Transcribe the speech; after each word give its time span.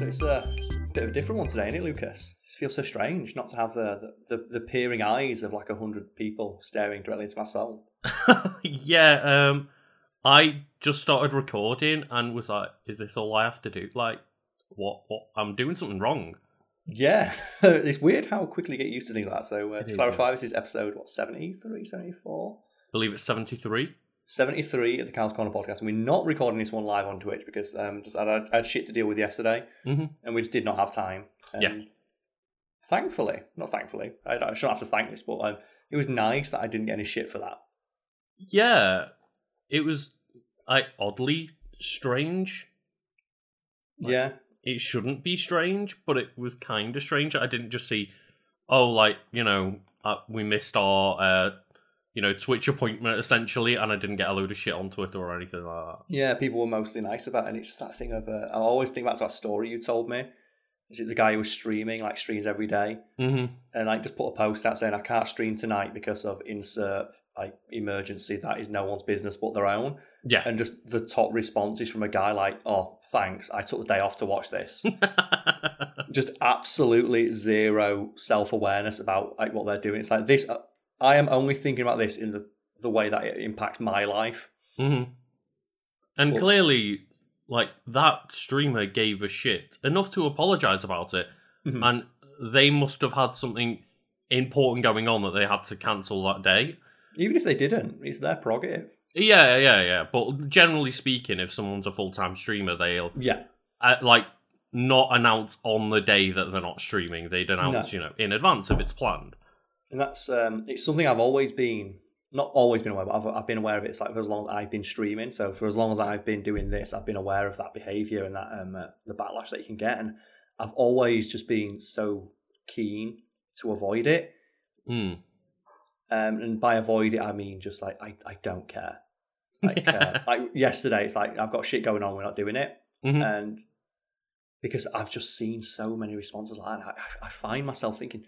So 0.00 0.06
it's 0.06 0.22
a, 0.22 0.54
it's 0.56 0.76
a 0.76 0.78
bit 0.94 1.02
of 1.02 1.10
a 1.10 1.12
different 1.12 1.40
one 1.40 1.48
today, 1.48 1.68
isn't 1.68 1.78
it, 1.78 1.84
Lucas? 1.84 2.34
It 2.42 2.52
feels 2.52 2.74
so 2.74 2.80
strange 2.80 3.36
not 3.36 3.48
to 3.48 3.56
have 3.56 3.74
the 3.74 4.14
the, 4.28 4.46
the, 4.48 4.60
peering 4.60 5.02
eyes 5.02 5.42
of 5.42 5.52
like 5.52 5.68
a 5.68 5.74
hundred 5.74 6.16
people 6.16 6.56
staring 6.62 7.02
directly 7.02 7.24
into 7.24 7.36
my 7.36 7.44
soul. 7.44 7.84
yeah, 8.62 9.20
um, 9.50 9.68
I 10.24 10.62
just 10.80 11.02
started 11.02 11.34
recording 11.34 12.04
and 12.10 12.34
was 12.34 12.48
like, 12.48 12.70
"Is 12.86 12.96
this 12.96 13.18
all 13.18 13.36
I 13.36 13.44
have 13.44 13.60
to 13.60 13.68
do? 13.68 13.90
Like, 13.94 14.20
what? 14.70 15.02
What? 15.08 15.26
I'm 15.36 15.54
doing 15.54 15.76
something 15.76 15.98
wrong." 15.98 16.36
Yeah, 16.86 17.34
it's 17.62 18.00
weird 18.00 18.24
how 18.24 18.46
quickly 18.46 18.78
you 18.78 18.82
get 18.82 18.90
used 18.90 19.08
to 19.08 19.12
things 19.12 19.26
like 19.26 19.40
that. 19.40 19.44
So 19.44 19.74
uh, 19.74 19.82
to 19.82 19.84
is, 19.84 19.92
clarify, 19.92 20.30
this 20.30 20.42
is 20.42 20.54
episode 20.54 20.94
what 20.94 21.10
73, 21.10 21.84
74? 21.84 22.58
believe 22.90 23.12
it's 23.12 23.22
seventy 23.22 23.56
three. 23.56 23.96
73 24.30 25.00
of 25.00 25.06
the 25.08 25.12
Cows 25.12 25.32
Corner 25.32 25.50
podcast, 25.50 25.78
and 25.80 25.86
we're 25.86 25.94
not 25.94 26.24
recording 26.24 26.58
this 26.58 26.70
one 26.70 26.84
live 26.84 27.04
on 27.06 27.18
Twitch 27.18 27.42
because 27.44 27.74
um, 27.74 28.00
just 28.00 28.16
I 28.16 28.24
had, 28.24 28.42
I 28.52 28.56
had 28.56 28.66
shit 28.66 28.86
to 28.86 28.92
deal 28.92 29.06
with 29.06 29.18
yesterday, 29.18 29.64
Mm-hmm. 29.84 30.04
and 30.22 30.34
we 30.36 30.40
just 30.40 30.52
did 30.52 30.64
not 30.64 30.76
have 30.76 30.92
time. 30.94 31.24
And 31.52 31.62
Yeah. 31.62 31.80
Thankfully, 32.84 33.40
not 33.56 33.70
thankfully, 33.72 34.12
I, 34.24 34.34
I 34.36 34.54
shouldn't 34.54 34.78
have 34.78 34.80
to 34.80 34.84
thank 34.86 35.10
this, 35.10 35.24
but 35.24 35.38
um, 35.40 35.56
it 35.90 35.96
was 35.96 36.08
nice 36.08 36.52
that 36.52 36.60
I 36.60 36.68
didn't 36.68 36.86
get 36.86 36.92
any 36.94 37.02
shit 37.04 37.28
for 37.28 37.38
that. 37.38 37.58
Yeah, 38.38 39.06
it 39.68 39.80
was 39.84 40.10
I 40.68 40.84
oddly 41.00 41.50
strange. 41.80 42.68
Like- 44.00 44.12
yeah, 44.12 44.32
It 44.62 44.80
shouldn't 44.80 45.24
be 45.24 45.36
strange, 45.36 45.96
but 46.06 46.16
it 46.16 46.28
was 46.36 46.54
kind 46.54 46.94
of 46.94 47.02
strange. 47.02 47.34
I 47.34 47.46
didn't 47.48 47.70
just 47.70 47.88
see, 47.88 48.10
oh, 48.68 48.88
like 48.88 49.16
you 49.32 49.42
know, 49.42 49.80
uh, 50.04 50.16
we 50.28 50.44
missed 50.44 50.76
our, 50.76 51.20
uh, 51.20 51.50
you 52.20 52.26
know, 52.26 52.34
Twitch 52.34 52.68
appointment 52.68 53.18
essentially, 53.18 53.76
and 53.76 53.90
I 53.90 53.96
didn't 53.96 54.16
get 54.16 54.28
a 54.28 54.32
load 54.34 54.50
of 54.50 54.58
shit 54.58 54.74
on 54.74 54.90
Twitter 54.90 55.18
or 55.18 55.34
anything 55.34 55.64
like 55.64 55.96
that. 55.96 56.04
yeah, 56.08 56.34
people 56.34 56.60
were 56.60 56.66
mostly 56.66 57.00
nice 57.00 57.26
about 57.26 57.46
it. 57.46 57.48
And 57.48 57.56
it's 57.56 57.74
that 57.76 57.96
thing 57.96 58.12
of, 58.12 58.28
uh, 58.28 58.48
I 58.52 58.58
always 58.58 58.90
think 58.90 59.06
back 59.06 59.14
to 59.14 59.20
that 59.20 59.30
story 59.30 59.70
you 59.70 59.80
told 59.80 60.10
me. 60.10 60.24
Is 60.90 61.00
it 61.00 61.06
the 61.08 61.14
guy 61.14 61.32
who 61.32 61.38
was 61.38 61.50
streaming, 61.50 62.02
like 62.02 62.18
streams 62.18 62.46
every 62.46 62.66
day, 62.66 62.98
Mm-hmm. 63.18 63.54
and 63.72 63.86
like 63.86 64.02
just 64.02 64.16
put 64.16 64.28
a 64.28 64.32
post 64.32 64.66
out 64.66 64.76
saying, 64.76 64.92
I 64.92 65.00
can't 65.00 65.26
stream 65.26 65.56
tonight 65.56 65.94
because 65.94 66.24
of 66.26 66.42
insert 66.44 67.06
like 67.38 67.54
emergency 67.70 68.36
that 68.42 68.58
is 68.60 68.68
no 68.68 68.84
one's 68.84 69.02
business 69.04 69.36
but 69.38 69.54
their 69.54 69.66
own. 69.66 69.96
Yeah. 70.24 70.42
And 70.44 70.58
just 70.58 70.86
the 70.88 71.00
top 71.00 71.30
responses 71.32 71.88
from 71.90 72.02
a 72.02 72.08
guy 72.08 72.32
like, 72.32 72.60
"Oh, 72.66 72.98
thanks. 73.12 73.50
I 73.50 73.62
took 73.62 73.80
the 73.80 73.86
day 73.94 74.00
off 74.00 74.16
to 74.16 74.26
watch 74.26 74.50
this." 74.50 74.82
just 76.12 76.30
absolutely 76.40 77.32
zero 77.32 78.10
self 78.16 78.52
awareness 78.52 79.00
about 79.00 79.36
like 79.38 79.54
what 79.54 79.66
they're 79.66 79.80
doing. 79.80 80.00
It's 80.00 80.10
like 80.10 80.26
this. 80.26 80.44
I 81.00 81.16
am 81.16 81.28
only 81.30 81.54
thinking 81.54 81.82
about 81.82 81.98
this 81.98 82.16
in 82.16 82.30
the 82.30 82.46
the 82.80 82.90
way 82.90 83.08
that 83.10 83.24
it 83.24 83.36
impacts 83.38 83.78
my 83.80 84.04
life. 84.04 84.50
hmm 84.78 85.02
And 86.16 86.32
Well- 86.32 86.40
clearly, 86.40 87.02
like 87.48 87.68
that 87.86 88.32
streamer 88.32 88.86
gave 88.86 89.22
a 89.22 89.28
shit 89.28 89.78
enough 89.84 90.10
to 90.12 90.24
apologize 90.26 90.82
about 90.84 91.12
it, 91.14 91.28
Mhm. 91.66 91.84
and 91.88 92.06
they 92.52 92.70
must 92.70 93.00
have 93.02 93.12
had 93.14 93.36
something 93.36 93.84
important 94.30 94.82
going 94.82 95.08
on 95.08 95.22
that 95.22 95.32
they 95.32 95.44
had 95.46 95.64
to 95.64 95.76
cancel 95.76 96.22
that 96.24 96.42
day. 96.42 96.76
Even 97.16 97.36
if 97.36 97.44
they 97.44 97.54
didn't, 97.54 98.00
it's 98.02 98.20
their 98.20 98.36
prerogative. 98.36 98.96
Yeah, 99.14 99.56
yeah, 99.56 99.82
yeah. 99.82 100.06
But 100.10 100.48
generally 100.48 100.92
speaking, 100.92 101.40
if 101.40 101.52
someone's 101.52 101.86
a 101.86 101.92
full 101.92 102.12
time 102.12 102.36
streamer, 102.36 102.76
they'll 102.76 103.12
Yeah, 103.16 103.44
uh, 103.80 103.96
like 104.00 104.26
not 104.72 105.08
announce 105.10 105.56
on 105.64 105.90
the 105.90 106.00
day 106.00 106.30
that 106.30 106.52
they're 106.52 106.60
not 106.60 106.80
streaming. 106.80 107.28
They'd 107.28 107.50
announce, 107.50 107.92
No. 107.92 107.96
you 107.98 107.98
know, 108.04 108.14
in 108.16 108.32
advance 108.32 108.70
if 108.70 108.78
it's 108.80 108.92
planned. 108.92 109.34
And 109.90 110.00
that's 110.00 110.28
um, 110.28 110.64
it's 110.68 110.84
something 110.84 111.06
I've 111.06 111.18
always 111.20 111.52
been 111.52 111.96
not 112.32 112.50
always 112.54 112.80
been 112.82 112.92
aware, 112.92 113.06
but 113.06 113.14
I've, 113.16 113.26
I've 113.26 113.46
been 113.46 113.58
aware 113.58 113.76
of 113.76 113.84
it. 113.84 113.88
It's 113.88 114.00
like 114.00 114.12
for 114.12 114.20
as 114.20 114.28
long 114.28 114.44
as 114.48 114.54
I've 114.54 114.70
been 114.70 114.84
streaming. 114.84 115.30
So 115.32 115.52
for 115.52 115.66
as 115.66 115.76
long 115.76 115.90
as 115.90 115.98
I've 115.98 116.24
been 116.24 116.42
doing 116.42 116.70
this, 116.70 116.94
I've 116.94 117.04
been 117.06 117.16
aware 117.16 117.48
of 117.48 117.56
that 117.56 117.74
behavior 117.74 118.24
and 118.24 118.36
that 118.36 118.48
um, 118.52 118.76
uh, 118.76 118.86
the 119.04 119.14
backlash 119.14 119.50
that 119.50 119.58
you 119.58 119.66
can 119.66 119.76
get. 119.76 119.98
And 119.98 120.14
I've 120.58 120.72
always 120.74 121.30
just 121.30 121.48
been 121.48 121.80
so 121.80 122.30
keen 122.68 123.22
to 123.56 123.72
avoid 123.72 124.06
it. 124.06 124.32
Hmm. 124.86 125.14
Um, 126.12 126.40
and 126.42 126.60
by 126.60 126.76
avoid 126.76 127.14
it, 127.14 127.20
I 127.20 127.32
mean 127.32 127.60
just 127.60 127.82
like 127.82 127.98
I, 128.00 128.14
I 128.26 128.36
don't 128.42 128.68
care. 128.68 129.00
Like, 129.62 129.86
uh, 129.86 130.20
like 130.26 130.40
yesterday, 130.54 131.04
it's 131.04 131.14
like 131.14 131.38
I've 131.38 131.50
got 131.52 131.66
shit 131.66 131.82
going 131.84 132.02
on. 132.02 132.14
We're 132.14 132.22
not 132.22 132.34
doing 132.34 132.56
it, 132.56 132.78
Mhm. 133.04 133.22
and 133.22 133.60
because 134.62 134.86
I've 134.94 135.10
just 135.10 135.36
seen 135.36 135.60
so 135.60 135.98
many 135.98 136.16
responses 136.16 136.56
like 136.56 136.78
that, 136.78 136.94
I, 136.96 137.26
I 137.26 137.28
find 137.28 137.66
myself 137.66 137.98
thinking, 137.98 138.24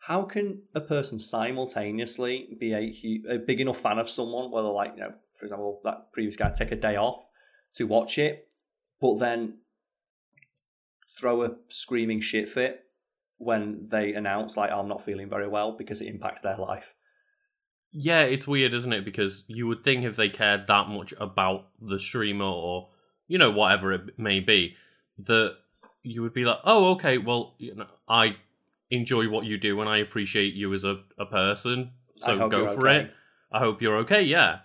how 0.00 0.22
can 0.22 0.62
a 0.74 0.80
person 0.80 1.18
simultaneously 1.18 2.56
be 2.58 2.72
a, 2.72 3.34
a 3.34 3.38
big 3.38 3.60
enough 3.60 3.78
fan 3.78 3.98
of 3.98 4.08
someone, 4.08 4.50
whether 4.50 4.68
like 4.68 4.92
you 4.96 5.02
know, 5.02 5.12
for 5.34 5.44
example, 5.44 5.80
that 5.84 6.12
previous 6.12 6.36
guy 6.36 6.50
take 6.50 6.72
a 6.72 6.76
day 6.76 6.96
off 6.96 7.26
to 7.74 7.84
watch 7.84 8.18
it, 8.18 8.48
but 9.00 9.18
then 9.18 9.58
throw 11.18 11.44
a 11.44 11.50
screaming 11.68 12.20
shit 12.20 12.48
fit 12.48 12.84
when 13.38 13.86
they 13.90 14.14
announce 14.14 14.56
like 14.56 14.70
I'm 14.70 14.88
not 14.88 15.04
feeling 15.04 15.28
very 15.28 15.48
well 15.48 15.72
because 15.76 16.00
it 16.00 16.08
impacts 16.08 16.40
their 16.40 16.56
life. 16.56 16.94
Yeah, 17.92 18.22
it's 18.22 18.46
weird, 18.46 18.72
isn't 18.72 18.92
it? 18.92 19.04
Because 19.04 19.44
you 19.48 19.66
would 19.66 19.84
think 19.84 20.04
if 20.04 20.16
they 20.16 20.28
cared 20.28 20.66
that 20.68 20.88
much 20.88 21.12
about 21.18 21.68
the 21.80 22.00
streamer 22.00 22.44
or 22.46 22.88
you 23.28 23.36
know 23.36 23.50
whatever 23.50 23.92
it 23.92 24.18
may 24.18 24.40
be, 24.40 24.76
that 25.18 25.56
you 26.02 26.22
would 26.22 26.32
be 26.32 26.46
like, 26.46 26.58
oh, 26.64 26.92
okay, 26.92 27.18
well, 27.18 27.54
you 27.58 27.74
know, 27.74 27.86
I 28.08 28.36
enjoy 28.90 29.28
what 29.28 29.44
you 29.44 29.58
do 29.58 29.80
and 29.80 29.88
I 29.88 29.98
appreciate 29.98 30.54
you 30.54 30.72
as 30.74 30.84
a, 30.84 31.00
a 31.18 31.26
person, 31.26 31.92
so 32.16 32.48
go 32.48 32.74
for 32.74 32.88
okay. 32.88 33.04
it. 33.06 33.10
I 33.52 33.58
hope 33.58 33.80
you're 33.82 33.96
okay. 33.98 34.22
Yeah, 34.22 34.58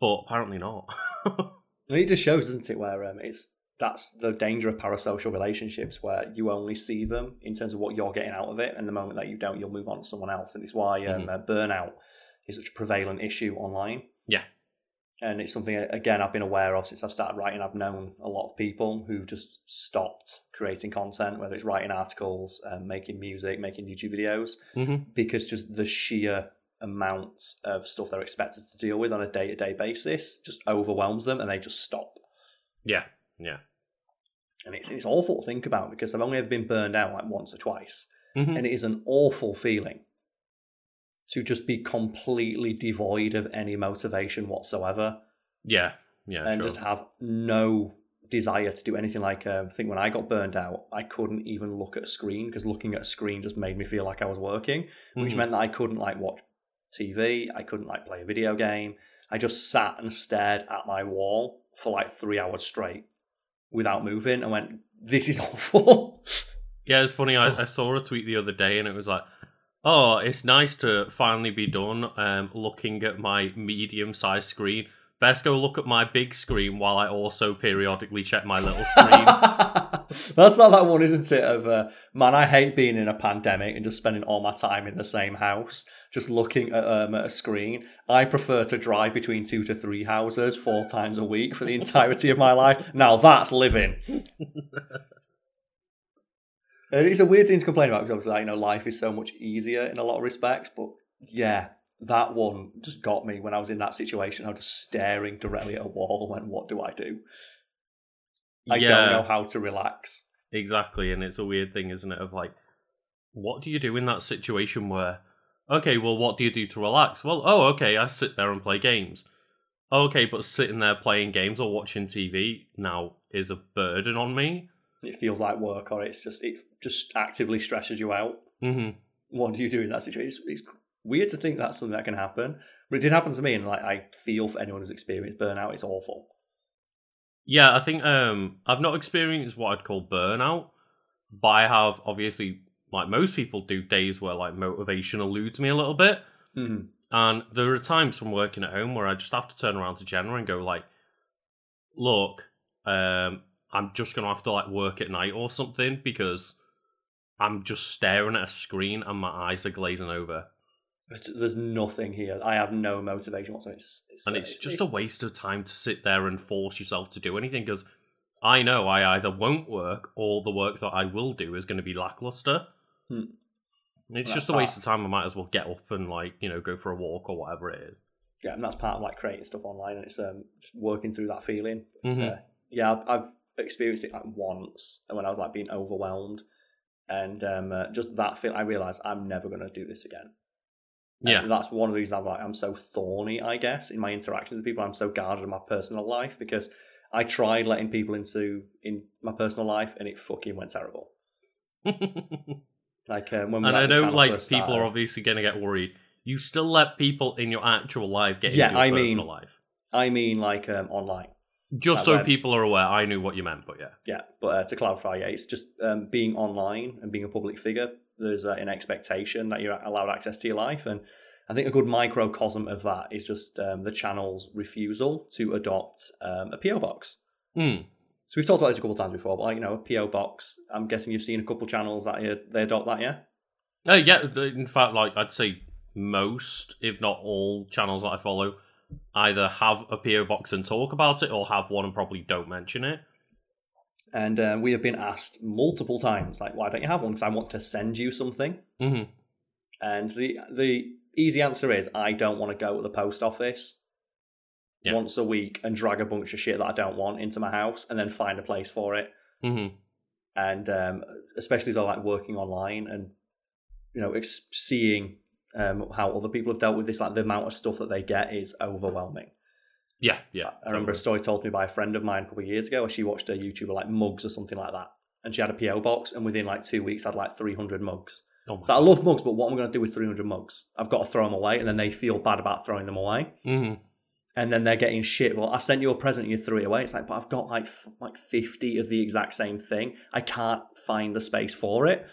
but 0.00 0.24
apparently 0.26 0.58
not. 0.58 0.88
It 1.90 2.08
just 2.08 2.22
shows, 2.22 2.46
doesn't 2.46 2.70
it, 2.70 2.78
where 2.78 3.04
um, 3.04 3.18
it's 3.20 3.48
that's 3.78 4.12
the 4.12 4.32
danger 4.32 4.70
of 4.70 4.76
parasocial 4.78 5.32
relationships 5.32 6.02
where 6.02 6.32
you 6.34 6.50
only 6.50 6.74
see 6.74 7.04
them 7.04 7.34
in 7.42 7.52
terms 7.54 7.74
of 7.74 7.80
what 7.80 7.94
you're 7.94 8.12
getting 8.12 8.30
out 8.30 8.48
of 8.48 8.58
it, 8.58 8.74
and 8.76 8.88
the 8.88 8.92
moment 8.92 9.16
that 9.16 9.28
you 9.28 9.36
don't, 9.36 9.60
you'll 9.60 9.68
move 9.70 9.88
on 9.88 9.98
to 9.98 10.04
someone 10.04 10.30
else, 10.30 10.54
and 10.54 10.64
it's 10.64 10.72
why 10.72 11.04
um, 11.06 11.22
Mhm. 11.22 11.28
uh, 11.28 11.38
burnout 11.44 11.92
is 12.46 12.56
such 12.56 12.68
a 12.68 12.72
prevalent 12.72 13.20
issue 13.20 13.54
online. 13.56 14.04
Yeah. 14.26 14.44
And 15.22 15.40
it's 15.40 15.52
something 15.52 15.76
again 15.76 16.20
I've 16.20 16.32
been 16.32 16.42
aware 16.42 16.74
of 16.76 16.86
since 16.86 17.02
I've 17.04 17.12
started 17.12 17.36
writing. 17.36 17.60
I've 17.60 17.74
known 17.74 18.12
a 18.22 18.28
lot 18.28 18.48
of 18.50 18.56
people 18.56 19.04
who've 19.06 19.26
just 19.26 19.60
stopped 19.68 20.40
creating 20.52 20.90
content, 20.90 21.38
whether 21.38 21.54
it's 21.54 21.64
writing 21.64 21.90
articles, 21.90 22.60
um, 22.70 22.86
making 22.86 23.18
music, 23.20 23.58
making 23.60 23.86
YouTube 23.86 24.12
videos, 24.18 24.52
hmm 24.74 24.96
because 25.14 25.48
just 25.48 25.74
the 25.74 25.84
sheer 25.84 26.50
amount 26.80 27.54
of 27.64 27.86
stuff 27.86 28.10
they're 28.10 28.20
expected 28.20 28.62
to 28.70 28.78
deal 28.78 28.98
with 28.98 29.12
on 29.12 29.22
a 29.22 29.30
day 29.30 29.46
to 29.46 29.54
day 29.54 29.72
basis 29.72 30.38
just 30.38 30.60
overwhelms 30.66 31.24
them 31.24 31.40
and 31.40 31.50
they 31.50 31.58
just 31.58 31.80
stop. 31.80 32.18
Yeah, 32.84 33.04
yeah. 33.38 33.58
And 34.66 34.74
it's, 34.74 34.90
it's 34.90 35.04
awful 35.04 35.40
to 35.40 35.46
think 35.46 35.66
about 35.66 35.90
because 35.90 36.14
I've 36.14 36.20
only 36.20 36.38
ever 36.38 36.48
been 36.48 36.66
burned 36.66 36.96
out 36.96 37.12
like 37.12 37.26
once 37.26 37.54
or 37.54 37.58
twice. 37.58 38.06
Mhm. 38.36 38.56
And 38.56 38.66
it 38.66 38.72
is 38.72 38.82
an 38.82 39.02
awful 39.06 39.54
feeling 39.54 40.00
to 41.30 41.42
just 41.42 41.66
be 41.66 41.78
completely 41.78 42.72
devoid 42.72 43.34
of 43.34 43.46
any 43.54 43.76
motivation 43.76 44.48
whatsoever 44.48 45.18
Yeah, 45.64 45.92
yeah. 46.26 46.46
and 46.48 46.60
sure. 46.60 46.68
just 46.70 46.80
have 46.84 47.04
no 47.20 47.94
desire 48.30 48.70
to 48.70 48.82
do 48.84 48.96
anything 48.96 49.22
like 49.22 49.46
um, 49.46 49.66
I 49.70 49.74
think 49.74 49.88
when 49.88 49.98
I 49.98 50.08
got 50.10 50.28
burned 50.28 50.56
out, 50.56 50.84
I 50.92 51.02
couldn't 51.02 51.46
even 51.46 51.76
look 51.78 51.96
at 51.96 52.02
a 52.04 52.06
screen 52.06 52.46
because 52.46 52.66
looking 52.66 52.94
at 52.94 53.02
a 53.02 53.04
screen 53.04 53.42
just 53.42 53.56
made 53.56 53.76
me 53.78 53.84
feel 53.84 54.04
like 54.04 54.22
I 54.22 54.26
was 54.26 54.38
working. 54.38 54.88
which 55.14 55.32
Mhm. 55.32 55.36
meant 55.36 55.50
that 55.52 55.60
I 55.60 55.68
couldn't 55.68 55.96
like 55.98 56.18
watch 56.18 56.40
TV, 56.92 57.48
I 57.54 57.62
couldn't 57.62 57.86
like 57.86 58.06
play 58.06 58.22
a 58.22 58.24
video 58.24 58.54
game. 58.54 58.94
I 59.30 59.38
just 59.38 59.70
sat 59.70 59.96
and 59.98 60.12
stared 60.12 60.62
at 60.62 60.86
my 60.86 61.02
wall 61.04 61.62
for 61.74 61.92
like 61.92 62.08
three 62.08 62.38
hours 62.38 62.62
straight 62.64 63.04
without 63.70 64.04
moving 64.04 64.42
and 64.42 64.50
went, 64.50 64.80
This 65.00 65.28
is 65.28 65.40
awful. 65.48 66.24
Yeah, 66.86 67.02
it's 67.02 67.12
funny. 67.12 67.36
I, 67.36 67.62
I 67.62 67.64
saw 67.64 67.96
a 67.96 68.02
tweet 68.02 68.26
the 68.26 68.36
other 68.36 68.52
day, 68.52 68.78
and 68.78 68.86
it 68.86 68.94
was 68.94 69.06
like, 69.06 69.22
"Oh, 69.84 70.18
it's 70.18 70.44
nice 70.44 70.74
to 70.76 71.10
finally 71.10 71.50
be 71.50 71.66
done 71.66 72.10
um, 72.16 72.50
looking 72.54 73.02
at 73.02 73.18
my 73.18 73.52
medium-sized 73.54 74.48
screen. 74.48 74.86
Best 75.20 75.44
go 75.44 75.58
look 75.58 75.78
at 75.78 75.86
my 75.86 76.04
big 76.04 76.34
screen 76.34 76.78
while 76.78 76.98
I 76.98 77.08
also 77.08 77.54
periodically 77.54 78.22
check 78.22 78.44
my 78.44 78.60
little 78.60 78.84
screen." 78.84 79.24
That's 80.36 80.58
not 80.58 80.70
that 80.70 80.86
one, 80.86 81.02
isn't 81.02 81.30
it? 81.32 81.42
Of 81.42 81.66
uh, 81.66 81.88
man, 82.12 82.34
I 82.34 82.46
hate 82.46 82.76
being 82.76 82.96
in 82.96 83.08
a 83.08 83.14
pandemic 83.14 83.74
and 83.74 83.84
just 83.84 83.96
spending 83.96 84.22
all 84.22 84.42
my 84.42 84.54
time 84.54 84.86
in 84.86 84.96
the 84.96 85.04
same 85.04 85.34
house, 85.34 85.84
just 86.12 86.30
looking 86.30 86.72
at, 86.72 86.84
um, 86.84 87.14
at 87.14 87.26
a 87.26 87.30
screen. 87.30 87.84
I 88.08 88.24
prefer 88.24 88.64
to 88.64 88.78
drive 88.78 89.14
between 89.14 89.44
two 89.44 89.64
to 89.64 89.74
three 89.74 90.04
houses 90.04 90.56
four 90.56 90.84
times 90.84 91.18
a 91.18 91.24
week 91.24 91.54
for 91.54 91.64
the 91.64 91.74
entirety 91.74 92.30
of 92.30 92.38
my 92.38 92.52
life. 92.52 92.92
Now 92.94 93.16
that's 93.16 93.52
living. 93.52 93.96
And 96.94 97.08
it's 97.08 97.20
a 97.20 97.24
weird 97.24 97.48
thing 97.48 97.58
to 97.58 97.64
complain 97.64 97.88
about 97.88 98.02
because 98.02 98.12
obviously, 98.12 98.32
like, 98.32 98.40
you 98.40 98.46
know, 98.46 98.56
life 98.56 98.86
is 98.86 98.98
so 98.98 99.12
much 99.12 99.32
easier 99.32 99.82
in 99.82 99.98
a 99.98 100.04
lot 100.04 100.18
of 100.18 100.22
respects. 100.22 100.70
But 100.74 100.90
yeah, 101.28 101.70
that 102.00 102.34
one 102.34 102.70
just 102.82 103.02
got 103.02 103.26
me 103.26 103.40
when 103.40 103.52
I 103.52 103.58
was 103.58 103.68
in 103.68 103.78
that 103.78 103.94
situation. 103.94 104.46
I 104.46 104.50
was 104.50 104.60
just 104.60 104.82
staring 104.82 105.38
directly 105.38 105.74
at 105.74 105.84
a 105.84 105.88
wall 105.88 106.20
and 106.22 106.30
went, 106.30 106.46
"What 106.46 106.68
do 106.68 106.80
I 106.80 106.90
do? 106.90 107.18
I 108.70 108.76
yeah, 108.76 108.88
don't 108.88 109.10
know 109.10 109.22
how 109.22 109.42
to 109.42 109.58
relax." 109.58 110.22
exactly. 110.52 111.12
And 111.12 111.24
it's 111.24 111.38
a 111.38 111.44
weird 111.44 111.72
thing, 111.72 111.90
isn't 111.90 112.12
it? 112.12 112.20
Of 112.20 112.32
like, 112.32 112.54
what 113.32 113.62
do 113.62 113.70
you 113.70 113.80
do 113.80 113.96
in 113.96 114.06
that 114.06 114.22
situation 114.22 114.88
where, 114.88 115.18
okay, 115.68 115.98
well, 115.98 116.16
what 116.16 116.38
do 116.38 116.44
you 116.44 116.52
do 116.52 116.66
to 116.68 116.80
relax? 116.80 117.24
Well, 117.24 117.42
oh, 117.44 117.62
okay, 117.72 117.96
I 117.96 118.06
sit 118.06 118.36
there 118.36 118.52
and 118.52 118.62
play 118.62 118.78
games. 118.78 119.24
Okay, 119.92 120.26
but 120.26 120.44
sitting 120.44 120.78
there 120.78 120.94
playing 120.94 121.32
games 121.32 121.58
or 121.60 121.72
watching 121.72 122.06
TV 122.06 122.66
now 122.76 123.16
is 123.30 123.50
a 123.50 123.56
burden 123.56 124.16
on 124.16 124.34
me. 124.34 124.70
It 125.06 125.16
feels 125.16 125.40
like 125.40 125.58
work 125.58 125.92
or 125.92 126.02
it's 126.02 126.22
just 126.22 126.42
it 126.44 126.58
just 126.82 127.12
actively 127.16 127.58
stresses 127.58 128.00
you 128.00 128.12
out. 128.12 128.40
hmm 128.60 128.90
What 129.30 129.54
do 129.54 129.62
you 129.62 129.68
do 129.68 129.82
in 129.82 129.90
that 129.90 130.02
situation? 130.02 130.26
It's, 130.46 130.62
it's 130.62 130.62
weird 131.04 131.28
to 131.30 131.36
think 131.36 131.58
that's 131.58 131.78
something 131.78 131.96
that 131.96 132.04
can 132.04 132.14
happen, 132.14 132.58
but 132.90 132.96
it 132.96 133.02
did 133.02 133.12
happen 133.12 133.32
to 133.32 133.42
me, 133.42 133.54
and 133.54 133.66
like 133.66 133.82
I 133.82 134.06
feel 134.24 134.48
for 134.48 134.60
anyone 134.60 134.80
who's 134.80 134.90
experienced 134.90 135.40
burnout. 135.40 135.72
It's 135.72 135.84
awful. 135.84 136.28
Yeah, 137.46 137.76
I 137.76 137.80
think 137.80 138.02
um, 138.04 138.56
I've 138.66 138.80
not 138.80 138.94
experienced 138.94 139.56
what 139.56 139.78
I'd 139.78 139.84
call 139.84 140.06
burnout, 140.06 140.70
but 141.30 141.48
I 141.48 141.68
have 141.68 142.00
obviously, 142.06 142.60
like 142.92 143.08
most 143.08 143.34
people 143.34 143.66
do, 143.66 143.82
days 143.82 144.20
where 144.20 144.34
like 144.34 144.54
motivation 144.54 145.20
eludes 145.20 145.60
me 145.60 145.68
a 145.68 145.74
little 145.74 145.94
bit. 145.94 146.20
Mm-hmm. 146.56 146.86
And 147.10 147.42
there 147.54 147.72
are 147.72 147.78
times 147.78 148.18
from 148.18 148.32
working 148.32 148.64
at 148.64 148.70
home 148.72 148.94
where 148.94 149.06
I 149.06 149.14
just 149.14 149.32
have 149.32 149.46
to 149.48 149.56
turn 149.56 149.76
around 149.76 149.96
to 149.96 150.04
Jenna 150.04 150.34
and 150.34 150.46
go 150.46 150.56
like, 150.56 150.84
"Look, 151.96 152.44
um, 152.86 153.42
I'm 153.74 153.90
just 153.94 154.14
gonna 154.14 154.28
have 154.28 154.42
to 154.44 154.52
like 154.52 154.68
work 154.68 155.00
at 155.00 155.10
night 155.10 155.32
or 155.32 155.50
something 155.50 156.00
because 156.02 156.54
I'm 157.40 157.64
just 157.64 157.88
staring 157.88 158.36
at 158.36 158.44
a 158.44 158.50
screen 158.50 159.02
and 159.06 159.18
my 159.18 159.28
eyes 159.28 159.66
are 159.66 159.70
glazing 159.70 160.08
over, 160.08 160.46
There's, 161.08 161.28
there's 161.34 161.56
nothing 161.56 162.12
here. 162.12 162.38
I 162.44 162.54
have 162.54 162.72
no 162.72 163.02
motivation 163.02 163.52
whatsoever. 163.54 163.74
It's, 163.76 164.02
it's, 164.08 164.26
and 164.26 164.36
uh, 164.36 164.38
it's 164.40 164.60
just 164.60 164.80
a 164.80 164.86
waste 164.86 165.22
of 165.24 165.34
time 165.34 165.64
to 165.64 165.76
sit 165.76 166.04
there 166.04 166.26
and 166.28 166.40
force 166.40 166.78
yourself 166.78 167.10
to 167.10 167.20
do 167.20 167.36
anything 167.36 167.64
because 167.64 167.84
I 168.42 168.62
know 168.62 168.86
I 168.86 169.16
either 169.16 169.30
won't 169.30 169.68
work 169.68 170.10
or 170.14 170.42
the 170.44 170.50
work 170.50 170.78
that 170.80 170.88
I 170.94 171.04
will 171.06 171.32
do 171.32 171.54
is 171.56 171.64
going 171.64 171.78
to 171.78 171.82
be 171.82 171.94
lackluster. 171.94 172.66
Hmm. 173.08 173.22
It's 174.10 174.32
just 174.32 174.48
a 174.48 174.52
waste 174.52 174.76
of 174.76 174.84
time. 174.84 175.04
I 175.04 175.08
might 175.08 175.26
as 175.26 175.34
well 175.34 175.48
get 175.50 175.66
up 175.66 175.90
and 175.90 176.08
like 176.08 176.34
you 176.38 176.48
know 176.48 176.60
go 176.60 176.76
for 176.76 176.92
a 176.92 176.94
walk 176.96 177.28
or 177.28 177.36
whatever 177.36 177.70
it 177.70 177.82
is. 177.90 178.02
yeah, 178.44 178.52
and 178.52 178.62
that's 178.62 178.74
part 178.74 178.96
of 178.96 179.02
like 179.02 179.16
creating 179.16 179.44
stuff 179.44 179.64
online, 179.64 179.96
and 179.96 180.04
it's 180.04 180.18
um 180.18 180.44
just 180.60 180.74
working 180.74 181.10
through 181.10 181.26
that 181.28 181.42
feeling. 181.42 181.84
It's, 182.04 182.18
Mhm. 182.18 182.32
uh, 182.34 182.36
yeah, 182.70 182.92
I've, 182.92 183.08
I've 183.08 183.28
experienced 183.58 184.04
it 184.04 184.12
like 184.12 184.24
once, 184.24 185.02
and 185.08 185.16
when 185.16 185.26
I 185.26 185.30
was 185.30 185.38
like 185.38 185.52
being 185.52 185.70
overwhelmed, 185.70 186.42
and 187.08 187.42
um 187.44 187.72
uh, 187.72 187.90
just 187.92 188.16
that 188.16 188.38
feel, 188.38 188.54
I 188.54 188.62
realized 188.62 189.00
I'm 189.04 189.24
never 189.24 189.48
going 189.48 189.60
to 189.60 189.68
do 189.70 189.86
this 189.86 190.04
again. 190.04 190.32
And 191.26 191.30
Yeah. 191.30 191.46
that's 191.46 191.70
one 191.70 191.88
of 191.88 191.94
the 191.94 192.00
reasons 192.00 192.18
I'm 192.20 192.24
like 192.26 192.40
I'm 192.40 192.54
so 192.54 192.74
thorny, 192.74 193.40
I 193.40 193.56
guess, 193.56 193.90
in 193.90 193.98
my 193.98 194.12
interactions 194.12 194.58
with 194.58 194.64
people. 194.64 194.84
I'm 194.84 194.94
so 194.94 195.08
guarded 195.08 195.44
in 195.44 195.50
my 195.50 195.60
personal 195.66 196.06
life 196.08 196.38
because 196.38 196.68
I 197.12 197.22
tried 197.24 197.66
letting 197.66 197.90
people 197.90 198.14
into 198.14 198.64
in 198.82 199.04
my 199.22 199.32
personal 199.32 199.66
life, 199.66 199.94
and 199.98 200.08
it 200.08 200.18
fucking 200.18 200.56
went 200.56 200.70
terrible. 200.72 201.10
Like 203.08 203.32
um, 203.32 203.52
when 203.52 203.64
and 203.64 203.76
I 203.76 203.86
know 203.86 203.96
channel 203.96 204.14
like 204.14 204.48
people 204.48 204.74
are 204.74 204.84
obviously 204.84 205.22
going 205.22 205.36
to 205.36 205.42
get 205.42 205.60
worried. 205.60 205.98
You 206.24 206.38
still 206.38 206.70
let 206.70 206.96
people 206.98 207.36
in 207.36 207.50
your 207.50 207.64
actual 207.64 208.08
life 208.08 208.40
get 208.40 208.54
Yeah, 208.54 208.64
into 208.68 208.74
your 208.76 208.82
I 208.82 208.90
personal 208.90 209.16
mean- 209.18 209.26
life, 209.26 209.60
I 209.92 210.10
mean, 210.10 210.38
like 210.40 210.68
um, 210.68 210.88
online. 210.90 211.28
Just 211.78 212.04
so 212.04 212.22
people 212.22 212.54
are 212.54 212.62
aware. 212.62 212.86
I 212.86 213.06
knew 213.06 213.20
what 213.20 213.36
you 213.36 213.42
meant, 213.42 213.66
but 213.66 213.76
yeah, 213.80 213.88
Yeah, 214.06 214.20
but 214.40 214.48
uh, 214.48 214.64
to 214.64 214.76
clarify, 214.76 215.16
yeah, 215.16 215.26
it's 215.26 215.46
just 215.46 215.66
um, 215.82 216.08
being 216.10 216.36
online 216.36 216.98
and 217.02 217.10
being 217.10 217.24
a 217.24 217.28
public 217.28 217.58
figure. 217.58 217.90
There's 218.18 218.44
uh, 218.44 218.52
an 218.52 218.68
expectation 218.68 219.48
that 219.48 219.60
you're 219.60 219.78
allowed 219.84 220.10
access 220.10 220.38
to 220.38 220.48
your 220.48 220.56
life, 220.56 220.86
and 220.86 221.00
I 221.48 221.54
think 221.54 221.68
a 221.68 221.70
good 221.70 221.86
microcosm 221.86 222.68
of 222.68 222.82
that 222.84 223.08
is 223.10 223.26
just 223.26 223.58
um, 223.58 223.82
the 223.82 223.92
channel's 223.92 224.50
refusal 224.54 225.26
to 225.32 225.54
adopt 225.54 226.10
um, 226.22 226.52
a 226.52 226.56
PO 226.56 226.78
box. 226.78 227.18
Hmm. 227.54 227.82
So 228.28 228.40
we've 228.40 228.46
talked 228.46 228.62
about 228.62 228.68
this 228.68 228.78
a 228.78 228.80
couple 228.80 228.92
of 228.92 228.98
times 228.98 229.12
before, 229.12 229.36
but 229.36 229.44
like, 229.44 229.56
you 229.56 229.60
know, 229.60 229.74
a 229.74 229.78
PO 229.78 230.08
box. 230.08 230.58
I'm 230.72 230.88
guessing 230.88 231.12
you've 231.12 231.22
seen 231.22 231.40
a 231.40 231.44
couple 231.44 231.66
channels 231.66 232.06
that 232.06 232.16
uh, 232.16 232.36
they 232.50 232.62
adopt 232.62 232.86
that, 232.86 233.00
yeah. 233.00 233.16
Uh, 233.86 233.94
yeah, 233.94 234.22
in 234.22 234.66
fact, 234.66 234.94
like 234.94 235.16
I'd 235.16 235.32
say 235.32 235.62
most, 235.94 236.76
if 236.80 237.00
not 237.00 237.20
all, 237.22 237.66
channels 237.70 238.02
that 238.02 238.08
I 238.08 238.18
follow 238.18 238.54
either 239.14 239.48
have 239.48 239.84
a 239.90 239.96
PO 239.96 240.24
box 240.26 240.52
and 240.52 240.64
talk 240.64 240.92
about 240.92 241.22
it, 241.22 241.30
or 241.30 241.46
have 241.46 241.70
one 241.70 241.84
and 241.84 241.94
probably 241.94 242.20
don't 242.20 242.48
mention 242.48 242.84
it. 242.84 243.00
And 244.12 244.38
uh, 244.38 244.58
we 244.60 244.72
have 244.72 244.82
been 244.82 244.94
asked 244.94 245.38
multiple 245.42 245.98
times, 245.98 246.40
like, 246.40 246.54
why 246.54 246.68
don't 246.70 246.82
you 246.82 246.88
have 246.88 247.02
one? 247.02 247.12
Because 247.12 247.22
I 247.22 247.28
want 247.30 247.50
to 247.50 247.60
send 247.60 247.98
you 247.98 248.10
something. 248.10 248.58
hmm 248.80 249.02
And 249.80 250.10
the 250.10 250.38
the 250.52 250.92
easy 251.16 251.42
answer 251.42 251.72
is 251.72 251.88
I 251.94 252.12
don't 252.12 252.38
want 252.38 252.50
to 252.52 252.64
go 252.64 252.76
to 252.76 252.82
the 252.82 252.90
post 252.90 253.22
office 253.22 253.76
Yeah. 254.82 254.94
once 254.94 255.16
a 255.16 255.24
week 255.24 255.60
and 255.64 255.74
drag 255.76 256.00
a 256.00 256.04
bunch 256.04 256.34
of 256.34 256.40
shit 256.40 256.58
that 256.58 256.66
I 256.66 256.72
don't 256.72 256.96
want 256.96 257.20
into 257.20 257.40
my 257.40 257.50
house 257.50 257.86
and 257.88 257.98
then 257.98 258.08
find 258.10 258.38
a 258.38 258.42
place 258.42 258.70
for 258.70 258.94
it. 258.96 259.10
hmm 259.42 259.68
And 260.36 260.68
um, 260.68 261.04
especially 261.36 261.70
as 261.70 261.76
I 261.76 261.82
like 261.82 262.02
working 262.04 262.36
online 262.36 262.86
and 262.88 263.10
you 263.94 264.00
know 264.00 264.12
ex- 264.12 264.48
seeing 264.52 265.16
um, 265.54 265.86
how 265.94 266.10
other 266.12 266.28
people 266.28 266.52
have 266.52 266.60
dealt 266.60 266.76
with 266.76 266.86
this, 266.86 267.00
like 267.00 267.14
the 267.14 267.20
amount 267.22 267.46
of 267.46 267.54
stuff 267.54 267.78
that 267.78 267.88
they 267.88 268.02
get 268.02 268.34
is 268.34 268.54
overwhelming. 268.60 269.30
Yeah, 270.00 270.18
yeah. 270.32 270.50
I 270.66 270.70
remember 270.70 270.92
a 270.92 270.94
story 270.94 271.20
told 271.20 271.42
to 271.42 271.46
me 271.46 271.50
by 271.50 271.64
a 271.64 271.68
friend 271.68 271.96
of 271.96 272.02
mine 272.04 272.24
a 272.24 272.26
couple 272.26 272.42
of 272.42 272.48
years 272.48 272.68
ago 272.68 272.82
where 272.82 272.88
she 272.90 273.02
watched 273.04 273.28
a 273.28 273.32
YouTuber 273.32 273.72
like 273.72 273.88
mugs 273.88 274.24
or 274.24 274.28
something 274.28 274.58
like 274.58 274.72
that. 274.72 274.88
And 275.22 275.34
she 275.34 275.40
had 275.40 275.50
a 275.50 275.54
PO 275.54 275.80
box, 275.80 276.12
and 276.12 276.24
within 276.24 276.44
like 276.44 276.62
two 276.62 276.82
weeks, 276.82 277.04
had 277.04 277.14
like 277.14 277.38
300 277.38 277.80
mugs. 277.80 278.24
Oh 278.46 278.60
So 278.62 278.74
I 278.74 278.78
love 278.78 279.02
mugs, 279.04 279.22
but 279.22 279.32
what 279.32 279.46
am 279.46 279.54
I 279.54 279.56
going 279.56 279.68
to 279.68 279.72
do 279.72 279.80
with 279.80 279.94
300 279.94 280.26
mugs? 280.26 280.66
I've 280.76 280.90
got 280.90 280.98
to 280.98 281.04
throw 281.06 281.24
them 281.24 281.32
away, 281.32 281.58
and 281.58 281.66
then 281.66 281.78
they 281.78 281.90
feel 281.90 282.18
bad 282.18 282.40
about 282.40 282.66
throwing 282.66 282.84
them 282.84 282.96
away. 282.98 283.32
Mhm. 283.46 283.78
And 284.36 284.52
then 284.52 284.64
they're 284.64 284.76
getting 284.76 285.00
shit. 285.02 285.34
Well, 285.38 285.48
I 285.48 285.58
sent 285.58 285.80
you 285.80 285.90
a 285.90 285.94
present, 285.94 286.24
and 286.24 286.30
you 286.32 286.36
threw 286.36 286.58
it 286.58 286.66
away. 286.66 286.82
It's 286.82 286.92
like, 286.92 287.06
but 287.06 287.14
I've 287.14 287.28
got 287.30 287.46
like 287.48 287.64
f- 287.66 287.86
like 288.00 288.18
50 288.18 288.76
of 288.78 288.90
the 288.90 289.00
exact 289.00 289.32
same 289.32 289.58
thing. 289.58 289.94
I 290.12 290.20
can't 290.20 290.62
find 290.86 291.14
the 291.16 291.20
space 291.20 291.54
for 291.54 291.86
it. 291.86 292.04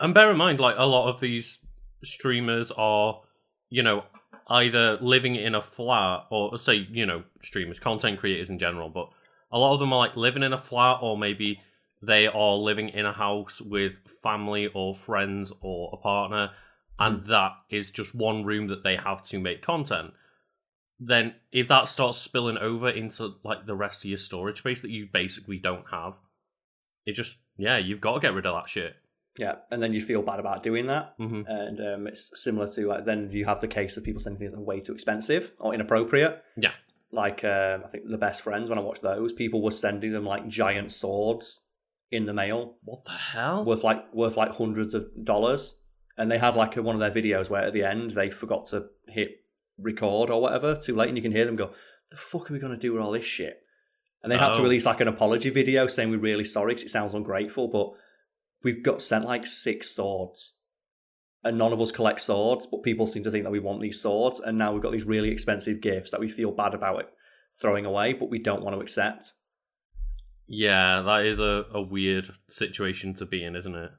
And 0.00 0.12
bear 0.14 0.30
in 0.32 0.36
mind, 0.36 0.58
like 0.58 0.74
a 0.78 0.86
lot 0.86 1.08
of 1.14 1.20
these 1.20 1.58
streamers 2.04 2.70
are, 2.76 3.22
you 3.70 3.82
know, 3.82 4.04
either 4.48 4.98
living 5.00 5.36
in 5.36 5.54
a 5.54 5.62
flat 5.62 6.26
or 6.30 6.58
say, 6.58 6.86
you 6.90 7.06
know, 7.06 7.24
streamers, 7.42 7.78
content 7.78 8.18
creators 8.18 8.50
in 8.50 8.58
general, 8.58 8.88
but 8.88 9.12
a 9.50 9.58
lot 9.58 9.74
of 9.74 9.80
them 9.80 9.92
are 9.92 9.98
like 9.98 10.16
living 10.16 10.42
in 10.42 10.52
a 10.52 10.60
flat 10.60 10.98
or 11.00 11.16
maybe 11.16 11.60
they 12.02 12.26
are 12.26 12.54
living 12.54 12.88
in 12.88 13.06
a 13.06 13.12
house 13.12 13.60
with 13.60 13.92
family 14.22 14.68
or 14.74 14.94
friends 14.94 15.52
or 15.60 15.90
a 15.92 15.96
partner, 15.96 16.50
and 16.98 17.20
hmm. 17.20 17.30
that 17.30 17.52
is 17.70 17.90
just 17.90 18.14
one 18.14 18.44
room 18.44 18.66
that 18.68 18.82
they 18.82 18.96
have 18.96 19.24
to 19.24 19.38
make 19.38 19.62
content. 19.62 20.12
Then, 20.98 21.34
if 21.50 21.68
that 21.68 21.88
starts 21.88 22.18
spilling 22.18 22.58
over 22.58 22.88
into 22.88 23.34
like 23.44 23.66
the 23.66 23.74
rest 23.74 24.04
of 24.04 24.10
your 24.10 24.18
storage 24.18 24.58
space 24.58 24.80
that 24.82 24.90
you 24.90 25.08
basically 25.12 25.58
don't 25.58 25.86
have, 25.90 26.14
it 27.06 27.12
just 27.12 27.38
yeah, 27.56 27.78
you've 27.78 28.00
got 28.00 28.14
to 28.14 28.20
get 28.20 28.34
rid 28.34 28.46
of 28.46 28.54
that 28.54 28.68
shit. 28.68 28.96
Yeah, 29.38 29.56
and 29.70 29.82
then 29.82 29.94
you 29.94 30.00
feel 30.02 30.20
bad 30.22 30.40
about 30.40 30.62
doing 30.62 30.86
that. 30.88 31.14
hmm 31.18 31.42
And 31.46 31.80
um, 31.80 32.06
it's 32.06 32.30
similar 32.42 32.66
to 32.68 32.86
like 32.86 33.04
then 33.04 33.28
you 33.30 33.44
have 33.46 33.60
the 33.60 33.68
case 33.68 33.96
of 33.96 34.04
people 34.04 34.20
sending 34.20 34.38
things 34.38 34.52
that 34.52 34.58
are 34.58 34.62
way 34.62 34.80
too 34.80 34.92
expensive 34.92 35.52
or 35.58 35.72
inappropriate. 35.74 36.42
Yeah. 36.56 36.72
Like 37.10 37.44
um, 37.44 37.82
I 37.84 37.88
think 37.88 38.08
the 38.08 38.18
best 38.18 38.42
friends 38.42 38.68
when 38.70 38.78
I 38.78 38.82
watched 38.82 39.02
those, 39.02 39.32
people 39.32 39.62
were 39.62 39.70
sending 39.70 40.12
them 40.12 40.24
like 40.26 40.48
giant 40.48 40.92
swords 40.92 41.62
in 42.10 42.26
the 42.26 42.34
mail 42.34 42.76
What 42.84 43.04
the 43.06 43.10
hell? 43.12 43.64
worth 43.64 43.82
like 43.84 44.12
worth 44.14 44.36
like 44.36 44.52
hundreds 44.52 44.92
of 44.94 45.06
dollars. 45.24 45.78
And 46.18 46.30
they 46.30 46.38
had 46.38 46.56
like 46.56 46.74
one 46.76 46.94
of 46.94 47.00
their 47.00 47.10
videos 47.22 47.48
where 47.48 47.62
at 47.62 47.72
the 47.72 47.84
end 47.84 48.10
they 48.10 48.28
forgot 48.28 48.66
to 48.66 48.86
hit 49.08 49.30
record 49.78 50.28
or 50.30 50.42
whatever 50.42 50.76
too 50.76 50.94
late, 50.94 51.08
and 51.08 51.16
you 51.16 51.22
can 51.22 51.32
hear 51.32 51.46
them 51.46 51.56
go, 51.56 51.70
"The 52.10 52.18
fuck 52.18 52.50
are 52.50 52.54
we 52.54 52.60
gonna 52.60 52.76
do 52.76 52.92
with 52.92 53.00
all 53.02 53.12
this 53.12 53.24
shit?" 53.24 53.62
And 54.22 54.30
they 54.30 54.36
had 54.36 54.52
to 54.52 54.60
Oh. 54.60 54.62
release 54.62 54.84
like 54.84 55.00
an 55.00 55.08
apology 55.08 55.48
video 55.48 55.86
saying 55.86 56.10
we're 56.10 56.18
really 56.18 56.44
sorry 56.44 56.74
because 56.74 56.84
it 56.84 56.90
sounds 56.90 57.14
ungrateful, 57.14 57.68
but 57.68 57.92
we've 58.64 58.82
got 58.82 59.02
sent 59.02 59.24
like 59.24 59.46
six 59.46 59.90
swords, 59.90 60.56
and 61.44 61.58
none 61.58 61.72
of 61.72 61.80
us 61.80 61.90
collect 61.90 62.20
swords, 62.20 62.66
but 62.66 62.82
people 62.82 63.06
seem 63.06 63.22
to 63.24 63.30
think 63.30 63.44
that 63.44 63.50
we 63.50 63.58
want 63.58 63.80
these 63.80 64.00
swords, 64.00 64.40
and 64.40 64.58
now 64.58 64.72
we've 64.72 64.82
got 64.82 64.92
these 64.92 65.06
really 65.06 65.30
expensive 65.30 65.80
gifts 65.80 66.10
that 66.10 66.20
we 66.20 66.28
feel 66.28 66.52
bad 66.52 66.74
about 66.74 67.00
it 67.00 67.08
throwing 67.60 67.84
away, 67.84 68.12
but 68.12 68.30
we 68.30 68.38
don't 68.38 68.62
want 68.62 68.74
to 68.76 68.80
accept. 68.80 69.32
Yeah, 70.46 71.02
that 71.02 71.24
is 71.24 71.40
a, 71.40 71.66
a 71.72 71.80
weird 71.80 72.32
situation 72.50 73.14
to 73.14 73.26
be 73.26 73.44
in, 73.44 73.56
isn't 73.56 73.74
it? 73.74 73.90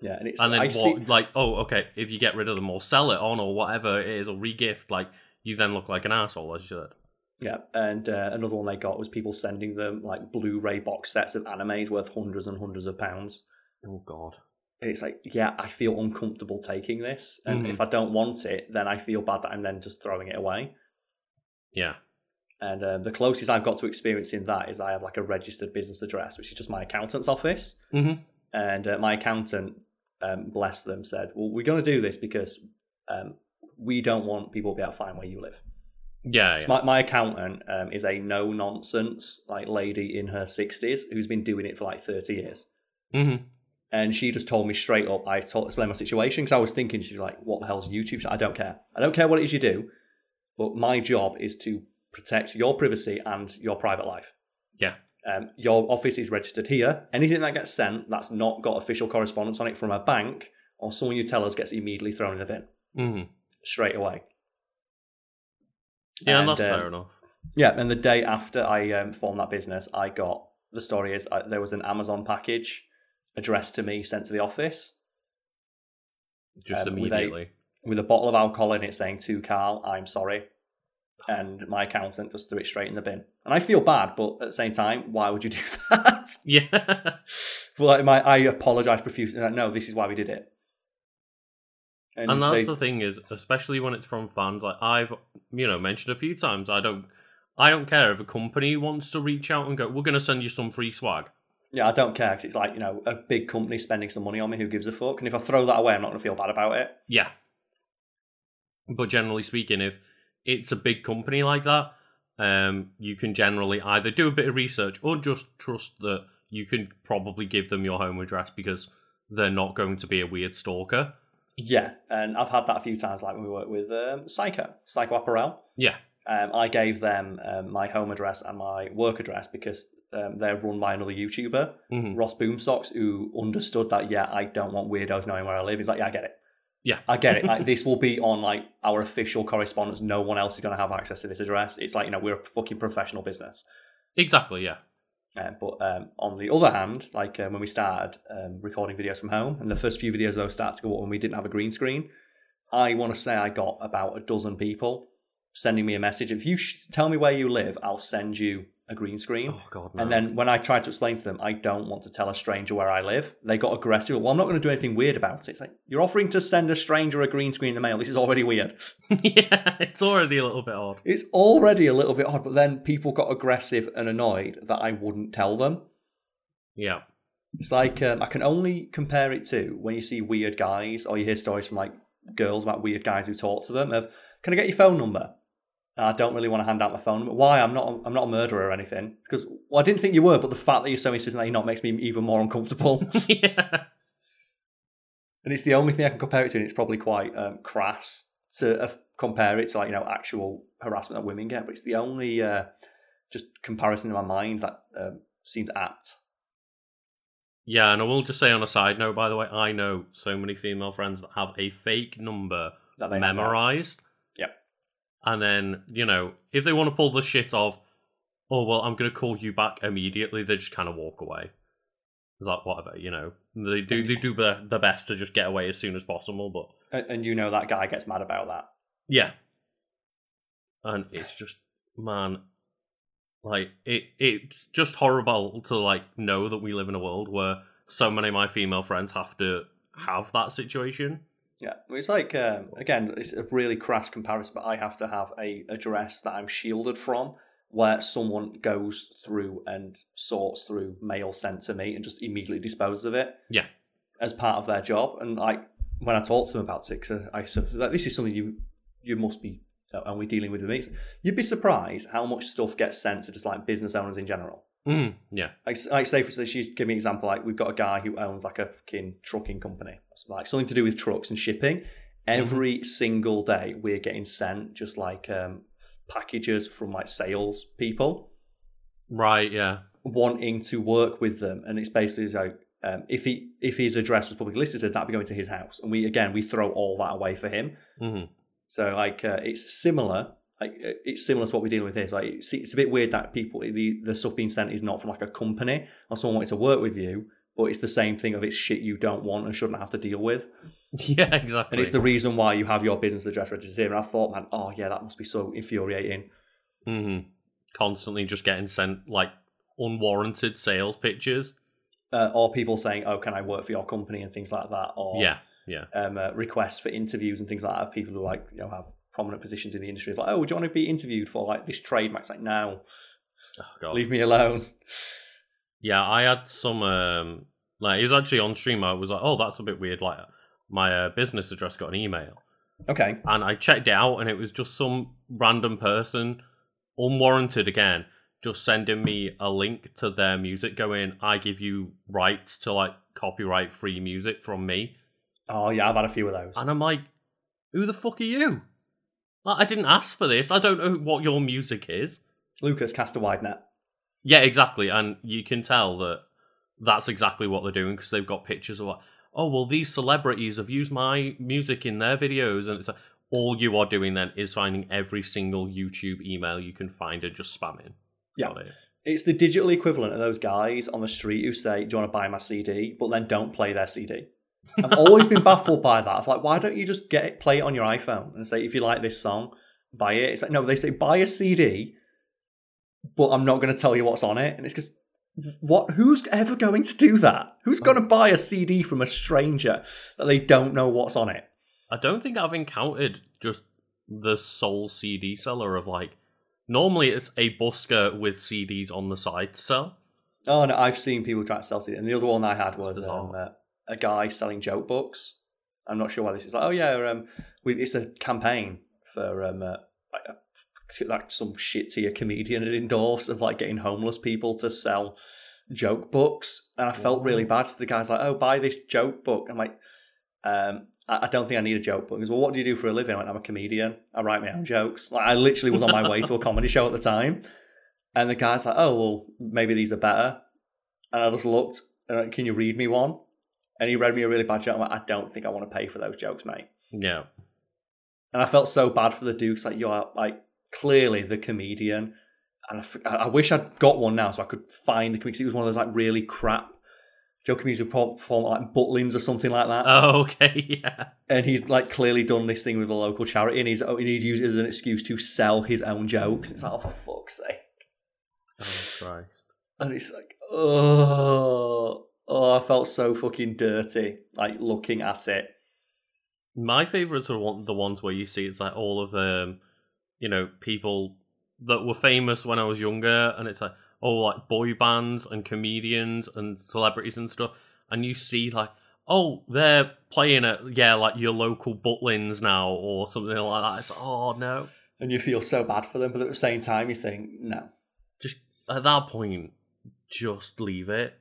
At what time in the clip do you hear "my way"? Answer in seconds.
425.90-426.20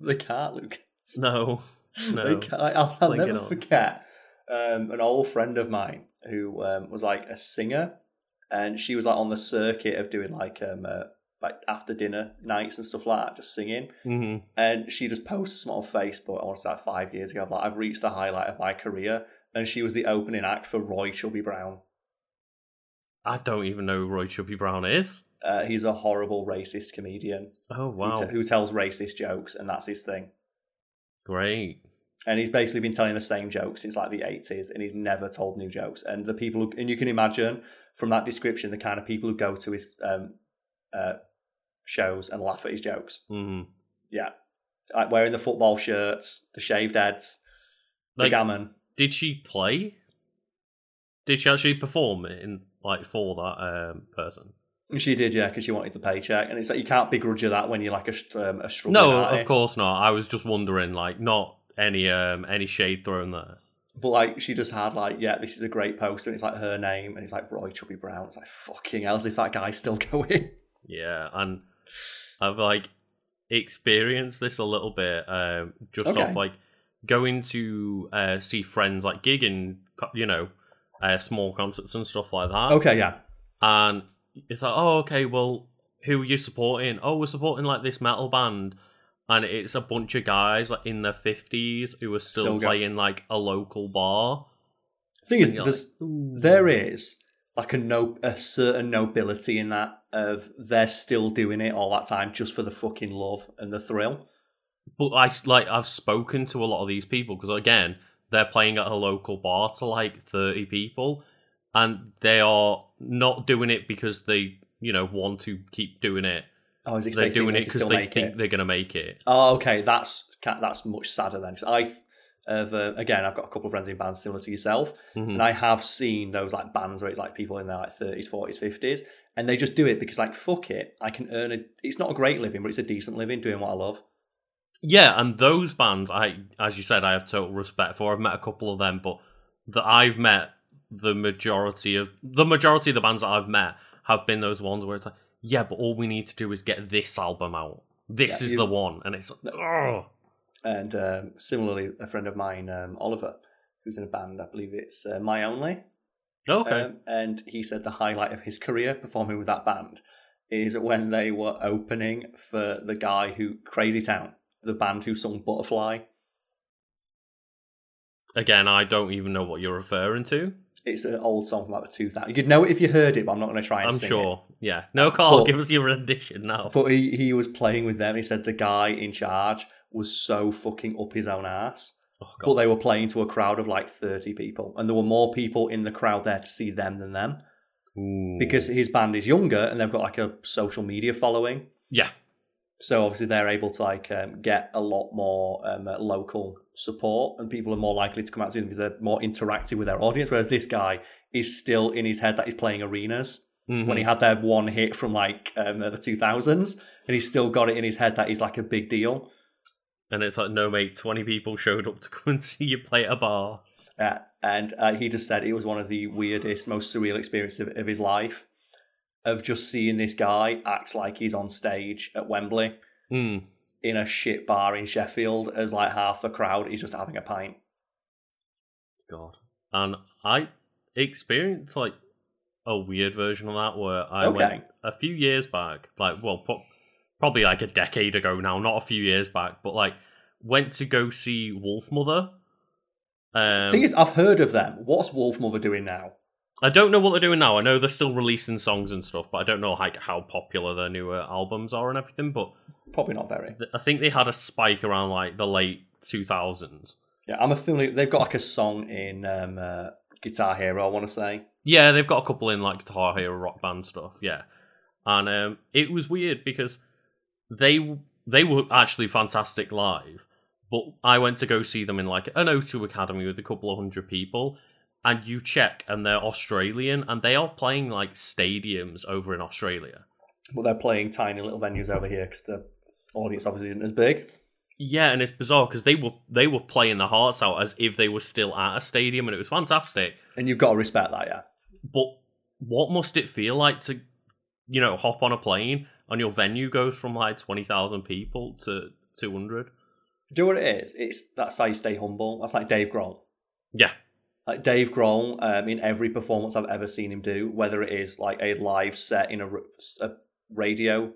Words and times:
They 0.00 0.14
can't, 0.16 0.54
Luke. 0.54 0.80
No, 1.16 1.62
They 1.96 2.12
no. 2.14 2.38
can't. 2.38 2.62
I'll, 2.62 2.96
I'll 3.00 3.10
never 3.14 3.38
on. 3.40 3.48
forget 3.48 4.06
um, 4.50 4.90
an 4.90 5.00
old 5.00 5.28
friend 5.28 5.58
of 5.58 5.68
mine 5.70 6.04
who 6.28 6.62
um, 6.64 6.90
was 6.90 7.02
like 7.02 7.26
a 7.28 7.36
singer, 7.36 7.94
and 8.50 8.78
she 8.78 8.94
was 8.96 9.06
like 9.06 9.16
on 9.16 9.28
the 9.30 9.36
circuit 9.36 9.98
of 9.98 10.10
doing 10.10 10.32
like 10.32 10.62
um, 10.62 10.86
uh, 10.86 11.04
like 11.42 11.56
after 11.66 11.94
dinner 11.94 12.32
nights 12.42 12.76
and 12.78 12.86
stuff 12.86 13.06
like 13.06 13.26
that, 13.26 13.36
just 13.36 13.54
singing. 13.54 13.88
hmm 14.02 14.36
And 14.56 14.90
she 14.92 15.08
just 15.08 15.24
posted 15.24 15.58
some 15.58 15.72
on 15.72 15.82
Facebook. 15.82 16.40
I 16.42 16.44
want 16.44 16.56
to 16.56 16.62
say 16.62 16.68
like 16.70 16.84
five 16.84 17.14
years 17.14 17.30
ago. 17.32 17.42
of, 17.42 17.50
Like 17.50 17.64
I've 17.64 17.76
reached 17.78 18.02
the 18.02 18.10
highlight 18.10 18.48
of 18.48 18.58
my 18.58 18.72
career, 18.72 19.26
and 19.54 19.66
she 19.66 19.82
was 19.82 19.94
the 19.94 20.06
opening 20.06 20.44
act 20.44 20.66
for 20.66 20.78
Roy 20.78 21.10
Chubby 21.10 21.40
Brown. 21.40 21.78
I 23.24 23.38
don't 23.38 23.66
even 23.66 23.86
know 23.86 23.98
who 24.00 24.06
Roy 24.08 24.26
Chubby 24.26 24.54
Brown 24.54 24.84
is. 24.84 25.22
Uh, 25.44 25.64
he's 25.64 25.84
a 25.84 25.92
horrible 25.92 26.44
racist 26.46 26.92
comedian 26.92 27.52
Oh 27.70 27.90
who, 27.90 27.96
wow, 27.96 28.14
who 28.30 28.42
tells 28.42 28.72
racist 28.72 29.16
jokes, 29.16 29.54
and 29.54 29.68
that's 29.68 29.86
his 29.86 30.02
thing. 30.02 30.30
great. 31.24 31.80
And 32.26 32.38
he's 32.38 32.50
basically 32.50 32.80
been 32.80 32.92
telling 32.92 33.14
the 33.14 33.20
same 33.20 33.48
jokes 33.48 33.80
since 33.80 33.96
like 33.96 34.10
the 34.10 34.22
eighties, 34.22 34.68
and 34.68 34.82
he's 34.82 34.92
never 34.92 35.26
told 35.28 35.56
new 35.56 35.70
jokes. 35.70 36.02
And 36.02 36.26
the 36.26 36.34
people, 36.34 36.60
who, 36.60 36.72
and 36.76 36.90
you 36.90 36.96
can 36.98 37.08
imagine 37.08 37.62
from 37.94 38.10
that 38.10 38.26
description, 38.26 38.70
the 38.70 38.76
kind 38.76 39.00
of 39.00 39.06
people 39.06 39.30
who 39.30 39.36
go 39.36 39.56
to 39.56 39.72
his 39.72 39.94
um, 40.04 40.34
uh, 40.92 41.14
shows 41.86 42.28
and 42.28 42.42
laugh 42.42 42.66
at 42.66 42.72
his 42.72 42.82
jokes. 42.82 43.20
hmm 43.28 43.62
Yeah, 44.10 44.30
like 44.94 45.10
wearing 45.10 45.32
the 45.32 45.38
football 45.38 45.78
shirts, 45.78 46.46
the 46.54 46.60
shaved 46.60 46.94
heads, 46.94 47.40
the 48.16 48.24
Like- 48.24 48.32
gammon. 48.32 48.74
Did 48.98 49.14
she 49.14 49.36
play? 49.46 49.96
Did 51.24 51.40
she 51.40 51.48
actually 51.48 51.74
perform 51.74 52.26
in 52.26 52.62
like 52.84 53.06
for 53.06 53.34
that 53.36 53.92
um, 53.92 54.02
person? 54.14 54.52
She 54.98 55.14
did, 55.14 55.34
yeah, 55.34 55.48
because 55.48 55.64
she 55.64 55.70
wanted 55.72 55.92
the 55.92 55.98
paycheck, 56.00 56.48
and 56.50 56.58
it's 56.58 56.68
like 56.70 56.78
you 56.78 56.84
can't 56.84 57.10
begrudge 57.10 57.42
her 57.42 57.48
that 57.50 57.68
when 57.68 57.80
you're 57.82 57.92
like 57.92 58.08
a 58.08 58.50
um, 58.50 58.60
a 58.60 58.68
struggling 58.68 58.94
No, 58.94 59.18
artist. 59.24 59.40
of 59.42 59.46
course 59.46 59.76
not. 59.76 60.00
I 60.02 60.10
was 60.10 60.26
just 60.26 60.44
wondering, 60.44 60.92
like, 60.94 61.20
not 61.20 61.56
any 61.78 62.08
um 62.10 62.44
any 62.48 62.66
shade 62.66 63.04
thrown 63.04 63.30
there. 63.30 63.58
But 64.00 64.08
like 64.10 64.40
she 64.40 64.54
just 64.54 64.72
had 64.72 64.94
like, 64.94 65.16
yeah, 65.20 65.38
this 65.38 65.56
is 65.56 65.62
a 65.62 65.68
great 65.68 65.98
poster, 65.98 66.30
and 66.30 66.34
it's 66.34 66.42
like 66.42 66.56
her 66.56 66.78
name, 66.78 67.16
and 67.16 67.24
it's 67.24 67.32
like 67.32 67.50
Roy 67.52 67.70
Chubby 67.70 67.94
Brown. 67.96 68.26
It's 68.26 68.36
like 68.36 68.46
fucking 68.46 69.02
hell, 69.02 69.16
if 69.24 69.36
that 69.36 69.52
guy's 69.52 69.78
still 69.78 69.96
going. 70.10 70.50
Yeah, 70.86 71.28
and 71.32 71.60
I've 72.40 72.58
like 72.58 72.88
experienced 73.50 74.40
this 74.40 74.58
a 74.58 74.64
little 74.64 74.90
bit, 74.90 75.24
um, 75.28 75.72
just 75.92 76.08
Okay. 76.08 76.20
off 76.22 76.36
like 76.36 76.52
going 77.06 77.42
to 77.42 78.08
uh, 78.12 78.40
see 78.40 78.62
friends 78.62 79.04
like 79.04 79.22
gigging, 79.22 79.76
you 80.14 80.26
know, 80.26 80.48
uh, 81.02 81.18
small 81.18 81.52
concerts 81.54 81.94
and 81.94 82.06
stuff 82.06 82.32
like 82.32 82.50
that. 82.50 82.72
okay, 82.72 82.98
yeah, 82.98 83.18
and 83.62 84.02
it's 84.48 84.62
like, 84.62 84.72
oh, 84.74 84.98
okay, 84.98 85.24
well, 85.26 85.68
who 86.04 86.22
are 86.22 86.24
you 86.24 86.38
supporting? 86.38 86.98
Oh, 87.02 87.16
we're 87.18 87.26
supporting 87.26 87.64
like 87.64 87.82
this 87.82 88.00
metal 88.00 88.28
band, 88.28 88.74
and 89.28 89.44
it's 89.44 89.74
a 89.74 89.80
bunch 89.80 90.14
of 90.14 90.24
guys 90.24 90.70
like 90.70 90.84
in 90.86 91.02
their 91.02 91.14
fifties 91.14 91.94
who 92.00 92.14
are 92.14 92.20
still, 92.20 92.44
Still 92.44 92.60
playing 92.60 92.96
like 92.96 93.24
a 93.30 93.38
local 93.38 93.88
bar. 93.88 94.46
thing 95.26 95.40
is, 95.40 95.50
And 95.50 95.64
there's 95.64 95.90
like, 96.00 96.42
there 96.42 96.68
is 96.68 97.16
like 97.56 97.72
a 97.72 97.78
no 97.78 98.16
a 98.22 98.36
certain 98.36 98.90
nobility 98.90 99.58
in 99.58 99.68
that 99.70 100.02
of 100.12 100.50
they're 100.58 100.86
still 100.86 101.30
doing 101.30 101.60
it 101.60 101.74
all 101.74 101.90
that 101.90 102.06
time 102.06 102.32
just 102.32 102.54
for 102.54 102.62
the 102.62 102.70
fucking 102.70 103.10
love 103.10 103.48
and 103.58 103.72
the 103.72 103.78
thrill. 103.80 104.28
But 104.98 105.10
I 105.10 105.30
like 105.46 105.68
I've 105.68 105.86
spoken 105.86 106.46
to 106.46 106.64
a 106.64 106.66
lot 106.66 106.82
of 106.82 106.88
these 106.88 107.04
people 107.04 107.36
because 107.36 107.56
again, 107.56 107.96
they're 108.30 108.44
playing 108.46 108.78
at 108.78 108.86
a 108.86 108.94
local 108.94 109.36
bar 109.36 109.72
to 109.78 109.84
like 109.84 110.24
thirty 110.28 110.64
people, 110.64 111.22
and 111.74 112.12
they 112.20 112.40
are 112.40 112.84
not 112.98 113.46
doing 113.46 113.70
it 113.70 113.86
because 113.88 114.22
they 114.22 114.58
you 114.80 114.92
know 114.92 115.04
want 115.04 115.40
to 115.40 115.58
keep 115.72 116.00
doing 116.00 116.24
it. 116.24 116.44
Oh, 116.86 116.96
is 116.96 117.06
it 117.06 117.14
They're 117.14 117.28
they 117.28 117.34
doing 117.34 117.52
they 117.54 117.60
it 117.60 117.64
because 117.66 117.82
still 117.82 117.88
they 117.90 118.06
think 118.06 118.32
it? 118.32 118.38
they're 118.38 118.48
gonna 118.48 118.64
make 118.64 118.94
it. 118.94 119.22
Oh, 119.26 119.54
okay, 119.56 119.82
that's 119.82 120.24
that's 120.42 120.84
much 120.84 121.08
sadder 121.08 121.40
then. 121.40 121.54
'Cause 121.54 121.64
I 121.64 121.86
have 122.50 122.72
uh, 122.74 122.94
again, 122.96 123.24
I've 123.24 123.34
got 123.34 123.44
a 123.44 123.48
couple 123.48 123.66
of 123.66 123.70
friends 123.70 123.86
in 123.86 123.96
bands 123.96 124.22
similar 124.22 124.40
to 124.40 124.50
yourself, 124.50 124.92
Mhm. 125.14 125.28
and 125.34 125.42
I 125.42 125.52
have 125.52 125.84
seen 125.84 126.30
those 126.32 126.52
like 126.52 126.72
bands 126.72 127.02
where 127.02 127.10
it's 127.10 127.18
like 127.18 127.34
people 127.34 127.58
in 127.58 127.66
their 127.66 127.76
like 127.76 127.90
thirties, 127.92 128.26
forties, 128.26 128.58
fifties, 128.58 129.04
and 129.36 129.46
they 129.48 129.56
just 129.56 129.74
do 129.76 129.86
it 129.86 130.00
because 130.00 130.18
like 130.18 130.34
fuck 130.34 130.70
it, 130.70 130.96
I 131.00 131.10
can 131.10 131.28
earn 131.32 131.52
a. 131.52 131.58
It's 131.82 131.98
not 131.98 132.10
a 132.10 132.14
great 132.14 132.40
living, 132.40 132.62
but 132.62 132.68
it's 132.70 132.78
a 132.78 132.82
decent 132.82 133.16
living 133.18 133.40
doing 133.42 133.60
what 133.60 133.70
I 133.70 133.74
love. 133.74 134.02
Yeah, 134.82 135.20
and 135.20 135.36
those 135.38 135.74
bands, 135.74 136.10
I 136.10 136.38
as 136.58 136.78
you 136.78 136.82
said, 136.82 137.04
I 137.04 137.12
have 137.12 137.28
total 137.28 137.52
respect 137.52 137.96
for. 137.96 138.14
I've 138.14 138.20
met 138.20 138.34
a 138.34 138.38
couple 138.38 138.72
of 138.72 138.78
them, 138.78 139.00
but 139.04 139.18
that 139.68 139.84
I've 139.86 140.16
met 140.18 140.48
the 140.90 141.14
majority 141.14 141.96
of 141.96 142.08
the 142.22 142.44
majority 142.44 142.90
of 142.90 142.94
the 142.94 143.00
bands 143.00 143.22
that 143.22 143.28
I've 143.28 143.48
met 143.48 143.74
have 144.04 144.26
been 144.26 144.40
those 144.40 144.60
ones 144.60 144.84
where 144.84 144.96
it's 144.96 145.06
like, 145.06 145.14
yeah, 145.40 145.62
but 145.62 145.76
all 145.76 145.94
we 145.96 146.06
need 146.06 146.26
to 146.28 146.36
do 146.36 146.50
is 146.52 146.62
get 146.62 146.90
this 146.90 147.18
album 147.18 147.54
out. 147.54 147.82
This 148.08 148.40
Yeah, 148.40 148.46
is 148.46 148.52
you- 148.52 148.58
the 148.58 148.66
one, 148.66 149.00
and 149.04 149.14
it's 149.14 149.30
like, 149.30 149.54
oh, 149.54 150.06
And 150.64 150.94
um, 150.94 151.30
similarly, 151.38 151.90
a 152.00 152.06
friend 152.06 152.26
of 152.26 152.36
mine, 152.36 152.68
um, 152.68 152.96
Oliver, 153.00 153.36
who's 153.84 153.96
in 153.96 154.04
a 154.04 154.06
band, 154.08 154.42
I 154.42 154.46
believe 154.46 154.74
it's 154.74 155.06
uh, 155.06 155.18
My 155.20 155.44
Only, 155.44 155.84
okay, 156.48 156.82
Um, 156.82 156.96
and 157.06 157.42
he 157.46 157.62
said 157.62 157.82
the 157.84 157.90
highlight 157.92 158.32
of 158.32 158.42
his 158.42 158.58
career 158.58 158.94
performing 158.94 159.38
with 159.38 159.46
that 159.46 159.64
band 159.64 160.00
is 160.50 160.76
when 160.76 161.10
they 161.10 161.30
were 161.30 161.56
opening 161.62 162.24
for 162.36 162.80
the 162.84 162.94
guy 162.96 163.32
who 163.32 163.54
Crazy 163.64 164.00
Town, 164.02 164.34
the 164.62 164.74
band 164.74 165.04
who 165.04 165.14
sung 165.14 165.38
Butterfly. 165.46 165.98
Again, 168.36 168.68
I 168.68 168.84
don't 168.84 169.12
even 169.12 169.32
know 169.32 169.42
what 169.44 169.60
you're 169.60 169.74
referring 169.74 170.24
to. 170.24 170.52
It's 170.84 171.04
an 171.04 171.16
old 171.20 171.46
song 171.46 171.64
from 171.64 171.72
like 171.72 171.82
the 171.84 172.04
2000s. 172.04 172.28
You 172.28 172.34
could 172.34 172.48
know 172.48 172.64
it 172.64 172.70
if 172.70 172.80
you 172.80 172.88
heard 172.88 173.16
it, 173.16 173.26
but 173.26 173.32
I'm 173.32 173.40
not 173.40 173.50
going 173.50 173.60
to 173.60 173.66
try 173.66 173.82
and 173.82 173.92
say 173.92 173.96
it. 173.96 173.96
I'm 173.96 174.00
sing 174.00 174.08
sure. 174.08 174.44
Yeah. 174.60 174.84
No, 174.94 175.10
Carl, 175.10 175.38
But- 175.38 175.46
give 175.46 175.58
us 175.58 175.70
your 175.70 175.84
rendition 175.84 176.46
now. 176.46 176.70
But 176.72 176.86
he, 176.86 177.16
he 177.16 177.32
was 177.32 177.48
playing 177.48 177.84
with 177.84 177.98
them. 177.98 178.16
He 178.16 178.22
said 178.22 178.44
the 178.44 178.52
guy 178.52 178.88
in 178.88 179.12
charge 179.12 179.66
was 179.90 180.16
so 180.16 180.50
fucking 180.52 180.96
up 180.98 181.12
his 181.12 181.26
own 181.28 181.44
ass. 181.44 181.94
Oh, 182.22 182.26
But 182.44 182.54
they 182.54 182.66
were 182.66 182.76
playing 182.76 183.08
to 183.08 183.22
a 183.22 183.26
crowd 183.26 183.58
of 183.58 183.66
like 183.66 183.88
30 183.88 184.32
people. 184.34 184.74
And 184.76 184.88
there 184.88 184.94
were 184.96 185.02
more 185.02 185.32
people 185.32 185.68
in 185.68 185.82
the 185.82 185.90
crowd 185.90 186.24
there 186.24 186.38
to 186.38 186.46
see 186.46 186.70
them 186.70 186.98
than 186.98 187.12
them. 187.12 187.38
Ooh. 187.98 188.36
Because 188.38 188.68
his 188.68 188.88
band 188.88 189.16
is 189.16 189.26
younger 189.26 189.58
and 189.58 189.80
they've 189.80 189.90
got 189.90 190.02
like 190.02 190.18
a 190.18 190.34
social 190.42 190.82
media 190.82 191.12
following. 191.12 191.66
Yeah. 191.90 192.10
So 192.80 193.04
obviously 193.04 193.26
they're 193.26 193.48
able 193.48 193.68
to 193.70 193.82
like 193.82 194.10
um, 194.10 194.40
get 194.40 194.70
a 194.72 194.80
lot 194.80 195.10
more 195.12 195.60
um, 195.68 195.86
local 195.98 196.56
support, 196.84 197.38
and 197.40 197.50
people 197.50 197.72
are 197.72 197.76
more 197.76 197.94
likely 197.94 198.22
to 198.22 198.32
come 198.32 198.42
out 198.42 198.46
to 198.48 198.52
see 198.52 198.58
them 198.60 198.66
because 198.66 198.78
they're 198.78 198.96
more 199.00 199.20
interactive 199.20 199.76
with 199.78 199.86
their 199.86 200.02
audience. 200.02 200.30
Whereas 200.30 200.48
this 200.48 200.66
guy 200.66 201.00
is 201.32 201.58
still 201.58 201.90
in 201.90 202.04
his 202.04 202.20
head 202.20 202.36
that 202.36 202.46
he's 202.46 202.54
playing 202.54 202.82
arenas 202.82 203.40
Mhm. 203.68 203.86
when 203.86 203.96
he 203.98 204.02
had 204.02 204.18
their 204.20 204.36
one 204.36 204.66
hit 204.68 204.96
from 204.96 205.12
like 205.12 205.52
um, 205.56 205.78
the 205.80 205.96
two 205.98 206.16
thousands, 206.16 206.74
and 207.06 207.14
he's 207.14 207.28
still 207.28 207.50
got 207.50 207.68
it 207.70 207.76
in 207.76 207.84
his 207.84 207.96
head 207.98 208.16
that 208.16 208.28
he's 208.28 208.40
like 208.40 208.58
a 208.58 208.62
big 208.62 208.88
deal. 208.88 209.30
And 210.10 210.22
it's 210.24 210.36
like, 210.36 210.50
no, 210.50 210.68
mate, 210.68 210.96
20 210.96 211.22
people 211.22 211.56
showed 211.56 211.86
up 211.86 212.00
to 212.00 212.08
come 212.08 212.32
and 212.34 212.42
see 212.44 212.64
you 212.64 212.78
play 212.78 213.04
at 213.04 213.12
a 213.12 213.16
bar. 213.16 213.60
Uh, 213.98 214.18
and 214.42 214.72
uh, 214.78 214.94
he 214.94 215.08
just 215.08 215.28
said 215.28 215.44
it 215.44 215.52
was 215.52 215.64
one 215.66 215.78
of 215.78 215.88
the 215.88 216.06
weirdest, 216.08 216.66
most 216.66 216.92
surreal 216.94 217.16
experiences 217.16 217.60
of, 217.60 217.76
of 217.76 217.86
his 217.86 218.00
life 218.00 218.46
of 219.24 219.42
just 219.42 219.70
seeing 219.70 219.98
this 219.98 220.14
guy 220.14 220.62
act 220.64 220.94
like 220.94 221.18
he's 221.18 221.34
on 221.34 221.48
stage 221.50 222.10
at 222.14 222.28
Wembley 222.28 222.74
Mm. 223.12 223.42
In 223.82 223.96
a 223.96 224.04
shit 224.04 224.46
bar 224.46 224.76
in 224.76 224.84
Sheffield 224.84 225.50
as 225.54 225.72
like 225.72 225.92
half 225.92 226.20
the 226.20 226.28
crowd 226.30 226.70
is 226.70 226.80
just 226.80 226.94
having 226.94 227.16
a 227.16 227.22
pint. 227.22 227.56
God. 229.10 229.36
And 229.72 229.96
I 230.24 230.48
experienced 230.94 231.76
like 231.76 231.94
a 232.66 232.76
weird 232.76 233.14
version 233.14 233.48
of 233.48 233.54
that 233.54 233.78
where 233.80 234.12
I 234.12 234.26
Okay. 234.26 234.36
went 234.36 234.64
a 234.84 234.92
few 234.92 235.14
years 235.14 235.46
back, 235.46 235.88
like, 235.98 236.22
well, 236.22 236.38
pro- 236.38 236.62
probably 237.18 237.42
like 237.42 237.62
a 237.62 237.66
decade 237.66 238.14
ago 238.14 238.38
now, 238.40 238.58
not 238.58 238.76
a 238.82 238.86
few 238.86 239.02
years 239.02 239.28
back, 239.28 239.62
but 239.62 239.74
like 239.74 239.94
went 240.42 240.72
to 240.74 240.84
go 240.84 241.10
see 241.10 241.50
Wolfmother. 241.52 242.32
Um, 243.32 243.70
thing 243.70 243.82
is, 243.82 243.94
I've 243.94 244.10
heard 244.10 244.40
of 244.40 244.52
them. 244.52 244.78
What's 244.84 245.10
Wolfmother 245.10 245.60
doing 245.60 245.84
now? 245.84 246.12
I 246.62 246.68
don't 246.68 246.90
know 246.90 247.00
what 247.00 247.10
they're 247.10 247.20
doing 247.20 247.38
now. 247.38 247.58
I 247.58 247.62
know 247.62 247.78
they're 247.78 247.88
still 247.88 248.14
releasing 248.14 248.58
songs 248.58 248.92
and 248.92 249.04
stuff, 249.04 249.30
but 249.30 249.38
I 249.38 249.44
don't 249.44 249.60
know 249.60 249.72
like 249.72 249.96
how 249.96 250.20
popular 250.20 250.74
their 250.74 250.88
newer 250.88 251.20
albums 251.20 251.72
are 251.72 251.88
and 251.88 251.96
everything. 251.96 252.32
But 252.32 252.52
Probably 252.92 253.14
not 253.14 253.28
very. 253.28 253.56
I 253.72 253.78
think 253.78 254.00
they 254.00 254.10
had 254.10 254.28
a 254.28 254.32
spike 254.32 254.84
around 254.84 255.10
like 255.10 255.36
the 255.36 255.46
late 255.46 255.86
2000s. 256.04 256.96
Yeah, 257.26 257.36
I'm 257.40 257.52
a 257.52 257.56
feeling 257.56 257.94
they've 257.94 258.10
got 258.10 258.22
like 258.22 258.34
a 258.34 258.40
song 258.40 258.88
in 258.88 259.24
um, 259.24 259.58
uh, 259.58 259.90
Guitar 260.20 260.54
Hero. 260.54 260.84
I 260.84 260.90
want 260.90 261.06
to 261.06 261.12
say. 261.12 261.42
Yeah, 261.64 261.92
they've 261.92 262.06
got 262.06 262.22
a 262.22 262.26
couple 262.26 262.50
in 262.50 262.60
like 262.60 262.84
Guitar 262.84 263.16
Hero 263.16 263.36
rock 263.36 263.60
band 263.62 263.86
stuff. 263.86 264.12
Yeah, 264.20 264.42
and 265.06 265.28
um, 265.28 265.58
it 265.72 265.90
was 265.90 266.10
weird 266.10 266.44
because 266.44 266.78
they 267.50 267.96
they 268.26 268.44
were 268.44 268.64
actually 268.70 269.08
fantastic 269.08 269.70
live, 269.72 270.26
but 270.70 270.82
I 271.04 271.18
went 271.18 271.38
to 271.38 271.46
go 271.46 271.62
see 271.62 271.84
them 271.84 272.00
in 272.00 272.06
like 272.06 272.28
an 272.34 272.46
O2 272.46 272.84
Academy 272.84 273.26
with 273.26 273.38
a 273.38 273.42
couple 273.42 273.70
of 273.70 273.78
hundred 273.78 274.08
people, 274.08 274.56
and 275.04 275.24
you 275.24 275.40
check 275.40 275.84
and 275.88 276.04
they're 276.04 276.16
Australian 276.16 277.04
and 277.08 277.22
they 277.22 277.34
are 277.34 277.48
playing 277.48 277.88
like 277.88 278.14
stadiums 278.14 279.04
over 279.06 279.34
in 279.34 279.40
Australia. 279.40 280.04
But 280.54 280.62
they're 280.62 280.74
playing 280.74 281.10
tiny 281.10 281.40
little 281.40 281.60
venues 281.60 281.88
over 281.88 282.06
here 282.06 282.24
because 282.24 282.42
the 282.42 282.66
audience 283.14 283.46
obviously 283.46 283.70
isn't 283.70 283.82
as 283.82 283.92
big. 283.92 284.30
Yeah, 284.82 285.12
and 285.12 285.20
it's 285.20 285.32
bizarre 285.32 285.66
because 285.66 285.82
they 285.82 285.94
were 285.94 286.12
they 286.28 286.46
were 286.46 286.60
playing 286.60 286.98
their 286.98 287.06
hearts 287.06 287.42
out 287.42 287.60
as 287.60 287.74
if 287.76 287.98
they 287.98 288.08
were 288.08 288.20
still 288.20 288.56
at 288.56 288.78
a 288.78 288.80
stadium, 288.80 289.28
and 289.28 289.34
it 289.34 289.38
was 289.38 289.46
fantastic. 289.46 290.14
And 290.38 290.48
you've 290.48 290.56
got 290.56 290.70
to 290.70 290.76
respect 290.76 291.10
that, 291.10 291.26
yeah. 291.26 291.40
But 291.84 292.16
what 292.60 292.90
must 292.90 293.18
it 293.18 293.28
feel 293.28 293.56
like 293.56 293.82
to, 293.82 294.00
you 294.68 294.80
know, 294.80 294.96
hop 294.96 295.22
on 295.22 295.32
a 295.32 295.36
plane 295.36 295.86
and 296.08 296.18
your 296.18 296.32
venue 296.32 296.70
goes 296.70 296.96
from 296.96 297.14
like 297.14 297.36
twenty 297.36 297.62
thousand 297.62 298.02
people 298.02 298.56
to 298.62 298.88
two 299.18 299.32
hundred? 299.32 299.66
Do 300.32 300.42
you 300.42 300.44
know 300.44 300.54
what 300.54 300.62
it 300.64 300.82
is? 300.82 300.94
It's 300.96 301.28
that's 301.36 301.58
how 301.58 301.66
you 301.66 301.74
stay 301.74 301.96
humble. 301.96 302.40
That's 302.40 302.54
like 302.54 302.68
Dave 302.68 302.88
Grohl. 302.88 303.20
Yeah, 303.74 303.92
Like 304.50 304.62
Dave 304.64 304.90
Grohl, 304.92 305.38
um, 305.40 305.68
in 305.68 305.78
every 305.80 306.10
performance 306.10 306.56
I've 306.56 306.64
ever 306.76 306.86
seen 306.88 307.12
him 307.12 307.20
do, 307.20 307.48
whether 307.54 307.82
it 307.82 307.92
is 307.92 308.18
like 308.18 308.38
a 308.42 308.54
live 308.54 308.96
set 308.98 309.30
in 309.30 309.40
a 309.40 309.48
radio 310.52 311.12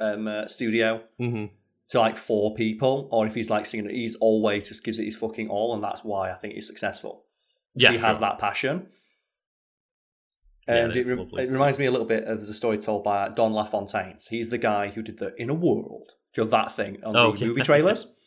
um, 0.00 0.28
uh, 0.28 0.46
studio 0.46 1.02
hmm 1.18 1.46
to 1.88 2.00
like 2.00 2.16
four 2.16 2.54
people, 2.54 3.08
or 3.12 3.26
if 3.26 3.34
he's 3.34 3.50
like 3.50 3.66
singing, 3.66 3.88
he's 3.90 4.14
always 4.16 4.68
just 4.68 4.82
gives 4.84 4.98
it 4.98 5.04
his 5.04 5.16
fucking 5.16 5.48
all, 5.48 5.74
and 5.74 5.82
that's 5.84 6.02
why 6.02 6.30
I 6.30 6.34
think 6.34 6.54
he's 6.54 6.66
successful. 6.66 7.24
yeah. 7.74 7.90
he 7.92 7.98
has 7.98 8.20
that 8.20 8.38
passion. 8.38 8.86
Yeah, 10.66 10.76
And 10.86 10.96
it, 10.96 11.06
re- 11.06 11.28
it 11.44 11.50
reminds 11.50 11.78
me 11.78 11.84
a 11.84 11.90
little 11.90 12.06
bit 12.06 12.24
of 12.24 12.38
there's 12.38 12.48
a 12.48 12.54
story 12.54 12.78
told 12.78 13.04
by 13.04 13.28
Don 13.28 13.52
LaFontaine. 13.52 14.16
He's 14.30 14.48
the 14.48 14.56
guy 14.58 14.88
who 14.88 15.02
did 15.02 15.18
the 15.18 15.34
In 15.40 15.50
a 15.50 15.54
World, 15.54 16.12
do 16.32 16.40
you 16.40 16.44
know 16.46 16.50
that 16.52 16.72
thing 16.74 17.04
on 17.04 17.14
Oh, 17.16 17.32
the 17.32 17.38
yeah. 17.40 17.46
movie 17.48 17.60
trailers. 17.62 18.14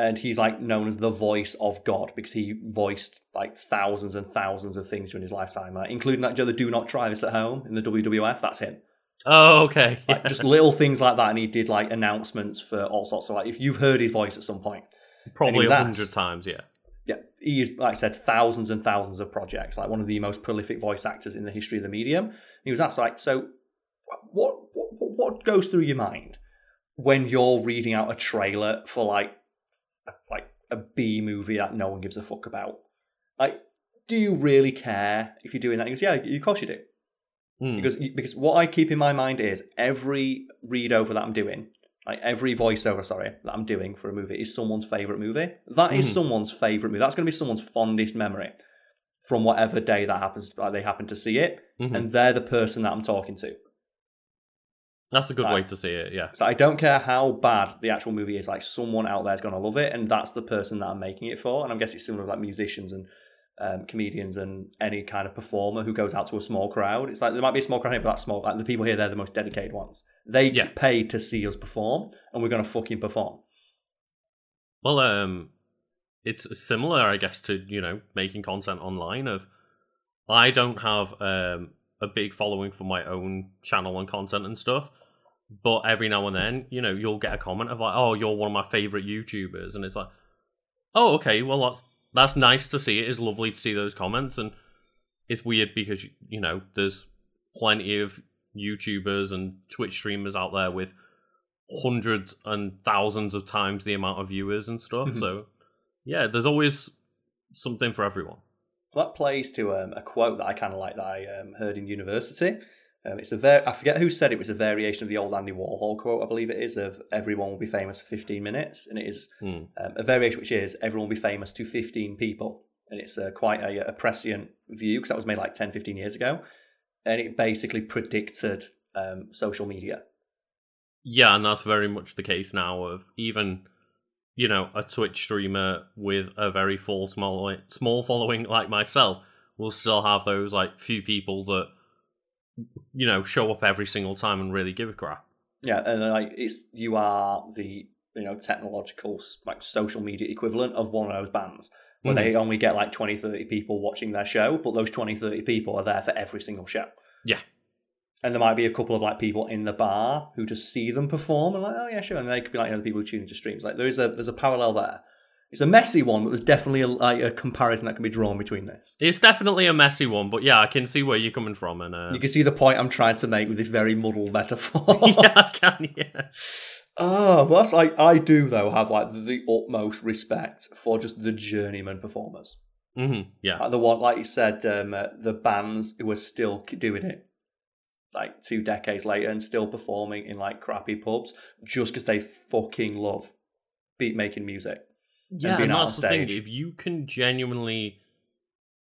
and 0.00 0.18
he's 0.18 0.38
like 0.38 0.60
known 0.60 0.86
as 0.88 0.96
the 0.96 1.10
voice 1.10 1.54
of 1.60 1.84
God 1.84 2.12
because 2.16 2.32
he 2.32 2.54
voiced 2.64 3.20
like 3.34 3.56
thousands 3.56 4.14
and 4.14 4.26
thousands 4.26 4.76
of 4.76 4.88
things 4.88 5.10
during 5.10 5.22
his 5.22 5.32
lifetime, 5.32 5.74
like, 5.74 5.90
including 5.90 6.22
that 6.22 6.36
Joe 6.36 6.44
the 6.44 6.52
Do 6.52 6.70
Not 6.70 6.88
Try 6.88 7.08
This 7.08 7.22
at 7.22 7.32
Home 7.32 7.66
in 7.66 7.74
the 7.74 7.82
WWF. 7.82 8.40
That's 8.40 8.58
him. 8.58 8.78
Oh, 9.26 9.64
okay. 9.64 9.98
Like 10.08 10.24
just 10.24 10.44
little 10.44 10.72
things 10.72 11.00
like 11.00 11.16
that, 11.16 11.28
and 11.28 11.38
he 11.38 11.46
did 11.46 11.68
like 11.68 11.90
announcements 11.92 12.60
for 12.60 12.84
all 12.84 13.04
sorts. 13.04 13.28
of 13.28 13.36
like 13.36 13.46
if 13.46 13.60
you've 13.60 13.76
heard 13.76 14.00
his 14.00 14.10
voice 14.10 14.36
at 14.36 14.42
some 14.42 14.60
point, 14.60 14.84
Probably 15.34 15.66
a 15.66 15.74
hundred 15.74 16.10
times. 16.10 16.46
Yeah. 16.46 16.62
yeah, 17.06 17.16
he 17.38 17.50
used, 17.50 17.78
like 17.78 17.90
I 17.90 17.94
said, 17.94 18.14
thousands 18.14 18.70
and 18.70 18.82
thousands 18.82 19.20
of 19.20 19.30
projects. 19.30 19.78
Like 19.78 19.88
one 19.88 20.00
of 20.00 20.06
the 20.06 20.18
most 20.20 20.42
prolific 20.42 20.80
voice 20.80 21.04
actors 21.04 21.36
in 21.36 21.44
the 21.44 21.50
history 21.50 21.78
of 21.78 21.82
the 21.82 21.88
medium. 21.88 22.32
He 22.64 22.70
was 22.70 22.80
asked, 22.80 22.98
like, 22.98 23.18
so 23.18 23.48
what, 24.32 24.58
what, 24.72 24.90
what 24.98 25.44
goes 25.44 25.68
through 25.68 25.82
your 25.82 25.96
mind 25.96 26.38
when 26.96 27.26
you're 27.26 27.62
reading 27.62 27.94
out 27.94 28.10
a 28.10 28.14
trailer 28.14 28.82
for 28.86 29.04
like, 29.04 29.32
like 30.30 30.48
a 30.70 30.76
B 30.76 31.20
movie 31.20 31.56
that 31.56 31.74
no 31.74 31.88
one 31.88 32.00
gives 32.00 32.16
a 32.16 32.22
fuck 32.22 32.46
about? 32.46 32.78
Like, 33.38 33.60
do 34.08 34.16
you 34.16 34.34
really 34.34 34.72
care 34.72 35.34
if 35.44 35.52
you're 35.54 35.60
doing 35.60 35.78
that? 35.78 35.86
He 35.86 35.92
goes, 35.92 36.02
yeah, 36.02 36.14
of 36.14 36.42
course 36.42 36.60
you 36.60 36.66
do. 36.66 36.78
Hmm. 37.60 37.76
Because 37.76 37.96
because 37.96 38.34
what 38.34 38.56
I 38.56 38.66
keep 38.66 38.90
in 38.90 38.98
my 38.98 39.12
mind 39.12 39.40
is 39.40 39.62
every 39.76 40.46
read 40.62 40.92
over 40.92 41.12
that 41.14 41.22
I'm 41.22 41.32
doing, 41.32 41.68
like 42.06 42.18
every 42.20 42.54
voiceover, 42.56 43.04
sorry, 43.04 43.32
that 43.44 43.52
I'm 43.52 43.64
doing 43.64 43.94
for 43.94 44.08
a 44.08 44.12
movie 44.12 44.40
is 44.40 44.54
someone's 44.54 44.84
favorite 44.86 45.18
movie. 45.20 45.52
That 45.68 45.92
is 45.92 46.08
Mhm. 46.08 46.14
someone's 46.14 46.50
favorite 46.50 46.90
movie. 46.90 47.00
That's 47.00 47.14
going 47.14 47.24
to 47.24 47.30
be 47.30 47.36
someone's 47.36 47.60
fondest 47.62 48.14
memory 48.16 48.50
from 49.28 49.44
whatever 49.44 49.78
day 49.80 50.06
that 50.06 50.18
happens. 50.18 50.54
Like 50.56 50.72
they 50.72 50.82
happen 50.82 51.06
to 51.08 51.16
see 51.16 51.38
it, 51.38 51.60
Mhm. 51.80 51.94
and 51.96 52.10
they're 52.10 52.32
the 52.32 52.40
person 52.40 52.82
that 52.84 52.92
I'm 52.92 53.02
talking 53.02 53.36
to. 53.36 53.54
That's 55.12 55.28
a 55.30 55.34
good 55.34 55.50
way 55.50 55.64
to 55.64 55.76
see 55.76 55.88
it. 55.90 56.12
Yeah. 56.12 56.28
So 56.32 56.46
I 56.46 56.54
don't 56.54 56.76
care 56.76 57.00
how 57.00 57.32
bad 57.32 57.74
the 57.80 57.90
actual 57.90 58.12
movie 58.12 58.36
is. 58.36 58.46
Like 58.46 58.62
someone 58.62 59.08
out 59.08 59.24
there 59.24 59.34
is 59.34 59.40
going 59.40 59.54
to 59.54 59.58
love 59.60 59.76
it, 59.76 59.92
and 59.92 60.06
that's 60.06 60.30
the 60.32 60.42
person 60.42 60.78
that 60.78 60.86
I'm 60.86 61.00
making 61.00 61.28
it 61.28 61.38
for. 61.38 61.64
And 61.64 61.72
I 61.72 61.76
guess 61.76 61.94
it's 61.94 62.06
similar 62.06 62.24
with 62.24 62.30
like 62.30 62.38
musicians 62.38 62.92
and 62.92 63.06
um, 63.60 63.86
comedians 63.86 64.36
and 64.36 64.68
any 64.80 65.02
kind 65.02 65.26
of 65.26 65.34
performer 65.34 65.82
who 65.82 65.92
goes 65.92 66.14
out 66.14 66.28
to 66.28 66.36
a 66.36 66.40
small 66.40 66.70
crowd. 66.70 67.10
It's 67.10 67.20
like 67.20 67.32
there 67.32 67.42
might 67.42 67.50
be 67.54 67.58
a 67.58 67.62
small 67.62 67.80
crowd 67.80 67.90
here, 67.92 68.00
but 68.00 68.10
that's 68.10 68.22
small. 68.22 68.40
Like 68.42 68.56
the 68.56 68.64
people 68.64 68.84
here, 68.86 68.94
they're 68.94 69.08
the 69.08 69.16
most 69.16 69.34
dedicated 69.34 69.72
ones. 69.72 70.04
They 70.26 70.44
Yeah. 70.46 70.66
get 70.66 70.76
paid 70.76 71.10
to 71.10 71.18
see 71.18 71.44
us 71.46 71.56
perform, 71.56 72.10
and 72.32 72.40
we're 72.42 72.48
going 72.48 72.62
to 72.62 72.68
fucking 72.70 73.00
perform. 73.00 73.40
Well, 74.82 75.00
um, 75.00 75.50
it's 76.24 76.46
similar, 76.58 77.00
I 77.00 77.16
guess, 77.16 77.40
to 77.42 77.54
you 77.66 77.80
know 77.80 78.00
making 78.14 78.42
content 78.42 78.80
online. 78.80 79.26
Of 79.26 79.46
I 80.28 80.50
don't 80.52 80.82
have 80.82 81.14
um 81.20 81.70
a 82.00 82.06
big 82.06 82.32
following 82.32 82.70
for 82.72 82.84
my 82.84 83.04
own 83.04 83.50
channel 83.62 83.98
and 83.98 84.08
content 84.08 84.46
and 84.46 84.58
stuff, 84.58 84.90
but 85.62 85.80
every 85.80 86.08
now 86.08 86.26
and 86.26 86.36
then, 86.36 86.66
you 86.70 86.80
know, 86.80 86.92
you'll 86.92 87.18
get 87.18 87.34
a 87.34 87.38
comment 87.38 87.70
of 87.70 87.80
like, 87.80 87.94
"Oh, 87.94 88.14
you're 88.14 88.34
one 88.34 88.50
of 88.50 88.52
my 88.52 88.68
favorite 88.70 89.04
YouTubers," 89.04 89.74
and 89.74 89.84
it's 89.84 89.96
like, 89.96 90.08
"Oh, 90.94 91.14
okay, 91.14 91.42
well, 91.42 91.80
that's 92.14 92.36
nice 92.36 92.68
to 92.68 92.78
see. 92.78 93.00
It 93.00 93.08
is 93.08 93.20
lovely 93.20 93.50
to 93.50 93.56
see 93.56 93.74
those 93.74 93.94
comments, 93.94 94.38
and 94.38 94.52
it's 95.28 95.44
weird 95.44 95.74
because 95.74 96.04
you 96.28 96.40
know 96.40 96.62
there's 96.74 97.06
plenty 97.56 97.98
of 97.98 98.20
YouTubers 98.56 99.32
and 99.32 99.58
Twitch 99.70 99.94
streamers 99.94 100.36
out 100.36 100.52
there 100.52 100.70
with 100.70 100.92
hundreds 101.82 102.34
and 102.44 102.82
thousands 102.84 103.34
of 103.34 103.46
times 103.46 103.84
the 103.84 103.94
amount 103.94 104.20
of 104.20 104.28
viewers 104.28 104.68
and 104.68 104.82
stuff. 104.82 105.08
Mhm. 105.08 105.20
So, 105.20 105.46
yeah, 106.04 106.26
there's 106.26 106.46
always 106.46 106.90
something 107.52 107.92
for 107.92 108.04
everyone. 108.04 108.38
Well, 108.92 109.06
that 109.06 109.14
plays 109.14 109.52
to 109.52 109.76
um, 109.76 109.92
a 109.96 110.02
quote 110.02 110.38
that 110.38 110.46
I 110.46 110.52
kind 110.52 110.72
of 110.72 110.80
like 110.80 110.96
that 110.96 111.04
I 111.04 111.26
um, 111.26 111.54
heard 111.54 111.78
in 111.78 111.86
university. 111.86 112.58
Um, 113.04 113.18
it's 113.18 113.32
a 113.32 113.36
ver- 113.38 113.62
I 113.66 113.72
forget 113.72 113.96
who 113.98 114.10
said 114.10 114.30
it. 114.32 114.38
Was 114.38 114.50
a 114.50 114.54
variation 114.54 115.04
of 115.04 115.08
the 115.08 115.16
old 115.16 115.32
Andy 115.32 115.52
Warhol 115.52 115.98
quote, 115.98 116.22
I 116.22 116.26
believe 116.26 116.50
it 116.50 116.62
is, 116.62 116.76
of 116.76 117.00
"Everyone 117.10 117.50
will 117.50 117.58
be 117.58 117.66
famous 117.66 117.98
for 118.00 118.06
15 118.06 118.42
minutes," 118.42 118.86
and 118.86 118.98
it 118.98 119.06
is 119.06 119.32
Hmm. 119.40 119.64
um, 119.78 119.92
a 119.96 120.02
variation 120.02 120.38
which 120.38 120.52
is 120.52 120.76
"Everyone 120.82 121.08
will 121.08 121.14
be 121.16 121.20
famous 121.20 121.52
to 121.54 121.64
15 121.64 122.16
people," 122.16 122.66
and 122.90 123.00
it's 123.00 123.16
uh, 123.16 123.30
quite 123.30 123.62
a, 123.62 123.88
a 123.88 123.92
prescient 123.92 124.50
view 124.68 124.98
because 124.98 125.08
that 125.08 125.16
was 125.16 125.24
made 125.26 125.38
like 125.38 125.54
10, 125.54 125.70
15 125.70 125.96
years 125.96 126.14
ago, 126.14 126.42
and 127.06 127.20
it 127.20 127.36
basically 127.38 127.80
predicted 127.80 128.64
um, 128.94 129.28
social 129.32 129.64
media. 129.66 130.02
Yeah, 131.02 131.34
and 131.34 131.44
that's 131.44 131.62
very 131.62 131.88
much 131.88 132.16
the 132.16 132.22
case 132.22 132.52
now 132.52 132.84
of 132.84 133.06
even 133.16 133.62
you 134.36 134.46
know 134.48 134.68
a 134.74 134.82
Twitch 134.82 135.22
streamer 135.22 135.84
with 135.96 136.28
a 136.36 136.50
very 136.50 136.76
full 136.76 137.08
small 137.08 137.56
small 137.68 138.02
following 138.02 138.42
like 138.44 138.68
myself 138.68 139.22
will 139.56 139.70
still 139.70 140.02
have 140.02 140.24
those 140.26 140.52
like 140.52 140.78
few 140.80 141.00
people 141.02 141.44
that 141.46 141.68
you 142.94 143.06
know 143.06 143.24
show 143.24 143.50
up 143.52 143.62
every 143.64 143.86
single 143.86 144.16
time 144.16 144.40
and 144.40 144.52
really 144.52 144.72
give 144.72 144.88
a 144.88 144.92
crap. 144.92 145.24
Yeah, 145.62 145.82
and 145.84 146.00
like 146.10 146.32
it's 146.36 146.66
you 146.72 146.96
are 146.96 147.44
the 147.54 147.86
you 148.16 148.24
know 148.24 148.36
technological 148.38 149.20
like 149.46 149.62
social 149.62 150.00
media 150.00 150.28
equivalent 150.28 150.74
of 150.74 150.90
one 150.90 151.10
of 151.10 151.22
those 151.24 151.32
bands 151.32 151.70
where 152.02 152.14
Mhm. 152.14 152.18
they 152.18 152.34
only 152.34 152.56
get 152.56 152.74
like 152.74 152.92
20 152.92 153.14
30 153.16 153.44
people 153.44 153.80
watching 153.80 154.12
their 154.12 154.24
show 154.24 154.58
but 154.58 154.72
those 154.74 154.90
20 154.90 155.14
30 155.14 155.42
people 155.42 155.76
are 155.76 155.84
there 155.84 156.00
for 156.02 156.12
every 156.16 156.40
single 156.40 156.66
show 156.66 156.86
Yeah. 157.24 157.38
and 158.24 158.34
there 158.34 158.40
might 158.40 158.54
be 158.54 158.66
a 158.66 158.72
couple 158.72 158.96
of 158.96 159.02
like 159.02 159.18
people 159.18 159.46
in 159.46 159.64
the 159.64 159.72
bar 159.72 160.32
who 160.34 160.44
just 160.46 160.72
see 160.72 160.90
them 160.90 161.08
perform 161.08 161.54
and 161.54 161.62
like 161.62 161.74
oh 161.76 161.88
yeah 161.88 162.00
sure 162.00 162.16
and 162.18 162.28
they 162.28 162.40
could 162.40 162.52
be 162.52 162.58
like 162.58 162.66
you 162.66 162.72
know, 162.72 162.78
the 162.78 162.84
people 162.84 163.00
who 163.00 163.06
tune 163.06 163.20
into 163.22 163.34
streams 163.34 163.62
like 163.64 163.76
there 163.76 163.86
is 163.86 163.98
a 163.98 164.08
there's 164.08 164.28
a 164.28 164.32
parallel 164.32 164.72
there 164.72 165.00
it's 165.50 165.60
a 165.60 165.66
messy 165.66 166.02
one 166.02 166.24
but 166.24 166.30
there's 166.30 166.40
definitely 166.40 166.80
a, 166.80 166.86
like 166.86 167.22
a 167.22 167.30
comparison 167.30 167.86
that 167.86 167.94
can 167.94 168.02
be 168.02 168.08
drawn 168.08 168.38
between 168.38 168.64
this 168.64 168.96
It's 169.00 169.18
definitely 169.18 169.66
a 169.66 169.72
messy 169.72 170.06
one, 170.06 170.30
but 170.30 170.42
yeah, 170.42 170.60
I 170.60 170.66
can 170.66 170.86
see 170.86 171.02
where 171.02 171.18
you're 171.18 171.32
coming 171.32 171.54
from, 171.54 171.80
and 171.80 171.94
uh, 171.94 172.10
you 172.12 172.20
can 172.20 172.28
see 172.28 172.42
the 172.42 172.52
point 172.52 172.78
i'm 172.78 172.88
trying 172.88 173.16
to 173.16 173.26
make 173.26 173.48
with 173.48 173.58
this 173.58 173.68
very 173.68 173.94
muddled 173.94 174.32
metaphor 174.32 174.98
yeah, 175.02 175.32
I 175.36 175.50
can, 175.52 175.94
yeah. 175.96 176.22
Oh, 176.96 177.44
well, 177.44 177.60
that's 177.60 177.72
like 177.72 177.98
I 177.98 178.18
do 178.18 178.48
though 178.48 178.70
have 178.70 178.90
like 178.90 179.12
the 179.12 179.40
utmost 179.48 180.02
respect 180.02 180.68
for 180.74 180.98
just 180.98 181.22
the 181.22 181.32
journeyman 181.32 181.98
performers, 181.98 182.60
hmm 182.96 183.22
yeah, 183.42 183.56
like 183.58 183.70
the 183.70 183.78
one 183.78 184.00
like 184.00 184.18
you 184.18 184.24
said, 184.24 184.64
um, 184.66 184.92
uh, 184.92 185.06
the 185.18 185.32
bands 185.32 185.94
who 185.98 186.10
are 186.10 186.16
still 186.16 186.64
doing 186.76 187.04
it, 187.04 187.26
like 188.12 188.42
two 188.42 188.60
decades 188.62 189.04
later 189.04 189.30
and 189.30 189.42
still 189.42 189.66
performing 189.66 190.26
in 190.26 190.36
like 190.36 190.60
crappy 190.60 190.96
pubs 190.96 191.32
just 191.64 191.92
because 191.92 192.04
they 192.04 192.20
fucking 192.20 192.96
love 192.96 193.32
beat 193.98 194.16
making 194.16 194.44
music. 194.44 194.80
Yeah. 195.30 195.60
And 195.60 195.72
on 195.72 195.86
that's 195.86 196.00
the 196.00 196.08
thing. 196.08 196.28
If 196.28 196.46
you 196.48 196.72
can 196.72 197.06
genuinely 197.06 198.00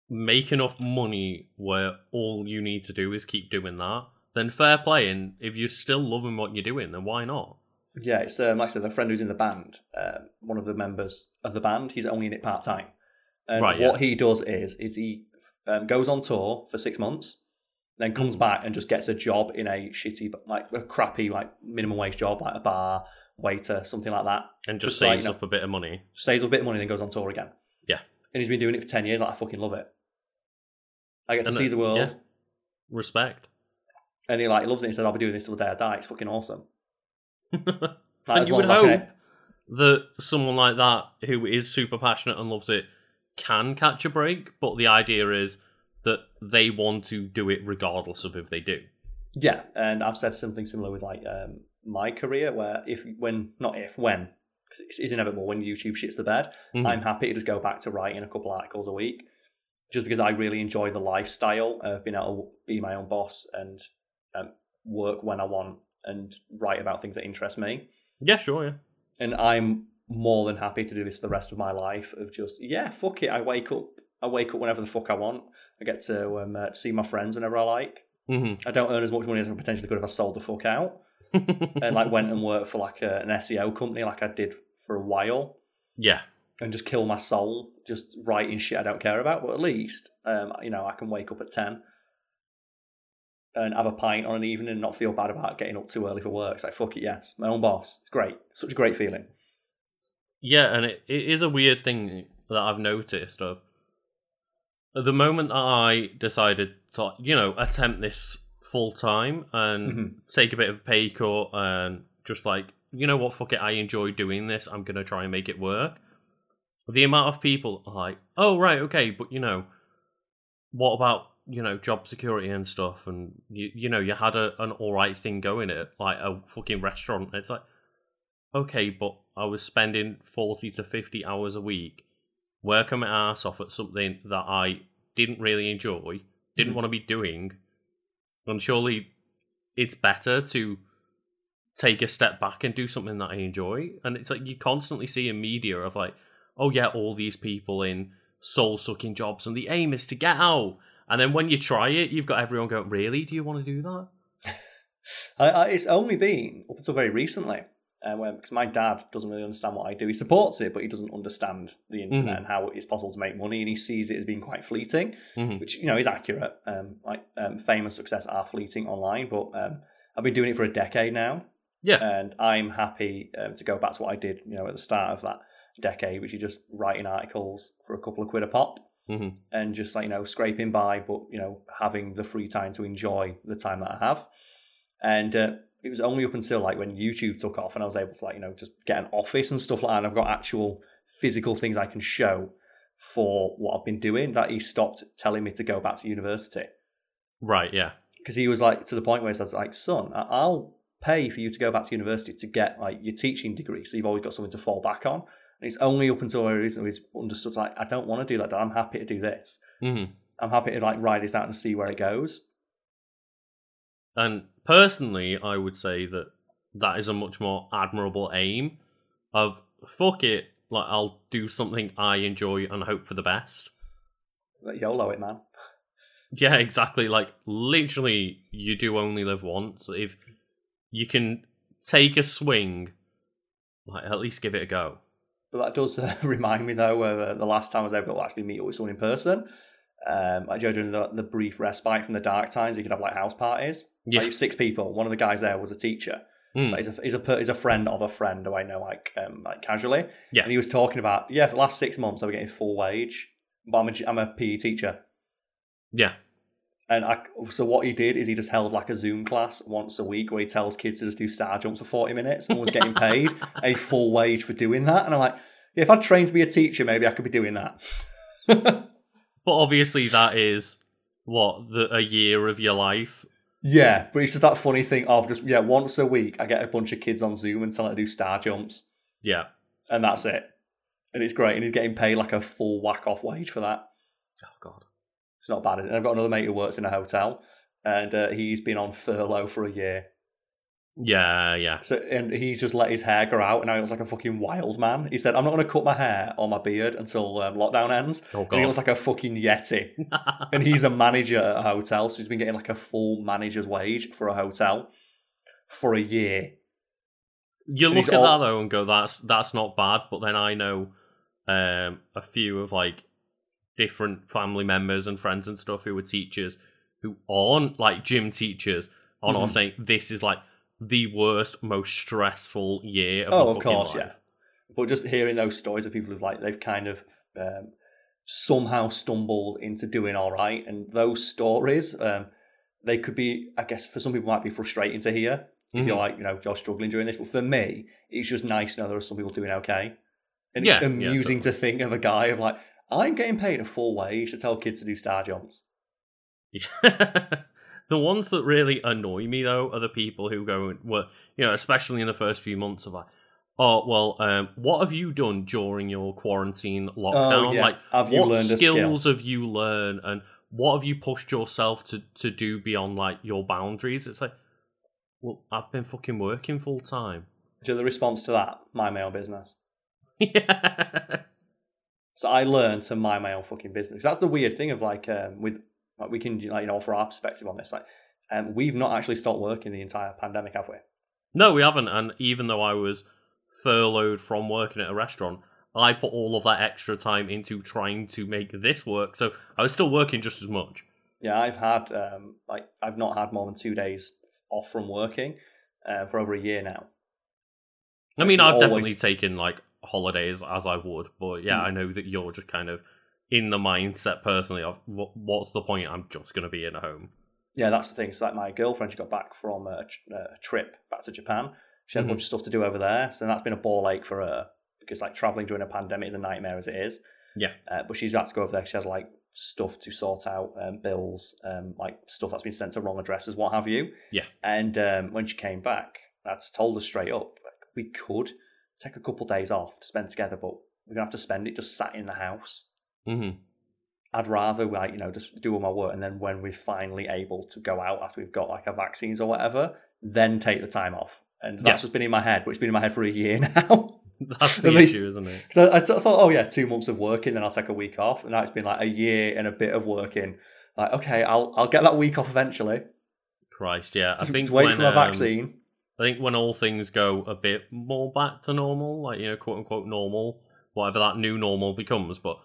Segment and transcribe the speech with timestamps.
[0.09, 4.77] make enough money where all you need to do is keep doing that, then fair
[4.77, 5.09] play.
[5.09, 7.57] And if you're still loving what you're doing, then why not?
[8.01, 10.65] Yeah, it's um, like I said, the friend who's in the band, um, one of
[10.65, 12.87] the members of the band, he's only in it part time,
[13.49, 15.25] and Right, what he does is is he
[15.67, 17.41] um, goes on tour for six months,
[17.97, 21.51] then comes back and just gets a job in a shitty, like a crappy, like
[21.61, 23.03] minimum wage job, like a bar
[23.41, 24.43] waiter, something like that.
[24.67, 26.01] And just, Just like, saves you know- up a bit of money.
[26.13, 27.49] Saves a bit of money, then goes on tour again.
[27.87, 27.99] Yeah.
[28.33, 29.19] and he's been doing it for ten years.
[29.19, 29.87] Like I fucking love it.
[31.27, 32.13] I get to And, see the world, yeah.
[32.89, 33.47] Respect.
[34.29, 34.87] and he like loves it.
[34.87, 36.63] He said, "I'll be doing this till the day I die." It's fucking awesome.
[38.27, 39.09] Like, and as you long would as I can- hope
[39.69, 42.85] that someone like that who is super passionate and loves it
[43.35, 45.57] can catch a break, but the idea is
[46.03, 48.81] that they want to do it regardless of if they do.
[49.35, 53.77] Yeah, and I've said something similar with like um, my career, where if when not
[53.77, 54.29] if when
[54.79, 56.85] it's, inevitable when YouTube shits the bed, Mhm.
[56.85, 59.23] I'm happy to just go back to writing a couple articles a week,
[59.91, 63.45] just because I really enjoy the lifestyle of being able to be my own boss
[63.53, 63.79] and
[64.33, 64.53] um,
[64.85, 67.89] work when I want and write about things that interest me.
[68.21, 68.73] Yeah, sure, yeah.
[69.19, 72.13] And I'm more than happy to do this for the rest of my life.
[72.13, 73.29] Of just yeah, fuck it.
[73.29, 73.89] I wake up.
[74.21, 75.43] I wake up whenever the fuck I want.
[75.81, 77.99] I get to um, uh, see my friends whenever I like.
[78.27, 80.39] hmm I don't earn as much money as I potentially could if I sold the
[80.39, 81.01] fuck out
[81.33, 84.53] and like went and worked for like a, an SEO company like I did
[84.85, 85.57] for a while
[85.97, 86.21] yeah,
[86.59, 89.41] and just kill my soul just writing shit I don't care about.
[89.41, 91.81] But at least, um, you know, I can wake up at 10
[93.55, 96.07] and have a pint on an evening and not feel bad about getting up too
[96.07, 96.55] early for work.
[96.55, 97.35] It's like, fuck it, yes.
[97.37, 97.99] My own boss.
[98.01, 98.37] It's great.
[98.53, 99.25] Such a great feeling.
[100.41, 103.59] yeah, and it, it is a weird thing that I've noticed of
[104.93, 108.37] the moment that I decided to, you know, attempt this
[108.71, 110.13] full time and Mhm.
[110.33, 113.57] take a bit of a pay cut and just like, you know what, fuck it,
[113.61, 114.67] I enjoy doing this.
[114.67, 115.97] I'm gonna try and make it work.
[116.87, 119.65] The amount of people are like, oh right, okay, but you know,
[120.71, 123.07] what about you know job security and stuff?
[123.07, 126.41] And you you know you had a, an all right thing going at like a
[126.47, 127.29] fucking restaurant.
[127.33, 127.63] It's like,
[128.53, 132.05] okay, but I was spending forty to fifty hours a week
[132.63, 134.81] working my ass off at something that I
[135.15, 136.21] didn't really enjoy,
[136.55, 136.75] didn't Mhm.
[136.75, 137.57] want to be doing,
[138.47, 139.09] and surely
[139.75, 140.77] it's better to
[141.75, 143.91] take a step back and do something that I enjoy.
[144.03, 146.13] And it's like you constantly see in media of like,
[146.57, 150.37] oh yeah, all these people in soul sucking jobs, and the aim is to get
[150.37, 150.77] out.
[151.07, 153.25] And then when you try it, you've got everyone going, really?
[153.25, 154.07] Do you want to do that?
[155.37, 157.61] I, I, it's only been up until very recently,
[158.03, 160.07] uh, because my dad doesn't really understand what I do.
[160.07, 162.37] He supports it, but he doesn't understand the internet Mhm.
[162.37, 165.15] and how it's possible to make money, and he sees it as being quite fleeting,
[165.35, 165.59] Mhm.
[165.59, 166.53] which you know is accurate.
[166.65, 169.81] Um, like um, fame and success are fleeting online, but um,
[170.15, 171.45] I've been doing it for a decade now,
[171.83, 172.03] Yeah.
[172.03, 174.81] and I'm happy um, to go back to what I did, you know, at the
[174.81, 175.39] start of that
[175.79, 178.79] decade, which is just writing articles for a couple of quid a pop.
[179.09, 179.35] Mhm.
[179.51, 182.83] And just like you know, scraping by, but you know, having the free time to
[182.83, 184.25] enjoy the time that I have.
[185.03, 187.95] And uh, it was only up until like when YouTube took off, and I was
[187.95, 189.97] able to like you know just get an office and stuff like that.
[189.99, 192.51] And I've got actual physical things I can show
[192.97, 194.33] for what I've been doing.
[194.33, 196.65] That he stopped telling me to go back to university
[197.41, 197.91] Right, yeah.
[198.19, 201.39] because he was like to the point where he says like, "Son, I'll pay for
[201.39, 204.21] you to go back to university to get like your teaching degree, so you've always
[204.21, 206.77] got something to fall back on." And it's only up until where he's
[207.15, 208.51] understood like, "I don't want to do that.
[208.51, 208.57] Dad.
[208.59, 209.57] I'm happy to do this.
[209.79, 210.05] hmm
[210.39, 212.41] I'm happy to like ride this out and see where it goes."
[214.15, 216.27] And personally, I would say that
[216.75, 218.77] that is a much more admirable aim
[219.33, 223.69] of fuck it, like I'll do something I enjoy and hope for the best.
[224.63, 225.39] YOLO it, man.
[226.31, 227.07] Yeah, exactly.
[227.07, 229.89] Like literally, you do only live once.
[229.89, 230.15] If
[230.91, 231.45] you can
[231.85, 232.91] take a swing,
[233.85, 234.99] like at least give it a go.
[235.51, 238.15] But that does uh, remind me, though, of uh, the last time I was able
[238.15, 239.45] to actually meet up with someone in person.
[240.07, 243.01] Um, like Joe during the, the brief respite from the dark times, you could have
[243.01, 243.85] like house parties.
[244.05, 244.21] Yeah.
[244.21, 244.93] Like six people.
[244.93, 246.21] One of the guys there was a teacher.
[246.55, 246.69] Mm.
[246.69, 249.13] So he's a he's a he's a friend of a friend who I know like
[249.15, 250.05] um like casually.
[250.31, 250.43] Yeah.
[250.43, 252.75] And he was talking about yeah for the last six months I was getting full
[252.75, 253.29] wage,
[253.65, 254.99] but I'm a I'm a PE teacher.
[255.93, 256.13] Yeah,
[256.87, 259.99] And I, so what he did is he just held like a Zoom class once
[259.99, 262.57] a week where he tells kids to just do star jumps for 40 minutes and
[262.57, 263.29] was getting paid
[263.63, 265.05] a full wage for doing that.
[265.05, 265.35] And I'm like,
[265.75, 267.81] yeah, if I'd trained to be a teacher, maybe I could be doing that.
[269.45, 270.77] but obviously that is
[271.23, 273.25] what the, a year of your life.
[273.61, 276.63] yeah, but it's just that funny thing of just, yeah, once a week I get
[276.63, 278.83] a bunch of kids on Zoom and tell them to do star jumps
[279.21, 279.45] Yeah.
[279.89, 280.43] and that's it.
[281.13, 281.55] And it's great.
[281.55, 283.89] And he's getting paid like a full whack off wage for that.
[284.43, 284.85] Oh god.
[285.39, 285.79] It's not bad.
[285.79, 287.43] And I've got another mate who works in a hotel
[287.83, 290.05] and uh, he's been on furlough for a year.
[291.03, 291.79] Yeah, yeah.
[291.81, 294.05] So and he's just let his hair grow out, and now he looks like a
[294.05, 295.07] fucking wild man.
[295.11, 297.91] He said, "I'm not going to cut my hair or my beard until um, lockdown
[297.91, 298.65] ends." Oh And he god.
[298.67, 299.91] looks like a fucking yeti.
[300.53, 303.67] and he's a manager at a hotel, so he's been getting like a full manager's
[303.67, 304.89] wage for a hotel
[305.67, 306.51] for a year.
[307.67, 310.35] you and look at all- that though and go, "That's that's not bad." But then
[310.35, 310.89] I know
[311.47, 313.03] um, a few of like
[313.77, 316.57] different family members and friends and stuff who were teachers
[317.01, 318.89] who aren't like gym teachers
[319.23, 319.51] are not Mhm.
[319.51, 320.37] saying this is like
[320.81, 324.03] the worst, most stressful year of Oh, my of fucking course, life.
[324.07, 324.13] yeah.
[324.75, 327.03] But just hearing those stories of people who've like they've kind of
[327.39, 327.71] um,
[328.25, 332.27] somehow stumbled into doing all right, and those stories, um,
[332.83, 335.95] they could be, I guess, for some people might be frustrating to hear if you're
[335.95, 335.99] Mhm.
[335.99, 337.17] like you know you're struggling during this.
[337.17, 339.93] But for me, it's just nice to know there are some people doing okay,
[340.55, 342.57] and it's Yeah, yeah, amusing to think of a guy of like
[342.89, 345.63] I'm getting paid a full wage to tell kids to do star jumps.
[346.83, 347.43] Yeah.
[347.91, 351.45] The ones that really annoy me though are the people who go and well, you
[351.45, 353.07] know, especially in the first few months of like,
[353.59, 357.49] oh well, um, what have you done during your quarantine lockdown?
[357.49, 357.61] Oh, yeah.
[357.61, 358.75] Like, Have you what learned a skill?
[358.75, 363.17] skills have you learned, and what have you pushed yourself to to do beyond like
[363.23, 364.07] your boundaries?
[364.07, 364.35] It's like,
[365.19, 367.25] well, I've been fucking working full time.
[367.65, 369.55] So the response to that, my own business.
[370.17, 371.23] yeah.
[372.15, 374.01] So I learned to mind my own fucking business.
[374.01, 375.59] That's the weird thing of like um, with
[376.01, 377.71] like we can like you know offer our perspective on this.
[377.71, 377.85] Like
[378.31, 380.75] um, we've not actually stopped working the entire pandemic, have we?
[381.33, 381.87] No, we haven't.
[381.87, 383.03] And even though I was
[383.63, 385.39] furloughed from working at a restaurant,
[385.75, 389.15] I put all of that extra time into trying to make this work.
[389.15, 390.83] So I was still working just as much.
[391.21, 394.13] Yeah, I've had um, like I've not had more than two days
[394.49, 395.35] off from working
[395.85, 396.87] uh, for over a year now.
[398.17, 401.63] I mean, I've always- definitely taken like holidays as I would, but yeah, Mm.
[401.65, 402.81] I know that you're just kind of
[403.31, 405.87] in the mindset personally of what's the point?
[405.87, 407.09] I'm just going to be in a home.
[407.55, 408.11] Yeah, that's the thing.
[408.13, 411.51] So like my girlfriend, she got back from a, a trip back to Japan.
[411.85, 412.09] She had Mhm.
[412.09, 414.17] a bunch of stuff to do over there, so that's been a ball ache for
[414.21, 414.47] her
[414.79, 416.99] because like traveling during a pandemic is a nightmare as it is.
[417.35, 417.53] Yeah.
[417.69, 418.65] Uh, but she's had to go over there.
[418.65, 422.73] She has like stuff to sort out, um, bills, um, like stuff that's been sent
[422.73, 423.93] to wrong addresses, what have you.
[424.11, 424.25] Yeah.
[424.43, 428.31] And um, when she came back, that's told her straight up, like, we could
[428.79, 430.51] take a couple days off to spend together, but
[430.85, 432.65] we're gonna have to spend it just sat in the house.
[433.05, 433.29] Hmm
[434.13, 437.07] I'd rather like you know just do all my work and then when we're finally
[437.07, 440.67] able to go out after we've got like our vaccines or whatever, then take the
[440.67, 441.21] time off.
[441.41, 441.83] And that's Yeah.
[441.85, 444.01] just been in my head, but it's been in my head for a year now.
[444.19, 445.45] That's the me- issue, isn't it?
[445.51, 447.73] So I sort of thought, oh yeah, two months of working, then I'll take a
[447.73, 448.23] week off.
[448.23, 450.37] And now it's been like a year and a bit of working.
[450.77, 452.81] Like, okay, I'll I'll get that week off eventually.
[453.49, 454.15] Christ, yeah.
[454.15, 455.53] I Just think wait when, for my um, vaccine.
[455.99, 459.37] I think when all things go a bit more back to normal, like you know,
[459.37, 460.41] quote unquote normal,
[460.73, 462.37] whatever that new normal becomes, but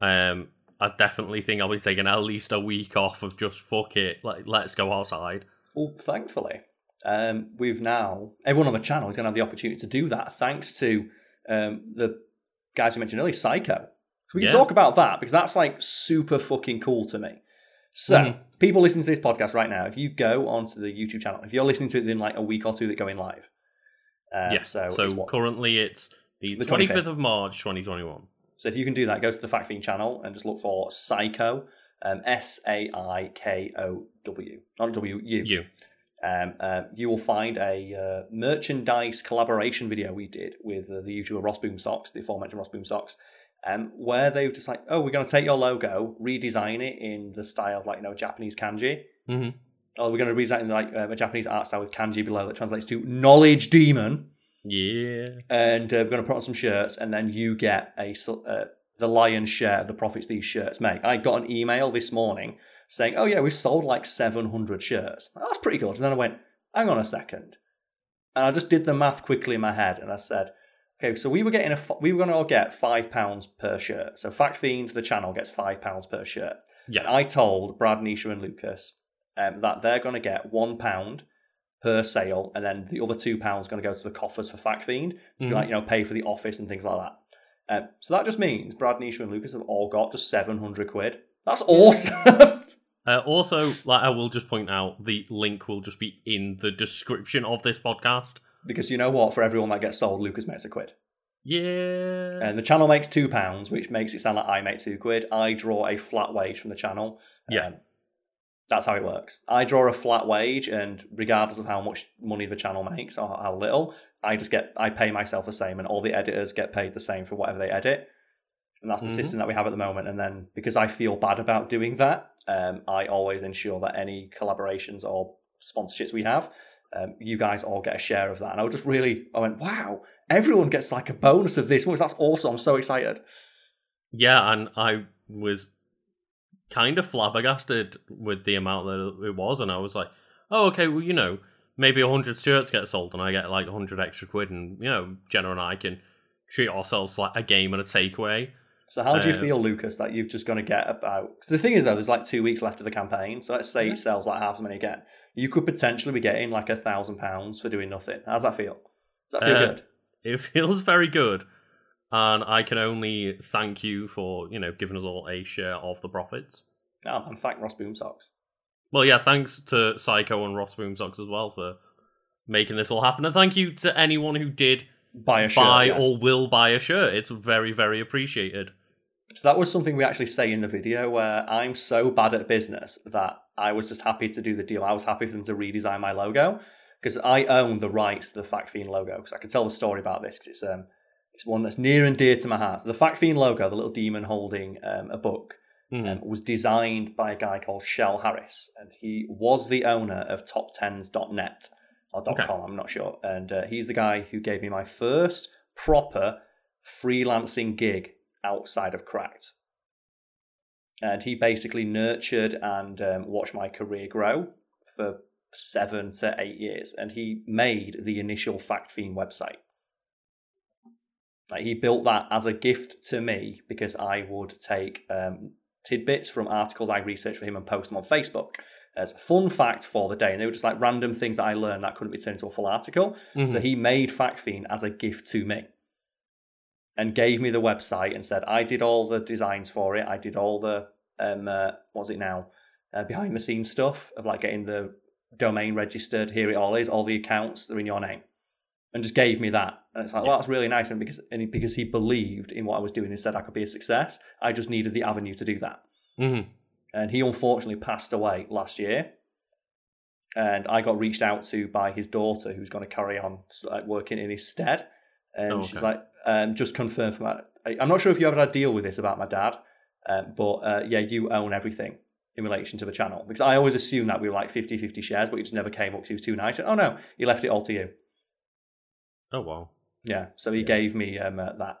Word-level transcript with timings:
um, 0.00 0.48
I 0.80 0.90
definitely 0.98 1.42
think 1.42 1.60
I'll 1.60 1.68
be 1.68 1.78
taking 1.80 2.06
at 2.06 2.22
least 2.22 2.52
a 2.52 2.60
week 2.60 2.96
off 2.96 3.22
of 3.22 3.36
just 3.36 3.58
fuck 3.60 3.96
it, 3.96 4.18
like 4.24 4.44
let's 4.46 4.74
go 4.74 4.92
outside. 4.92 5.44
Well, 5.74 5.94
thankfully, 5.98 6.62
um, 7.04 7.50
we've 7.58 7.80
now 7.80 8.32
everyone 8.44 8.66
on 8.68 8.72
the 8.72 8.78
channel 8.80 9.08
is 9.10 9.16
going 9.16 9.24
to 9.24 9.28
have 9.28 9.34
the 9.34 9.42
opportunity 9.42 9.78
to 9.80 9.86
do 9.86 10.08
that 10.08 10.36
thanks 10.38 10.78
to 10.78 11.08
um, 11.48 11.92
the 11.94 12.18
guys 12.76 12.96
we 12.96 13.00
mentioned 13.00 13.20
earlier, 13.20 13.32
Psycho. 13.32 13.88
So 14.28 14.36
we 14.36 14.42
can 14.42 14.48
Yeah. 14.48 14.52
talk 14.58 14.70
about 14.70 14.94
that 14.96 15.18
because 15.20 15.32
that's 15.32 15.56
like 15.56 15.76
super 15.80 16.38
fucking 16.38 16.80
cool 16.80 17.04
to 17.06 17.18
me. 17.18 17.42
So, 17.92 18.16
Mhm. 18.16 18.38
people 18.60 18.80
listening 18.82 19.04
to 19.04 19.10
this 19.10 19.18
podcast 19.18 19.52
right 19.52 19.68
now, 19.68 19.84
if 19.86 19.96
you 19.98 20.08
go 20.08 20.46
onto 20.48 20.78
the 20.80 20.86
YouTube 20.92 21.20
channel, 21.22 21.40
if 21.44 21.52
you're 21.52 21.64
listening 21.64 21.88
to 21.90 21.98
it 21.98 22.08
in 22.08 22.18
like 22.18 22.36
a 22.36 22.42
week 22.42 22.64
or 22.64 22.72
two 22.72 22.86
that 22.86 22.94
going 22.96 23.16
live, 23.16 23.50
um, 24.32 24.52
yeah. 24.52 24.62
so 24.62 24.90
So, 24.90 25.02
it's 25.04 25.14
currently 25.28 25.78
it's 25.80 26.10
the 26.40 26.54
The 26.54 26.64
twenty 26.64 26.86
25th. 26.86 27.06
of 27.08 27.18
March, 27.18 27.58
twenty 27.60 27.82
twenty 27.82 28.04
one. 28.04 28.28
So 28.60 28.68
if 28.68 28.76
you 28.76 28.84
can 28.84 28.92
do 28.92 29.06
that, 29.06 29.22
go 29.22 29.32
to 29.32 29.38
the 29.38 29.48
Fact 29.48 29.68
Fiend 29.68 29.82
channel 29.82 30.20
and 30.22 30.34
just 30.34 30.44
look 30.44 30.60
for 30.60 30.90
Psycho, 30.90 31.64
um, 32.02 32.20
S 32.26 32.60
A 32.68 32.90
I 32.92 33.30
K 33.34 33.72
O 33.78 34.04
W, 34.24 34.60
not 34.78 34.92
W 34.92 35.18
U. 35.24 35.42
You. 35.46 35.64
Um, 36.22 36.52
uh, 36.60 36.82
you 36.94 37.08
will 37.08 37.16
find 37.16 37.56
a 37.56 37.94
uh, 37.94 38.26
merchandise 38.30 39.22
collaboration 39.22 39.88
video 39.88 40.12
we 40.12 40.26
did 40.26 40.56
with 40.62 40.90
uh, 40.90 41.00
the 41.00 41.18
YouTuber 41.18 41.42
Ross 41.42 41.58
Boomsocks, 41.58 42.12
the 42.12 42.20
aforementioned 42.20 42.58
Ross 42.58 42.68
Boomsocks, 42.68 43.16
um, 43.66 43.92
where 43.96 44.30
they 44.30 44.46
were 44.46 44.52
just 44.52 44.68
like, 44.68 44.82
oh, 44.90 45.00
we're 45.00 45.08
going 45.08 45.24
to 45.24 45.30
take 45.30 45.46
your 45.46 45.56
logo, 45.56 46.14
redesign 46.20 46.82
it 46.82 46.98
in 46.98 47.32
the 47.34 47.42
style 47.42 47.80
of 47.80 47.86
like 47.86 47.96
you 47.96 48.02
know 48.02 48.12
Japanese 48.12 48.54
kanji. 48.54 49.04
hmm 49.26 49.48
Or 49.96 50.12
we're 50.12 50.18
going 50.18 50.36
to 50.36 50.38
redesign 50.38 50.58
it 50.58 50.62
in 50.64 50.68
like 50.68 50.94
um, 50.94 51.10
a 51.10 51.16
Japanese 51.16 51.46
art 51.46 51.66
style 51.66 51.80
with 51.80 51.92
kanji 51.92 52.22
below 52.22 52.46
that 52.46 52.56
translates 52.56 52.84
to 52.84 53.00
knowledge 53.06 53.70
demon 53.70 54.32
Yeah. 54.64 55.26
and 55.48 55.92
uh, 55.92 55.96
we're 55.98 56.10
going 56.10 56.22
to 56.22 56.26
put 56.26 56.36
on 56.36 56.42
some 56.42 56.54
shirts, 56.54 56.96
and 56.96 57.12
then 57.12 57.28
you 57.30 57.56
get 57.56 57.94
a 57.98 58.14
uh, 58.46 58.64
the 58.98 59.08
lion's 59.08 59.48
share 59.48 59.80
of 59.80 59.86
the 59.86 59.94
profits 59.94 60.26
these 60.26 60.44
shirts 60.44 60.80
make. 60.80 61.02
I 61.04 61.16
got 61.16 61.42
an 61.42 61.50
email 61.50 61.90
this 61.90 62.12
morning 62.12 62.58
saying, 62.88 63.14
"Oh 63.16 63.24
yeah, 63.24 63.40
we've 63.40 63.54
sold 63.54 63.84
like 63.84 64.04
700 64.04 64.82
shirts." 64.82 65.30
That's 65.34 65.58
pretty 65.58 65.78
good. 65.78 65.96
And 65.96 66.04
then 66.04 66.12
I 66.12 66.16
went, 66.16 66.38
"Hang 66.74 66.88
on 66.88 66.98
a 66.98 67.04
second. 67.04 67.56
and 68.36 68.44
I 68.44 68.50
just 68.52 68.68
did 68.70 68.84
the 68.84 68.94
math 68.94 69.24
quickly 69.24 69.54
in 69.54 69.60
my 69.60 69.72
head, 69.72 69.98
and 69.98 70.12
I 70.12 70.16
said, 70.16 70.50
"Okay, 71.02 71.14
so 71.16 71.30
we 71.30 71.42
were 71.42 71.50
getting 71.50 71.70
a 71.72 71.74
f- 71.74 72.00
we 72.02 72.12
were 72.12 72.18
going 72.18 72.28
to 72.28 72.34
all 72.36 72.44
get 72.44 72.74
five 72.74 73.10
pounds 73.10 73.46
per 73.46 73.78
shirt. 73.78 74.18
So 74.18 74.30
Fact 74.30 74.56
Fiend, 74.56 74.90
the 74.90 75.02
channel, 75.02 75.32
gets 75.32 75.48
five 75.50 75.80
pounds 75.80 76.06
per 76.06 76.24
shirt. 76.24 76.56
Yeah. 76.86 77.10
I 77.12 77.22
told 77.22 77.78
Brad, 77.78 77.98
Nisha, 77.98 78.30
and 78.30 78.42
Lucas 78.42 78.96
um, 79.38 79.60
that 79.62 79.80
they're 79.80 79.98
going 80.00 80.14
to 80.14 80.20
get 80.20 80.52
one 80.52 80.76
pound 80.76 81.24
per 81.82 82.02
sale, 82.02 82.52
and 82.54 82.64
then 82.64 82.86
the 82.90 83.00
other 83.00 83.14
two 83.14 83.38
pounds 83.38 83.68
going 83.68 83.82
to 83.82 83.88
go 83.88 83.94
to 83.94 84.02
the 84.02 84.10
coffers 84.10 84.50
for 84.50 84.56
Fact 84.56 84.82
Fiend 84.84 85.12
to 85.40 85.46
be 85.46 85.52
Mhm. 85.52 85.54
like 85.54 85.68
you 85.68 85.74
know 85.74 85.82
pay 85.82 86.04
for 86.04 86.14
the 86.14 86.22
office 86.24 86.58
and 86.58 86.68
things 86.68 86.84
like 86.84 86.98
that. 86.98 87.16
Um, 87.82 87.88
so 88.00 88.14
that 88.14 88.24
just 88.24 88.38
means 88.38 88.74
Brad, 88.74 88.96
Nisha, 88.96 89.20
and 89.20 89.30
Lucas 89.30 89.52
have 89.52 89.62
all 89.62 89.88
got 89.88 90.12
just 90.12 90.28
seven 90.28 90.58
hundred 90.58 90.88
quid. 90.88 91.20
That's 91.46 91.62
awesome. 91.66 92.62
Uh, 93.06 93.22
also, 93.24 93.72
like 93.86 94.02
I 94.02 94.10
will 94.10 94.28
just 94.28 94.46
point 94.46 94.68
out, 94.68 95.02
the 95.02 95.26
link 95.30 95.66
will 95.68 95.80
just 95.80 95.98
be 95.98 96.20
in 96.26 96.58
the 96.60 96.70
description 96.70 97.46
of 97.46 97.62
this 97.62 97.78
podcast. 97.78 98.36
because 98.66 98.90
you 98.90 98.98
know 98.98 99.08
what? 99.10 99.32
For 99.32 99.42
everyone 99.42 99.70
that 99.70 99.80
gets 99.80 99.96
sold, 99.98 100.20
Lucas 100.20 100.46
makes 100.46 100.66
a 100.66 100.68
quid, 100.68 100.92
Yeah. 101.42 102.40
and 102.46 102.58
the 102.58 102.62
channel 102.62 102.86
makes 102.88 103.08
two 103.08 103.26
pounds, 103.26 103.70
which 103.70 103.90
makes 103.90 104.12
it 104.14 104.20
sound 104.20 104.36
like 104.36 104.46
I 104.46 104.60
make 104.60 104.78
two 104.78 104.98
quid. 104.98 105.24
I 105.32 105.54
draw 105.54 105.86
a 105.86 105.96
flat 105.96 106.34
wage 106.34 106.60
from 106.60 106.68
the 106.70 106.76
channel. 106.76 107.20
Yeah. 107.48 107.70
That's 108.70 108.86
how 108.86 108.94
it 108.94 109.04
works. 109.04 109.40
I 109.48 109.64
draw 109.64 109.88
a 109.88 109.92
flat 109.92 110.26
wage, 110.28 110.68
and 110.68 111.04
regardless 111.12 111.58
of 111.58 111.66
how 111.66 111.80
much 111.80 112.06
money 112.22 112.46
the 112.46 112.56
channel 112.56 112.84
makes 112.84 113.18
or 113.18 113.28
how 113.28 113.56
little, 113.56 113.94
I 114.22 114.36
just 114.36 114.52
get 114.52 114.72
I 114.76 114.90
pay 114.90 115.10
myself 115.10 115.44
the 115.44 115.52
same, 115.52 115.80
and 115.80 115.88
all 115.88 116.00
the 116.00 116.14
editors 116.14 116.52
get 116.52 116.72
paid 116.72 116.94
the 116.94 117.00
same 117.00 117.24
for 117.24 117.34
whatever 117.34 117.58
they 117.58 117.68
edit. 117.70 118.08
And 118.80 118.90
that's 118.90 119.02
the 119.02 119.08
Mhm. 119.08 119.12
system 119.16 119.38
that 119.40 119.48
we 119.48 119.54
have 119.54 119.66
at 119.66 119.70
the 119.70 119.76
moment. 119.76 120.08
And 120.08 120.18
then 120.18 120.48
because 120.54 120.76
I 120.76 120.86
feel 120.86 121.16
bad 121.16 121.38
about 121.40 121.68
doing 121.68 121.96
that, 121.96 122.30
um, 122.46 122.82
I 122.88 123.06
always 123.06 123.42
ensure 123.42 123.78
that 123.80 123.98
any 123.98 124.30
collaborations 124.38 125.04
or 125.04 125.34
sponsorships 125.60 126.14
we 126.14 126.22
have, 126.22 126.50
um, 126.96 127.16
you 127.18 127.36
guys 127.36 127.62
all 127.62 127.82
get 127.82 127.96
a 127.96 127.98
share 127.98 128.30
of 128.30 128.38
that. 128.38 128.52
And 128.52 128.60
I 128.60 128.64
was 128.64 128.74
just 128.74 128.86
really, 128.86 129.26
I 129.34 129.40
went, 129.40 129.58
wow, 129.58 130.02
everyone 130.30 130.70
gets 130.70 130.90
like 130.92 131.10
a 131.10 131.14
bonus 131.14 131.58
of 131.58 131.68
this. 131.68 131.84
That's 131.84 132.14
awesome. 132.18 132.52
I'm 132.52 132.58
so 132.58 132.76
excited. 132.76 133.20
Yeah, 134.12 134.50
and 134.50 134.70
I 134.76 135.04
was 135.28 135.70
kind 136.70 136.98
of 136.98 137.06
flabbergasted 137.06 137.98
with 138.08 138.44
the 138.44 138.54
amount 138.54 138.86
that 138.86 139.26
it 139.28 139.36
was, 139.36 139.60
and 139.60 139.70
I 139.70 139.78
was 139.78 139.94
like, 139.94 140.08
"Oh, 140.50 140.66
okay. 140.66 140.88
Well, 140.88 141.02
you 141.02 141.12
know, 141.12 141.38
maybe 141.76 142.02
hundred 142.02 142.38
shirts 142.38 142.70
get 142.70 142.88
sold, 142.88 143.12
and 143.14 143.22
I 143.22 143.32
get 143.32 143.50
like 143.50 143.68
hundred 143.68 144.00
extra 144.00 144.26
quid, 144.28 144.50
and 144.50 144.78
you 144.80 144.88
know, 144.88 145.16
Jenna 145.28 145.50
and 145.50 145.60
I 145.60 145.76
can 145.76 146.00
treat 146.50 146.68
ourselves 146.68 147.18
like 147.18 147.32
a 147.34 147.42
game 147.42 147.72
and 147.74 147.80
a 147.82 147.84
takeaway." 147.84 148.50
So 148.88 149.04
how 149.04 149.18
do 149.20 149.28
you 149.28 149.34
Uh, 149.36 149.40
feel, 149.40 149.60
Lucas, 149.62 149.98
that 149.98 150.12
you've 150.14 150.28
just 150.28 150.46
going 150.46 150.56
to 150.56 150.64
get 150.64 150.90
about? 150.90 151.36
Because 151.36 151.48
the 151.48 151.58
thing 151.58 151.74
is, 151.74 151.84
though, 151.84 151.94
there's 151.94 152.08
like 152.08 152.24
two 152.24 152.42
weeks 152.42 152.60
left 152.60 152.80
of 152.80 152.84
the 152.84 152.90
campaign. 152.90 153.40
So 153.40 153.54
let's 153.54 153.70
say 153.70 153.86
Yeah. 153.86 153.92
it 153.92 153.98
sells 153.98 154.26
like 154.26 154.40
half 154.42 154.56
as 154.56 154.60
many 154.62 154.74
again. 154.74 155.02
You 155.36 155.48
could 155.48 155.64
potentially 155.64 156.12
be 156.12 156.18
getting 156.18 156.50
like 156.50 156.68
a 156.68 156.74
thousand 156.74 157.18
pounds 157.18 157.60
for 157.60 157.68
doing 157.68 157.88
nothing. 157.88 158.18
How's 158.26 158.42
that 158.42 158.56
feel? 158.56 158.80
Does 159.30 159.38
that 159.40 159.44
feel 159.44 159.56
Uh, 159.56 159.66
good? 159.66 159.82
It 160.24 160.40
feels 160.40 160.82
very 160.82 161.06
good, 161.06 161.44
and 162.12 162.44
I 162.44 162.62
can 162.62 162.78
only 162.78 163.38
thank 163.42 163.84
you 163.84 164.08
for 164.08 164.48
you 164.50 164.58
know 164.58 164.72
giving 164.72 164.96
us 164.96 165.04
all 165.04 165.28
a 165.28 165.44
share 165.44 165.76
of 165.76 166.00
the 166.00 166.08
profits. 166.08 166.64
Oh, 167.06 167.24
and 167.26 167.38
thank 167.38 167.60
Ross 167.60 167.74
Boomsocks. 167.74 168.30
Well, 168.92 169.04
yeah, 169.04 169.18
thanks 169.18 169.60
to 169.66 169.98
Psycho 169.98 170.44
and 170.44 170.56
Ross 170.56 170.74
Boomsocks 170.74 171.20
as 171.20 171.28
well 171.28 171.50
for 171.50 171.74
making 172.48 172.76
this 172.76 172.90
all 172.90 173.02
happen, 173.02 173.24
and 173.24 173.34
thank 173.34 173.56
you 173.56 173.72
to 173.76 173.96
anyone 173.98 174.34
who 174.34 174.50
did 174.50 174.84
Buy 175.14 175.42
a 175.42 175.48
shirt. 175.48 175.64
buy 175.64 175.84
yes. 175.86 176.00
or 176.00 176.18
will 176.18 176.46
buy 176.46 176.70
a 176.70 176.78
shirt. 176.78 177.14
It's 177.14 177.30
very, 177.30 177.72
very 177.72 178.00
appreciated. 178.00 178.70
So 179.34 179.48
that 179.48 179.58
was 179.58 179.70
something 179.70 179.96
we 179.96 180.04
actually 180.04 180.26
say 180.26 180.52
in 180.52 180.60
the 180.60 180.68
video 180.68 181.08
where 181.08 181.48
I'm 181.48 181.74
so 181.74 182.10
bad 182.10 182.34
at 182.34 182.48
business 182.48 182.98
that 183.06 183.36
I 183.56 183.72
was 183.72 183.88
just 183.88 184.02
happy 184.02 184.28
to 184.28 184.42
do 184.42 184.56
the 184.56 184.62
deal. 184.62 184.82
I 184.84 184.92
was 184.92 185.04
happy 185.04 185.26
for 185.26 185.32
them 185.32 185.44
to 185.44 185.54
redesign 185.54 186.00
my 186.00 186.12
logo 186.12 186.60
because 187.00 187.16
I 187.18 187.44
own 187.44 187.78
the 187.78 187.88
rights 187.90 188.30
to 188.30 188.34
the 188.36 188.44
Fact 188.44 188.70
Fiend 188.70 188.88
logo. 188.88 189.16
Because 189.16 189.32
I 189.32 189.38
can 189.38 189.50
tell 189.50 189.64
the 189.64 189.70
story 189.70 190.00
about 190.00 190.22
this 190.22 190.36
because 190.38 190.48
it's 190.48 190.62
um 190.62 190.86
it's 191.34 191.46
one 191.46 191.62
that's 191.62 191.78
near 191.78 192.04
and 192.04 192.16
dear 192.16 192.36
to 192.36 192.48
my 192.48 192.56
heart. 192.58 192.80
So 192.82 192.88
the 192.88 192.94
Fact 192.94 193.16
Fiend 193.18 193.38
logo, 193.38 193.68
the 193.68 193.76
little 193.76 193.90
demon 193.92 194.24
holding 194.24 194.78
um, 194.82 195.10
a 195.10 195.18
book, 195.18 195.54
Mhm. 195.92 196.08
um, 196.08 196.20
was 196.28 196.40
designed 196.40 197.16
by 197.16 197.32
a 197.32 197.36
guy 197.36 197.58
called 197.58 197.82
Shell 197.82 198.18
Harris, 198.18 198.70
and 198.78 198.92
he 198.92 199.26
was 199.28 199.68
the 199.68 199.84
owner 199.84 200.20
of 200.28 200.44
TopTenz.net 200.44 201.68
or 202.12 202.22
Okay. 202.30 202.44
.com. 202.44 202.60
I'm 202.62 202.76
not 202.76 202.88
sure, 202.90 203.18
and 203.24 203.50
uh, 203.52 203.66
he's 203.66 203.88
the 203.88 203.94
guy 203.94 204.20
who 204.20 204.38
gave 204.40 204.62
me 204.62 204.68
my 204.68 204.84
first 204.84 205.48
proper 205.74 206.42
freelancing 206.84 207.76
gig 207.76 208.12
outside 208.44 208.94
of 208.94 209.04
Cracked. 209.04 209.52
And 211.02 211.22
he 211.22 211.34
basically 211.34 211.84
nurtured 211.84 212.54
and 212.54 213.00
um, 213.00 213.26
watched 213.26 213.54
my 213.54 213.68
career 213.68 214.06
grow 214.06 214.48
for 214.94 215.20
seven 215.52 216.12
to 216.12 216.34
eight 216.38 216.58
years, 216.58 216.94
and 216.96 217.12
he 217.12 217.42
made 217.46 218.00
the 218.04 218.20
initial 218.20 218.58
Fact 218.58 218.92
Fiend 218.92 219.16
website. 219.16 219.56
Like 221.50 221.62
he 221.62 221.74
built 221.74 222.04
that 222.04 222.26
as 222.30 222.46
a 222.46 222.52
gift 222.52 223.02
to 223.10 223.20
me 223.20 223.60
because 223.68 223.96
I 223.96 224.26
would 224.28 224.54
take 224.60 225.04
um, 225.10 225.52
tidbits 225.84 226.30
from 226.30 226.48
articles 226.48 226.88
I 226.88 226.98
researched 226.98 227.38
for 227.38 227.44
him 227.44 227.56
and 227.56 227.66
post 227.66 227.90
them 227.90 227.96
on 227.96 228.04
Facebook 228.04 228.56
as 228.96 229.12
a 229.12 229.18
fun 229.18 229.48
fact 229.48 229.86
for 229.86 230.08
the 230.08 230.16
day. 230.16 230.32
And 230.32 230.40
they 230.40 230.46
were 230.46 230.52
just 230.52 230.64
like 230.64 230.80
random 230.80 231.14
things 231.14 231.36
that 231.38 231.44
I 231.44 231.54
learned 231.54 231.84
that 231.84 231.94
couldn't 231.94 232.12
be 232.12 232.18
turned 232.18 232.36
into 232.36 232.46
a 232.46 232.50
full 232.50 232.66
article. 232.66 233.16
Mhm. 233.34 233.48
So 233.48 233.60
he 233.60 233.74
made 233.76 234.10
Fact 234.10 234.38
Fiend 234.38 234.66
as 234.68 234.82
a 234.82 234.90
gift 234.90 235.26
to 235.28 235.44
me 235.44 235.66
and 236.96 237.14
gave 237.14 237.40
me 237.40 237.50
the 237.50 237.60
website 237.60 238.14
and 238.14 238.24
said, 238.24 238.44
I 238.44 238.62
did 238.62 238.82
all 238.82 239.08
the 239.08 239.20
designs 239.20 239.70
for 239.70 239.96
it. 239.96 240.06
I 240.06 240.18
did 240.18 240.36
all 240.36 240.60
the, 240.60 240.88
um, 241.18 241.48
uh, 241.48 241.72
what's 241.92 242.10
it 242.10 242.18
now? 242.18 242.48
Uh, 242.92 243.04
behind 243.04 243.34
the 243.34 243.40
scenes 243.40 243.70
stuff 243.70 244.10
of 244.16 244.26
like 244.26 244.40
getting 244.40 244.64
the 244.64 244.92
domain 245.36 245.74
registered. 245.74 246.32
Here 246.32 246.50
it 246.50 246.56
all 246.56 246.74
is, 246.74 246.88
all 246.88 247.04
the 247.04 247.16
accounts, 247.16 247.66
they're 247.66 247.78
in 247.78 247.86
your 247.86 248.00
name. 248.00 248.22
And 248.92 249.02
just 249.04 249.14
gave 249.14 249.40
me 249.40 249.50
that. 249.50 249.84
And 249.94 250.02
it's 250.04 250.12
like, 250.12 250.24
well, 250.24 250.36
that's 250.36 250.48
really 250.48 250.66
nice. 250.68 250.90
And 250.90 250.98
because, 250.98 251.20
and 251.30 251.40
he- 251.40 251.46
because 251.46 251.74
he 251.76 251.84
believed 251.84 252.50
in 252.52 252.64
what 252.64 252.76
I 252.76 252.80
was 252.80 252.90
doing 252.92 253.08
and 253.10 253.18
said 253.20 253.36
I 253.36 253.40
could 253.42 253.54
be 253.54 253.62
a 253.62 253.66
success, 253.66 254.18
I 254.42 254.52
just 254.52 254.68
needed 254.68 254.94
the 254.94 255.04
avenue 255.04 255.34
to 255.34 255.44
do 255.44 255.58
that 255.60 255.82
Mhm. 256.18 256.46
and 256.92 257.10
he 257.10 257.20
unfortunately 257.20 257.76
passed 257.80 258.12
away 258.12 258.46
last 258.50 258.78
year. 258.80 259.12
And 260.36 260.66
I 260.68 260.80
got 260.80 260.98
reached 260.98 261.22
out 261.22 261.42
to 261.44 261.66
by 261.68 261.90
his 261.92 262.06
daughter, 262.06 262.52
who's 262.52 262.70
going 262.70 262.84
to 262.84 262.94
carry 262.94 263.18
on 263.18 263.38
like, 263.64 263.86
working 263.86 264.18
in 264.18 264.30
his 264.30 264.48
stead. 264.48 264.86
And 265.34 265.54
Oh, 265.54 265.62
she's 265.62 265.82
like, 265.82 266.02
um, 266.26 266.54
just 266.54 266.74
confirm 266.74 267.12
for 267.12 267.22
my. 267.24 267.40
I'm 267.80 267.88
not 267.88 268.00
sure 268.00 268.10
if 268.12 268.20
you 268.20 268.26
ever 268.26 268.36
had 268.36 268.48
a 268.48 268.52
deal 268.52 268.72
with 268.72 268.84
this 268.84 268.98
about 268.98 269.18
my 269.18 269.26
dad, 269.26 269.56
um, 270.08 270.32
but 270.36 270.52
uh, 270.54 270.82
yeah, 270.88 271.00
you 271.00 271.30
own 271.30 271.52
everything 271.52 271.98
in 272.36 272.44
relation 272.44 272.78
to 272.78 272.84
the 272.84 272.92
channel. 272.92 273.24
Because 273.26 273.40
I 273.40 273.56
always 273.56 273.74
assumed 273.74 274.08
that 274.08 274.20
we 274.20 274.28
were 274.28 274.34
like 274.34 274.50
50 274.50 274.76
50 274.76 275.00
shares, 275.02 275.28
but 275.28 275.36
he 275.36 275.42
just 275.42 275.54
never 275.54 275.68
came 275.70 275.92
up 275.94 276.00
because 276.00 276.08
he 276.08 276.14
was 276.14 276.22
too 276.22 276.36
nice. 276.36 276.58
And, 276.58 276.68
oh 276.68 276.74
no, 276.74 276.96
he 277.18 277.26
left 277.26 277.44
it 277.44 277.48
all 277.48 277.60
to 277.62 277.72
you. 277.72 277.90
Oh 279.32 279.40
wow. 279.40 279.70
Yeah, 280.04 280.26
so 280.36 280.52
he 280.52 280.60
Yeah. 280.60 280.66
gave 280.66 280.94
me 280.94 281.18
um, 281.18 281.38
uh, 281.38 281.52
that. 281.54 281.80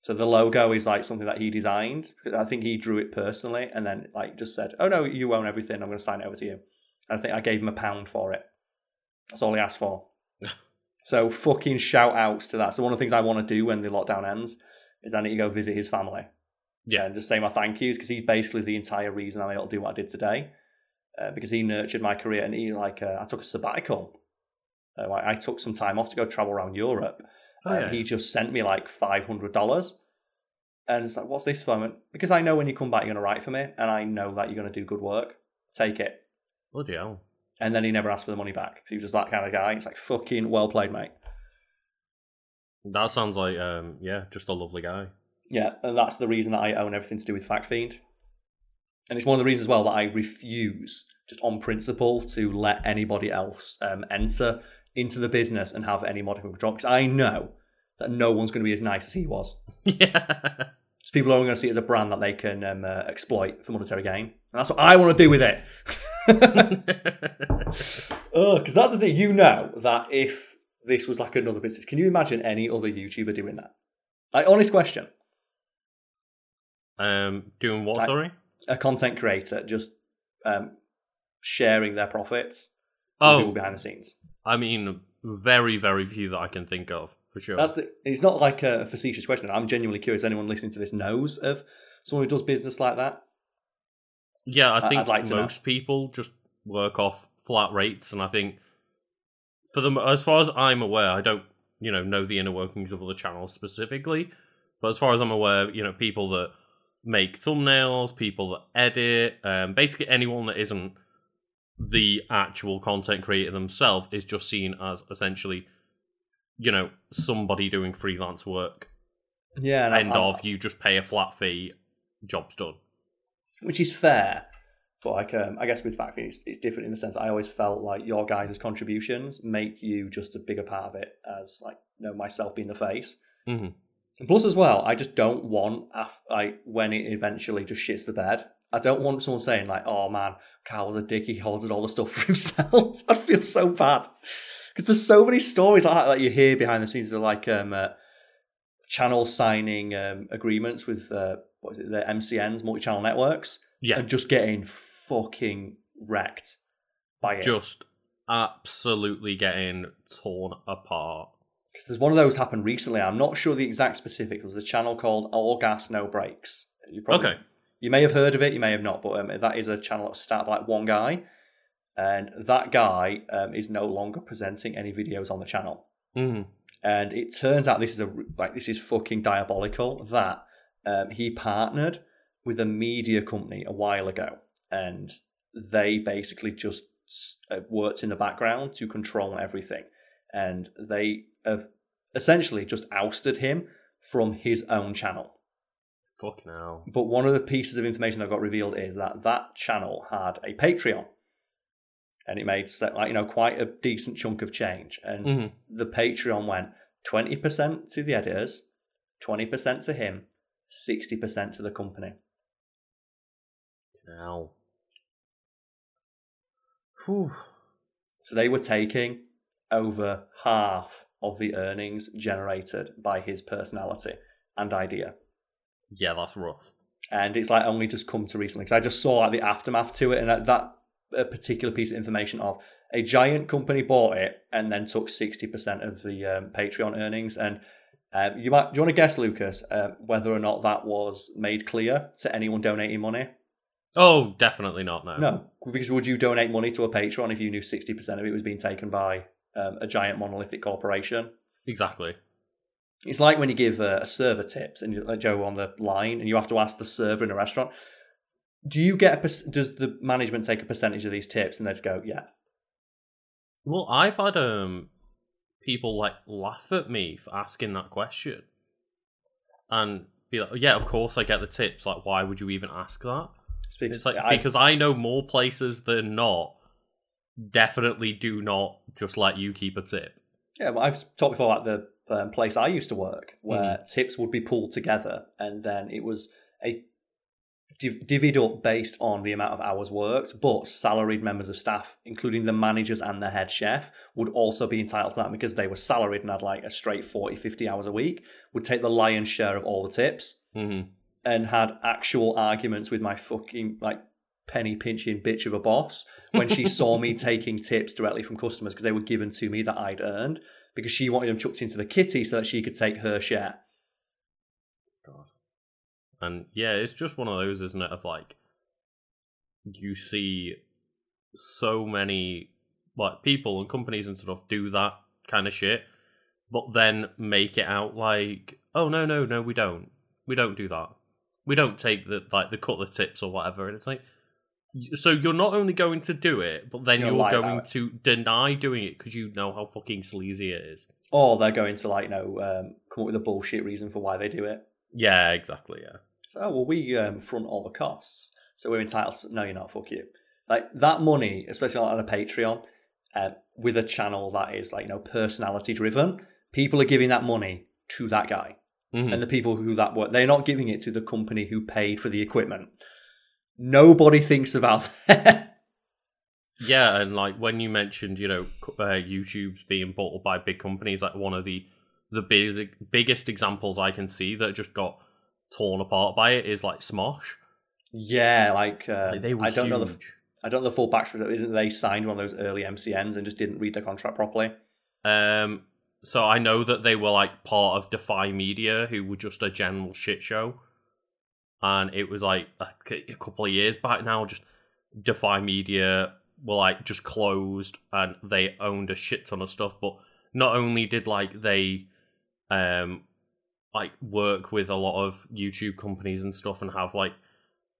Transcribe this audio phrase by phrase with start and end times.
[0.00, 2.12] So the logo is like something that he designed.
[2.36, 5.46] I think he drew it personally, and then like just said, "Oh no, you own
[5.46, 5.76] everything.
[5.82, 6.58] I'm going to sign it over to you."
[7.08, 8.44] And I think I gave him a pound for it.
[9.30, 10.06] That's all he asked for.
[11.04, 12.74] so fucking shout outs to that.
[12.74, 14.58] So one of the things I want to do when the lockdown ends
[15.02, 16.26] is I need to go visit his family
[16.86, 17.06] Yeah.
[17.06, 19.76] and just say my thank yous because he's basically the entire reason I'm able to
[19.76, 20.50] do what I did today.
[21.20, 24.20] Uh, because he nurtured my career and he like uh, I took a sabbatical.
[24.98, 27.22] Uh, I, I took some time off to go travel around Europe.
[27.64, 27.90] Oh, and yeah.
[27.90, 29.96] he just sent me like five hundred dollars.
[30.88, 31.74] And it's like, what's this for?
[31.74, 33.66] I went, because I know when you come back, you're going to write for me,
[33.78, 35.36] and I know that you're going to do good work.
[35.74, 36.22] Take it.
[36.72, 37.20] Bloody hell.
[37.60, 39.46] And then he never asked for the money back because he was just that kind
[39.46, 39.72] of guy.
[39.72, 41.12] It's like fucking well played, mate.
[42.84, 45.06] That sounds like um yeah, just a lovely guy.
[45.48, 48.00] Yeah, and that's the reason that I own everything to do with Fact Fiend.
[49.08, 52.50] And it's one of the reasons as well that I refuse, just on principle, to
[52.50, 54.60] let anybody else um, enter
[54.94, 56.72] into the business and have any modicum of control.
[56.72, 57.50] Because I know
[57.98, 59.56] that no one's going to be as nice as he was.
[59.84, 60.26] yeah.
[61.04, 62.84] So people are only going to see it as a brand that they can um,
[62.84, 64.24] uh, exploit for monetary gain.
[64.26, 65.62] And that's what I want to do with it.
[68.34, 69.14] Oh, because that's the thing.
[69.16, 73.34] You know that if this was like another business, can you imagine any other YouTuber
[73.34, 73.74] doing that?
[74.32, 75.06] Like, honest question.
[76.98, 78.30] um doing what, I- sorry?
[78.68, 79.90] a content creator just
[80.46, 80.76] um,
[81.40, 82.70] sharing their profits.
[83.20, 84.16] Oh, behind the scenes.
[84.44, 87.56] I mean, very, very few that I can think of for sure.
[87.56, 87.90] That's the.
[88.04, 89.50] It's not like a facetious question.
[89.50, 90.24] I'm genuinely curious.
[90.24, 91.64] Anyone listening to this knows of
[92.02, 93.22] someone who does business like that?
[94.44, 95.42] Yeah, I- think like to know.
[95.42, 96.30] most people just
[96.64, 98.56] work off flat rates, and I think
[99.72, 101.44] for them, as far as I'm aware, I don't,
[101.80, 104.30] you know, know the inner workings of other channels specifically,
[104.80, 106.50] but as far as I'm aware, you know, people that
[107.04, 110.92] make thumbnails, people that edit, um, basically anyone that isn't
[111.90, 115.66] the actual content creator themselves is just seen as essentially,
[116.58, 118.88] you know, somebody doing freelance work.
[119.58, 121.72] Yeah, and I- End I- of, you just pay a flat fee,
[122.24, 122.74] job's done.
[123.62, 124.46] which is fair.
[125.02, 127.46] But like, um, I guess with Fact it's, it's different in the sense I always
[127.48, 131.08] felt like your guys' contributions make you just a bigger part of it,
[131.40, 133.16] as like, you know, myself being the face.
[133.46, 133.68] hmm
[134.20, 138.04] And plus, as well, I just don't want af- like when it eventually just shits
[138.06, 138.44] the bed.
[138.72, 141.24] I don't want someone saying like, "Oh man, Carl was a dick.
[141.24, 144.06] He hoarded all the stuff for himself." I'd feel so bad
[144.74, 147.10] because there's so many stories like that that you hear behind the scenes.
[147.10, 147.88] They're like um, uh,
[148.88, 153.98] channel signing um, agreements with uh, what is it, the MCNs, multi-channel networks, Yeah.
[153.98, 155.76] and just getting fucking
[156.08, 156.56] wrecked
[157.20, 157.42] by it.
[157.42, 157.84] just
[158.28, 159.86] absolutely getting
[160.22, 161.28] torn apart.
[161.72, 163.00] Because there's one of those happened recently.
[163.00, 164.38] I'm not sure the exact specific.
[164.38, 166.66] It was a channel called All Gas No Brakes.
[166.90, 167.40] You probably, Okay.
[167.82, 168.52] You may have heard of it.
[168.52, 169.02] You may have not.
[169.02, 171.24] But um, that is a channel that was started by like one guy,
[171.96, 175.86] and that guy um, is no longer presenting any videos on the channel.
[176.16, 176.46] Mm.
[176.84, 178.08] And it turns out this is a
[178.38, 180.04] like this is fucking diabolical.
[180.04, 180.44] That
[180.86, 181.98] um, he partnered
[182.44, 184.38] with a media company a while ago,
[184.70, 185.10] and
[185.52, 186.84] they basically just
[187.50, 189.82] uh, worked in the background to control everything,
[190.32, 191.66] and they have
[192.14, 193.66] essentially just ousted him
[194.00, 195.32] from his own channel.
[196.86, 200.38] But one of the pieces of information that got revealed is that that channel had
[200.44, 201.06] a Patreon,
[202.26, 205.00] and it made like you know quite a decent chunk of change.
[205.02, 205.52] And Mhm.
[205.68, 206.70] the Patreon went
[207.04, 208.68] twenty percent to the editors,
[209.20, 210.26] twenty percent to him,
[210.68, 212.12] sixty percent to the company.
[214.06, 214.54] Hell.
[217.04, 217.32] Whew.
[218.20, 219.26] So they were taking
[219.70, 224.14] over half of the earnings generated by his personality
[224.56, 225.14] and idea.
[225.96, 226.72] Yeah, that's rough.
[227.10, 229.92] and it's like only just come to recently because I just saw like the aftermath
[229.94, 230.74] to it, and that,
[231.16, 232.62] uh, particular piece of information of
[232.94, 237.36] a giant company bought it and then took sixty percent of the um, Patreon earnings.
[237.36, 237.60] And
[238.14, 241.30] um, you might do you want to guess, Lucas, uh, whether or not that was
[241.36, 243.28] made clear to anyone donating money?
[243.94, 245.04] Oh, definitely not.
[245.04, 245.16] No.
[245.18, 248.26] No, because would you donate money to a Patreon if you knew sixty percent of
[248.26, 249.24] it was being taken by
[249.54, 251.30] um, a giant monolithic corporation?
[251.66, 252.14] Exactly.
[253.04, 255.74] It's like when you give a, a server tips and you let Joe on the
[255.78, 257.70] line, and you have to ask the server in a restaurant,
[258.66, 259.20] "Do you get a?
[259.20, 262.24] perc- Does the management take a percentage of these tips?" And they just go, "Yeah."
[263.64, 264.90] Well, I've had um
[265.64, 268.42] people like laugh at me for asking that question,
[269.70, 271.86] and be like, "Yeah, of course I get the tips.
[271.86, 273.28] Like, why would you even ask that?"
[273.66, 276.54] It's because, It's like I- because I know more places than not
[277.50, 280.14] definitely do not just let you keep a tip.
[280.60, 283.90] yeah, well, I've talked before about the um, place I used to work, where Mm.
[283.92, 286.28] tips would be pulled together, and then it was
[286.64, 286.82] a
[287.78, 290.40] div- divvied up based on the amount of hours worked.
[290.40, 294.80] But salaried members of staff, including the managers and the head chef, would also be
[294.80, 297.86] entitled to that because they were salaried and had like a straight 40, 50 hours
[297.86, 298.22] a week.
[298.52, 300.40] Would take the lion's share of all the tips.
[300.54, 300.82] hmm
[301.24, 304.02] and had actual arguments with my fucking like
[304.48, 308.74] penny pinching bitch of a boss when she saw me taking tips directly from customers
[308.74, 310.40] because they were given to me that I'd earned
[310.74, 313.60] because she wanted them chucked into the kitty so that she could take her share.
[315.04, 315.26] God.
[316.20, 317.90] And yeah, it's just one of those, isn't it?
[317.90, 318.36] Of like,
[319.64, 320.56] you see
[321.34, 322.50] so many
[322.96, 324.94] like people and companies and stuff do that
[325.28, 325.82] kind of shit,
[326.50, 329.90] but then make it out like, oh no, no, no, we don't,
[330.26, 330.90] we don't do that.
[331.44, 333.66] We don't take the like the cut the tips or whatever.
[333.66, 334.02] And it's like,
[334.94, 338.54] so you're not only going to do it, but then You're you're, going to deny
[338.54, 340.86] doing it because you know how fucking sleazy it is.
[341.10, 344.00] Or they're going to like you know um, come up with a bullshit reason for
[344.00, 344.66] why they do it.
[344.94, 345.80] Yeah, exactly.
[345.82, 345.98] Yeah.
[346.28, 349.34] So, oh, well, we um, front all the costs, so we're entitled to.
[349.34, 349.70] No, you're not.
[349.70, 350.04] Fuck you.
[350.48, 352.62] Like that money, especially on a Patreon,
[353.14, 356.18] uh, with a channel that is like you know personality driven,
[356.52, 358.56] people are giving that money to that guy,
[358.94, 359.12] Mhm.
[359.12, 362.00] and the people who that were they're not giving it to the company who paid
[362.00, 362.70] for the equipment.
[363.64, 365.60] Nobody thinks about that.
[366.60, 368.46] Yeah, and like when you mentioned, you know,
[368.78, 371.64] uh, YouTube's being bought by big companies, like one of the
[372.10, 374.98] the basic, biggest examples I can see that just got
[375.56, 377.36] torn apart by it is like Smosh.
[377.92, 379.98] Yeah, like, uh, Like, I don't know the.
[380.44, 381.32] I don't know the full backstory.
[381.32, 384.52] Isn't they signed one of those early MCNs and just didn't read their contract properly?
[385.04, 385.62] Um,
[386.02, 389.50] so I know that they were like part of Defy Media, who were just a
[389.50, 390.54] general shit show,
[391.62, 394.24] and it was like a, a couple of years back now.
[394.24, 394.42] Just
[395.00, 399.80] Defy Media were like just closed, and they owned a shit ton of stuff.
[399.80, 399.96] But
[400.34, 401.86] not only did like they,
[402.50, 403.02] um,
[403.74, 407.12] like work with a lot of YouTube companies and stuff, and have like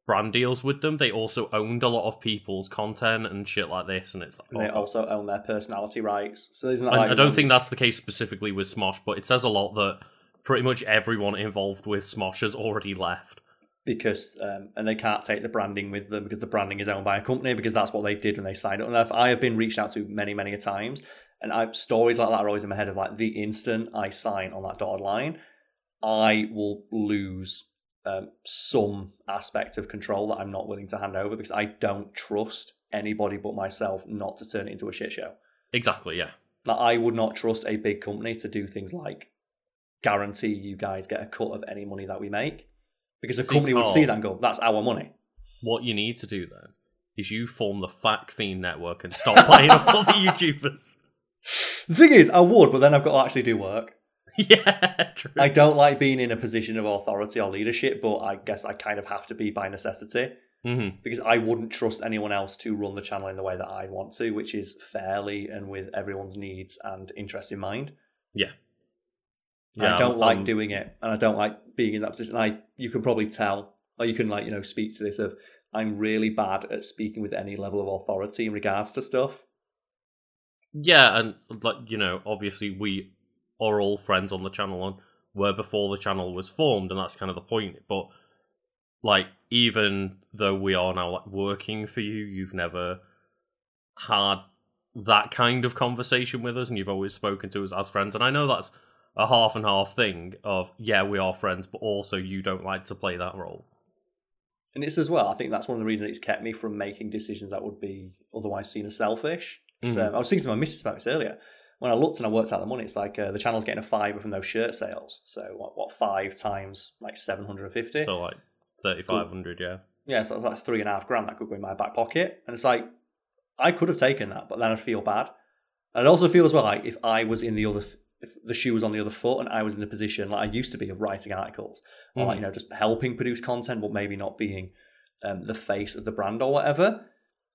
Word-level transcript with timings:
brand 0.06 0.32
deals 0.32 0.64
with 0.64 0.80
them, 0.80 0.96
they 0.96 1.10
also 1.10 1.48
owned 1.52 1.82
a 1.82 1.88
lot 1.88 2.06
of 2.06 2.20
people's 2.20 2.68
content 2.68 3.26
and 3.26 3.46
shit 3.48 3.68
like 3.68 3.86
this. 3.86 4.14
And 4.14 4.22
it's 4.22 4.38
like, 4.38 4.48
And 4.50 4.60
they 4.60 4.68
oh, 4.68 4.80
also 4.80 5.06
own 5.06 5.26
their 5.26 5.38
personality 5.38 6.00
rights. 6.00 6.50
So 6.52 6.68
isn't 6.68 6.84
that 6.84 6.94
I, 6.94 6.98
like 6.98 7.10
I 7.10 7.14
don't 7.14 7.34
think 7.34 7.48
that's 7.48 7.68
the 7.68 7.76
case 7.76 7.96
specifically 7.96 8.52
with 8.52 8.72
Smosh, 8.72 9.00
but 9.04 9.18
it 9.18 9.26
says 9.26 9.44
a 9.44 9.48
lot 9.48 9.74
that 9.74 10.00
pretty 10.44 10.62
much 10.62 10.82
everyone 10.84 11.36
involved 11.36 11.86
with 11.86 12.04
Smosh 12.04 12.40
has 12.40 12.54
already 12.54 12.94
left. 12.94 13.40
Because 13.84 14.38
um, 14.40 14.68
and 14.76 14.86
they 14.86 14.94
can't 14.94 15.24
take 15.24 15.42
the 15.42 15.48
branding 15.48 15.90
with 15.90 16.08
them 16.08 16.24
because 16.24 16.38
the 16.38 16.46
branding 16.46 16.80
is 16.80 16.88
owned 16.88 17.04
by 17.04 17.18
a 17.18 17.20
company 17.20 17.54
because 17.54 17.74
that's 17.74 17.92
what 17.92 18.02
they 18.04 18.14
did 18.14 18.36
when 18.36 18.44
they 18.44 18.54
signed 18.54 18.80
up. 18.80 18.88
And 18.88 18.96
I've, 18.96 19.12
I 19.12 19.28
have 19.28 19.40
been 19.40 19.56
reached 19.56 19.78
out 19.78 19.92
to 19.92 20.06
many 20.08 20.34
many 20.34 20.52
a 20.52 20.58
times, 20.58 21.02
and 21.40 21.52
I 21.52 21.70
stories 21.72 22.18
like 22.18 22.28
that 22.28 22.40
are 22.40 22.48
always 22.48 22.64
in 22.64 22.70
my 22.70 22.76
head 22.76 22.88
of 22.88 22.96
like 22.96 23.16
the 23.16 23.42
instant 23.42 23.90
I 23.94 24.10
sign 24.10 24.52
on 24.52 24.62
that 24.62 24.78
dotted 24.78 25.00
line, 25.00 25.38
I 26.02 26.48
will 26.52 26.84
lose 26.92 27.64
um, 28.04 28.30
some 28.44 29.12
aspect 29.28 29.78
of 29.78 29.88
control 29.88 30.28
that 30.28 30.38
I'm 30.38 30.50
not 30.50 30.68
willing 30.68 30.88
to 30.88 30.98
hand 30.98 31.16
over 31.16 31.36
because 31.36 31.52
I 31.52 31.64
don't 31.64 32.14
trust 32.14 32.74
anybody 32.92 33.36
but 33.36 33.54
myself 33.54 34.06
not 34.06 34.36
to 34.38 34.48
turn 34.48 34.68
it 34.68 34.72
into 34.72 34.88
a 34.88 34.92
shit 34.92 35.12
show. 35.12 35.32
Exactly, 35.72 36.18
yeah. 36.18 36.30
Like, 36.64 36.78
I 36.78 36.96
would 36.96 37.14
not 37.14 37.34
trust 37.34 37.64
a 37.66 37.76
big 37.76 38.00
company 38.00 38.34
to 38.36 38.48
do 38.48 38.66
things 38.66 38.92
like 38.92 39.28
guarantee 40.02 40.48
you 40.48 40.76
guys 40.76 41.06
get 41.06 41.22
a 41.22 41.26
cut 41.26 41.52
of 41.52 41.64
any 41.68 41.84
money 41.84 42.06
that 42.06 42.20
we 42.20 42.28
make 42.28 42.68
because 43.22 43.38
a 43.38 43.44
See, 43.44 43.54
company 43.54 43.72
would 43.72 43.84
Carl- 43.84 43.94
see 43.94 44.04
that 44.04 44.12
and 44.12 44.22
go, 44.22 44.38
"That's 44.40 44.58
our 44.58 44.82
money." 44.82 45.12
What 45.62 45.84
you 45.84 45.94
need 45.94 46.18
to 46.20 46.26
do 46.26 46.44
then 46.46 46.74
is 47.16 47.30
you 47.30 47.46
form 47.46 47.80
the 47.80 47.88
Fact 47.88 48.30
Fiend 48.32 48.60
Network 48.60 49.04
and 49.04 49.14
stop 49.14 49.46
playing 49.46 49.70
up 49.70 49.86
all 49.94 50.02
the 50.04 50.12
YouTubers. 50.12 50.96
The 51.88 51.94
thing 51.96 52.12
is, 52.12 52.30
I 52.30 52.38
would, 52.38 52.70
but 52.70 52.78
then 52.78 52.94
I've 52.94 53.02
got 53.02 53.18
to 53.18 53.24
actually 53.24 53.42
do 53.42 53.56
work. 53.56 53.94
yeah, 54.38 55.10
true. 55.16 55.32
I 55.36 55.48
don't 55.48 55.76
like 55.76 55.98
being 55.98 56.20
in 56.20 56.30
a 56.30 56.36
position 56.36 56.78
of 56.78 56.84
authority 56.84 57.40
or 57.40 57.50
leadership, 57.50 58.00
but 58.00 58.18
I 58.18 58.36
guess 58.36 58.64
I 58.64 58.72
kind 58.74 59.00
of 59.00 59.06
have 59.06 59.26
to 59.26 59.34
be 59.34 59.50
by 59.50 59.68
necessity 59.68 60.32
hmm 60.64 60.90
because 61.02 61.18
I 61.18 61.38
wouldn't 61.38 61.72
trust 61.72 62.02
anyone 62.04 62.30
else 62.30 62.56
to 62.58 62.76
run 62.76 62.94
the 62.94 63.02
channel 63.02 63.26
in 63.26 63.34
the 63.34 63.42
way 63.42 63.56
that 63.56 63.66
I 63.66 63.88
want 63.88 64.12
to, 64.18 64.30
which 64.30 64.54
is 64.54 64.76
fairly 64.92 65.48
and 65.48 65.68
with 65.68 65.90
everyone's 65.92 66.36
needs 66.36 66.78
and 66.84 67.10
interests 67.16 67.50
in 67.50 67.58
mind. 67.58 67.90
Yeah. 68.34 68.52
And 69.76 69.86
I 69.86 69.98
don't 69.98 70.12
I'm- 70.12 70.18
like 70.18 70.36
I'm- 70.36 70.44
doing 70.44 70.70
it, 70.70 70.96
and 71.02 71.12
I 71.12 71.16
don't 71.16 71.36
like 71.36 71.76
being 71.76 71.94
in 71.94 72.02
that 72.02 72.10
position. 72.10 72.36
I 72.36 72.58
you 72.76 72.90
can 72.90 73.02
probably 73.02 73.26
tell, 73.28 73.74
or 73.98 74.06
you 74.06 74.14
can 74.14 74.28
like 74.28 74.44
you 74.44 74.50
know 74.50 74.62
speak 74.62 74.96
to 74.98 75.04
this 75.04 75.18
of 75.18 75.34
I'm 75.72 75.96
really 75.98 76.28
bad 76.28 76.66
at 76.66 76.84
speaking 76.84 77.22
with 77.22 77.32
any 77.32 77.56
level 77.56 77.80
of 77.80 78.02
authority 78.02 78.46
in 78.46 78.52
regards 78.52 78.92
to 78.92 79.02
stuff. 79.02 79.44
Yeah, 80.74 81.18
and 81.18 81.34
like 81.62 81.76
you 81.88 81.98
know, 81.98 82.20
obviously 82.26 82.70
we 82.70 83.12
are 83.60 83.80
all 83.80 83.98
friends 83.98 84.32
on 84.32 84.42
the 84.42 84.50
channel 84.50 84.86
and 84.86 84.96
were 85.34 85.52
before 85.52 85.94
the 85.94 86.02
channel 86.02 86.34
was 86.34 86.48
formed, 86.48 86.90
and 86.90 87.00
that's 87.00 87.16
kind 87.16 87.30
of 87.30 87.34
the 87.34 87.40
point. 87.40 87.76
But 87.88 88.08
like, 89.02 89.26
even 89.50 90.18
though 90.32 90.54
we 90.54 90.74
are 90.74 90.94
now 90.94 91.10
like 91.10 91.26
working 91.26 91.86
for 91.86 92.00
you, 92.00 92.24
you've 92.24 92.54
never 92.54 93.00
had 94.08 94.36
that 94.94 95.30
kind 95.30 95.64
of 95.64 95.74
conversation 95.74 96.42
with 96.42 96.56
us, 96.58 96.68
and 96.68 96.76
you've 96.76 96.88
always 96.88 97.14
spoken 97.14 97.48
to 97.50 97.64
us 97.64 97.72
as 97.72 97.88
friends. 97.88 98.14
And 98.14 98.22
I 98.22 98.30
know 98.30 98.46
that's 98.46 98.70
a 99.16 99.26
half 99.26 99.56
and 99.56 99.64
half 99.64 99.94
thing 99.94 100.34
of 100.44 100.72
yeah, 100.78 101.02
we 101.02 101.18
are 101.18 101.34
friends, 101.34 101.66
but 101.66 101.78
also 101.78 102.16
you 102.16 102.42
don't 102.42 102.64
like 102.64 102.84
to 102.86 102.94
play 102.94 103.16
that 103.16 103.34
role. 103.34 103.66
And 104.74 104.82
it's 104.82 104.96
as 104.96 105.10
well. 105.10 105.28
I 105.28 105.34
think 105.34 105.50
that's 105.50 105.68
one 105.68 105.76
of 105.76 105.80
the 105.80 105.84
reasons 105.86 106.10
it's 106.10 106.18
kept 106.18 106.42
me 106.42 106.52
from 106.52 106.78
making 106.78 107.10
decisions 107.10 107.50
that 107.50 107.62
would 107.62 107.78
be 107.80 108.12
otherwise 108.34 108.70
seen 108.70 108.86
as 108.86 108.96
selfish. 108.96 109.60
So 109.84 110.00
Mhm. 110.00 110.14
I 110.14 110.18
was 110.18 110.30
thinking 110.30 110.44
to 110.44 110.48
my 110.48 110.54
missus 110.54 110.80
about 110.80 110.94
this 110.94 111.06
earlier. 111.06 111.38
When 111.78 111.90
I 111.90 111.94
looked 111.94 112.18
and 112.18 112.26
I 112.26 112.30
worked 112.30 112.52
out 112.52 112.60
the 112.60 112.66
money, 112.66 112.84
it's 112.84 112.94
like 112.96 113.18
uh, 113.18 113.32
the 113.32 113.38
channel's 113.38 113.64
getting 113.64 113.80
a 113.80 113.86
fiver 113.86 114.20
from 114.20 114.30
those 114.30 114.46
shirt 114.46 114.72
sales. 114.72 115.20
So 115.24 115.42
what? 115.56 115.76
What 115.76 115.90
five 115.92 116.36
times 116.36 116.92
like 117.00 117.16
seven 117.16 117.44
hundred 117.44 117.64
and 117.64 117.72
fifty? 117.72 118.04
So 118.04 118.20
like 118.20 118.36
thirty 118.82 119.02
five 119.02 119.28
hundred, 119.28 119.58
yeah. 119.60 119.78
yeah, 120.06 120.22
so 120.22 120.38
that's 120.38 120.62
three 120.62 120.80
and 120.80 120.88
a 120.88 120.92
half 120.92 121.06
grand 121.06 121.28
that 121.28 121.36
could 121.38 121.48
go 121.48 121.54
in 121.56 121.60
my 121.60 121.74
back 121.74 121.92
pocket. 121.94 122.42
And 122.46 122.54
it's 122.54 122.64
like, 122.64 122.84
I 123.58 123.72
could 123.72 123.88
have 123.88 123.98
taken 123.98 124.30
that, 124.30 124.48
but 124.48 124.58
then 124.58 124.70
I'd 124.70 124.80
feel 124.80 125.00
bad. 125.00 125.28
And 125.94 126.06
it 126.06 126.08
also 126.08 126.28
feel 126.28 126.44
as 126.44 126.54
well 126.54 126.62
like 126.64 126.84
if 126.84 126.96
I 127.04 127.24
was 127.24 127.42
in 127.42 127.54
the 127.56 127.66
other, 127.66 127.82
if 128.22 128.34
the 128.44 128.54
shoe 128.54 128.72
was 128.72 128.84
on 128.84 128.92
the 128.92 129.00
other 129.00 129.10
foot 129.10 129.40
and 129.40 129.48
I 129.48 129.62
was 129.62 129.74
in 129.74 129.80
the 129.80 129.86
position 129.86 130.30
like 130.30 130.48
I 130.48 130.52
used 130.52 130.72
to 130.72 130.78
be 130.78 130.88
of 130.88 131.00
writing 131.00 131.32
articles 131.32 131.82
or 132.14 132.26
like, 132.26 132.36
you 132.36 132.42
know, 132.42 132.52
just 132.52 132.72
helping 132.72 133.16
produce 133.16 133.40
content, 133.40 133.80
but 133.80 133.92
maybe 133.92 134.16
not 134.16 134.38
being 134.38 134.70
um, 135.24 135.44
the 135.44 135.54
face 135.54 135.96
of 135.96 136.04
the 136.04 136.12
brand 136.12 136.40
or 136.40 136.52
whatever, 136.52 137.04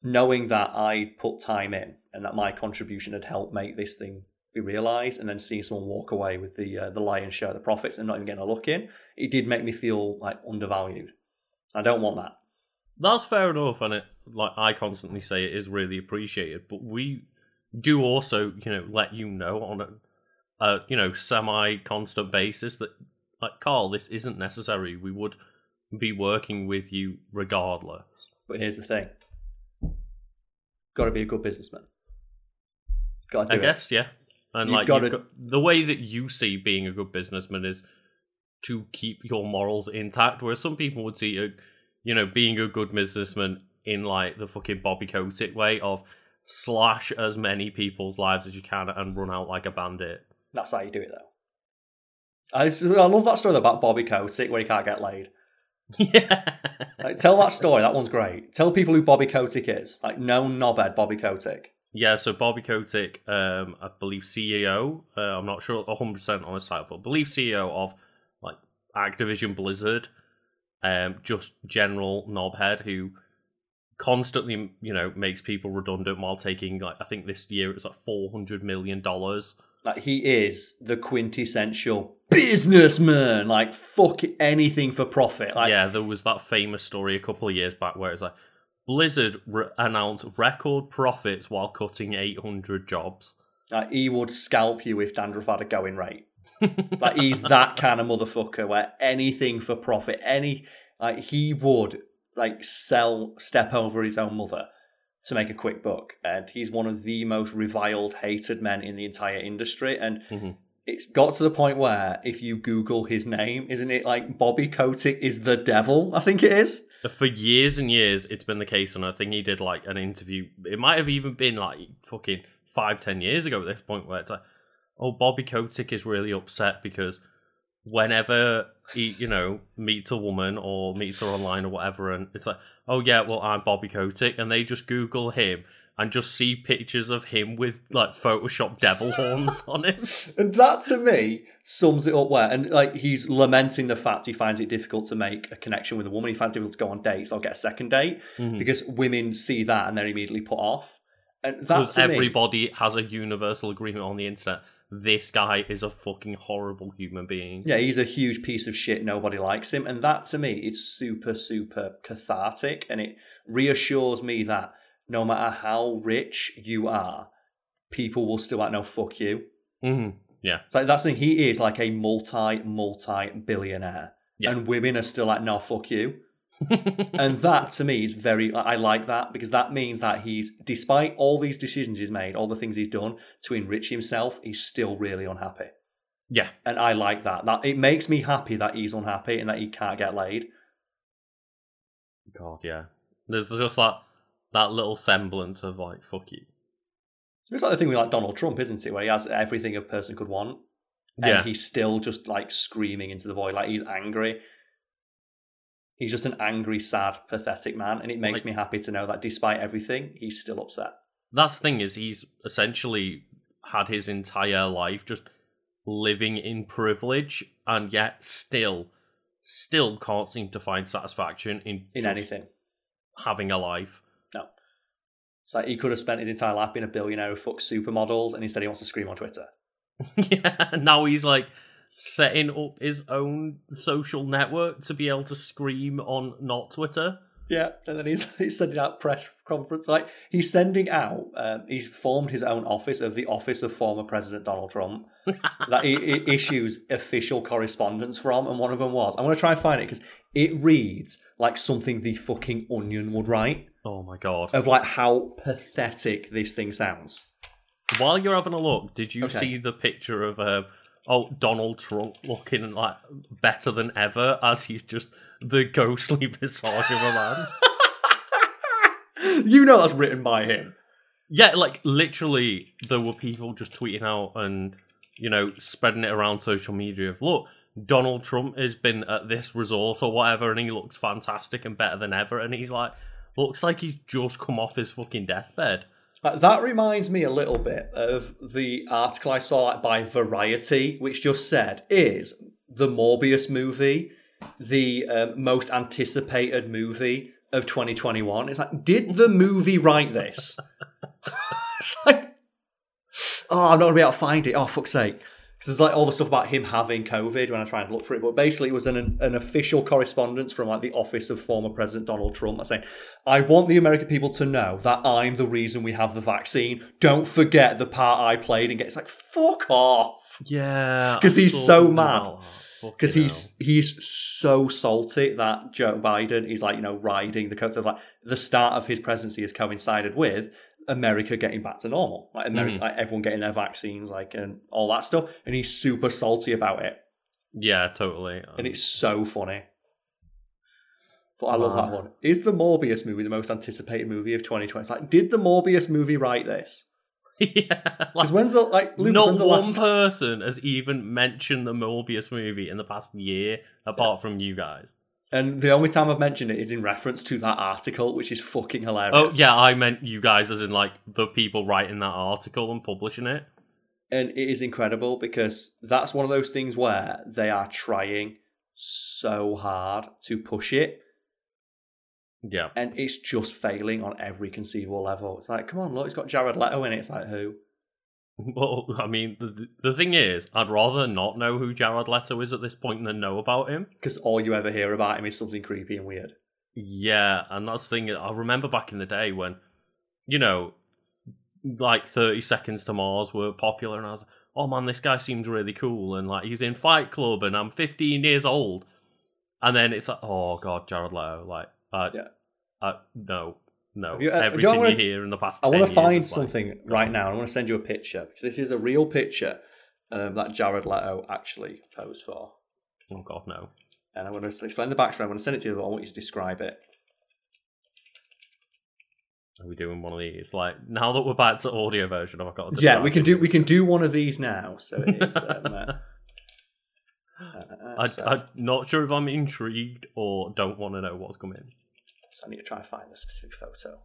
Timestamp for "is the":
80.18-80.98, 115.22-115.58, 291.90-292.90, 342.24-342.52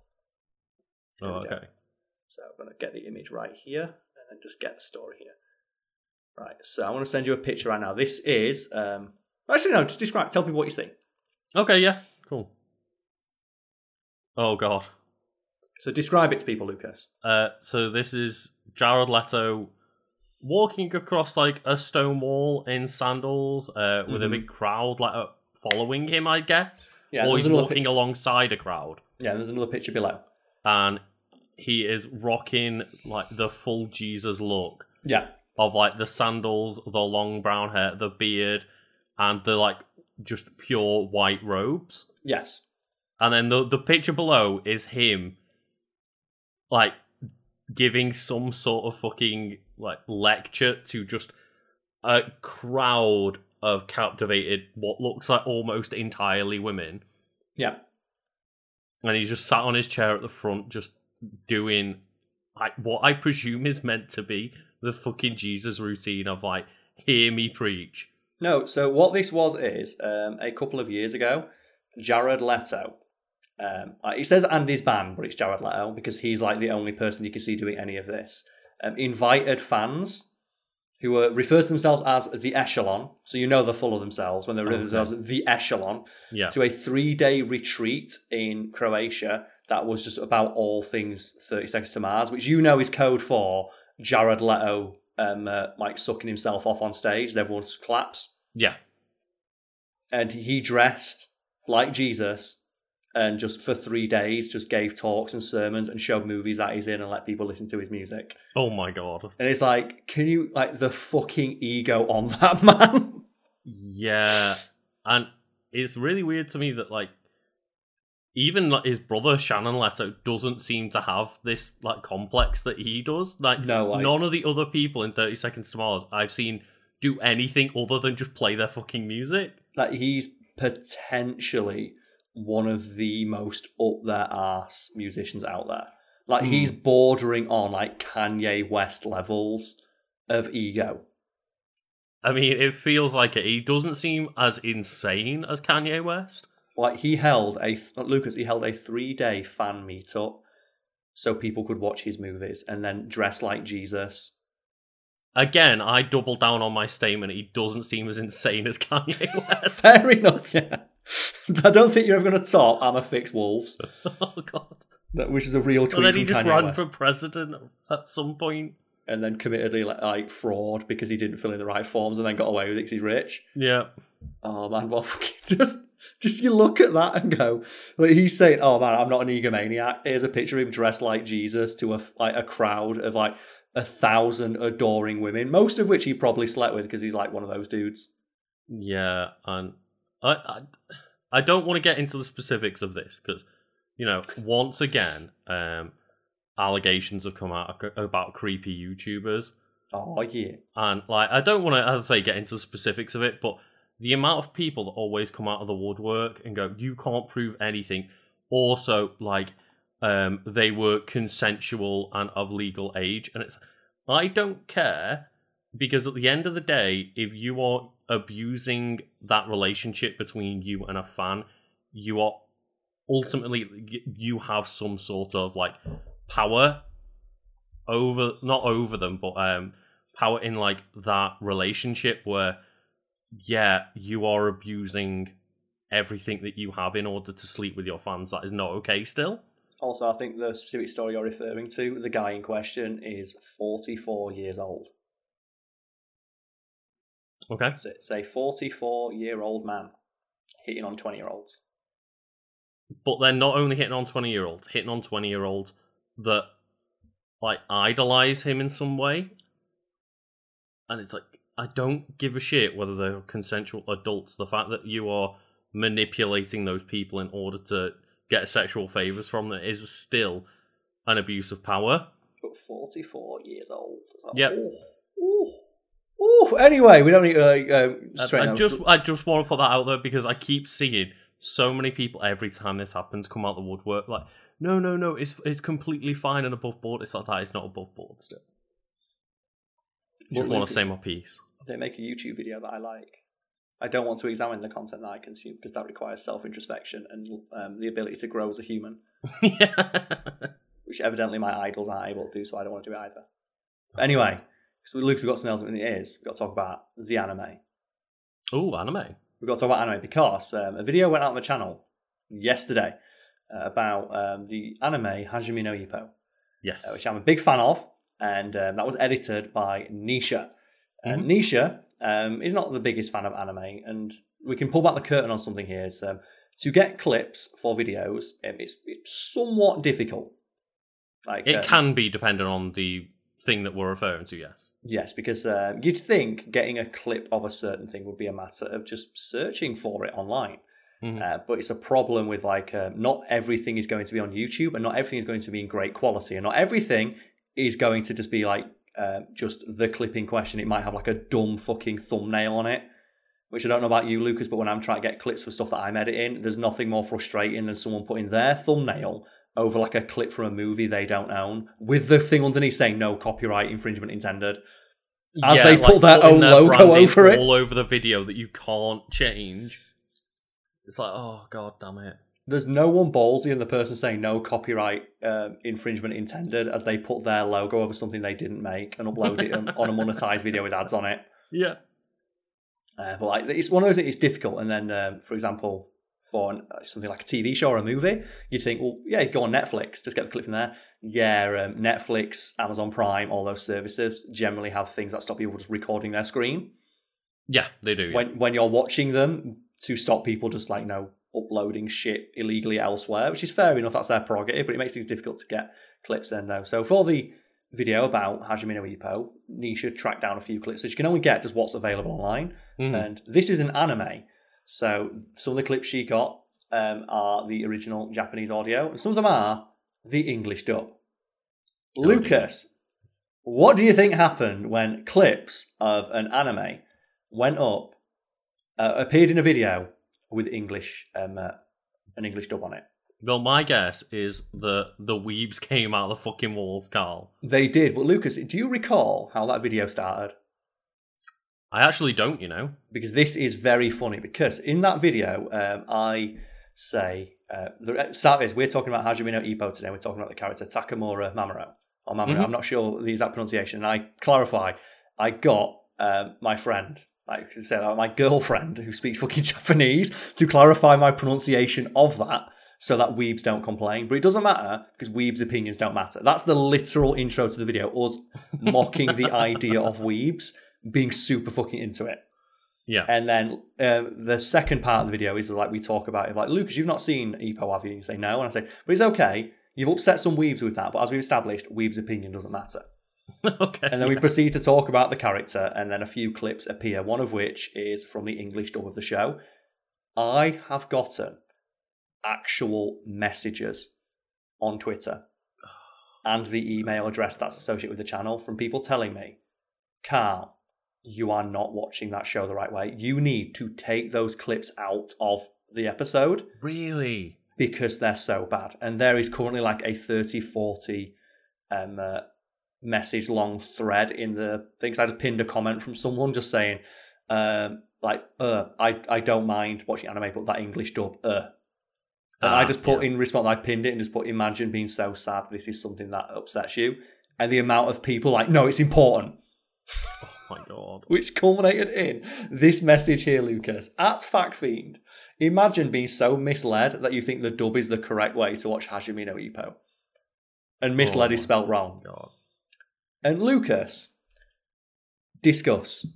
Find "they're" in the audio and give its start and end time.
83.62-83.74, 253.20-253.32, 262.94-263.20, 507.98-508.14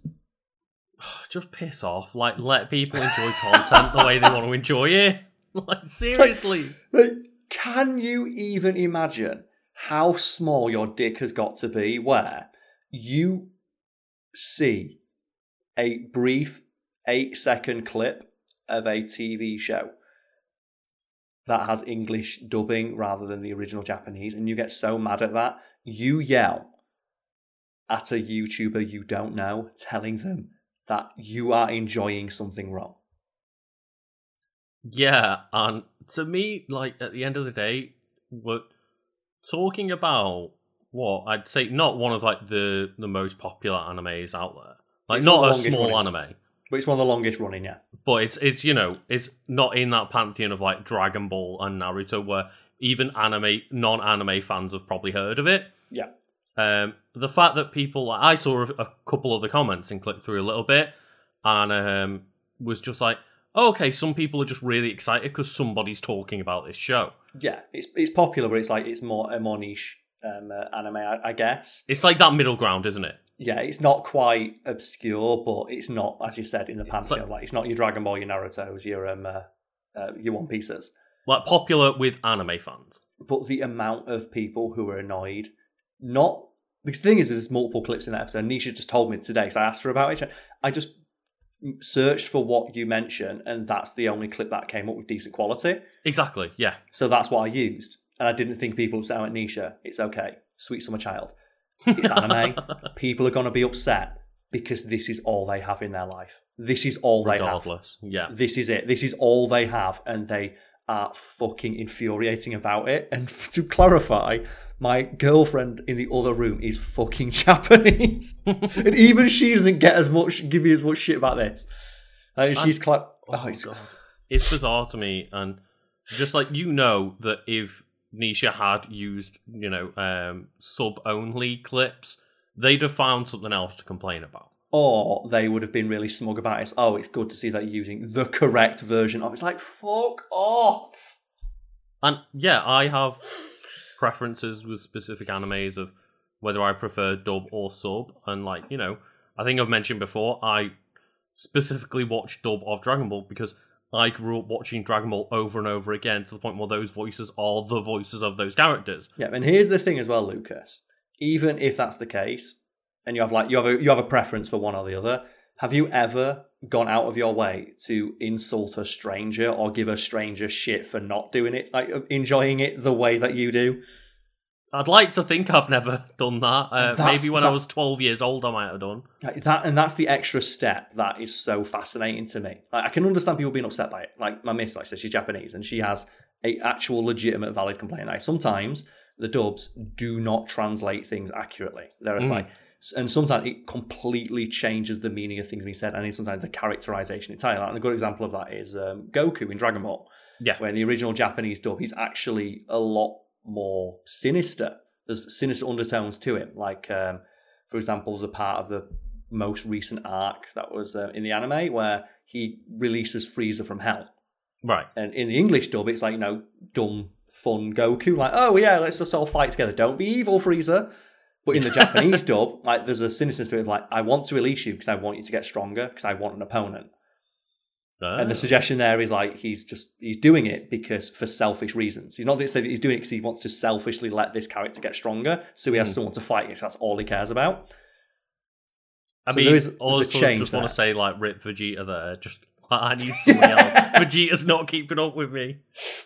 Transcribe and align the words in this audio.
Just 1.30 1.53
piss 1.53 1.84
off. 1.84 2.14
Like, 2.14 2.39
let 2.39 2.70
people 2.70 3.01
enjoy 3.01 3.30
content 3.41 3.93
the 3.93 4.05
way 4.05 4.18
they 4.18 4.28
want 4.28 4.47
to 4.47 4.53
enjoy 4.53 4.89
it. 4.91 5.20
Like, 5.55 5.89
seriously. 5.89 6.68
Like, 6.93 7.12
can 7.49 7.97
you 7.97 8.26
even 8.26 8.76
imagine 8.76 9.45
how 9.72 10.14
small 10.16 10.68
your 10.68 10.87
dick 10.87 11.20
has 11.20 11.32
got 11.32 11.57
to 11.57 11.68
be 11.68 11.99
where 11.99 12.51
you 12.91 13.49
see 14.37 15.01
a 15.78 15.99
brief 16.12 16.62
eight 17.09 17.37
second 17.37 17.87
clip 17.87 18.32
of 18.68 18.87
a 18.87 19.03
TV 19.03 19.59
show 19.59 19.91
that 21.47 21.68
has 21.68 21.84
English 21.87 22.39
dubbing 22.49 22.97
rather 22.97 23.26
than 23.26 23.41
the 23.41 23.53
original 23.53 23.82
Japanese, 23.82 24.34
and 24.34 24.49
you 24.49 24.57
get 24.57 24.70
so 24.70 24.99
mad 24.99 25.22
at 25.22 25.32
that, 25.32 25.59
you 25.84 26.18
yell 26.18 26.70
at 27.89 28.11
a 28.11 28.16
YouTuber 28.16 28.91
you 28.91 29.05
don't 29.05 29.34
know, 29.34 29.70
telling 29.76 30.16
them 30.16 30.51
that 30.89 31.11
you 31.16 31.53
are 31.53 31.70
enjoying 31.70 32.30
something 32.30 32.72
wrong. 32.72 32.95
Yeah, 34.82 35.43
and 35.53 35.84
to 36.14 36.24
me, 36.24 36.66
like 36.68 36.95
at 37.01 37.12
the 37.12 37.24
end 37.24 37.37
of 37.37 37.45
the 37.45 37.53
day, 37.53 37.95
we're 38.30 38.61
talking 39.51 39.91
about 39.91 40.53
what 40.97 41.24
I'd 41.26 41.47
say 41.47 41.68
not 41.68 41.99
one 41.99 42.12
of 42.12 42.22
like 42.22 42.49
the 42.49 42.92
the 42.99 43.07
most 43.07 43.38
popular 43.38 43.76
animes 43.78 44.34
out 44.34 44.57
there. 44.57 44.76
Like 45.09 45.18
It's 45.18 45.26
not 45.26 45.51
a 45.51 45.59
small 45.59 45.90
running. 45.90 46.14
anime. 46.14 46.34
But 46.70 46.78
it's 46.78 46.86
one 46.86 46.94
of 46.94 46.99
the 46.99 47.05
longest 47.05 47.38
running, 47.38 47.64
yeah. 47.64 47.76
but 48.05 48.22
it's 48.24 48.36
it's 48.38 48.64
you 48.64 48.74
know 48.74 48.90
it's 49.09 49.28
not 49.47 49.76
in 49.76 49.90
that 49.90 50.11
pantheon 50.11 50.51
of 50.51 50.61
like 50.61 50.84
Dragon 50.84 51.28
Ball 51.28 51.59
and 51.61 51.80
Naruto 51.80 52.24
where 52.24 52.49
even 52.80 53.11
anime 53.16 53.62
non-anime 53.70 54.42
fans 54.42 54.72
have 54.72 54.86
probably 54.86 55.12
heard 55.12 55.38
of 55.38 55.47
it. 55.47 55.78
Yeah. 55.90 56.09
Um, 56.57 56.94
the 57.14 57.28
fact 57.28 57.55
that 57.55 57.70
people 57.70 58.11
I 58.11 58.34
saw 58.34 58.62
a, 58.62 58.82
a 58.82 58.88
couple 59.05 59.34
of 59.36 59.42
the 59.42 59.49
comments 59.49 59.90
and 59.90 60.03
clicked 60.03 60.22
through 60.22 60.40
a 60.40 60.44
little 60.44 60.64
bit 60.64 60.88
and 61.44 61.70
um, 61.70 62.22
was 62.59 62.80
just 62.80 63.01
like, 63.01 63.18
oh, 63.55 63.68
okay, 63.68 63.92
some 63.92 64.14
people 64.14 64.42
are 64.42 64.47
just 64.47 64.62
really 64.62 64.90
excited 64.90 65.30
because 65.30 65.55
somebody's 65.55 66.01
talking 66.01 66.40
about 66.40 66.66
this 66.66 66.76
show. 66.76 67.12
Yeah, 67.38 67.61
it's 67.72 67.86
it's 67.94 68.11
popular, 68.11 68.49
but 68.49 68.57
it's 68.57 68.70
like 68.70 68.86
it's 68.86 69.03
more 69.03 69.32
a 69.32 69.38
more 69.38 69.59
niche 69.59 69.99
um, 70.26 70.50
uh, 70.50 70.76
anime, 70.76 70.96
I, 70.96 71.18
I 71.24 71.32
guess. 71.32 71.84
It's 71.88 72.02
like 72.04 72.18
that 72.18 72.34
middle 72.34 72.56
ground, 72.56 72.86
isn't 72.86 73.04
it? 73.04 73.14
Yeah, 73.38 73.60
it's 73.60 73.80
not 73.80 74.04
quite 74.04 74.56
obscure, 74.64 75.42
but 75.44 75.66
it's 75.70 75.88
not, 75.90 76.18
as 76.26 76.38
you 76.38 76.44
said, 76.44 76.68
in 76.70 76.78
the 76.78 76.84
pantheon. 76.84 77.20
like- 77.20 77.28
Like, 77.28 77.42
it's 77.44 77.52
not 77.52 77.66
your 77.66 77.76
Dragon 77.76 78.02
Ball, 78.04 78.18
your 78.18 78.28
Naruto's, 78.28 78.84
your 78.86 79.06
um, 79.08 79.26
uh, 79.26 79.40
uh, 79.94 80.12
your 80.18 80.34
One 80.34 80.46
Pieces. 80.46 80.92
Like 81.26 81.44
popular 81.44 81.96
with 81.98 82.18
anime 82.24 82.58
fans. 82.64 82.94
But 83.18 83.46
the 83.46 83.60
amount 83.62 84.08
of 84.08 84.30
people 84.30 84.72
who 84.74 84.88
are 84.90 84.98
annoyed, 84.98 85.48
not 86.00 86.42
because 86.84 87.00
the 87.00 87.08
thing 87.10 87.18
is, 87.18 87.28
there's 87.28 87.50
multiple 87.50 87.82
clips 87.82 88.06
in 88.06 88.12
that 88.12 88.22
episode. 88.22 88.44
Nisha 88.44 88.74
just 88.74 88.88
told 88.88 89.10
me 89.10 89.16
today 89.18 89.42
because 89.42 89.56
I 89.56 89.64
asked 89.64 89.82
her 89.82 89.90
about 89.90 90.22
it. 90.22 90.30
I 90.62 90.70
just 90.70 90.88
searched 91.80 92.28
for 92.28 92.44
what 92.44 92.76
you 92.76 92.86
mentioned, 92.86 93.42
and 93.46 93.66
that's 93.66 93.94
the 93.94 94.08
only 94.08 94.28
clip 94.28 94.50
that 94.50 94.68
came 94.68 94.88
up 94.88 94.96
with 94.96 95.06
decent 95.06 95.34
quality. 95.34 95.80
Exactly. 96.04 96.52
Yeah. 96.56 96.74
So 96.92 97.08
that's 97.08 97.30
what 97.30 97.40
I 97.40 97.46
used. 97.52 97.96
And 98.18 98.28
I 98.28 98.32
didn't 98.32 98.54
think 98.54 98.76
people 98.76 98.98
would 98.98 99.06
say, 99.06 99.16
oh, 99.16 99.28
Nisha, 99.28 99.74
it's 99.84 100.00
okay. 100.00 100.36
Sweet 100.56 100.80
summer 100.80 100.98
child. 100.98 101.34
It's 101.86 102.10
anime. 102.10 102.54
people 102.96 103.26
are 103.26 103.30
going 103.30 103.44
to 103.44 103.50
be 103.50 103.62
upset 103.62 104.18
because 104.50 104.84
this 104.84 105.08
is 105.08 105.20
all 105.24 105.46
they 105.46 105.60
have 105.60 105.82
in 105.82 105.92
their 105.92 106.06
life. 106.06 106.40
This 106.56 106.86
is 106.86 106.96
all 106.98 107.24
they 107.24 107.38
have. 107.38 107.68
Yeah. 108.02 108.28
This 108.30 108.56
is 108.56 108.70
it. 108.70 108.86
This 108.86 109.02
is 109.02 109.14
all 109.14 109.48
they 109.48 109.66
have. 109.66 110.00
And 110.06 110.28
they 110.28 110.54
are 110.88 111.12
fucking 111.14 111.74
infuriating 111.76 112.54
about 112.54 112.88
it. 112.88 113.08
And 113.12 113.28
to 113.52 113.62
clarify, 113.62 114.38
my 114.78 115.02
girlfriend 115.02 115.82
in 115.86 115.96
the 115.96 116.08
other 116.12 116.32
room 116.32 116.60
is 116.62 116.78
fucking 116.78 117.30
Japanese. 117.44 118.36
and 118.46 118.94
even 118.94 119.28
she 119.28 119.54
doesn't 119.54 119.78
get 119.78 119.94
as 119.94 120.08
much, 120.08 120.48
give 120.48 120.64
you 120.64 120.72
as 120.72 120.84
much 120.84 120.98
shit 120.98 121.16
about 121.16 121.36
this. 121.36 121.66
And 122.36 122.56
she's 122.56 122.78
cla- 122.78 123.08
oh, 123.28 123.40
oh 123.42 123.48
it's, 123.48 123.64
God. 123.64 123.76
It's 124.28 124.50
bizarre 124.50 124.86
to 124.90 124.96
me, 124.96 125.28
and 125.32 125.58
just 126.06 126.34
like 126.34 126.50
you 126.52 126.70
know 126.70 127.16
that 127.20 127.38
if 127.46 127.82
Nisha 128.16 128.52
had 128.52 128.86
used, 128.90 129.38
you 129.52 129.68
know, 129.70 129.92
um, 129.96 130.48
sub 130.58 131.00
only 131.04 131.56
clips, 131.58 132.16
they'd 132.56 132.82
have 132.82 132.92
found 132.94 133.28
something 133.28 133.52
else 133.52 133.76
to 133.76 133.84
complain 133.84 134.24
about. 134.24 134.48
or 134.72 135.28
they 135.28 135.48
would 135.48 135.62
have 135.62 135.72
been 135.72 135.88
really 135.88 136.08
smug 136.08 136.38
about 136.38 136.60
it. 136.60 136.72
Oh, 136.76 136.96
it's 136.96 137.08
good 137.08 137.30
to 137.30 137.36
see 137.36 137.50
that 137.50 137.64
you're 137.64 137.72
using 137.72 138.02
the 138.12 138.24
correct 138.24 138.80
version 138.82 139.22
of. 139.22 139.32
It's 139.32 139.42
like 139.42 139.60
fuck 139.60 140.24
off. 140.30 141.16
And 142.02 142.18
yeah, 142.32 142.62
I 142.64 142.88
have 142.88 143.16
preferences 143.98 144.64
with 144.66 144.80
specific 144.80 145.28
animes 145.28 145.76
of 145.76 145.92
whether 146.40 146.60
I 146.62 146.72
prefer 146.72 147.16
dub 147.16 147.46
or 147.52 147.70
sub, 147.70 148.12
and 148.26 148.44
like 148.44 148.64
you 148.68 148.76
know, 148.76 148.98
I 149.38 149.44
think 149.44 149.60
I've 149.60 149.68
mentioned 149.68 150.00
before, 150.00 150.38
I 150.42 150.72
specifically 151.36 152.04
watch 152.04 152.42
dub 152.42 152.60
of 152.66 152.82
Dragon 152.82 153.08
Ball 153.08 153.22
because 153.28 153.54
I 153.97 154.11
grew 154.11 154.38
up 154.38 154.47
watching 154.47 154.82
Dragon 154.82 155.11
Ball 155.11 155.28
over 155.30 155.59
and 155.59 155.68
over 155.68 155.92
again 155.92 156.24
to 156.24 156.34
the 156.34 156.40
point 156.40 156.57
where 156.57 156.68
those 156.68 156.90
voices 156.90 157.30
are 157.38 157.64
the 157.66 157.80
voices 157.80 158.22
of 158.22 158.36
those 158.36 158.55
characters. 158.55 159.09
Yeah, 159.16 159.30
and 159.32 159.44
here's 159.44 159.68
the 159.68 159.78
thing 159.78 159.99
as 159.99 160.09
well, 160.09 160.26
Lucas. 160.26 160.82
Even 161.18 161.59
if 161.59 161.76
that's 161.76 161.97
the 161.97 162.07
case, 162.07 162.57
and 163.07 163.16
you 163.16 163.22
have 163.22 163.32
like 163.32 163.51
you 163.51 163.57
have 163.57 163.66
a 163.66 163.82
you 163.82 163.88
have 163.88 163.99
a 163.99 164.03
preference 164.03 164.49
for 164.49 164.59
one 164.59 164.74
or 164.74 164.86
the 164.86 164.97
other, 164.97 165.24
have 165.59 165.72
you 165.72 165.88
ever 165.88 166.44
gone 166.68 166.88
out 166.88 167.05
of 167.05 167.16
your 167.16 167.34
way 167.34 167.72
to 167.84 168.14
insult 168.20 168.76
a 168.76 168.84
stranger 168.84 169.49
or 169.49 169.70
give 169.70 169.88
a 169.88 169.97
stranger 169.97 170.49
shit 170.49 170.84
for 170.84 171.01
not 171.01 171.32
doing 171.32 171.55
it, 171.55 171.70
like 171.72 171.88
enjoying 172.11 172.61
it 172.61 172.82
the 172.82 172.92
way 172.92 173.18
that 173.18 173.34
you 173.34 173.53
do? 173.53 173.82
I'd 174.76 174.88
like 174.88 175.12
to 175.12 175.22
think 175.22 175.50
I've 175.50 175.68
never 175.68 176.04
done 176.18 176.40
that. 176.40 176.68
Uh, 176.72 176.94
maybe 176.98 177.30
when 177.30 177.44
I 177.44 177.50
was 177.50 177.66
12 177.66 178.00
years 178.00 178.22
old, 178.22 178.44
I 178.44 178.50
might 178.50 178.70
have 178.70 178.80
done. 178.80 179.02
That, 179.22 179.64
and 179.66 179.76
that's 179.76 179.94
the 179.94 180.08
extra 180.08 180.40
step 180.42 180.92
that 180.94 181.20
is 181.20 181.34
so 181.34 181.64
fascinating 181.64 182.26
to 182.26 182.40
me. 182.40 182.58
Like, 182.72 182.84
I 182.84 182.88
can 182.90 183.04
understand 183.06 183.38
people 183.38 183.52
being 183.52 183.64
upset 183.64 183.90
by 183.90 184.02
it. 184.02 184.10
Like 184.18 184.44
my 184.44 184.52
miss, 184.52 184.76
like 184.76 184.84
I 184.84 184.88
said, 184.88 184.98
she's 184.98 185.10
Japanese 185.10 185.54
and 185.54 185.64
she 185.64 185.78
has 185.78 186.06
a 186.44 186.58
actual 186.60 187.04
legitimate 187.04 187.52
valid 187.54 187.78
complaint. 187.78 188.06
Like 188.06 188.20
sometimes 188.20 188.84
the 189.18 189.28
dubs 189.28 189.68
do 189.96 190.20
not 190.20 190.46
translate 190.48 191.06
things 191.06 191.30
accurately. 191.30 191.84
There 192.00 192.16
it's 192.18 192.28
Mm. 192.28 192.32
like, 192.32 192.48
and 192.96 193.10
sometimes 193.10 193.46
it 193.46 193.66
completely 193.66 194.46
changes 194.46 195.00
the 195.00 195.08
meaning 195.10 195.38
of 195.38 195.48
things 195.48 195.64
being 195.64 195.74
said, 195.74 195.94
and 195.94 196.14
sometimes 196.14 196.42
the 196.42 196.48
characterization 196.50 197.32
entirely. 197.32 197.66
And 197.66 197.76
a 197.76 197.80
good 197.80 197.94
example 197.94 198.26
of 198.26 198.32
that 198.32 198.52
is 198.52 198.76
um, 198.76 199.08
Goku 199.10 199.50
in 199.50 199.56
Dragon 199.56 199.82
Ball 199.82 200.08
Yeah. 200.40 200.58
where 200.58 200.68
in 200.68 200.74
the 200.74 200.84
original 200.84 201.12
Japanese 201.14 201.58
dub, 201.58 201.80
he's 201.80 201.94
actually 201.96 202.64
a 202.68 202.78
lot 202.78 203.18
more 203.47 203.99
sinister. 204.05 204.76
There's 205.07 205.38
sinister 205.38 205.66
undertones 205.66 206.18
to 206.18 206.36
him. 206.36 206.51
Like, 206.55 206.90
um, 206.90 207.20
for 207.68 207.76
example, 207.76 208.12
there's 208.14 208.22
a 208.22 208.28
part 208.28 208.59
of 208.59 208.68
the 208.68 208.88
most 209.30 209.64
recent 209.64 210.01
arc 210.05 210.53
that 210.55 210.72
was 210.72 210.97
uh, 210.97 211.11
in 211.14 211.22
the 211.22 211.32
anime 211.32 211.72
where 211.72 212.05
he 212.24 212.61
releases 212.70 213.28
Frieza 213.28 213.64
from 213.64 213.80
hell. 213.80 214.09
Right. 214.62 214.86
And 214.97 215.14
in 215.14 215.28
the 215.28 215.38
English 215.38 215.68
dub, 215.68 215.88
it's 215.88 216.03
like, 216.03 216.12
you 216.12 216.18
know, 216.18 216.42
dumb, 216.72 217.11
fun 217.30 217.72
Goku. 217.72 218.16
Like, 218.16 218.32
oh, 218.34 218.57
yeah, 218.57 218.78
let's 218.78 218.99
just 218.99 219.14
all 219.14 219.26
fight 219.26 219.51
together. 219.51 219.72
Don't 219.72 219.99
be 219.99 220.07
evil, 220.07 220.40
Frieza. 220.40 220.92
But 221.44 221.57
in 221.57 221.62
the 221.62 221.70
Japanese 221.82 222.24
dub, 222.24 222.66
like, 222.66 222.86
there's 222.86 223.01
a 223.01 223.11
sinister 223.11 223.44
to 223.44 223.59
it. 223.61 223.66
Like, 223.66 223.84
I 223.90 224.01
want 224.01 224.24
to 224.26 224.34
release 224.34 224.66
you 224.66 224.72
because 224.72 224.88
I 224.88 224.97
want 224.97 225.18
you 225.18 225.22
to 225.22 225.32
get 225.32 225.44
stronger 225.44 225.88
because 225.88 226.05
I 226.05 226.14
want 226.14 226.34
an 226.34 226.42
opponent. 226.42 226.88
And 228.01 228.30
the 228.30 228.34
suggestion 228.34 228.76
there 228.78 229.01
is 229.01 229.11
like 229.11 229.36
he's 229.38 229.64
just 229.64 229.88
he's 229.99 230.18
doing 230.18 230.44
it 230.47 230.70
because 230.70 231.09
for 231.09 231.24
selfish 231.26 231.74
reasons. 231.74 232.16
He's 232.16 232.26
not 232.26 232.38
saying 232.49 232.64
that 232.64 232.68
he's 232.70 232.80
doing 232.80 232.94
it 232.97 232.99
because 232.99 233.11
he 233.11 233.20
wants 233.22 233.40
to 233.40 233.49
selfishly 233.49 234.11
let 234.11 234.34
this 234.34 234.47
character 234.47 234.80
get 234.82 234.94
stronger, 234.94 235.42
so 235.55 235.72
he 235.72 235.78
has 235.78 235.88
Hmm. 235.88 235.94
someone 235.94 236.12
to 236.14 236.20
fight. 236.20 236.47
Because 236.49 236.61
that's 236.61 236.76
all 236.76 236.99
he 236.99 237.05
cares 237.07 237.30
about. 237.30 237.72
I 239.26 239.32
so 239.32 239.36
mean, 239.36 239.47
there 239.47 239.55
is- 239.55 239.74
also 239.80 240.05
just 240.36 240.53
want 240.53 240.68
to 240.68 240.74
say, 240.74 240.92
like, 240.92 241.16
rip 241.18 241.42
Vegeta 241.42 241.84
there. 241.86 242.14
Just, 242.16 242.44
I 242.70 242.94
need 242.94 243.14
somebody 243.14 243.53
else. 243.53 243.72
Vegeta's 243.97 244.47
not 244.47 244.68
keeping 244.68 244.99
up 244.99 245.16
with 245.16 245.32
me. 245.32 245.57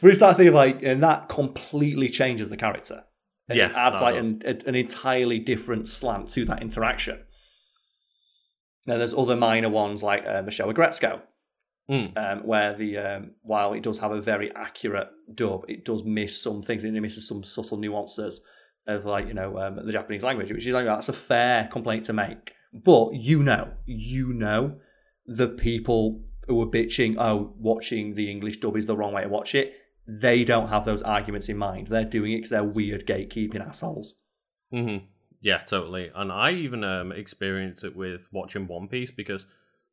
But 0.01 0.11
it's 0.11 0.21
that 0.21 0.37
thing 0.37 0.53
like, 0.53 0.83
and 0.83 1.03
that 1.03 1.29
completely 1.29 2.09
changes 2.09 2.49
the 2.51 2.57
character. 2.57 3.05
And 3.49 3.59
Yeah, 3.59 3.71
it 3.71 3.75
adds 3.75 4.01
like 4.01 4.15
an, 4.15 4.41
an 4.47 4.75
entirely 4.77 5.39
different 5.41 5.89
slant 5.89 6.29
to 6.31 6.45
that 6.47 6.63
interaction. 6.63 7.25
Now 8.87 8.97
there's 8.97 9.13
other 9.13 9.37
minor 9.37 9.69
ones 9.69 10.03
like 10.03 10.25
uh, 10.25 10.43
the 10.43 10.51
show 10.51 10.67
with 10.67 10.77
Gretzko, 10.77 11.21
Mm. 11.91 12.17
um, 12.17 12.47
where 12.47 12.73
the 12.73 12.99
um, 12.99 13.31
while 13.43 13.73
it 13.73 13.83
does 13.83 13.99
have 13.99 14.13
a 14.13 14.21
very 14.21 14.55
accurate 14.55 15.09
dub, 15.35 15.65
it 15.69 15.85
does 15.85 16.05
miss 16.05 16.41
some 16.41 16.63
things 16.63 16.85
and 16.85 16.97
it 16.97 17.01
misses 17.01 17.27
some 17.27 17.43
subtle 17.43 17.79
nuances 17.79 18.43
of 18.87 19.05
like 19.07 19.27
you 19.27 19.35
know 19.35 19.59
um, 19.59 19.85
the 19.85 19.91
Japanese 19.91 20.23
language, 20.23 20.53
which 20.53 20.67
is 20.67 20.73
like 20.73 20.85
that's 20.87 21.09
a 21.09 21.13
fair 21.13 21.69
complaint 21.73 22.05
to 22.05 22.13
make. 22.13 22.53
But 22.73 23.15
you 23.15 23.43
know, 23.43 23.73
you 23.87 24.33
know, 24.33 24.79
the 25.27 25.49
people 25.49 26.23
who 26.47 26.63
are 26.63 26.67
bitching, 26.67 27.17
oh, 27.19 27.55
watching 27.59 28.15
the 28.15 28.31
English 28.31 28.59
dub 28.59 28.77
is 28.77 28.87
the 28.87 28.97
wrong 28.97 29.13
way 29.13 29.23
to 29.23 29.29
watch 29.29 29.57
it. 29.57 29.75
They 30.07 30.45
don't 30.45 30.69
have 30.69 30.85
those 30.85 31.03
arguments 31.03 31.49
in 31.49 31.57
mind. 31.57 31.89
They're 31.89 32.05
doing 32.05 32.33
it 32.33 32.37
because 32.37 32.51
they're 32.51 32.65
weird 32.65 33.07
gatekeeping 33.07 33.67
assholes. 33.67 34.17
hmm 34.71 34.99
Yeah, 35.41 35.59
totally. 35.59 36.11
And 36.15 36.31
I 36.31 36.53
even 36.53 36.85
um, 36.85 37.11
experience 37.13 37.83
it 37.85 37.97
with 37.97 38.29
watching 38.33 38.67
One 38.67 38.89
Piece 38.89 39.11
because 39.11 39.47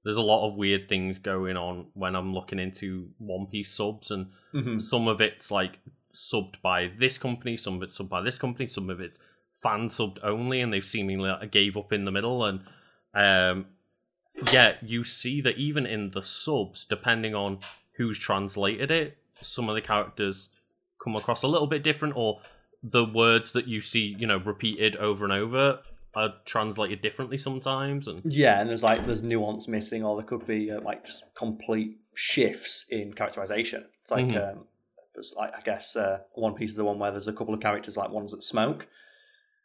there's 0.08 0.16
a 0.16 0.22
lot 0.22 0.48
of 0.48 0.56
weird 0.56 0.88
things 0.88 1.20
going 1.20 1.58
on 1.58 1.88
when 1.94 2.16
I'm 2.16 2.34
looking 2.34 2.60
into 2.60 3.10
One 3.18 3.46
Piece 3.48 3.70
subs, 3.72 4.10
and 4.10 4.28
Mm-hmm. 4.54 4.80
some 4.80 5.10
of 5.10 5.20
it's 5.20 5.52
like 5.52 5.80
subbed 6.16 6.62
by 6.62 6.90
this 6.98 7.18
company, 7.18 7.58
some 7.58 7.76
of 7.76 7.84
it's 7.84 7.98
subbed 7.98 8.08
by 8.08 8.22
this 8.22 8.38
company, 8.38 8.70
some 8.70 8.90
of 8.90 9.02
it's 9.02 9.20
fan 9.62 9.88
subbed 9.90 10.20
only, 10.24 10.62
and 10.62 10.72
they've 10.72 10.86
seemingly 10.86 11.30
like, 11.30 11.52
gave 11.52 11.76
up 11.76 11.92
in 11.92 12.06
the 12.06 12.12
middle. 12.12 12.46
And 12.46 12.62
um, 13.14 13.66
yeah, 14.50 14.76
you 14.82 15.04
see 15.04 15.42
that 15.42 15.58
even 15.58 15.86
in 15.86 16.12
the 16.12 16.24
subs, 16.24 16.86
depending 16.86 17.36
on 17.36 17.60
who's 17.98 18.18
translated 18.18 18.90
it, 18.90 19.18
some 19.42 19.68
of 19.68 19.76
the 19.76 19.82
characters 19.82 20.48
come 21.04 21.18
across 21.18 21.44
a 21.44 21.48
little 21.48 21.68
bit 21.68 21.84
different, 21.84 22.16
or 22.16 22.40
the 22.82 23.04
words 23.04 23.52
that 23.52 23.68
you 23.68 23.82
see, 23.82 24.16
you 24.18 24.26
know, 24.26 24.38
repeated 24.38 24.96
over 24.96 25.26
and 25.26 25.34
over 25.34 25.80
are 26.18 26.34
translated 26.46 27.02
differently 27.02 27.38
sometimes. 27.38 28.08
And 28.08 28.22
Yeah, 28.26 28.60
and 28.60 28.70
there's 28.70 28.84
like 28.84 29.06
there's 29.06 29.24
nuance 29.24 29.68
missing, 29.68 30.04
or 30.04 30.16
there 30.18 30.26
could 30.26 30.46
be 30.48 30.72
uh, 30.72 30.82
like 30.82 31.06
just 31.06 31.24
complete 31.36 31.98
shifts 32.16 32.86
in 32.90 33.14
characterization. 33.14 33.86
It's 34.02 34.12
like 34.12 34.26
Mhm. 34.26 34.52
um, 34.54 34.66
it's 35.16 35.34
like 35.36 35.54
I 35.56 35.62
guess 35.62 35.96
uh, 35.96 36.20
One 36.34 36.56
Piece 36.56 36.72
is 36.72 36.76
the 36.76 36.86
one 36.86 37.00
where 37.00 37.12
there's 37.12 37.28
a 37.28 37.34
couple 37.34 37.54
of 37.54 37.60
characters 37.60 37.98
like 37.98 38.10
ones 38.10 38.32
that 38.32 38.44
smoke, 38.44 38.88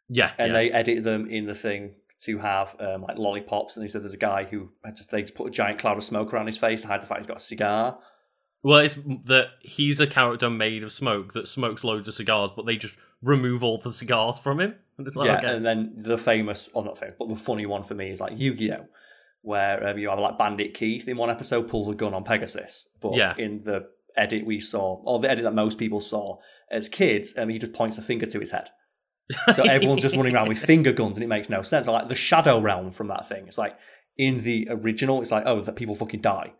yeah, 0.09 0.31
and 0.37 0.53
yeah. 0.53 0.59
they 0.59 0.71
edit 0.71 1.03
them 1.03 1.27
in 1.29 1.45
the 1.47 1.55
thing 1.55 1.95
to 2.21 2.37
have 2.37 2.75
um, 2.79 3.01
like 3.01 3.17
lollipops. 3.17 3.75
And 3.75 3.83
they 3.83 3.87
said 3.87 4.03
there's 4.03 4.13
a 4.13 4.17
guy 4.17 4.43
who 4.45 4.69
had 4.85 4.95
just 4.95 5.11
they 5.11 5.21
just 5.21 5.35
put 5.35 5.47
a 5.47 5.51
giant 5.51 5.79
cloud 5.79 5.97
of 5.97 6.03
smoke 6.03 6.33
around 6.33 6.45
his 6.47 6.57
face 6.57 6.83
to 6.83 6.87
hide 6.87 7.01
the 7.01 7.05
fact 7.07 7.19
he's 7.21 7.27
got 7.27 7.37
a 7.37 7.39
cigar. 7.39 7.99
Well, 8.63 8.79
it's 8.79 8.95
that 9.25 9.47
he's 9.61 9.99
a 9.99 10.07
character 10.07 10.49
made 10.49 10.83
of 10.83 10.91
smoke 10.91 11.33
that 11.33 11.47
smokes 11.49 11.83
loads 11.83 12.07
of 12.07 12.13
cigars, 12.13 12.51
but 12.55 12.65
they 12.65 12.77
just 12.77 12.95
remove 13.23 13.63
all 13.63 13.79
the 13.79 13.93
cigars 13.93 14.37
from 14.37 14.59
him. 14.59 14.75
And 14.97 15.07
it's 15.07 15.15
like, 15.15 15.27
yeah, 15.27 15.37
okay. 15.37 15.55
and 15.55 15.65
then 15.65 15.93
the 15.95 16.17
famous, 16.17 16.69
or 16.73 16.83
not 16.83 16.97
famous, 16.99 17.15
but 17.17 17.29
the 17.29 17.35
funny 17.35 17.65
one 17.65 17.81
for 17.83 17.95
me 17.95 18.11
is 18.11 18.19
like 18.21 18.33
Yu-Gi-Oh, 18.37 18.85
where 19.41 19.87
um, 19.87 19.97
you 19.97 20.09
have 20.09 20.19
like 20.19 20.37
Bandit 20.37 20.75
Keith 20.75 21.07
in 21.07 21.17
one 21.17 21.31
episode 21.31 21.67
pulls 21.67 21.89
a 21.89 21.95
gun 21.95 22.13
on 22.13 22.23
Pegasus, 22.23 22.89
but 23.01 23.15
Yeah. 23.15 23.33
in 23.37 23.59
the 23.59 23.87
edit 24.15 24.45
we 24.45 24.59
saw, 24.59 25.01
or 25.05 25.19
the 25.19 25.31
edit 25.31 25.43
that 25.45 25.55
most 25.55 25.79
people 25.79 25.99
saw 25.99 26.37
as 26.69 26.87
kids, 26.89 27.33
um, 27.37 27.49
he 27.49 27.57
just 27.57 27.73
points 27.73 27.97
a 27.97 28.01
finger 28.03 28.27
to 28.27 28.39
his 28.39 28.51
head. 28.51 28.69
So 29.53 29.63
everyone's 29.69 30.01
just 30.03 30.15
running 30.15 30.35
around 30.35 30.49
with 30.49 30.59
finger 30.59 30.91
guns, 30.91 31.17
and 31.17 31.23
it 31.23 31.27
makes 31.27 31.49
no 31.49 31.61
sense. 31.63 31.87
Like 31.87 32.09
the 32.09 32.15
Shadow 32.15 32.59
Realm 32.59 32.91
from 32.91 33.07
that 33.07 33.27
thing, 33.27 33.47
it's 33.47 33.57
like 33.57 33.75
in 34.17 34.43
the 34.43 34.67
original, 34.69 35.21
it's 35.21 35.31
like 35.31 35.43
oh, 35.47 35.61
that 35.61 35.75
people 35.75 35.95
fucking 35.95 36.21
die 36.21 36.53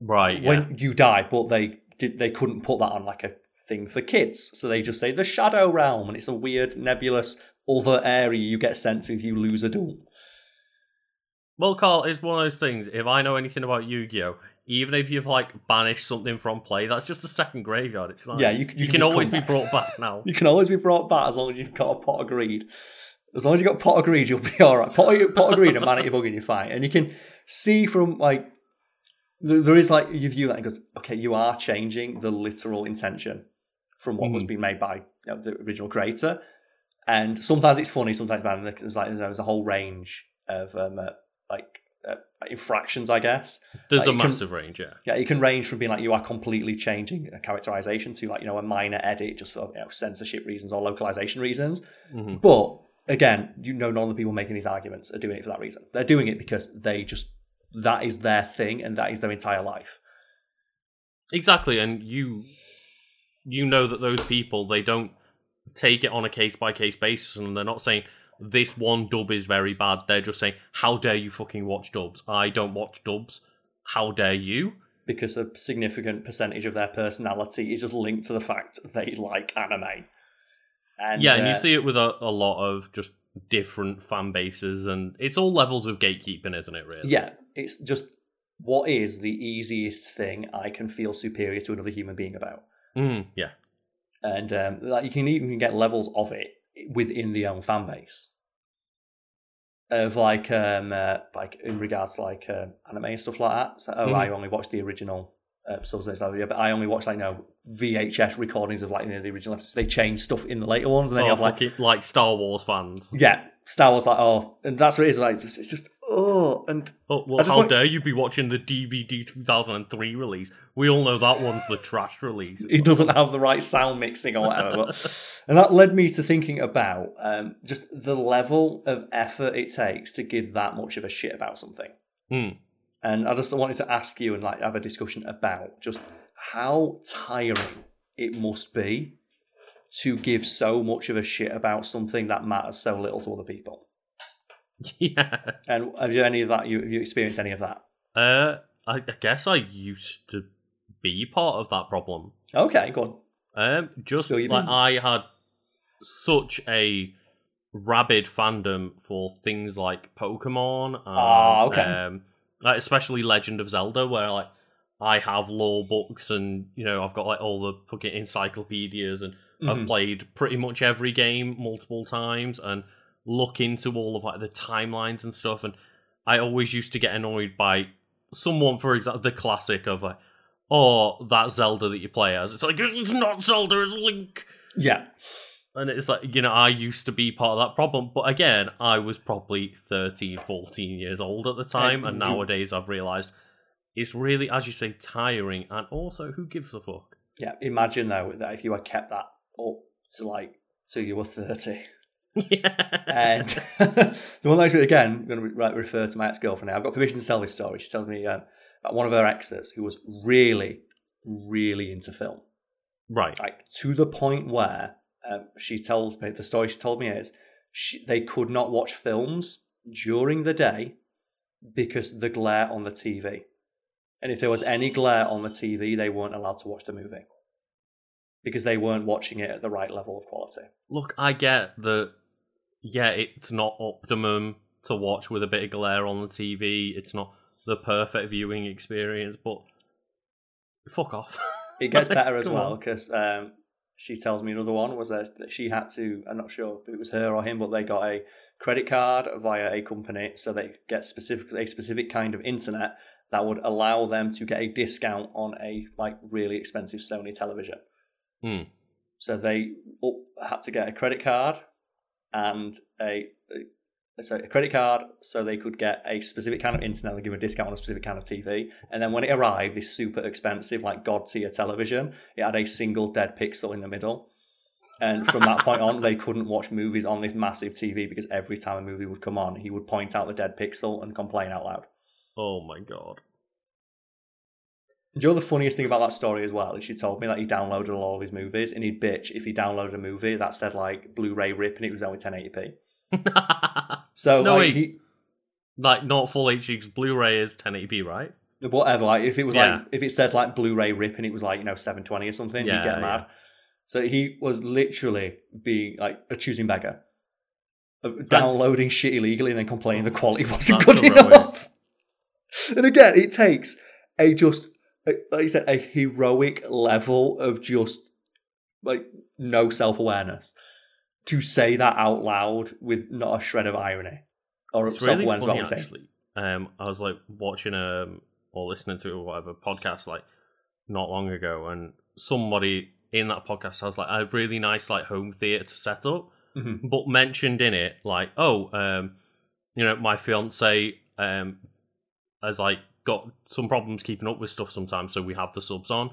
right. 0.00 0.40
Yeah. 0.42 0.48
when 0.48 0.76
you 0.78 0.92
die, 0.92 1.26
but 1.30 1.48
they 1.48 1.78
did 1.98 2.18
they 2.18 2.30
couldn't 2.30 2.62
put 2.62 2.80
that 2.80 2.90
on 2.90 3.04
like 3.04 3.22
a 3.22 3.32
thing 3.70 3.86
for 3.86 4.02
kids, 4.02 4.50
so 4.52 4.68
they 4.68 4.82
just 4.82 5.00
say 5.00 5.12
the 5.12 5.24
Shadow 5.24 5.70
Realm, 5.70 6.08
and 6.08 6.16
it's 6.16 6.28
a 6.28 6.34
weird 6.34 6.76
nebulous 6.76 7.38
other 7.66 8.02
area 8.04 8.40
you 8.40 8.58
get 8.58 8.76
sent 8.76 9.04
to 9.04 9.14
if 9.14 9.24
you 9.24 9.34
lose 9.36 9.62
a 9.62 9.70
duel. 9.70 9.96
Well, 11.56 11.74
Carl, 11.74 12.04
it's 12.04 12.20
one 12.20 12.38
of 12.38 12.44
those 12.44 12.58
things. 12.58 12.88
If 12.92 13.06
I 13.06 13.22
know 13.22 13.36
anything 13.36 13.64
about 13.64 13.84
Yu-Gi-Oh, 13.84 14.36
even 14.66 14.94
if 14.94 15.10
you've 15.10 15.26
like 15.26 15.66
banished 15.66 16.06
something 16.06 16.38
from 16.38 16.60
play, 16.60 16.86
that's 16.86 17.06
just 17.06 17.24
a 17.24 17.28
second 17.28 17.62
graveyard. 17.62 18.10
It's 18.10 18.24
fine. 18.24 18.38
Yeah, 18.38 18.50
you, 18.50 18.60
you, 18.60 18.74
you, 18.76 18.86
can, 18.86 18.96
can 18.96 19.02
always 19.02 19.28
be 19.28 19.40
brought 19.40 19.70
back 19.70 19.92
now. 19.98 20.22
You 20.24 20.34
can 20.34 20.46
always 20.46 20.68
be 20.68 20.76
brought 20.76 21.08
back 21.08 21.28
as 21.28 21.36
long 21.36 21.50
as 21.50 21.58
you've 21.58 21.74
got 21.74 21.90
a 21.90 21.94
pot 21.96 22.20
of 22.20 22.26
greed. 22.28 22.64
As 23.34 23.44
long 23.44 23.54
as 23.54 23.60
you've 23.60 23.68
got 23.68 23.78
pot 23.78 23.98
of 23.98 24.04
greed, 24.04 24.28
you'll 24.28 24.40
be 24.40 24.60
all 24.60 24.78
right. 24.78 24.92
Pot 24.92 25.20
of, 25.20 25.34
pot 25.34 25.52
of 25.52 25.56
greed 25.56 25.76
and 25.76 25.84
man 25.84 25.98
at 25.98 26.04
your 26.04 26.12
bug 26.12 26.24
and 26.24 26.34
you're 26.34 26.42
fine. 26.42 26.72
And 26.72 26.82
you 26.82 26.90
can 26.90 27.14
see 27.46 27.86
from 27.86 28.18
like 28.18 28.46
th- 29.46 29.64
there 29.64 29.76
is 29.76 29.90
like 29.90 30.08
you 30.12 30.28
view 30.30 30.48
that 30.48 30.54
and 30.56 30.64
goes, 30.64 30.80
okay, 30.98 31.14
you 31.14 31.34
are 31.34 31.56
changing 31.56 32.20
the 32.20 32.30
literal 32.30 32.84
intention 32.84 33.44
from 34.04 34.16
what 34.16 34.30
was 34.30 34.42
Mhm. 34.42 34.48
being 34.48 34.60
made 34.68 34.78
by 34.80 34.94
you 34.96 35.02
know, 35.28 35.36
the 35.42 35.52
original 35.66 35.88
creator. 35.88 36.32
And 37.06 37.38
sometimes 37.38 37.78
it's 37.78 37.90
funny, 37.90 38.12
sometimes 38.14 38.42
bad. 38.42 38.64
There's 38.64 38.96
like 38.96 39.14
there's 39.14 39.38
a 39.38 39.42
whole 39.50 39.64
range 39.64 40.26
of 40.48 40.74
um, 40.74 40.98
uh, 40.98 41.10
like 41.50 41.70
uh, 42.08 42.14
infractions, 42.48 43.10
I 43.10 43.18
guess. 43.18 43.60
There's 43.90 44.00
Like, 44.06 44.08
a 44.08 44.12
you 44.12 44.18
can- 44.20 44.30
massive 44.30 44.52
range, 44.52 44.80
yeah. 44.80 44.94
Yeah, 45.04 45.14
it 45.22 45.26
can 45.28 45.38
range 45.38 45.66
from 45.66 45.78
being 45.80 45.90
like 45.90 46.00
you 46.02 46.12
are 46.14 46.24
completely 46.32 46.74
changing 46.76 47.28
a 47.34 47.40
characterization 47.40 48.14
to 48.14 48.28
like 48.28 48.40
you 48.42 48.46
know 48.46 48.58
a 48.58 48.62
minor 48.62 49.00
edit 49.02 49.36
just 49.36 49.52
for 49.52 49.70
you 49.74 49.80
know, 49.82 49.88
censorship 49.90 50.46
reasons 50.46 50.72
or 50.72 50.80
localization 50.82 51.40
reasons. 51.42 51.82
hmm 52.10 52.36
But 52.36 52.80
again, 53.08 53.40
you 53.62 53.74
know, 53.74 53.90
none 53.90 54.04
of 54.04 54.08
the 54.08 54.14
people 54.14 54.32
making 54.32 54.54
these 54.54 54.66
arguments 54.76 55.10
are 55.14 55.18
doing 55.18 55.36
it 55.38 55.42
for 55.44 55.50
that 55.50 55.60
reason. 55.60 55.82
They're 55.92 56.04
doing 56.14 56.28
it 56.28 56.38
because 56.38 56.64
they 56.86 57.04
just 57.04 57.26
that 57.74 58.04
is 58.04 58.20
their 58.20 58.42
thing 58.42 58.82
and 58.84 58.96
that 58.96 59.10
is 59.12 59.20
their 59.20 59.30
entire 59.30 59.62
life. 59.62 60.00
Exactly, 61.32 61.78
and 61.78 62.02
you 62.02 62.44
you 63.44 63.66
know 63.66 63.86
that 63.86 64.00
those 64.00 64.24
people 64.26 64.66
they 64.66 64.82
don't 64.82 65.12
take 65.74 66.04
it 66.04 66.12
on 66.12 66.24
a 66.24 66.28
case 66.28 66.56
by 66.56 66.72
case 66.72 66.96
basis, 66.96 67.36
and 67.36 67.56
they're 67.56 67.64
not 67.64 67.82
saying 67.82 68.04
this 68.38 68.76
one 68.76 69.08
dub 69.08 69.30
is 69.30 69.46
very 69.46 69.74
bad. 69.74 70.00
They're 70.08 70.20
just 70.20 70.38
saying, 70.38 70.54
"How 70.72 70.96
dare 70.96 71.14
you 71.14 71.30
fucking 71.30 71.66
watch 71.66 71.92
dubs? 71.92 72.22
I 72.26 72.48
don't 72.48 72.74
watch 72.74 73.02
dubs. 73.04 73.40
How 73.84 74.12
dare 74.12 74.34
you?" 74.34 74.74
Because 75.06 75.36
a 75.36 75.54
significant 75.56 76.24
percentage 76.24 76.66
of 76.66 76.74
their 76.74 76.88
personality 76.88 77.72
is 77.72 77.80
just 77.80 77.92
linked 77.92 78.24
to 78.26 78.32
the 78.32 78.40
fact 78.40 78.78
they 78.94 79.12
like 79.12 79.56
anime. 79.56 80.04
And 80.98 81.22
yeah, 81.22 81.34
and 81.34 81.46
you 81.46 81.52
uh, 81.54 81.58
see 81.58 81.74
it 81.74 81.84
with 81.84 81.96
a, 81.96 82.16
a 82.20 82.30
lot 82.30 82.64
of 82.64 82.92
just 82.92 83.10
different 83.48 84.02
fan 84.02 84.32
bases, 84.32 84.86
and 84.86 85.16
it's 85.18 85.36
all 85.36 85.52
levels 85.52 85.86
of 85.86 85.98
gatekeeping, 85.98 86.58
isn't 86.58 86.74
it? 86.74 86.86
Really? 86.86 87.08
Yeah, 87.08 87.30
it's 87.54 87.78
just 87.78 88.06
what 88.58 88.88
is 88.88 89.20
the 89.20 89.30
easiest 89.30 90.10
thing 90.12 90.48
I 90.52 90.70
can 90.70 90.88
feel 90.88 91.12
superior 91.12 91.60
to 91.60 91.72
another 91.72 91.90
human 91.90 92.14
being 92.14 92.34
about. 92.34 92.64
Mm, 92.96 93.26
yeah. 93.36 93.50
and 94.22 94.52
um, 94.52 94.78
like 94.82 95.04
you 95.04 95.10
can 95.10 95.28
even 95.28 95.58
get 95.58 95.74
levels 95.74 96.10
of 96.14 96.32
it 96.32 96.48
within 96.90 97.32
the 97.32 97.46
own 97.46 97.62
fan 97.62 97.86
base 97.86 98.30
of 99.90 100.16
like 100.16 100.50
um 100.50 100.92
uh, 100.92 101.18
like 101.34 101.58
in 101.64 101.78
regards 101.78 102.14
to 102.14 102.22
like 102.22 102.46
uh, 102.48 102.66
anime 102.88 103.04
and 103.06 103.20
stuff 103.20 103.40
like 103.40 103.52
that. 103.56 103.80
So 103.80 103.92
oh, 103.96 104.08
Mhm. 104.08 104.14
I 104.14 104.28
only 104.28 104.48
watched 104.48 104.70
the 104.70 104.80
original 104.82 105.34
uh, 105.68 105.78
yeah, 106.36 106.46
but 106.46 106.56
I 106.56 106.70
only 106.70 106.86
watched 106.86 107.06
like 107.06 107.16
you 107.16 107.20
know 107.20 107.44
VHS 107.80 108.38
recordings 108.38 108.82
of 108.82 108.90
like 108.90 109.06
you 109.06 109.12
know, 109.12 109.22
the 109.22 109.30
original 109.30 109.54
episodes. 109.54 109.74
They 109.74 109.84
change 109.86 110.20
stuff 110.20 110.44
in 110.46 110.58
the 110.60 110.66
later 110.66 110.88
ones, 110.88 111.12
and 111.12 111.16
then 111.18 111.24
Oh, 111.24 111.26
you 111.28 111.30
have 111.32 111.40
like 111.40 111.78
like 111.78 112.02
Star 112.02 112.34
Wars 112.36 112.62
fans. 112.62 113.08
yeah, 113.12 113.46
Star 113.70 113.92
Wars 113.92 114.04
like 114.04 114.18
oh, 114.18 114.56
and 114.64 114.76
that's 114.76 114.98
what 114.98 115.06
it 115.06 115.10
is 115.10 115.18
like. 115.20 115.38
Just, 115.38 115.56
it's 115.56 115.68
just 115.68 115.88
oh, 116.08 116.64
and 116.66 116.90
Oh, 117.08 117.22
well, 117.24 117.46
how 117.46 117.58
want- 117.58 117.68
dare 117.68 117.84
you 117.84 118.00
be 118.00 118.12
watching 118.12 118.48
the 118.48 118.58
DVD 118.58 119.24
2003 119.24 120.16
release? 120.16 120.50
We 120.74 120.90
all 120.90 121.04
know 121.04 121.18
that 121.18 121.40
one's 121.40 121.62
the 121.68 121.76
trash 121.76 122.20
release. 122.20 122.66
It 122.68 122.84
doesn't 122.84 123.14
have 123.14 123.30
the 123.30 123.38
right 123.38 123.62
sound 123.62 124.00
mixing 124.00 124.36
or 124.36 124.48
whatever. 124.48 124.86
But, 124.86 125.24
and 125.46 125.56
that 125.56 125.72
led 125.72 125.94
me 125.94 126.08
to 126.08 126.20
thinking 126.20 126.58
about 126.58 127.10
um, 127.20 127.54
just 127.64 127.86
the 127.92 128.16
level 128.16 128.82
of 128.86 129.04
effort 129.12 129.54
it 129.54 129.70
takes 129.70 130.12
to 130.14 130.24
give 130.24 130.52
that 130.54 130.74
much 130.74 130.96
of 130.96 131.04
a 131.04 131.08
shit 131.08 131.32
about 131.32 131.56
something. 131.56 131.92
Hmm. 132.28 132.48
And 133.04 133.28
I 133.28 133.34
just 133.34 133.52
wanted 133.56 133.76
to 133.76 133.90
ask 133.90 134.20
you 134.20 134.34
and 134.34 134.42
like 134.42 134.62
have 134.62 134.74
a 134.74 134.80
discussion 134.80 135.24
about 135.26 135.80
just 135.80 136.00
how 136.34 136.98
tiring 137.06 137.84
it 138.16 138.36
must 138.36 138.74
be 138.74 139.19
to 139.90 140.16
give 140.16 140.46
so 140.46 140.82
much 140.82 141.08
of 141.08 141.16
a 141.16 141.22
shit 141.22 141.50
about 141.52 141.84
something 141.84 142.28
that 142.28 142.46
matters 142.46 142.78
so 142.78 143.00
little 143.00 143.20
to 143.20 143.34
other 143.34 143.42
people. 143.42 143.86
yeah. 144.98 145.52
And 145.68 145.92
have 145.98 146.14
you 146.14 146.22
any 146.22 146.42
of 146.42 146.48
that? 146.48 146.66
You 146.66 146.80
have 146.80 146.90
you 146.90 147.00
experienced 147.00 147.38
any 147.38 147.50
of 147.50 147.60
that? 147.60 147.82
Uh, 148.14 148.58
I, 148.86 148.96
I 148.96 149.14
guess 149.20 149.46
I 149.46 149.56
used 149.56 150.28
to 150.30 150.44
be 151.02 151.26
part 151.26 151.56
of 151.56 151.68
that 151.70 151.88
problem. 151.88 152.32
Okay, 152.54 152.90
go 152.90 153.02
on. 153.02 153.14
Um, 153.54 153.90
just 154.04 154.30
like 154.30 154.48
beans. 154.48 154.52
I 154.68 154.98
had 155.00 155.22
such 156.02 156.60
a 156.68 157.12
rabid 157.72 158.26
fandom 158.26 158.92
for 159.02 159.36
things 159.42 159.76
like 159.76 160.14
Pokemon. 160.14 160.94
And, 160.94 161.02
Ah, 161.06 161.64
okay. 161.64 161.82
Um, 161.82 162.22
like 162.62 162.78
especially 162.78 163.22
Legend 163.22 163.60
of 163.60 163.70
Zelda, 163.70 164.06
where 164.06 164.30
like 164.30 164.48
I 165.00 165.18
have 165.18 165.48
lore 165.48 165.86
books 165.86 166.30
and 166.30 166.68
you 166.74 166.84
know 166.84 167.02
I've 167.02 167.14
got 167.14 167.26
like 167.26 167.40
all 167.40 167.60
the 167.60 167.78
fucking 167.90 168.14
encyclopedias 168.14 169.22
and 169.22 169.34
I've 169.62 169.78
Mhm. 169.78 169.86
played 169.86 170.34
pretty 170.34 170.56
much 170.56 170.82
every 170.82 171.12
game 171.12 171.56
multiple 171.58 172.04
times 172.04 172.58
and 172.62 172.84
look 173.26 173.60
into 173.60 173.94
all 173.94 174.16
of 174.16 174.24
like 174.24 174.40
the 174.40 174.48
timelines 174.48 175.24
and 175.24 175.34
stuff 175.34 175.62
and 175.64 175.74
I 176.26 176.38
always 176.38 176.72
used 176.74 176.92
to 176.94 176.98
get 176.98 177.14
annoyed 177.14 177.56
by 177.58 177.88
someone 178.32 178.78
for 178.78 178.94
example 178.94 179.20
the 179.20 179.32
classic 179.32 179.86
of 179.86 180.02
like 180.02 180.18
oh 180.70 181.24
that 181.26 181.50
Zelda 181.50 181.88
that 181.88 181.98
you 181.98 182.08
play 182.08 182.36
as 182.36 182.52
it's 182.52 182.62
like 182.62 182.76
it's 182.78 183.12
not 183.12 183.42
Zelda 183.42 183.80
it's 183.82 183.94
Link 183.94 184.46
Yeah, 184.76 185.06
and 185.74 185.90
it's 185.90 186.08
like 186.08 186.34
you 186.34 186.42
know 186.42 186.52
I 186.52 186.68
used 186.68 187.04
to 187.06 187.12
be 187.12 187.30
part 187.32 187.58
of 187.58 187.68
that 187.68 187.74
problem 187.74 188.10
but 188.14 188.22
again 188.28 188.68
I 188.80 188.98
was 188.98 189.18
probably 189.18 189.74
13 189.88 190.38
14 190.38 190.98
years 190.98 191.20
old 191.20 191.46
at 191.46 191.56
the 191.56 191.64
time 191.64 192.04
and 192.04 192.18
nowadays 192.18 192.72
I've 192.72 192.88
realized 192.88 193.32
it's 193.96 194.14
really 194.14 194.48
as 194.48 194.66
you 194.66 194.72
say 194.72 194.92
tiring 195.00 195.66
and 195.70 195.86
also 195.90 196.32
who 196.32 196.46
gives 196.46 196.72
a 196.72 196.80
fuck 196.80 197.16
yeah. 197.38 197.52
Imagine 197.62 198.08
though 198.08 198.32
that 198.36 198.54
if 198.54 198.64
you 198.64 198.72
had 198.72 198.84
kept 198.84 199.10
that 199.10 199.26
up 199.68 199.78
to 200.16 200.26
like 200.26 200.60
till 200.88 201.04
you 201.04 201.16
were 201.16 201.24
thirty. 201.24 201.82
yeah 202.34 203.02
And 203.06 203.48
the 203.78 204.16
one 204.42 204.58
that 204.58 204.64
actually, 204.64 204.82
again, 204.82 205.10
I'm 205.10 205.26
going 205.26 205.40
to 205.40 205.48
re- 205.48 205.72
refer 205.72 206.06
to 206.06 206.18
my 206.18 206.28
ex 206.28 206.38
girlfriend 206.38 206.68
now. 206.68 206.76
I've 206.76 206.84
got 206.84 206.94
permission 206.94 207.18
to 207.18 207.26
tell 207.26 207.40
this 207.40 207.54
story. 207.54 207.78
She 207.78 207.90
tells 207.90 208.06
me 208.06 208.24
um, 208.26 208.42
about 208.82 208.94
one 208.94 209.06
of 209.06 209.12
her 209.12 209.26
exes 209.26 209.72
who 209.72 209.82
was 209.82 209.98
really, 210.24 210.80
really 211.24 211.90
into 211.90 212.12
film. 212.12 212.40
right 213.08 213.38
Like, 213.38 213.68
to 213.80 213.94
the 213.94 214.06
point 214.06 214.46
where 214.46 214.96
um, 215.28 215.46
she 215.58 215.82
tells 215.82 216.20
me, 216.20 216.30
the 216.30 216.42
story 216.42 216.68
she 216.68 216.78
told 216.78 217.00
me 217.00 217.08
is 217.08 217.32
she, 217.72 218.04
they 218.04 218.20
could 218.20 218.48
not 218.48 218.70
watch 218.70 218.94
films 218.94 219.58
during 220.04 220.44
the 220.44 220.54
day 220.54 220.94
because 221.74 222.20
the 222.20 222.28
glare 222.28 222.70
on 222.70 222.84
the 222.84 222.90
TV. 222.90 223.42
And 224.22 224.30
if 224.30 224.40
there 224.40 224.50
was 224.50 224.62
any 224.62 224.90
glare 224.90 225.26
on 225.26 225.42
the 225.42 225.48
TV, 225.48 225.96
they 225.96 226.08
weren't 226.08 226.34
allowed 226.34 226.58
to 226.58 226.68
watch 226.68 226.84
the 226.84 226.92
movie 226.92 227.26
because 228.42 228.64
they 228.64 228.76
weren't 228.76 229.04
watching 229.04 229.40
it 229.40 229.50
at 229.50 229.62
the 229.62 229.70
right 229.70 229.90
level 229.90 230.18
of 230.18 230.26
quality. 230.26 230.62
Look, 230.88 231.14
I 231.18 231.32
get 231.32 231.76
that. 231.78 232.12
Yeah, 232.82 233.08
it's 233.10 233.52
not 233.52 233.76
optimum 233.78 234.56
to 234.84 234.96
watch 234.96 235.28
with 235.28 235.42
a 235.42 235.46
bit 235.46 235.62
of 235.62 235.70
glare 235.70 236.06
on 236.06 236.22
the 236.22 236.28
TV. 236.28 236.96
It's 236.96 237.12
not 237.12 237.34
the 237.66 237.76
perfect 237.76 238.30
viewing 238.30 238.64
experience, 238.64 239.36
but 239.44 239.58
fuck 240.88 241.12
off. 241.12 241.38
It 241.80 241.88
gets 241.88 242.08
better 242.10 242.36
as 242.36 242.46
Come 242.46 242.54
well 242.54 242.76
because 242.76 243.10
um, 243.10 243.52
she 243.96 244.16
tells 244.16 244.42
me 244.42 244.52
another 244.52 244.72
one 244.72 244.96
was 244.96 245.10
that 245.10 245.50
she 245.50 245.68
had 245.68 245.88
to. 245.96 246.22
I'm 246.28 246.38
not 246.38 246.50
sure 246.50 246.80
if 246.82 246.88
it 246.88 246.98
was 246.98 247.10
her 247.10 247.34
or 247.34 247.42
him, 247.42 247.58
but 247.58 247.70
they 247.70 247.82
got 247.82 248.04
a 248.04 248.22
credit 248.58 248.86
card 248.86 249.28
via 249.42 249.72
a 249.72 249.82
company, 249.82 250.32
so 250.36 250.52
they 250.52 250.68
could 250.68 250.88
get 250.88 251.04
specific 251.04 251.52
a 251.52 251.66
specific 251.66 252.10
kind 252.10 252.34
of 252.34 252.40
internet 252.40 252.96
that 253.30 253.44
would 253.44 253.58
allow 253.62 254.06
them 254.06 254.32
to 254.32 254.44
get 254.44 254.60
a 254.60 254.68
discount 254.68 255.30
on 255.34 255.54
a 255.62 255.86
like 255.98 256.16
really 256.30 256.56
expensive 256.56 257.00
Sony 257.00 257.34
television. 257.34 257.78
Hmm. 258.42 258.62
So 259.18 259.36
they 259.36 259.72
had 260.42 260.62
to 260.62 260.70
get 260.70 260.88
a 260.88 260.92
credit 260.92 261.22
card 261.22 261.58
and 262.32 262.78
a, 263.00 263.28
sorry, 264.22 264.44
a 264.44 264.48
credit 264.48 264.72
card 264.72 265.02
so 265.20 265.44
they 265.44 265.58
could 265.58 265.78
get 265.78 266.02
a 266.06 266.20
specific 266.20 266.62
kind 266.62 266.74
of 266.74 266.82
internet 266.82 267.14
and 267.14 267.24
give 267.24 267.34
a 267.34 267.38
discount 267.38 267.66
on 267.66 267.72
a 267.74 267.76
specific 267.76 268.02
kind 268.02 268.16
of 268.16 268.24
TV. 268.24 268.70
And 268.90 269.02
then 269.02 269.12
when 269.12 269.24
it 269.24 269.30
arrived, 269.30 269.76
this 269.76 269.94
super 269.94 270.20
expensive, 270.20 270.82
like 270.82 271.04
god 271.04 271.26
tier 271.26 271.50
television, 271.50 272.14
it 272.36 272.42
had 272.42 272.56
a 272.56 272.64
single 272.64 273.08
dead 273.12 273.36
pixel 273.36 273.74
in 273.74 273.80
the 273.80 273.88
middle. 273.88 274.28
And 275.02 275.26
from 275.26 275.42
that 275.44 275.64
point 275.64 275.80
on, 275.80 276.02
they 276.02 276.14
couldn't 276.14 276.46
watch 276.46 276.70
movies 276.70 277.06
on 277.06 277.20
this 277.20 277.32
massive 277.32 277.72
TV 277.72 278.08
because 278.08 278.26
every 278.30 278.58
time 278.58 278.76
a 278.76 278.82
movie 278.82 279.06
would 279.06 279.22
come 279.22 279.38
on, 279.38 279.56
he 279.56 279.70
would 279.70 279.86
point 279.86 280.14
out 280.14 280.26
the 280.26 280.34
dead 280.34 280.58
pixel 280.58 281.02
and 281.02 281.14
complain 281.14 281.50
out 281.50 281.64
loud. 281.64 281.86
Oh 282.36 282.60
my 282.60 282.80
god. 282.80 283.22
Do 285.14 285.20
you 285.20 285.28
know 285.28 285.34
the 285.34 285.40
funniest 285.46 285.76
thing 285.76 285.86
about 285.86 286.00
that 286.00 286.12
story 286.12 286.44
as 286.44 286.52
well? 286.52 286.74
Is 286.74 286.84
she 286.84 286.94
told 286.94 287.20
me 287.20 287.26
that 287.26 287.38
he 287.38 287.44
downloaded 287.46 287.90
all 287.90 288.14
of 288.14 288.20
his 288.20 288.32
movies 288.32 288.70
and 288.72 288.84
he'd 288.84 289.00
bitch 289.00 289.32
if 289.32 289.44
he 289.44 289.52
downloaded 289.52 289.94
a 289.94 289.98
movie 289.98 290.36
that 290.36 290.54
said 290.54 290.74
like 290.74 291.14
Blu-ray 291.16 291.52
rip 291.52 291.76
and 291.76 291.84
it 291.84 291.90
was 291.90 292.02
only 292.02 292.18
1080p. 292.18 292.74
So 294.14 294.42
No, 294.42 294.52
like, 294.54 294.60
wait. 294.60 294.74
he, 294.76 294.96
like 295.78 296.04
not 296.04 296.30
full 296.30 296.46
HD 296.46 296.92
Blu-ray 296.94 297.40
is 297.40 297.54
1080p, 297.54 298.04
right? 298.04 298.32
whatever, 298.62 299.06
like 299.06 299.22
if 299.24 299.38
it 299.38 299.44
was 299.44 299.56
Yeah. 299.56 299.76
like 299.76 299.86
if 299.92 300.02
it 300.02 300.10
said 300.10 300.34
like 300.34 300.54
Blu-ray 300.54 300.92
rip 300.92 301.16
and 301.16 301.24
it 301.24 301.32
was 301.32 301.42
like 301.42 301.58
you 301.58 301.64
know 301.64 301.74
720 301.74 302.28
or 302.28 302.32
something, 302.32 302.66
Yeah, 302.66 302.82
he'd 302.82 302.88
get 302.88 303.00
mad. 303.00 303.20
yeah. 303.26 303.34
So 303.86 304.02
he 304.06 304.36
was 304.40 304.62
literally 304.62 305.38
being 305.62 305.96
like 305.98 306.20
a 306.30 306.36
choosing 306.36 306.66
beggar, 306.68 307.00
of 308.04 308.28
downloading 308.28 308.88
shit 308.90 309.14
illegally 309.14 309.50
and 309.50 309.58
then 309.58 309.66
complaining 309.66 310.04
the 310.04 310.10
quality 310.10 310.44
wasn't 310.50 310.84
good 310.84 311.02
enough. 311.02 311.68
And 312.76 312.84
again, 312.86 313.18
it 313.18 313.32
takes 313.32 313.76
a 314.18 314.34
just 314.34 314.68
like 315.06 315.42
you 315.42 315.48
said 315.48 315.64
a 315.68 315.76
heroic 315.76 316.64
level 316.68 317.38
of 317.40 317.60
just 317.62 318.00
like 318.82 319.06
no 319.38 319.70
self 319.70 319.98
awareness 319.98 320.54
to 321.26 321.40
say 321.40 321.76
that 321.76 321.96
out 321.96 322.22
loud 322.22 322.70
with 322.80 323.10
not 323.10 323.40
a 323.40 323.44
shred 323.44 323.66
of 323.66 323.76
irony 323.76 324.20
or 324.72 324.86
It's 324.88 324.98
self 324.98 325.20
awareness 325.20 325.44
about 325.44 325.56
funny 325.56 325.60
what 325.62 325.72
I'm 325.72 325.78
saying. 325.78 325.80
actually. 325.82 326.08
Um, 326.36 326.68
I 326.78 326.84
was 326.88 327.00
like 327.00 327.16
watching 327.28 327.74
um 327.74 328.20
or 328.52 328.68
listening 328.68 328.98
to 329.00 329.20
whatever 329.22 329.54
podcast 329.54 330.06
like 330.06 330.22
not 330.88 331.08
long 331.08 331.28
ago, 331.30 331.68
and 331.68 331.92
somebody 332.16 332.90
in 333.12 333.28
that 333.28 333.46
podcast 333.46 333.80
has 333.80 333.96
like 333.98 334.08
a 334.10 334.26
really 334.32 334.58
nice 334.58 334.88
like 334.90 335.04
home 335.06 335.32
theater 335.32 335.64
set 335.74 336.04
up, 336.06 336.30
Mhm. 336.56 336.88
but 336.90 337.06
mentioned 337.08 337.60
in 337.60 337.74
it 337.74 337.96
like, 338.04 338.30
oh, 338.36 338.70
um, 338.72 339.16
you 339.76 339.84
know, 339.84 339.96
my 339.96 340.16
fiance 340.16 340.98
um 341.18 341.58
has 342.42 342.58
like 342.58 342.78
got 343.04 343.30
some 343.48 343.68
problems 343.68 344.02
keeping 344.02 344.28
up 344.28 344.38
with 344.38 344.50
stuff 344.50 344.70
sometimes, 344.70 345.12
so 345.12 345.22
we 345.22 345.34
have 345.34 345.52
the 345.54 345.62
subs 345.62 345.90
on. 345.90 346.10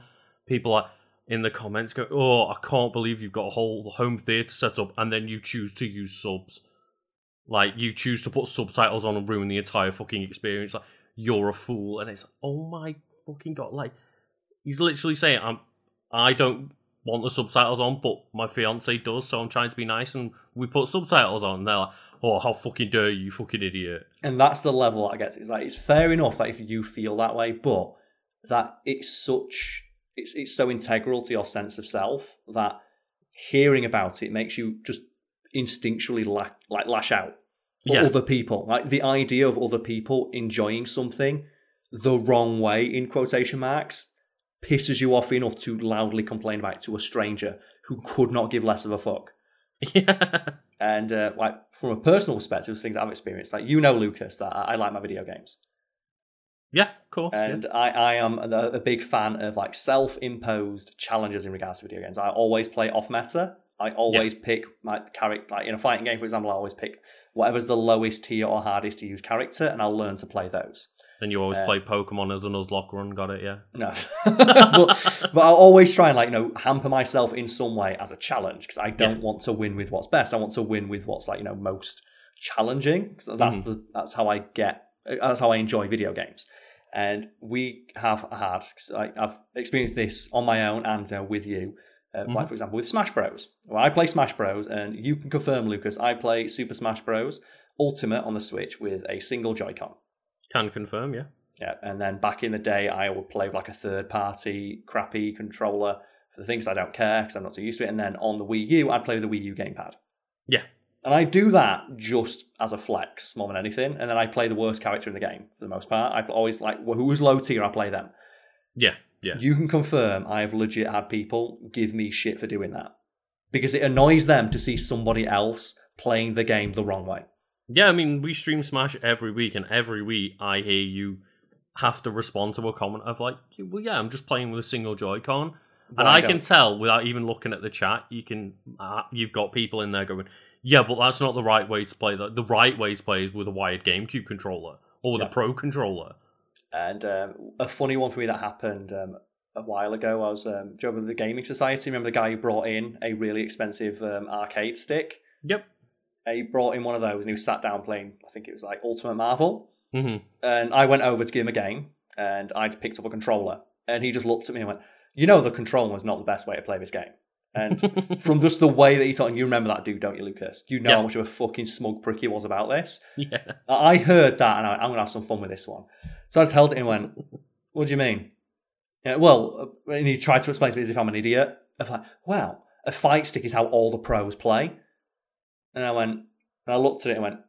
People 0.48 0.74
are 0.74 0.90
in 1.28 1.42
the 1.42 1.50
comments 1.50 1.94
go, 1.94 2.08
oh, 2.10 2.48
I 2.48 2.56
can't 2.64 2.94
believe 2.94 3.22
you've 3.22 3.34
got 3.34 3.48
a 3.48 3.52
whole 3.52 3.90
home 3.92 4.18
theater 4.18 4.52
set 4.52 4.80
up, 4.80 4.94
and 4.98 5.12
then 5.12 5.28
you 5.28 5.40
choose 5.40 5.74
to 5.76 5.86
use 5.86 6.14
subs. 6.14 6.62
Like 7.48 7.74
you 7.78 7.94
choose 7.94 8.24
to 8.24 8.30
put 8.30 8.48
subtitles 8.48 9.06
on 9.06 9.16
and 9.16 9.28
ruin 9.28 9.48
the 9.48 9.58
entire 9.58 9.92
fucking 9.92 10.22
experience. 10.22 10.74
Like 10.74 10.84
you're 11.16 11.50
a 11.50 11.54
fool, 11.54 12.00
and 12.00 12.10
it's 12.10 12.26
oh 12.44 12.70
my 12.70 12.96
fucking 13.26 13.54
god! 13.54 13.74
Like 13.74 13.94
he's 14.64 14.80
literally 14.80 15.16
saying, 15.16 15.40
"I'm, 15.42 15.60
I 16.12 16.34
don't 16.34 16.72
want 17.06 17.24
the 17.24 17.32
subtitles 17.32 17.80
on, 17.80 18.02
but 18.02 18.24
my 18.34 18.48
fiance 18.48 18.98
does, 18.98 19.28
so 19.30 19.40
I'm 19.40 19.50
trying 19.50 19.70
to 19.70 19.76
be 19.76 19.86
nice, 19.86 20.14
and 20.14 20.32
we 20.56 20.68
put 20.68 20.90
subtitles 20.90 21.42
on." 21.42 21.60
And 21.60 21.68
they're 21.68 21.78
like, 21.78 21.92
"Oh, 22.24 22.40
how 22.40 22.54
fucking 22.54 22.90
dare 22.90 23.10
you, 23.10 23.32
fucking 23.32 23.62
idiot!" 23.64 24.04
And 24.24 24.40
that's 24.40 24.60
the 24.62 24.74
level 24.74 25.08
that 25.08 25.16
I 25.16 25.18
get 25.18 25.32
to. 25.34 25.40
It's 25.40 25.50
like 25.50 25.66
it's 25.66 25.76
fair 25.76 26.12
enough 26.12 26.38
that 26.38 26.50
if 26.50 26.60
you 26.70 26.84
feel 26.84 27.16
that 27.18 27.36
way, 27.36 27.52
but 27.52 27.94
that 28.50 28.78
it's 28.86 29.10
such 29.10 29.84
it's 30.16 30.34
it's 30.36 30.56
so 30.56 30.70
integral 30.72 31.22
to 31.24 31.34
your 31.34 31.46
sense 31.46 31.78
of 31.78 31.86
self 31.86 32.38
that 32.48 32.80
hearing 33.50 33.86
about 33.86 34.24
it 34.24 34.32
makes 34.32 34.58
you 34.58 34.78
just 34.84 35.02
instinctually 35.56 36.26
la- 36.26 36.50
like 36.70 36.88
lash 36.88 37.12
out 37.12 37.36
at 37.88 37.94
Yeah. 37.94 38.04
other 38.06 38.22
people. 38.22 38.66
Like 38.68 38.90
the 38.90 39.02
idea 39.04 39.48
of 39.48 39.58
other 39.58 39.80
people 39.80 40.30
enjoying 40.34 40.86
something 40.86 41.46
the 41.92 42.18
wrong 42.18 42.60
way 42.60 42.86
in 42.86 43.08
quotation 43.08 43.60
marks 43.60 44.08
pisses 44.62 45.00
you 45.00 45.16
off 45.16 45.32
enough 45.32 45.56
to 45.56 45.78
loudly 45.78 46.24
complain 46.24 46.60
about 46.60 46.76
it 46.78 46.82
to 46.82 46.96
a 46.96 47.00
stranger 47.00 47.60
who 47.86 48.02
could 48.04 48.32
not 48.32 48.52
give 48.52 48.64
less 48.64 48.86
of 48.86 48.92
a 48.92 48.98
fuck. 48.98 49.34
Yeah, 49.94 50.50
And 50.80 51.12
uh, 51.12 51.32
like 51.38 51.56
from 51.72 51.90
a 51.92 51.96
personal 51.96 52.38
perspective, 52.38 52.80
things 52.80 52.96
that 52.96 53.04
I've 53.04 53.10
experienced, 53.10 53.54
like 53.54 53.68
you 53.68 53.82
know, 53.82 53.96
Lucas, 53.96 54.38
that 54.38 54.56
I, 54.56 54.74
I 54.74 54.76
like 54.76 54.94
my 54.94 55.00
video 55.00 55.24
games. 55.24 55.58
yeah, 56.72 56.90
of 56.90 57.10
course. 57.10 57.32
yeah. 57.34 57.46
And 57.46 57.66
I, 57.74 57.90
I 57.90 58.14
am 58.16 58.38
a, 58.38 58.50
a 58.50 58.80
big 58.80 59.02
fan 59.02 59.42
of 59.42 59.58
like 59.58 59.74
self-imposed 59.74 60.98
challenges 60.98 61.46
in 61.46 61.52
regards 61.52 61.80
to 61.80 61.86
video 61.88 62.02
games. 62.02 62.18
I 62.18 62.30
always 62.30 62.68
play 62.68 62.92
off 62.92 63.10
meta. 63.10 63.58
I 63.80 63.92
always 63.92 64.34
pick 64.34 64.66
my 64.84 65.02
character. 65.14 65.54
Like 65.54 65.68
in 65.68 65.76
a 65.76 65.78
fighting 65.78 66.06
game, 66.06 66.18
for 66.18 66.26
example, 66.26 66.52
I 66.52 66.56
always 66.56 66.74
pick 66.74 67.00
whatever's 67.34 67.68
the 67.68 67.78
lowest 67.78 68.24
tier 68.24 68.48
or 68.48 68.62
hardest 68.62 69.00
to 69.00 69.08
use 69.08 69.22
character, 69.22 69.66
and 69.66 69.82
I'll 69.82 69.96
learn 69.96 70.18
to 70.18 70.26
play 70.26 70.48
those. 70.48 70.88
Then 71.20 71.32
you 71.32 71.42
always 71.42 71.58
uh, 71.58 71.66
play 71.66 71.80
Pokemon 71.80 72.36
as 72.36 72.44
a 72.44 72.48
Nuzlocke 72.50 72.94
run. 72.94 73.10
Got 73.12 73.32
it? 73.32 73.44
Yeah. 73.44 73.58
No, 73.74 73.92
but, 74.26 75.30
but 75.34 75.42
I'll 75.42 75.56
always 75.56 75.94
try 75.96 76.10
and 76.10 76.16
like 76.16 76.28
you 76.28 76.32
know 76.34 76.52
hamper 76.56 76.90
myself 76.90 77.34
in 77.34 77.48
some 77.48 77.76
way 77.76 77.96
as 78.00 78.12
a 78.12 78.16
challenge 78.16 78.62
because 78.68 78.78
I 78.78 78.90
don't 78.92 79.18
Yeah. 79.18 79.22
want 79.24 79.42
to 79.42 79.54
win 79.54 79.76
with 79.76 79.92
what's 79.92 80.08
best. 80.08 80.34
I 80.34 80.38
want 80.38 80.54
to 80.54 80.62
win 80.62 80.88
with 80.90 81.06
what's 81.08 81.28
like 81.28 81.40
you 81.40 81.44
know 81.46 81.56
most 81.56 82.02
challenging. 82.38 83.16
So 83.20 83.36
that's 83.36 83.58
the 83.58 83.84
that's 83.94 84.14
how 84.14 84.28
I 84.30 84.40
get. 84.40 84.84
That's 85.06 85.40
how 85.40 85.52
I 85.52 85.58
enjoy 85.58 85.88
video 85.88 86.14
games. 86.14 86.46
And 86.94 87.28
we 87.42 87.88
have 87.96 88.26
had. 88.32 88.60
'cause 88.60 88.92
I, 88.96 89.12
I've 89.18 89.38
experienced 89.56 89.96
this 89.96 90.30
on 90.32 90.46
my 90.46 90.68
own 90.68 90.86
and 90.86 91.12
uh, 91.12 91.24
with 91.28 91.46
you. 91.48 91.76
Uh, 92.16 92.26
Like 92.28 92.48
for 92.48 92.54
example, 92.54 92.78
with 92.78 92.88
Smash 92.88 93.12
Bros. 93.12 93.50
Well, 93.66 93.84
I 93.84 93.90
play 93.90 94.08
Smash 94.08 94.34
Bros. 94.34 94.66
and 94.68 94.96
you 94.96 95.16
can 95.18 95.30
confirm, 95.30 95.68
Lucas. 95.68 95.98
I 95.98 96.14
play 96.14 96.48
Super 96.48 96.74
Smash 96.74 97.02
Bros. 97.02 97.42
Ultimate 97.80 98.24
on 98.24 98.34
the 98.34 98.40
Switch 98.40 98.80
with 98.80 99.06
a 99.08 99.20
single 99.20 99.54
Joy-Con. 99.54 99.94
Can 100.52 100.70
confirm. 100.70 101.14
Yeah. 101.14 101.24
Yeah, 101.60 101.74
and 101.82 102.00
then 102.00 102.20
back 102.20 102.44
in 102.44 102.52
the 102.52 102.60
day, 102.60 102.88
I 102.88 103.10
would 103.10 103.30
play 103.30 103.48
with 103.48 103.56
like 103.56 103.68
a 103.68 103.74
third 103.74 104.10
party 104.10 104.84
crappy 104.86 105.34
controller 105.34 105.98
for 106.34 106.42
the 106.42 106.46
things 106.46 106.68
I 106.68 106.76
don't 106.76 106.94
care 106.94 107.24
because 107.24 107.36
I'm 107.36 107.44
not 107.44 107.56
so 107.56 107.62
used 107.62 107.80
to 107.80 107.86
it. 107.86 107.90
And 107.90 108.00
then 108.00 108.16
on 108.18 108.38
the 108.38 108.46
Wii 108.46 108.68
U, 108.70 108.92
I'd 108.92 109.04
play 109.04 109.20
with 109.20 109.24
the 109.24 109.40
Wii 109.40 109.44
U 109.44 109.56
gamepad. 109.56 109.94
Yeah. 110.48 110.64
And 111.04 111.16
I 111.16 111.24
do 111.24 111.50
that 111.52 111.82
just 111.96 112.46
as 112.60 112.74
a 112.74 112.78
flex 112.78 113.36
more 113.36 113.48
than 113.48 113.58
anything. 113.58 113.96
And 113.98 114.10
then 114.10 114.18
I 114.18 114.28
play 114.28 114.48
the 114.48 114.56
worst 114.56 114.82
character 114.82 115.10
in 115.10 115.16
the 115.16 115.20
game 115.20 115.46
for 115.54 115.66
the 115.66 115.70
most 115.70 115.90
part. 115.90 116.14
I 116.14 116.28
always 116.32 116.62
like 116.62 116.84
who's 116.86 117.22
low 117.22 117.40
tier, 117.40 117.64
I 117.64 117.70
play 117.70 117.90
them. 117.90 118.10
Yeah. 118.76 118.96
Yeah. 119.24 119.36
You 119.40 119.56
can 119.56 119.68
confirm 119.68 120.28
I 120.28 120.42
have 120.42 120.54
legit 120.54 120.90
had 120.90 121.10
people 121.10 121.60
give 121.72 121.94
me 121.94 122.12
shit 122.12 122.40
for 122.40 122.46
doing 122.46 122.72
that 122.72 122.96
because 123.52 123.74
it 123.74 123.82
annoys 123.82 124.28
them 124.28 124.52
to 124.52 124.60
see 124.60 124.78
somebody 124.78 125.26
else 125.26 125.76
playing 125.98 126.36
the 126.36 126.44
game 126.44 126.74
the 126.74 126.84
wrong 126.84 127.06
way. 127.06 127.26
Yeah, 127.68 127.88
I 127.88 127.92
mean, 127.92 128.22
we 128.22 128.34
stream 128.34 128.64
Smash 128.64 128.96
every 129.04 129.32
week, 129.32 129.56
and 129.56 129.66
every 129.70 130.02
week 130.02 130.36
I 130.40 130.60
hear 130.60 130.82
you 130.82 131.18
have 131.78 132.02
to 132.04 132.12
respond 132.12 132.56
to 132.56 132.68
a 132.68 132.74
comment 132.74 133.04
of 133.04 133.20
like, 133.20 133.36
"Well, 133.60 133.84
yeah, 133.84 134.00
I'm 134.00 134.10
just 134.10 134.26
playing 134.26 134.52
with 134.52 134.60
a 134.66 134.68
single 134.68 134.96
Joy-Con," 134.96 135.54
But 135.90 136.02
and 136.02 136.08
I 136.10 136.18
I, 136.18 136.22
can 136.22 136.40
tell 136.40 136.78
without 136.78 137.06
even 137.06 137.26
looking 137.26 137.54
at 137.54 137.62
the 137.62 137.70
chat. 137.70 138.06
You 138.10 138.24
can, 138.24 138.54
uh, 138.80 139.04
you've 139.12 139.32
got 139.32 139.52
people 139.52 139.82
in 139.82 139.92
there 139.92 140.06
going, 140.06 140.28
"Yeah, 140.62 140.84
but 140.88 140.98
that's 140.98 141.20
not 141.20 141.36
the 141.36 141.44
right 141.44 141.68
way 141.68 141.86
to 141.86 141.96
play. 141.96 142.16
That 142.16 142.36
the 142.36 142.44
right 142.44 142.78
way 142.78 142.96
to 142.96 143.04
play 143.04 143.26
is 143.26 143.34
with 143.34 143.48
a 143.48 143.52
wired 143.52 143.84
GameCube 143.84 144.26
controller 144.26 144.78
or 145.04 145.14
with 145.14 145.22
Yeah. 145.22 145.28
a 145.28 145.32
Pro 145.32 145.54
controller." 145.54 146.16
And 146.72 147.04
um, 147.06 147.34
a 147.60 147.68
funny 147.68 147.98
one 147.98 148.12
for 148.12 148.20
me 148.20 148.26
that 148.28 148.40
happened 148.40 148.92
um, 148.94 149.18
a 149.56 149.62
while 149.62 149.94
ago. 149.94 150.24
I 150.24 150.30
was, 150.30 150.46
um, 150.46 150.76
do 150.76 150.88
you 150.88 150.90
remember 150.90 151.08
the 151.08 151.14
Gaming 151.16 151.44
Society? 151.44 151.90
Remember 151.90 152.06
the 152.08 152.12
guy 152.12 152.32
who 152.32 152.38
brought 152.38 152.68
in 152.68 152.98
a 153.02 153.14
really 153.14 153.42
expensive 153.42 154.02
um, 154.04 154.28
arcade 154.30 154.78
stick? 154.78 155.22
Yep. 155.44 155.66
Uh, 156.28 156.32
He 156.34 156.42
brought 156.44 156.76
in 156.76 156.84
one 156.84 156.96
of 156.96 157.02
those 157.02 157.24
and 157.24 157.30
he 157.30 157.32
was 157.34 157.44
sat 157.46 157.62
down 157.62 157.82
playing, 157.84 158.14
I 158.28 158.32
think 158.32 158.48
it 158.48 158.52
was 158.54 158.64
like 158.64 158.82
Ultimate 158.84 159.16
Marvel. 159.16 159.72
hmm 159.94 160.18
And 160.44 160.74
I 160.74 160.86
went 160.86 161.04
over 161.04 161.24
to 161.24 161.32
give 161.32 161.42
him 161.42 161.48
a 161.48 161.52
game 161.54 161.88
and 162.18 162.52
I'd 162.56 162.82
picked 162.82 163.00
up 163.00 163.06
a 163.06 163.10
controller. 163.10 163.62
And 163.88 164.04
he 164.04 164.12
just 164.12 164.26
looked 164.26 164.50
at 164.50 164.56
me 164.56 164.62
and 164.62 164.68
went, 164.68 164.82
You 165.16 165.28
know, 165.28 165.42
the 165.42 165.52
controller 165.52 165.92
was 165.94 166.04
not 166.04 166.18
the 166.18 166.24
best 166.26 166.48
way 166.48 166.56
to 166.56 166.62
play 166.62 166.78
this 166.78 166.92
game. 166.92 167.12
And 167.56 167.80
from 168.22 168.40
just 168.42 168.60
the 168.60 168.68
way 168.68 168.98
that 168.98 169.06
he 169.06 169.14
talked, 169.14 169.30
and 169.30 169.38
you 169.38 169.46
remember 169.46 169.70
that 169.70 169.86
dude, 169.86 170.00
don't 170.02 170.18
you, 170.18 170.24
Lucas? 170.24 170.64
You 170.68 170.80
know 170.80 170.90
Yeah. 170.90 170.96
how 170.98 171.02
much 171.04 171.16
of 171.16 171.22
a 171.22 171.26
fucking 171.30 171.66
smug 171.66 172.04
prick 172.04 172.20
he 172.20 172.28
was 172.28 172.44
about 172.46 172.70
this. 172.70 173.00
Yeah. 173.16 173.54
I 173.70 173.98
heard 173.98 174.38
that 174.40 174.58
and 174.58 174.68
I, 174.68 174.74
I'm 174.74 174.90
going 174.90 174.94
to 174.96 175.00
have 175.00 175.10
some 175.10 175.24
fun 175.24 175.40
with 175.42 175.50
this 175.50 175.68
one. 175.68 175.86
So 176.30 176.42
I 176.42 176.44
just 176.44 176.54
held 176.54 176.74
it 176.74 176.78
and 176.80 176.88
went, 176.88 177.12
What 177.72 177.88
do 177.88 177.92
you 177.92 177.98
mean? 177.98 178.32
Yeah, 179.06 179.16
well, 179.16 179.74
uh, 179.88 179.92
and 179.94 180.06
he 180.06 180.18
tried 180.18 180.44
to 180.44 180.52
explain 180.52 180.72
to 180.72 180.78
me 180.78 180.82
as 180.84 180.90
if 180.90 180.98
I'm 180.98 181.08
an 181.08 181.16
idiot. 181.16 181.58
Of 181.80 181.90
like, 181.90 182.04
well, 182.26 182.66
a 182.86 182.92
fight 182.92 183.26
stick 183.28 183.46
is 183.46 183.54
how 183.54 183.66
all 183.68 183.90
the 183.92 183.98
pros 184.00 184.36
play. 184.36 184.74
And 185.78 185.86
I 185.86 185.92
went, 185.92 186.12
and 186.12 186.26
I 186.68 186.76
looked 186.76 187.06
at 187.06 187.12
it 187.12 187.14
and 187.14 187.24
went, 187.24 187.40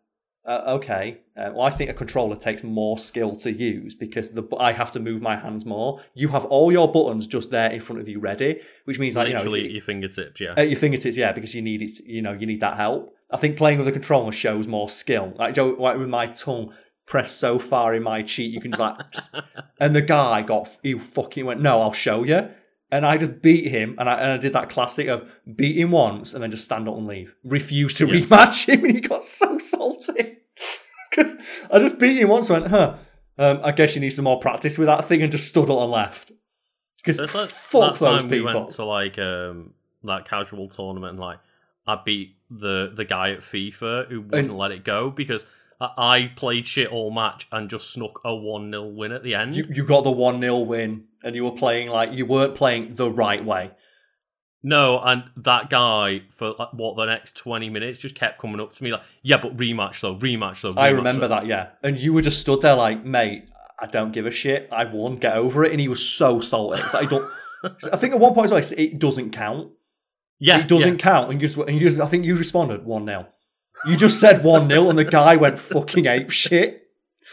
uh, 0.45 0.63
okay. 0.77 1.19
Uh, 1.37 1.51
well, 1.55 1.63
I 1.63 1.71
think 1.71 1.89
a 1.91 1.95
controller 1.95 2.37
takes 2.37 2.63
more 2.63 2.99
skill 2.99 3.35
to 3.37 3.51
use 3.53 3.95
because 3.95 4.31
the 4.31 4.43
I 4.59 4.73
have 4.73 4.91
to 4.93 5.01
move 5.01 5.21
my 5.23 5.37
hands 5.37 5.65
more. 5.65 6.01
You 6.15 6.29
have 6.29 6.45
all 6.47 6.71
your 6.73 6.91
buttons 6.91 7.27
just 7.27 7.51
there 7.51 7.71
in 7.71 7.81
front 7.81 8.01
of 8.03 8.09
you, 8.09 8.19
ready, 8.21 8.61
which 8.85 8.99
means 8.99 9.17
like 9.17 9.29
you 9.29 9.35
know, 9.35 9.39
Literally 9.41 9.61
if 9.61 9.65
at 9.65 9.69
you- 9.71 9.75
your 9.77 9.85
fingertips. 9.85 10.41
Yeah. 10.41 10.55
at 10.57 10.69
your 10.71 10.79
fingertips, 10.79 11.17
yeah, 11.17 11.33
because 11.33 11.55
you 11.55 11.63
need 11.63 11.83
it. 11.83 11.99
You 12.05 12.23
know, 12.23 12.33
you 12.33 12.47
need 12.47 12.61
that 12.61 12.77
help. 12.77 13.15
I 13.31 13.37
think 13.39 13.57
playing 13.57 13.79
with 13.79 13.89
a 13.89 13.93
controller 13.93 14.33
shows 14.33 14.67
more 14.67 14.89
skill. 14.89 15.33
Like 15.37 15.55
Joe, 15.55 15.77
like 15.79 15.99
with 15.99 16.09
my 16.09 16.27
tongue 16.27 16.73
pressed 17.07 17.39
so 17.39 17.59
far 17.59 17.95
in 17.95 18.03
my 18.03 18.23
cheek, 18.23 18.53
you 18.53 18.61
can 18.61 18.73
just 18.73 18.81
like. 18.81 18.99
and 19.81 19.95
the 19.97 20.03
guy 20.03 20.43
got 20.43 20.69
he 20.83 20.95
fucking 20.95 21.45
went, 21.47 21.61
no, 21.61 21.81
I'll 21.83 21.93
show 21.93 22.23
you. 22.25 22.49
And 22.91 23.05
I 23.05 23.19
just 23.19 23.43
beat 23.43 23.67
him, 23.67 23.97
and 23.99 24.09
I, 24.09 24.15
and 24.15 24.33
I 24.33 24.37
did 24.39 24.55
that 24.55 24.71
classic 24.71 25.09
of 25.09 25.41
beat 25.57 25.77
him 25.77 25.91
once 25.91 26.33
and 26.33 26.43
then 26.43 26.51
just 26.51 26.65
stand 26.65 26.89
up 26.89 26.97
and 26.97 27.07
leave. 27.07 27.35
Refuse 27.45 27.95
to 27.97 28.07
Yeah. 28.07 28.25
rematch 28.25 28.67
him, 28.67 28.83
and 28.85 28.95
he 28.95 29.01
got 29.03 29.25
so 29.25 29.59
salty 29.59 30.39
because 31.11 31.37
I 31.71 31.79
just 31.81 31.99
beat 31.99 32.17
him 32.19 32.29
once. 32.31 32.49
and 32.49 32.63
Went, 32.63 32.71
huh? 32.73 32.95
Um, 33.37 33.61
I 33.63 33.73
guess 33.73 33.95
you 33.95 34.01
need 34.01 34.11
some 34.11 34.25
more 34.25 34.41
practice 34.41 34.79
with 34.79 34.87
that 34.87 35.05
thing, 35.05 35.23
and 35.23 35.31
just 35.31 35.49
stood 35.49 35.69
up 35.71 35.79
and 35.81 35.91
left. 35.91 36.33
Because 36.97 37.21
like 37.35 37.49
fuck 37.51 37.95
that 37.99 38.01
those 38.05 38.23
time 38.23 38.31
we 38.31 38.39
people. 38.39 38.55
went 38.55 38.73
to 38.75 38.85
like 38.85 39.19
um 39.19 39.75
that 40.05 40.29
casual 40.29 40.69
tournament 40.69 41.13
and 41.13 41.21
like 41.21 41.39
I 41.87 41.99
beat 42.05 42.37
the 42.51 42.93
the 42.95 43.05
guy 43.05 43.31
at 43.33 43.41
FIFA 43.41 44.09
who 44.09 44.23
wouldn't 44.23 44.55
let 44.55 44.73
it 44.73 44.85
go 44.85 45.11
because 45.11 45.45
I 45.81 46.33
played 46.37 46.67
shit 46.67 46.89
all 46.89 47.11
match 47.13 47.47
and 47.53 47.71
just 47.71 47.91
snuck 47.93 48.21
a 48.25 48.35
1 48.35 48.71
0 48.73 48.85
win 48.89 49.13
at 49.13 49.23
the 49.23 49.35
end. 49.37 49.55
You, 49.55 49.65
you 49.73 49.85
got 49.87 50.03
the 50.03 50.11
1 50.11 50.41
0 50.41 50.59
win, 50.59 51.05
and 51.29 51.37
you 51.37 51.45
were 51.45 51.53
playing 51.53 51.91
like 51.91 52.13
you 52.13 52.25
weren't 52.25 52.55
playing 52.55 52.95
the 52.95 53.11
right 53.11 53.45
way. 53.45 53.71
No, 54.63 54.99
and 55.01 55.25
that 55.37 55.71
guy 55.71 56.23
for 56.35 56.55
like, 56.59 56.73
what 56.73 56.97
the 56.97 57.05
next 57.05 57.37
twenty 57.37 57.69
minutes 57.69 58.01
just 58.01 58.15
kept 58.15 58.41
coming 58.41 58.61
up 58.61 58.75
to 58.75 58.83
me 58.83 58.91
like, 58.91 59.03
"Yeah, 59.23 59.37
but 59.37 59.57
rematch 59.57 60.01
though, 60.01 60.17
rematch 60.17 60.63
though." 60.63 60.81
I 60.81 60.89
remember 60.89 61.29
though." 61.29 61.37
that, 61.37 61.47
yeah. 61.47 61.69
And 61.83 61.99
you 61.99 62.15
were 62.15 62.23
just 62.23 62.41
stood 62.41 62.63
there 62.63 62.75
like, 62.75 63.05
mate, 63.05 63.45
I 63.79 63.87
don't 63.87 64.11
give 64.11 64.27
a 64.27 64.31
shit. 64.31 64.69
I 64.73 64.85
won, 64.85 65.17
get 65.17 65.37
over 65.37 65.65
it. 65.65 65.71
And 65.71 65.81
he 65.81 65.87
was 65.87 66.05
so 66.05 66.41
salty. 66.41 66.81
It's 66.83 66.95
like, 66.95 67.05
I 67.05 67.07
don't. 67.07 67.31
I 67.93 67.97
think 67.97 68.15
at 68.15 68.21
one 68.21 68.35
point, 68.35 68.51
like, 68.51 68.65
it 68.73 68.99
doesn't 68.99 69.31
count. 69.31 69.73
Yeah, 70.41 70.61
it 70.61 70.69
doesn't 70.69 70.95
yeah. 70.95 70.99
count. 70.99 71.31
And 71.31 71.41
you 71.41 71.47
just, 71.47 71.59
and 71.59 71.81
you 71.81 71.89
just, 71.89 72.01
I 72.01 72.07
think 72.07 72.25
you 72.25 72.35
responded 72.37 72.85
1 72.85 73.07
0. 73.07 73.27
You 73.87 73.97
just 73.97 74.19
said 74.19 74.43
1 74.43 74.69
0, 74.69 74.89
and 74.89 74.99
the 74.99 75.05
guy 75.05 75.37
went 75.37 75.59
fucking 75.59 76.07
ape 76.07 76.31
shit. 76.31 76.88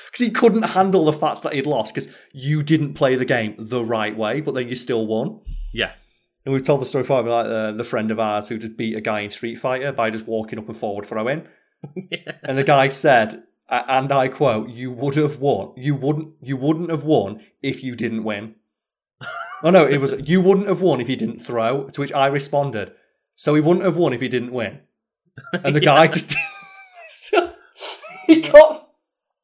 Because 0.06 0.26
he 0.26 0.32
couldn't 0.32 0.64
handle 0.64 1.06
the 1.06 1.14
fact 1.14 1.42
that 1.44 1.54
he'd 1.54 1.66
lost 1.66 1.94
because 1.94 2.14
you 2.34 2.64
didn't 2.64 2.94
play 2.94 3.16
the 3.16 3.26
game 3.26 3.56
the 3.58 3.84
right 3.84 4.16
way, 4.16 4.42
but 4.42 4.54
then 4.54 4.68
you 4.68 4.76
still 4.76 5.06
won. 5.08 5.42
Yeah, 5.74 5.92
And 6.46 6.54
we've 6.54 6.64
told 6.64 6.82
the 6.82 6.86
story 6.86 7.04
before, 7.04 7.24
like 7.24 7.48
uh, 7.48 7.72
the 7.74 7.84
friend 7.84 8.12
of 8.12 8.20
ours 8.20 8.48
who 8.48 8.58
just 8.58 8.78
beat 8.78 8.96
a 8.96 9.02
guy 9.02 9.22
in 9.22 9.30
Street 9.30 9.56
Fighter 9.56 9.92
by 9.92 10.10
just 10.10 10.26
walking 10.26 10.58
up 10.60 10.68
and 10.68 10.78
forward 10.78 11.06
throwing. 11.06 11.48
And 12.44 12.58
the 12.58 12.64
guy 12.64 12.90
said, 12.90 13.44
and 13.70 14.12
I 14.12 14.28
quote, 14.28 14.70
"You 14.70 14.92
would 14.92 15.16
have 15.16 15.40
won. 15.40 15.74
You 15.76 15.96
wouldn't. 15.96 16.34
You 16.42 16.58
wouldn't 16.58 16.92
have 16.92 17.04
won 17.04 17.42
if 17.62 17.84
you 17.84 17.96
didn't 17.96 18.24
win." 18.24 18.56
oh 19.64 19.70
no, 19.72 19.86
it 19.86 19.98
was 19.98 20.14
you 20.30 20.42
wouldn't 20.42 20.68
have 20.68 20.82
won 20.82 21.02
if 21.02 21.10
you 21.10 21.16
didn't 21.16 21.40
throw. 21.40 21.88
To 21.90 22.02
which 22.02 22.14
I 22.14 22.28
responded, 22.28 22.94
"So 23.36 23.56
he 23.56 23.62
wouldn't 23.62 23.86
have 23.86 23.98
won 23.98 24.14
if 24.14 24.22
he 24.22 24.28
didn't 24.28 24.52
win." 24.52 24.80
And 25.54 25.76
the 25.76 25.80
guy 25.92 26.08
just, 26.08 26.36
just 27.32 27.56
he 28.28 28.42
got. 28.42 28.85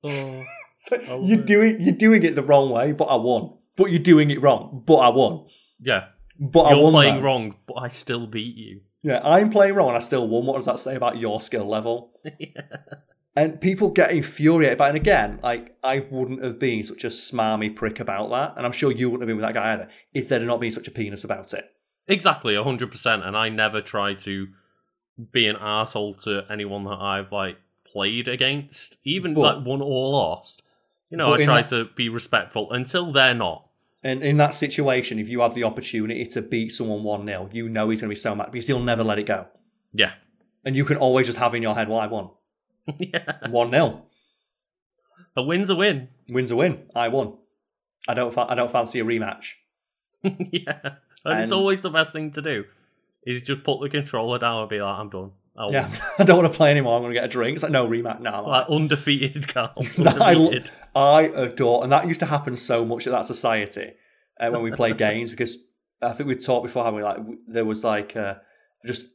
Oh, 0.03 0.43
So 0.77 0.99
you're 1.23 1.43
doing 1.43 1.81
you're 1.81 1.95
doing 1.95 2.23
it 2.23 2.35
the 2.35 2.43
wrong 2.43 2.69
way, 2.69 2.91
but 2.91 3.05
I 3.05 3.15
won. 3.15 3.53
But 3.77 3.85
you're 3.91 3.99
doing 3.99 4.29
it 4.31 4.41
wrong, 4.41 4.83
but 4.85 4.95
I 4.97 5.09
won. 5.09 5.45
yeah. 5.79 6.05
But 6.39 6.61
I 6.61 6.71
You're 6.71 6.83
won. 6.83 6.93
playing 6.93 7.15
though. 7.17 7.21
wrong, 7.21 7.55
but 7.67 7.75
I 7.75 7.89
still 7.89 8.25
beat 8.27 8.55
you. 8.55 8.81
Yeah, 9.03 9.19
I'm 9.23 9.49
playing 9.51 9.75
wrong 9.75 9.89
and 9.89 9.97
I 9.97 9.99
still 9.99 10.27
won. 10.27 10.45
What 10.47 10.55
does 10.55 10.65
that 10.65 10.79
say 10.79 10.95
about 10.95 11.17
your 11.17 11.39
skill 11.39 11.65
level? 11.67 12.13
And 13.33 13.61
people 13.61 13.89
get 13.91 14.11
infuriated 14.11 14.77
by 14.77 14.87
it. 14.87 14.89
And 14.89 14.97
again, 14.97 15.39
like, 15.41 15.73
I 15.81 15.99
wouldn't 16.11 16.43
have 16.43 16.59
been 16.59 16.83
such 16.83 17.05
a 17.05 17.07
smarmy 17.07 17.73
prick 17.73 18.01
about 18.01 18.29
that. 18.31 18.55
And 18.57 18.65
I'm 18.65 18.73
sure 18.73 18.91
you 18.91 19.09
wouldn't 19.09 19.21
have 19.21 19.27
been 19.27 19.37
with 19.37 19.45
that 19.45 19.53
guy 19.53 19.71
either 19.73 19.87
if 20.13 20.27
there'd 20.27 20.43
not 20.43 20.59
been 20.59 20.69
such 20.71 20.89
a 20.89 20.91
penis 20.91 21.23
about 21.23 21.53
it. 21.53 21.63
Exactly, 22.09 22.61
hundred 22.61 22.91
percent. 22.91 23.23
And 23.23 23.37
I 23.37 23.47
never 23.47 23.79
try 23.81 24.15
to 24.15 24.47
be 25.31 25.47
an 25.47 25.55
asshole 25.61 26.15
to 26.25 26.41
anyone 26.51 26.83
that 26.83 26.99
I've 26.99 27.31
like 27.31 27.55
played 27.91 28.27
against, 28.27 28.97
even 29.03 29.33
But- 29.33 29.57
like 29.57 29.65
won 29.65 29.81
or 29.81 30.09
lost. 30.11 30.63
You 31.09 31.17
know, 31.17 31.33
I 31.33 31.43
try 31.43 31.61
that- 31.61 31.69
to 31.69 31.85
be 31.95 32.07
respectful 32.09 32.71
until 32.71 33.11
they're 33.11 33.33
not. 33.33 33.67
And 34.03 34.23
in 34.23 34.37
that 34.37 34.53
situation, 34.55 35.19
if 35.19 35.29
you 35.29 35.41
have 35.41 35.53
the 35.53 35.63
opportunity 35.63 36.25
to 36.25 36.41
beat 36.41 36.69
someone 36.71 37.03
1 37.03 37.25
0, 37.27 37.49
you 37.51 37.69
know 37.69 37.89
he's 37.89 38.01
going 38.01 38.07
to 38.09 38.11
be 38.11 38.15
so 38.15 38.33
mad 38.33 38.51
because 38.51 38.65
he'll 38.67 38.79
never 38.81 39.03
let 39.03 39.19
it 39.19 39.25
go. 39.27 39.45
Yeah, 39.93 40.13
And 40.65 40.75
you 40.77 40.85
can 40.85 40.97
always 40.97 41.27
just 41.27 41.37
have 41.37 41.53
in 41.53 41.61
your 41.61 41.75
head, 41.75 41.87
well, 41.89 41.99
I 41.99 42.07
won. 42.07 42.29
yeah. 42.97 43.47
1 43.47 43.71
0. 43.71 44.03
A 45.35 45.43
win's 45.43 45.69
a 45.69 45.75
win. 45.75 46.07
Win's 46.29 46.49
a 46.51 46.55
win. 46.55 46.83
I 46.95 47.09
won. 47.09 47.33
I 48.07 48.13
don't, 48.13 48.33
fa- 48.33 48.47
I 48.49 48.55
don't 48.55 48.71
fancy 48.71 48.99
a 48.99 49.05
rematch. 49.05 49.53
yeah, 50.23 50.79
and, 51.25 51.41
it's 51.43 51.51
always 51.51 51.81
the 51.81 51.89
best 51.89 52.13
thing 52.13 52.31
to 52.31 52.41
do. 52.41 52.65
Is 53.25 53.41
just 53.43 53.63
put 53.63 53.81
the 53.81 53.89
controller 53.89 54.39
down 54.39 54.61
and 54.61 54.69
be 54.69 54.81
like, 54.81 54.97
I'm 54.97 55.09
done. 55.09 55.31
I. 55.55 55.69
Yeah, 55.69 55.93
I 56.19 56.23
don't 56.23 56.37
want 56.37 56.51
to 56.51 56.57
play 56.57 56.71
anymore. 56.71 56.95
I'm 56.95 57.01
going 57.01 57.13
to 57.13 57.19
get 57.19 57.25
a 57.25 57.31
drink. 57.31 57.55
It's 57.55 57.63
like, 57.63 57.71
no, 57.71 57.87
rematch. 57.87 58.19
No, 58.19 58.43
Like 58.43 58.67
undefeated, 58.69 59.47
Carl. 59.47 59.73
I, 59.97 60.35
Undefeated. 60.35 60.69
I 60.95 61.21
adore, 61.35 61.83
and 61.83 61.91
that 61.91 62.07
used 62.07 62.19
to 62.21 62.25
happen 62.25 62.55
so 62.55 62.85
much 62.85 63.07
at 63.07 63.11
that 63.11 63.25
society 63.25 63.93
uh, 64.39 64.49
when 64.49 64.61
we 64.61 64.71
played 64.71 64.97
games 65.09 65.31
because 65.31 65.57
I 66.01 66.13
think 66.13 66.27
we 66.27 66.35
talked 66.35 66.65
before 66.65 66.83
how 66.83 66.95
we 66.95 67.03
like 67.03 67.17
there 67.47 67.65
was 67.65 67.83
like 67.83 68.15
uh, 68.15 68.35
just 68.85 69.07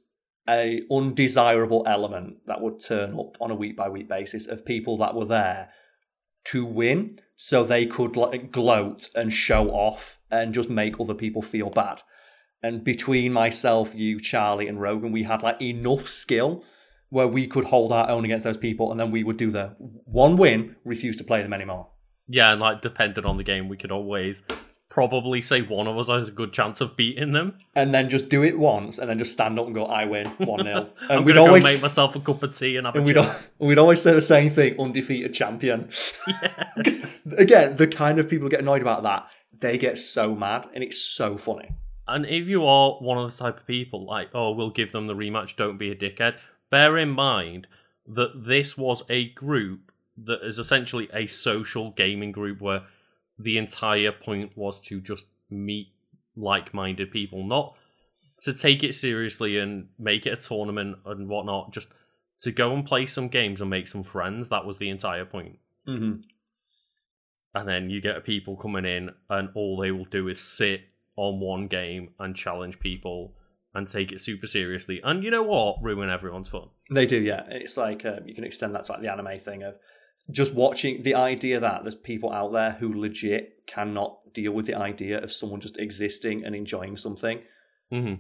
a 0.49 0.83
undesirable 0.91 1.83
element 1.87 2.37
that 2.47 2.61
would 2.61 2.81
turn 2.81 3.19
up 3.19 3.37
on 3.41 3.51
a 3.51 3.55
week 3.55 3.77
by 3.77 3.89
week 3.89 4.09
basis 4.09 4.47
of 4.47 4.65
people 4.65 4.97
that 4.99 5.15
were 5.15 5.25
there 5.25 5.71
to 6.45 6.65
win, 6.65 7.17
so 7.35 7.65
they 7.65 7.87
could 7.87 8.17
like 8.17 8.53
gloat 8.53 9.09
and 9.15 9.33
show 9.33 9.71
off 9.71 10.21
and 10.31 10.55
just 10.55 10.71
make 10.71 11.01
other 11.01 11.15
people 11.15 11.43
feel 11.43 11.71
bad. 11.71 12.03
And 12.63 12.83
between 12.83 13.33
myself, 13.33 13.95
you, 13.95 14.19
Charlie, 14.19 14.67
and 14.67 14.81
Rogan, 14.81 15.13
we 15.13 15.23
had 15.25 15.43
like 15.43 15.61
enough 15.61 16.09
skill 16.09 16.65
where 17.11 17.29
we 17.29 17.47
could 17.47 17.65
hold 17.65 17.93
our 17.93 18.11
own 18.11 18.25
against 18.25 18.45
those 18.45 18.57
people, 18.57 18.91
and 18.91 18.99
then 18.99 19.11
we 19.11 19.23
would 19.23 19.37
do 19.37 19.51
the 19.51 19.75
one 19.79 20.37
win, 20.37 20.77
refuse 20.85 21.17
to 21.17 21.25
play 21.25 21.43
them 21.43 21.53
anymore. 21.53 21.89
Yeah, 22.29 22.53
and 22.53 22.61
like 22.61 22.83
depending 22.83 23.25
on 23.25 23.37
the 23.37 23.45
game, 23.45 23.69
we 23.69 23.77
could 23.77 23.93
always 23.93 24.43
probably 24.89 25.43
say 25.43 25.61
one 25.61 25.87
of 25.87 25.99
us 25.99 26.09
has 26.09 26.29
a 26.29 26.33
good 26.33 26.55
chance 26.55 26.81
of 26.81 26.97
beating 26.97 27.33
them. 27.33 27.59
And 27.75 27.93
then 27.93 28.09
just 28.09 28.29
do 28.31 28.43
it 28.43 28.59
once, 28.59 28.99
and 28.99 29.09
then 29.09 29.19
just 29.19 29.33
stand 29.33 29.59
up 29.59 29.67
and 29.67 29.75
go, 29.75 29.85
"I 29.85 30.07
win, 30.07 30.27
one 30.39 30.65
0 30.65 30.89
I'm 31.03 31.19
And 31.19 31.27
we'd 31.27 31.37
always, 31.37 31.65
make 31.65 31.83
myself 31.83 32.17
a 32.17 32.21
cup 32.21 32.43
of 32.43 32.57
tea 32.57 32.77
and 32.77 32.87
have 32.87 32.95
a 32.95 32.99
and 32.99 33.07
we'd, 33.07 33.19
al- 33.19 33.37
we'd 33.59 33.79
always 33.79 34.01
say 34.01 34.15
the 34.15 34.23
same 34.23 34.51
thing: 34.51 34.81
undefeated 34.81 35.35
champion. 35.35 35.91
Because 36.77 37.01
again, 37.39 37.77
the 37.77 37.87
kind 37.87 38.19
of 38.19 38.29
people 38.29 38.51
get 38.51 38.61
annoyed 38.61 38.83
about 38.83 39.03
that, 39.05 39.29
they 39.61 39.79
get 39.79 39.97
so 39.97 40.35
mad, 40.35 40.67
and 40.75 40.85
it's 40.85 41.01
so 41.01 41.39
funny. 41.39 41.71
And 42.09 42.25
if 42.27 42.49
you 42.49 42.65
are 42.65 42.93
one 43.01 43.19
of 43.19 43.31
the 43.31 43.37
type 43.37 43.59
of 43.59 43.67
people 43.67 44.07
like, 44.07 44.29
oh, 44.33 44.53
we'll 44.53 44.71
give 44.71 44.93
them 44.93 45.07
the 45.07 45.15
rematch, 45.15 45.57
don't 45.57 45.79
be 45.79 45.91
a 45.91 45.97
dickhead, 45.97 46.37
bear 46.71 46.97
in 46.97 47.11
mind 47.11 47.67
that 48.07 48.47
this 48.47 48.79
was 48.79 49.03
a 49.09 49.31
group 49.31 49.91
that 50.17 50.43
is 50.43 50.59
essentially 50.59 51.09
a 51.13 51.27
social 51.27 51.91
gaming 51.91 52.33
group 52.33 52.61
where 52.61 52.83
the 53.39 53.59
entire 53.59 54.13
point 54.13 54.57
was 54.57 54.81
to 54.81 55.01
just 55.01 55.27
meet 55.51 55.89
like 56.37 56.73
minded 56.73 57.11
people, 57.11 57.45
not 57.45 57.77
to 58.43 58.53
take 58.53 58.85
it 58.85 58.95
seriously 58.95 59.59
and 59.59 59.89
make 59.99 60.27
it 60.27 60.39
a 60.39 60.41
tournament 60.41 60.99
and 61.05 61.29
whatnot, 61.29 61.73
just 61.73 61.89
to 62.39 62.53
go 62.53 62.73
and 62.73 62.87
play 62.87 63.07
some 63.07 63.29
games 63.29 63.61
and 63.61 63.71
make 63.71 63.89
some 63.89 64.03
friends. 64.03 64.49
That 64.49 64.65
was 64.65 64.79
the 64.79 64.91
entire 64.91 65.25
point. 65.25 65.59
hmm 65.85 66.17
and 67.55 67.67
then 67.67 67.89
you 67.89 68.03
get 68.03 68.23
people 68.23 68.55
coming 68.55 68.85
in 68.85 69.11
and 69.31 69.49
all 69.55 69.79
they 69.79 69.91
will 69.91 70.05
do 70.05 70.29
is 70.29 70.43
sit 70.43 70.83
on 71.17 71.41
one 71.41 71.67
game 71.67 72.11
and 72.19 72.37
challenge 72.37 72.79
people 72.79 73.35
and 73.75 73.89
take 73.89 74.13
it 74.13 74.21
super 74.21 74.47
seriously 74.47 75.01
and 75.05 75.23
you 75.23 75.31
know 75.31 75.43
what 75.43 75.77
ruin 75.83 76.09
everyone's 76.09 76.49
fun 76.49 76.69
They 76.91 77.07
do, 77.07 77.21
yeah. 77.21 77.43
It's 77.51 77.77
like 77.77 78.05
uh, 78.05 78.21
you 78.25 78.35
can 78.35 78.45
extend 78.45 78.75
that 78.75 78.85
to 78.85 78.93
like 78.93 79.03
the 79.03 79.13
anime 79.13 79.39
thing 79.39 79.63
of 79.63 79.75
just 80.31 80.55
watching 80.55 81.03
the 81.03 81.15
idea 81.15 81.61
that 81.61 81.83
there's 81.83 81.95
people 81.95 82.33
out 82.33 82.53
there 82.53 82.73
who 82.73 82.99
legit 82.99 83.67
cannot 83.67 84.19
deal 84.33 84.53
with 84.53 84.67
the 84.67 84.77
idea 84.77 85.23
of 85.23 85.31
someone 85.33 85.61
just 85.61 85.79
existing 85.79 86.45
and 86.45 86.55
enjoying 86.55 86.97
something 86.97 87.41
hmm 87.91 88.15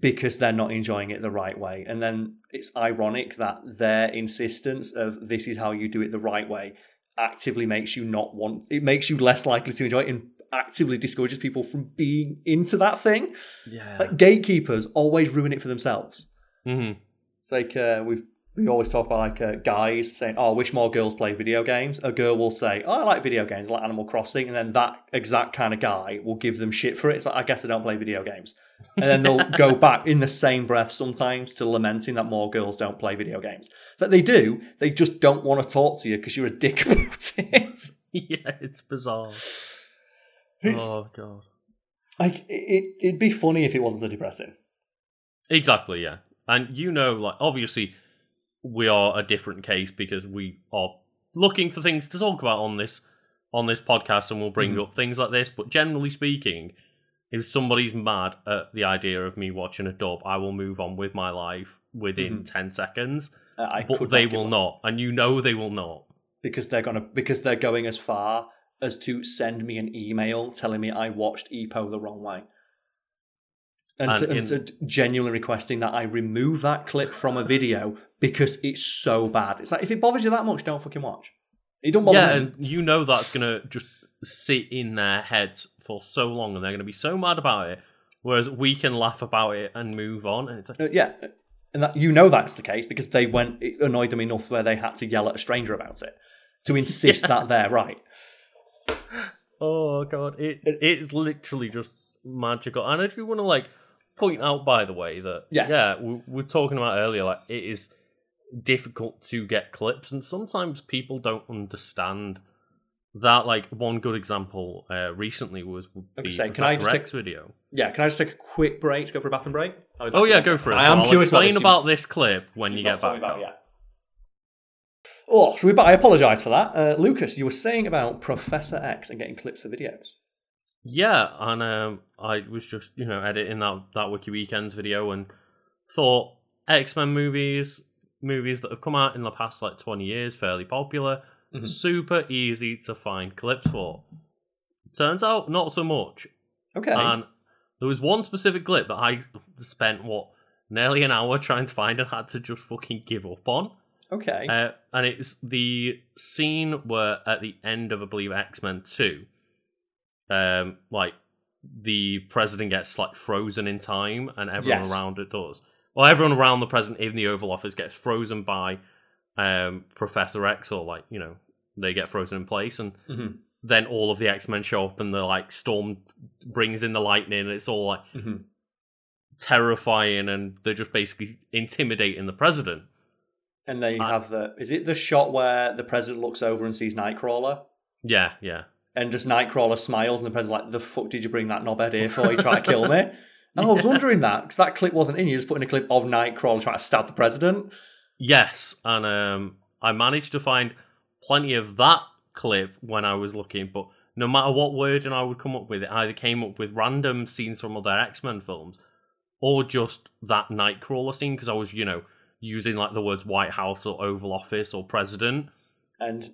because 0.00 0.38
they're 0.38 0.52
not 0.52 0.70
enjoying 0.70 1.10
it 1.10 1.22
the 1.22 1.30
right 1.30 1.58
way. 1.58 1.84
And 1.88 2.00
then 2.00 2.36
it's 2.52 2.70
ironic 2.76 3.34
that 3.36 3.56
their 3.78 4.06
insistence 4.10 4.92
of 4.92 5.28
this 5.28 5.48
is 5.48 5.58
how 5.58 5.72
you 5.72 5.88
do 5.88 6.02
it 6.02 6.12
the 6.12 6.20
right 6.20 6.48
way 6.48 6.74
actively 7.18 7.66
makes 7.66 7.96
you 7.96 8.04
not 8.04 8.32
want 8.34 8.64
it 8.70 8.82
makes 8.82 9.10
you 9.10 9.18
less 9.18 9.44
likely 9.44 9.72
to 9.72 9.84
enjoy 9.84 10.00
it 10.00 10.08
and 10.08 10.22
actively 10.52 10.98
discourages 10.98 11.38
people 11.38 11.62
from 11.64 11.90
being 11.96 12.38
into 12.44 12.76
that 12.78 13.00
thing. 13.00 13.34
yeah 13.66 13.96
Like 13.98 14.16
gatekeepers 14.16 14.86
always 14.94 15.30
ruin 15.30 15.52
it 15.52 15.62
for 15.62 15.68
themselves. 15.68 16.26
hmm 16.64 16.92
It's 17.40 17.52
like 17.52 17.76
uh, 17.76 18.02
we've 18.06 18.24
we 18.54 18.68
always 18.68 18.90
talk 18.90 19.06
about 19.06 19.18
like 19.18 19.40
uh, 19.40 19.52
guys 19.64 20.14
saying, 20.14 20.34
"Oh, 20.36 20.50
I 20.50 20.52
wish 20.54 20.74
more 20.74 20.90
girls 20.90 21.14
play 21.14 21.32
video 21.32 21.62
games." 21.64 22.00
A 22.02 22.12
girl 22.12 22.36
will 22.36 22.50
say, 22.50 22.82
"Oh, 22.84 23.00
I 23.00 23.04
like 23.04 23.22
video 23.22 23.46
games, 23.46 23.70
I 23.70 23.74
like 23.74 23.82
Animal 23.82 24.04
Crossing," 24.04 24.46
and 24.46 24.54
then 24.54 24.72
that 24.74 24.94
exact 25.14 25.56
kind 25.56 25.72
of 25.72 25.80
guy 25.80 26.20
will 26.22 26.34
give 26.36 26.58
them 26.58 26.70
shit 26.70 26.98
for 26.98 27.08
it. 27.10 27.16
It's 27.16 27.24
like, 27.24 27.34
"I 27.34 27.44
guess 27.44 27.64
I 27.64 27.68
don't 27.68 27.82
play 27.82 27.96
video 27.96 28.22
games," 28.22 28.54
and 28.96 29.06
then 29.10 29.22
they'll 29.22 29.48
go 29.56 29.74
back 29.88 30.06
in 30.06 30.20
the 30.20 30.28
same 30.28 30.66
breath 30.66 30.92
sometimes 30.92 31.54
to 31.54 31.64
lamenting 31.64 32.14
that 32.16 32.24
more 32.24 32.50
girls 32.50 32.76
don't 32.76 32.98
play 32.98 33.14
video 33.14 33.40
games. 33.40 33.70
It's 33.94 34.02
like 34.02 34.10
they 34.10 34.20
do, 34.20 34.60
they 34.80 34.90
just 34.90 35.18
don't 35.18 35.44
want 35.44 35.62
to 35.62 35.66
talk 35.68 36.02
to 36.02 36.10
you 36.10 36.18
because 36.18 36.36
you're 36.36 36.46
a 36.46 36.50
dick 36.50 36.84
about 36.86 37.32
it. 37.38 37.80
yeah 38.12 38.56
it's 38.60 38.82
bizarre 38.82 39.30
Oh 40.64 41.08
god. 41.14 41.42
Like 42.18 42.44
it, 42.48 42.94
it'd 43.00 43.18
be 43.18 43.30
funny 43.30 43.64
if 43.64 43.74
it 43.74 43.82
wasn't 43.82 44.00
so 44.02 44.08
depressing. 44.08 44.54
exactly 45.50 46.02
yeah. 46.02 46.18
And 46.48 46.76
you 46.76 46.92
know 46.92 47.14
like 47.14 47.34
obviously 47.40 47.94
we 48.62 48.88
are 48.88 49.18
a 49.18 49.22
different 49.22 49.64
case 49.64 49.90
because 49.90 50.26
we 50.26 50.58
are 50.72 50.94
looking 51.34 51.70
for 51.70 51.80
things 51.82 52.08
to 52.08 52.18
talk 52.18 52.42
about 52.42 52.58
on 52.58 52.76
this 52.76 53.00
on 53.52 53.66
this 53.66 53.80
podcast 53.80 54.30
and 54.30 54.40
we'll 54.40 54.50
bring 54.50 54.74
Mhm. 54.74 54.82
up 54.82 54.94
things 54.94 55.18
like 55.18 55.30
this. 55.30 55.50
But 55.50 55.68
generally 55.68 56.10
speaking 56.10 56.72
if 57.30 57.44
somebody's 57.46 57.94
mad 57.94 58.36
at 58.46 58.72
the 58.74 58.84
idea 58.84 59.24
of 59.24 59.36
me 59.38 59.50
watching 59.50 59.86
a 59.86 59.92
dub 59.92 60.20
i 60.26 60.36
will 60.36 60.52
move 60.52 60.78
on 60.78 60.96
with 60.96 61.14
my 61.14 61.30
life 61.30 61.78
within 61.94 62.44
10 62.44 62.70
seconds. 62.72 63.30
Uh, 63.58 63.62
I 63.64 63.84
but 63.88 64.10
they 64.10 64.26
will 64.26 64.46
a- 64.46 64.50
not. 64.50 64.80
And 64.84 64.98
you 65.00 65.12
know 65.12 65.40
they 65.40 65.54
will 65.54 65.70
not. 65.70 66.04
Because 66.42 66.68
they're 66.68 66.82
gonna 66.82 67.00
because 67.00 67.42
they're 67.42 67.56
going 67.56 67.86
as 67.86 67.96
far 67.98 68.48
as 68.82 68.98
to 68.98 69.22
send 69.24 69.64
me 69.64 69.78
an 69.78 69.94
email 69.94 70.50
telling 70.50 70.80
me 70.80 70.90
I 70.90 71.08
watched 71.10 71.50
Ippo 71.50 71.90
the 71.90 72.00
wrong 72.00 72.20
way. 72.22 72.42
And, 73.98 74.10
And 74.10 74.18
so- 74.18 74.24
in- 74.26 74.36
and 74.38 74.48
so 74.48 74.58
genuinely 74.86 75.32
requesting 75.38 75.80
that 75.80 75.94
I 75.94 76.02
remove 76.02 76.62
that 76.62 76.86
clip 76.86 77.10
from 77.10 77.36
a 77.36 77.44
video 77.44 77.96
because 78.20 78.58
it's 78.62 78.84
so 78.84 79.28
bad. 79.28 79.60
It's 79.60 79.70
like 79.70 79.82
if 79.82 79.90
it 79.90 80.00
bothers 80.00 80.24
you 80.24 80.30
that 80.30 80.44
much, 80.44 80.64
don't 80.64 80.82
fucking 80.82 81.02
watch. 81.02 81.30
It 81.82 81.92
don't 81.92 82.04
bother 82.04 82.18
yeah, 82.18 82.34
me. 82.38 82.52
and 82.56 82.66
you 82.66 82.82
know 82.82 83.04
that's 83.04 83.32
gonna 83.32 83.60
just 83.68 83.86
sit 84.24 84.66
in 84.70 84.94
their 84.94 85.22
heads 85.22 85.68
for 85.84 86.00
so 86.02 86.28
long, 86.28 86.54
and 86.54 86.64
they're 86.64 86.70
gonna 86.72 86.84
be 86.84 86.92
so 86.92 87.18
mad 87.18 87.38
about 87.38 87.70
it. 87.70 87.80
Whereas 88.22 88.48
we 88.48 88.74
can 88.76 88.94
laugh 88.94 89.20
about 89.20 89.56
it 89.56 89.72
and 89.74 89.94
move 89.96 90.24
on, 90.24 90.48
and 90.48 90.58
it's 90.60 90.68
like, 90.68 90.80
Uh, 90.80 90.88
yeah, 90.92 91.12
and 91.74 91.82
that 91.82 91.96
you 91.96 92.12
know 92.12 92.28
that's 92.28 92.54
the 92.54 92.62
case 92.62 92.86
because 92.86 93.08
they 93.10 93.26
went. 93.26 93.62
It 93.62 93.80
annoyed 93.80 94.10
them 94.10 94.20
enough 94.20 94.50
where 94.50 94.62
they 94.62 94.76
had 94.76 94.94
to 94.96 95.06
yell 95.06 95.28
at 95.28 95.34
a 95.34 95.38
stranger 95.38 95.74
about 95.74 96.02
it 96.02 96.16
to 96.66 96.76
insist 96.76 97.26
that 97.28 97.48
they're 97.48 97.68
right. 97.70 97.98
Oh 99.60 100.04
god, 100.04 100.38
it 100.40 100.60
it's 100.64 101.12
literally 101.12 101.68
just 101.68 101.90
magical. 102.24 102.86
And 102.88 103.02
I 103.02 103.06
do 103.08 103.24
want 103.26 103.38
to 103.38 103.42
like 103.42 103.66
point 104.16 104.42
out, 104.42 104.64
by 104.64 104.84
the 104.84 104.92
way, 104.92 105.20
that 105.20 105.44
Yes. 105.50 105.70
yeah, 105.70 106.00
we, 106.00 106.14
we 106.14 106.22
we're 106.26 106.42
talking 106.42 106.76
about 106.78 106.98
earlier, 106.98 107.24
like 107.24 107.40
it 107.48 107.64
is 107.64 107.88
difficult 108.62 109.22
to 109.28 109.46
get 109.46 109.72
clips, 109.72 110.12
and 110.12 110.24
sometimes 110.24 110.80
people 110.80 111.18
don't 111.18 111.44
understand 111.48 112.40
that. 113.14 113.46
Like 113.46 113.66
one 113.68 114.00
good 114.00 114.14
example 114.14 114.86
uh, 114.90 115.12
recently 115.14 115.62
was 115.62 115.88
Okay, 116.18 116.50
can 116.50 116.64
I 116.64 116.76
just 116.76 116.94
X 116.94 117.10
video. 117.12 117.52
Yeah, 117.70 117.90
can 117.90 118.04
I 118.04 118.06
just 118.08 118.18
take 118.18 118.32
a 118.32 118.36
quick 118.36 118.80
break 118.80 119.06
to 119.06 119.12
go 119.14 119.20
for 119.20 119.28
a 119.28 119.30
bathroom 119.30 119.52
break? 119.52 119.74
I'll 119.98 120.06
be 120.06 120.10
back 120.12 120.20
Oh 120.20 120.24
yeah, 120.24 120.40
go 120.40 120.58
for 120.58 120.72
it. 120.72 120.76
I 120.76 120.86
So 120.86 120.92
am 120.92 120.98
I'll 121.00 121.08
curious 121.08 121.30
explain 121.30 121.50
about, 121.56 121.60
about, 121.60 121.86
this. 121.86 122.00
this 122.02 122.06
clip 122.06 122.46
when 122.54 122.72
you 122.72 122.78
You've 122.78 122.84
get 122.84 123.00
back. 123.00 123.16
about 123.18 123.40
Carl. 123.40 123.52
Oh, 125.34 125.56
so 125.56 125.66
we, 125.66 125.78
I 125.78 125.92
apologise 125.92 126.42
for 126.42 126.50
that. 126.50 126.76
Uh, 126.76 126.94
Lucas, 127.00 127.38
you 127.38 127.46
were 127.46 127.50
saying 127.50 127.86
about 127.86 128.20
Professor 128.20 128.76
X 128.76 129.08
and 129.08 129.18
getting 129.18 129.34
clips 129.34 129.62
for 129.62 129.68
videos. 129.70 130.08
Yeah, 130.84 131.28
and 131.38 131.62
um, 131.62 132.00
I 132.18 132.40
was 132.50 132.68
just 132.68 132.90
you 132.96 133.04
know 133.06 133.22
editing 133.22 133.60
that 133.60 133.82
that 133.94 134.10
Wiki 134.10 134.30
Weekends 134.30 134.74
video 134.74 135.10
and 135.10 135.26
thought 135.94 136.34
X 136.68 136.96
Men 136.96 137.08
movies, 137.14 137.80
movies 138.20 138.60
that 138.60 138.70
have 138.72 138.80
come 138.82 138.94
out 138.94 139.14
in 139.16 139.22
the 139.22 139.30
past 139.30 139.62
like 139.62 139.78
twenty 139.78 140.04
years, 140.04 140.34
fairly 140.34 140.64
popular, 140.64 141.22
Mhm. 141.54 141.66
super 141.68 142.24
easy 142.28 142.76
to 142.78 142.94
find 142.94 143.34
clips 143.36 143.70
for. 143.70 144.02
Turns 144.96 145.22
out 145.22 145.50
not 145.50 145.72
so 145.72 145.82
much. 145.84 146.26
Okay. 146.76 146.92
And 146.92 147.24
there 147.78 147.88
was 147.88 148.00
one 148.00 148.22
specific 148.22 148.64
clip 148.64 148.88
that 148.88 148.94
I 148.94 149.24
spent 149.60 150.04
what 150.04 150.28
nearly 150.68 151.02
an 151.02 151.10
hour 151.10 151.38
trying 151.38 151.66
to 151.66 151.74
find 151.74 152.00
and 152.00 152.08
had 152.10 152.28
to 152.28 152.40
just 152.40 152.62
fucking 152.62 153.04
give 153.06 153.24
up 153.24 153.46
on. 153.48 153.70
Okay. 154.12 154.46
Uh, 154.48 154.70
and 154.92 155.06
it's 155.06 155.34
the 155.42 156.00
scene 156.16 156.72
where 156.86 157.18
at 157.26 157.40
the 157.40 157.56
end 157.64 157.92
of 157.92 158.02
I 158.02 158.04
believe 158.06 158.30
X 158.32 158.62
Men 158.62 158.82
Two, 158.86 159.26
um, 160.30 160.78
like 160.90 161.14
the 161.62 162.20
president 162.30 162.70
gets 162.70 162.98
like 162.98 163.14
frozen 163.14 163.66
in 163.66 163.78
time, 163.78 164.30
and 164.36 164.52
everyone 164.54 164.80
Yes. 164.82 164.92
around 164.92 165.18
it 165.18 165.30
does. 165.30 165.62
Well, 165.94 166.06
everyone 166.06 166.36
around 166.36 166.60
the 166.60 166.66
president 166.66 167.00
in 167.00 167.14
the 167.16 167.26
Oval 167.26 167.52
Office 167.52 167.74
gets 167.74 167.94
frozen 167.94 168.42
by 168.42 168.78
um, 169.36 169.84
Professor 169.94 170.46
X, 170.46 170.70
or 170.72 170.84
like 170.84 171.04
you 171.10 171.18
know 171.18 171.36
they 171.76 171.92
get 171.94 172.08
frozen 172.08 172.36
in 172.38 172.44
place, 172.46 172.78
and 172.78 172.92
Mhm. 173.08 173.38
then 173.62 173.86
all 173.86 174.10
of 174.10 174.18
the 174.18 174.28
X 174.28 174.48
Men 174.48 174.62
show 174.62 174.84
up, 174.86 175.00
and 175.00 175.14
the 175.14 175.22
like 175.22 175.50
storm 175.52 175.98
brings 176.44 176.82
in 176.82 176.92
the 176.92 177.00
lightning, 177.00 177.40
and 177.40 177.50
it's 177.50 177.68
all 177.68 177.86
like 177.86 178.00
Mhm. 178.14 178.44
terrifying, 179.40 180.28
and 180.28 180.56
they're 180.64 180.74
just 180.74 180.92
basically 180.92 181.38
intimidating 181.52 182.26
the 182.26 182.32
president. 182.32 182.82
And 183.66 183.82
they 183.82 183.98
I- 183.98 184.08
have 184.08 184.30
the. 184.30 184.54
Is 184.58 184.70
it 184.70 184.86
the 184.86 184.94
shot 184.94 185.32
where 185.32 185.74
the 185.74 185.84
president 185.84 186.22
looks 186.22 186.42
over 186.42 186.64
and 186.64 186.74
sees 186.74 186.94
Nightcrawler? 186.94 187.62
Yeah, 188.02 188.32
yeah. 188.40 188.64
And 188.94 189.10
just 189.12 189.26
Nightcrawler 189.26 189.78
smiles, 189.78 190.20
and 190.20 190.26
the 190.26 190.30
president's 190.30 190.64
like, 190.64 190.72
"The 190.72 190.80
fuck 190.80 191.08
did 191.10 191.22
you 191.24 191.30
bring 191.30 191.48
that 191.48 191.62
knobhead 191.62 191.92
here 191.92 192.08
for? 192.08 192.30
You 192.30 192.36
trying 192.36 192.62
to 192.62 192.68
kill 192.70 192.88
me?" 192.88 193.10
Oh, 193.54 193.68
I 193.68 193.72
was 193.74 193.84
wondering 193.84 194.20
that 194.20 194.44
because 194.44 194.56
that 194.56 194.74
clip 194.76 194.94
wasn't 194.94 195.18
in. 195.18 195.28
You 195.28 195.36
just 195.36 195.46
put 195.46 195.58
in 195.58 195.62
a 195.62 195.66
clip 195.66 195.86
of 195.90 196.04
Nightcrawler 196.04 196.62
trying 196.62 196.78
to 196.78 196.82
stab 196.82 197.06
the 197.06 197.12
president. 197.12 197.70
Yes, 198.18 198.74
and 198.82 199.04
um, 199.04 199.56
I 199.82 199.92
managed 199.92 200.32
to 200.32 200.40
find 200.40 200.74
plenty 201.22 201.52
of 201.52 201.76
that 201.76 202.00
clip 202.32 202.74
when 202.80 203.04
I 203.04 203.12
was 203.14 203.34
looking, 203.34 203.68
but 203.70 203.88
no 204.16 204.26
matter 204.26 204.50
what 204.52 204.72
wording 204.72 205.12
I 205.12 205.22
would 205.22 205.38
come 205.38 205.54
up 205.54 205.68
with, 205.68 205.82
it 205.82 205.90
either 205.90 206.14
came 206.14 206.42
up 206.42 206.58
with 206.58 206.72
random 206.72 207.26
scenes 207.26 207.60
from 207.60 207.76
other 207.76 207.90
X 207.90 208.24
Men 208.24 208.40
films 208.40 208.78
or 209.42 209.64
just 209.64 210.08
that 210.22 210.48
Nightcrawler 210.48 211.14
scene 211.14 211.34
because 211.34 211.50
I 211.50 211.52
was, 211.52 211.74
you 211.74 211.84
know, 211.84 212.04
using 212.42 212.76
like 212.76 212.92
the 212.92 213.00
words 213.00 213.24
White 213.24 213.52
House 213.52 213.86
or 213.86 214.04
Oval 214.04 214.32
Office 214.32 214.74
or 214.74 214.84
President. 214.84 215.48
And 215.98 216.28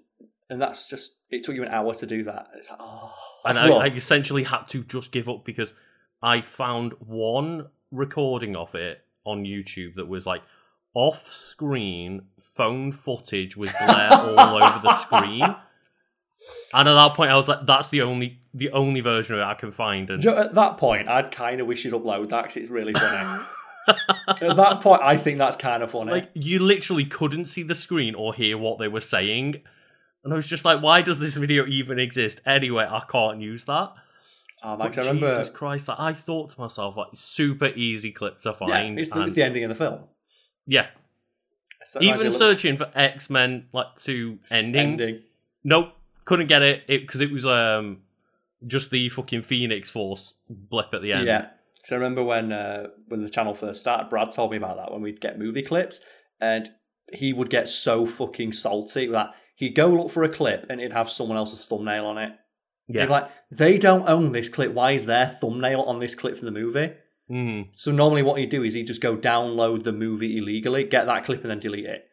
and 0.51 0.61
that's 0.61 0.89
just. 0.89 1.15
It 1.31 1.45
took 1.45 1.55
you 1.55 1.63
an 1.63 1.69
hour 1.69 1.95
to 1.95 2.07
do 2.07 2.25
that. 2.25 2.49
It's 2.57 2.71
like, 2.71 2.81
oh, 2.83 3.15
And 3.45 3.57
I. 3.57 3.69
I 3.69 3.87
essentially 3.87 4.43
had 4.45 4.63
to 4.71 4.83
just 4.83 5.13
give 5.13 5.29
up 5.29 5.45
because 5.45 5.73
I 6.23 6.41
found 6.41 6.95
one 6.99 7.67
recording 7.93 8.57
of 8.57 8.75
it 8.75 9.05
on 9.25 9.45
YouTube 9.45 9.95
that 9.97 10.09
was 10.09 10.27
like 10.27 10.43
off 10.95 11.31
screen 11.31 12.23
phone 12.41 12.93
footage 12.93 13.57
with 13.57 13.73
glare 13.79 14.13
all 14.13 14.63
over 14.63 14.81
the 14.83 14.95
screen. 14.95 15.43
And 16.73 16.89
at 16.89 16.95
that 16.95 17.15
point, 17.15 17.31
I 17.31 17.37
was 17.37 17.49
like, 17.49 17.67
"That's 17.67 17.91
the 17.91 18.01
only 18.01 18.41
the 18.55 18.71
only 18.71 19.01
version 19.01 19.35
of 19.35 19.41
it 19.41 19.45
I 19.45 19.55
can 19.55 19.73
find." 19.73 20.09
And 20.09 20.25
at 20.25 20.55
that 20.55 20.79
point, 20.79 21.09
I'd 21.09 21.31
kind 21.31 21.61
of 21.61 21.67
wish 21.67 21.85
you'd 21.85 21.93
upload 21.93 22.31
that 22.31 22.43
because 22.43 22.57
it's 22.57 22.71
really 22.71 22.95
funny. 22.95 23.45
at 23.89 24.57
that 24.57 24.81
point, 24.81 25.03
I 25.03 25.17
think 25.17 25.39
that's 25.39 25.57
kind 25.57 25.83
of 25.83 25.91
funny. 25.91 26.11
like, 26.13 26.31
you 26.35 26.59
literally 26.59 27.05
couldn't 27.05 27.47
see 27.47 27.63
the 27.63 27.75
screen 27.75 28.15
or 28.15 28.35
hear 28.35 28.57
what 28.59 28.79
they 28.79 28.89
were 28.89 29.01
saying. 29.01 29.63
And 30.25 30.33
I 30.33 30.37
was 30.37 30.47
just 30.49 30.65
like, 30.65 30.83
"Why 30.83 31.01
does 31.03 31.19
this 31.19 31.37
video 31.37 31.67
even 31.67 31.99
exist 31.99 32.41
anyway? 32.45 32.87
I 32.91 33.03
can't 33.11 33.41
use 33.41 33.65
that." 33.67 33.93
um, 34.63 34.79
But 34.79 34.89
'cause 34.93 34.99
I 34.99 35.09
remember, 35.13 35.29
Jesus 35.29 35.49
Christ! 35.51 35.89
Like, 35.89 36.01
I 36.01 36.13
thought 36.13 36.51
to 36.51 36.61
myself, 36.61 36.97
like, 36.97 37.09
super 37.15 37.67
easy 37.77 38.11
clip 38.13 38.41
to 38.43 38.51
yeah, 38.61 38.67
find. 38.67 38.99
it's 38.99 39.11
the, 39.11 39.23
it's 39.23 39.35
the 39.35 39.43
ending 39.43 39.65
of 39.65 39.69
the 39.71 39.75
film. 39.77 40.01
yeah, 40.67 40.89
So 41.87 42.01
that 42.01 42.05
reminds 42.05 42.05
me 42.05 42.09
Even 42.09 42.19
little- 42.33 42.33
searching 42.55 42.77
for 42.77 42.91
X 42.95 43.31
Men 43.31 43.69
like 43.73 43.97
to 44.01 44.39
ending, 44.51 44.93
ending. 44.93 45.23
nope, 45.65 45.93
couldn't 46.25 46.49
get 46.49 46.63
it 46.63 46.87
because 46.89 47.21
it, 47.21 47.31
was 47.31 47.47
um 47.47 48.03
just 48.67 48.91
the 48.91 49.09
fucking 49.09 49.43
Phoenix 49.43 49.89
Force 49.89 50.35
blip 50.51 50.93
at 50.93 51.01
the 51.01 51.13
end. 51.13 51.27
Yeah, 51.27 51.47
because 51.89 52.01
I 52.01 52.05
remember 52.05 52.23
when 52.23 52.53
uh, 52.53 52.89
when 53.07 53.23
the 53.23 53.31
channel 53.31 53.55
first 53.55 53.81
started, 53.81 54.11
Brad 54.11 54.31
told 54.31 54.51
me 54.51 54.57
about 54.59 54.77
that 54.77 54.93
when 54.93 55.01
we'd 55.03 55.21
get 55.21 55.39
movie 55.39 55.63
clips, 55.63 56.01
and 56.41 56.69
he 57.13 57.33
would 57.33 57.49
get 57.51 57.69
so 57.69 58.05
fucking 58.07 58.53
salty 58.53 59.07
that 59.07 59.29
he'd 59.57 59.75
go 59.75 59.87
look 59.89 60.11
for 60.11 60.23
a 60.25 60.29
clip 60.29 60.67
and 60.69 60.81
it'd 60.81 60.93
have 60.93 61.09
someone 61.09 61.39
else's 61.39 61.65
thumbnail 61.67 62.05
on 62.05 62.19
it. 62.19 62.33
yeah. 62.87 63.01
He'd 63.01 63.07
be 63.07 63.13
like, 63.13 63.31
they 63.51 63.79
don't 63.79 64.07
own 64.09 64.33
this 64.33 64.51
clip. 64.51 64.73
Why 64.73 64.91
is 64.93 65.07
their 65.07 65.27
thumbnail 65.27 65.81
on 65.83 66.01
this 66.01 66.15
clip 66.15 66.37
from 66.37 66.45
the 66.47 66.53
movie? 66.53 66.93
Mhm. 67.31 67.69
So 67.73 67.91
normally 67.93 68.23
what 68.23 68.39
he'd 68.39 68.51
do 68.51 68.63
is 68.63 68.75
he'd 68.75 68.87
just 68.87 69.01
go 69.01 69.17
download 69.17 69.85
the 69.85 69.93
movie 69.93 70.37
illegally, 70.37 70.85
get 70.85 71.07
that 71.07 71.25
clip, 71.25 71.41
and 71.43 71.51
then 71.51 71.61
delete 71.61 71.87
it. 71.87 72.05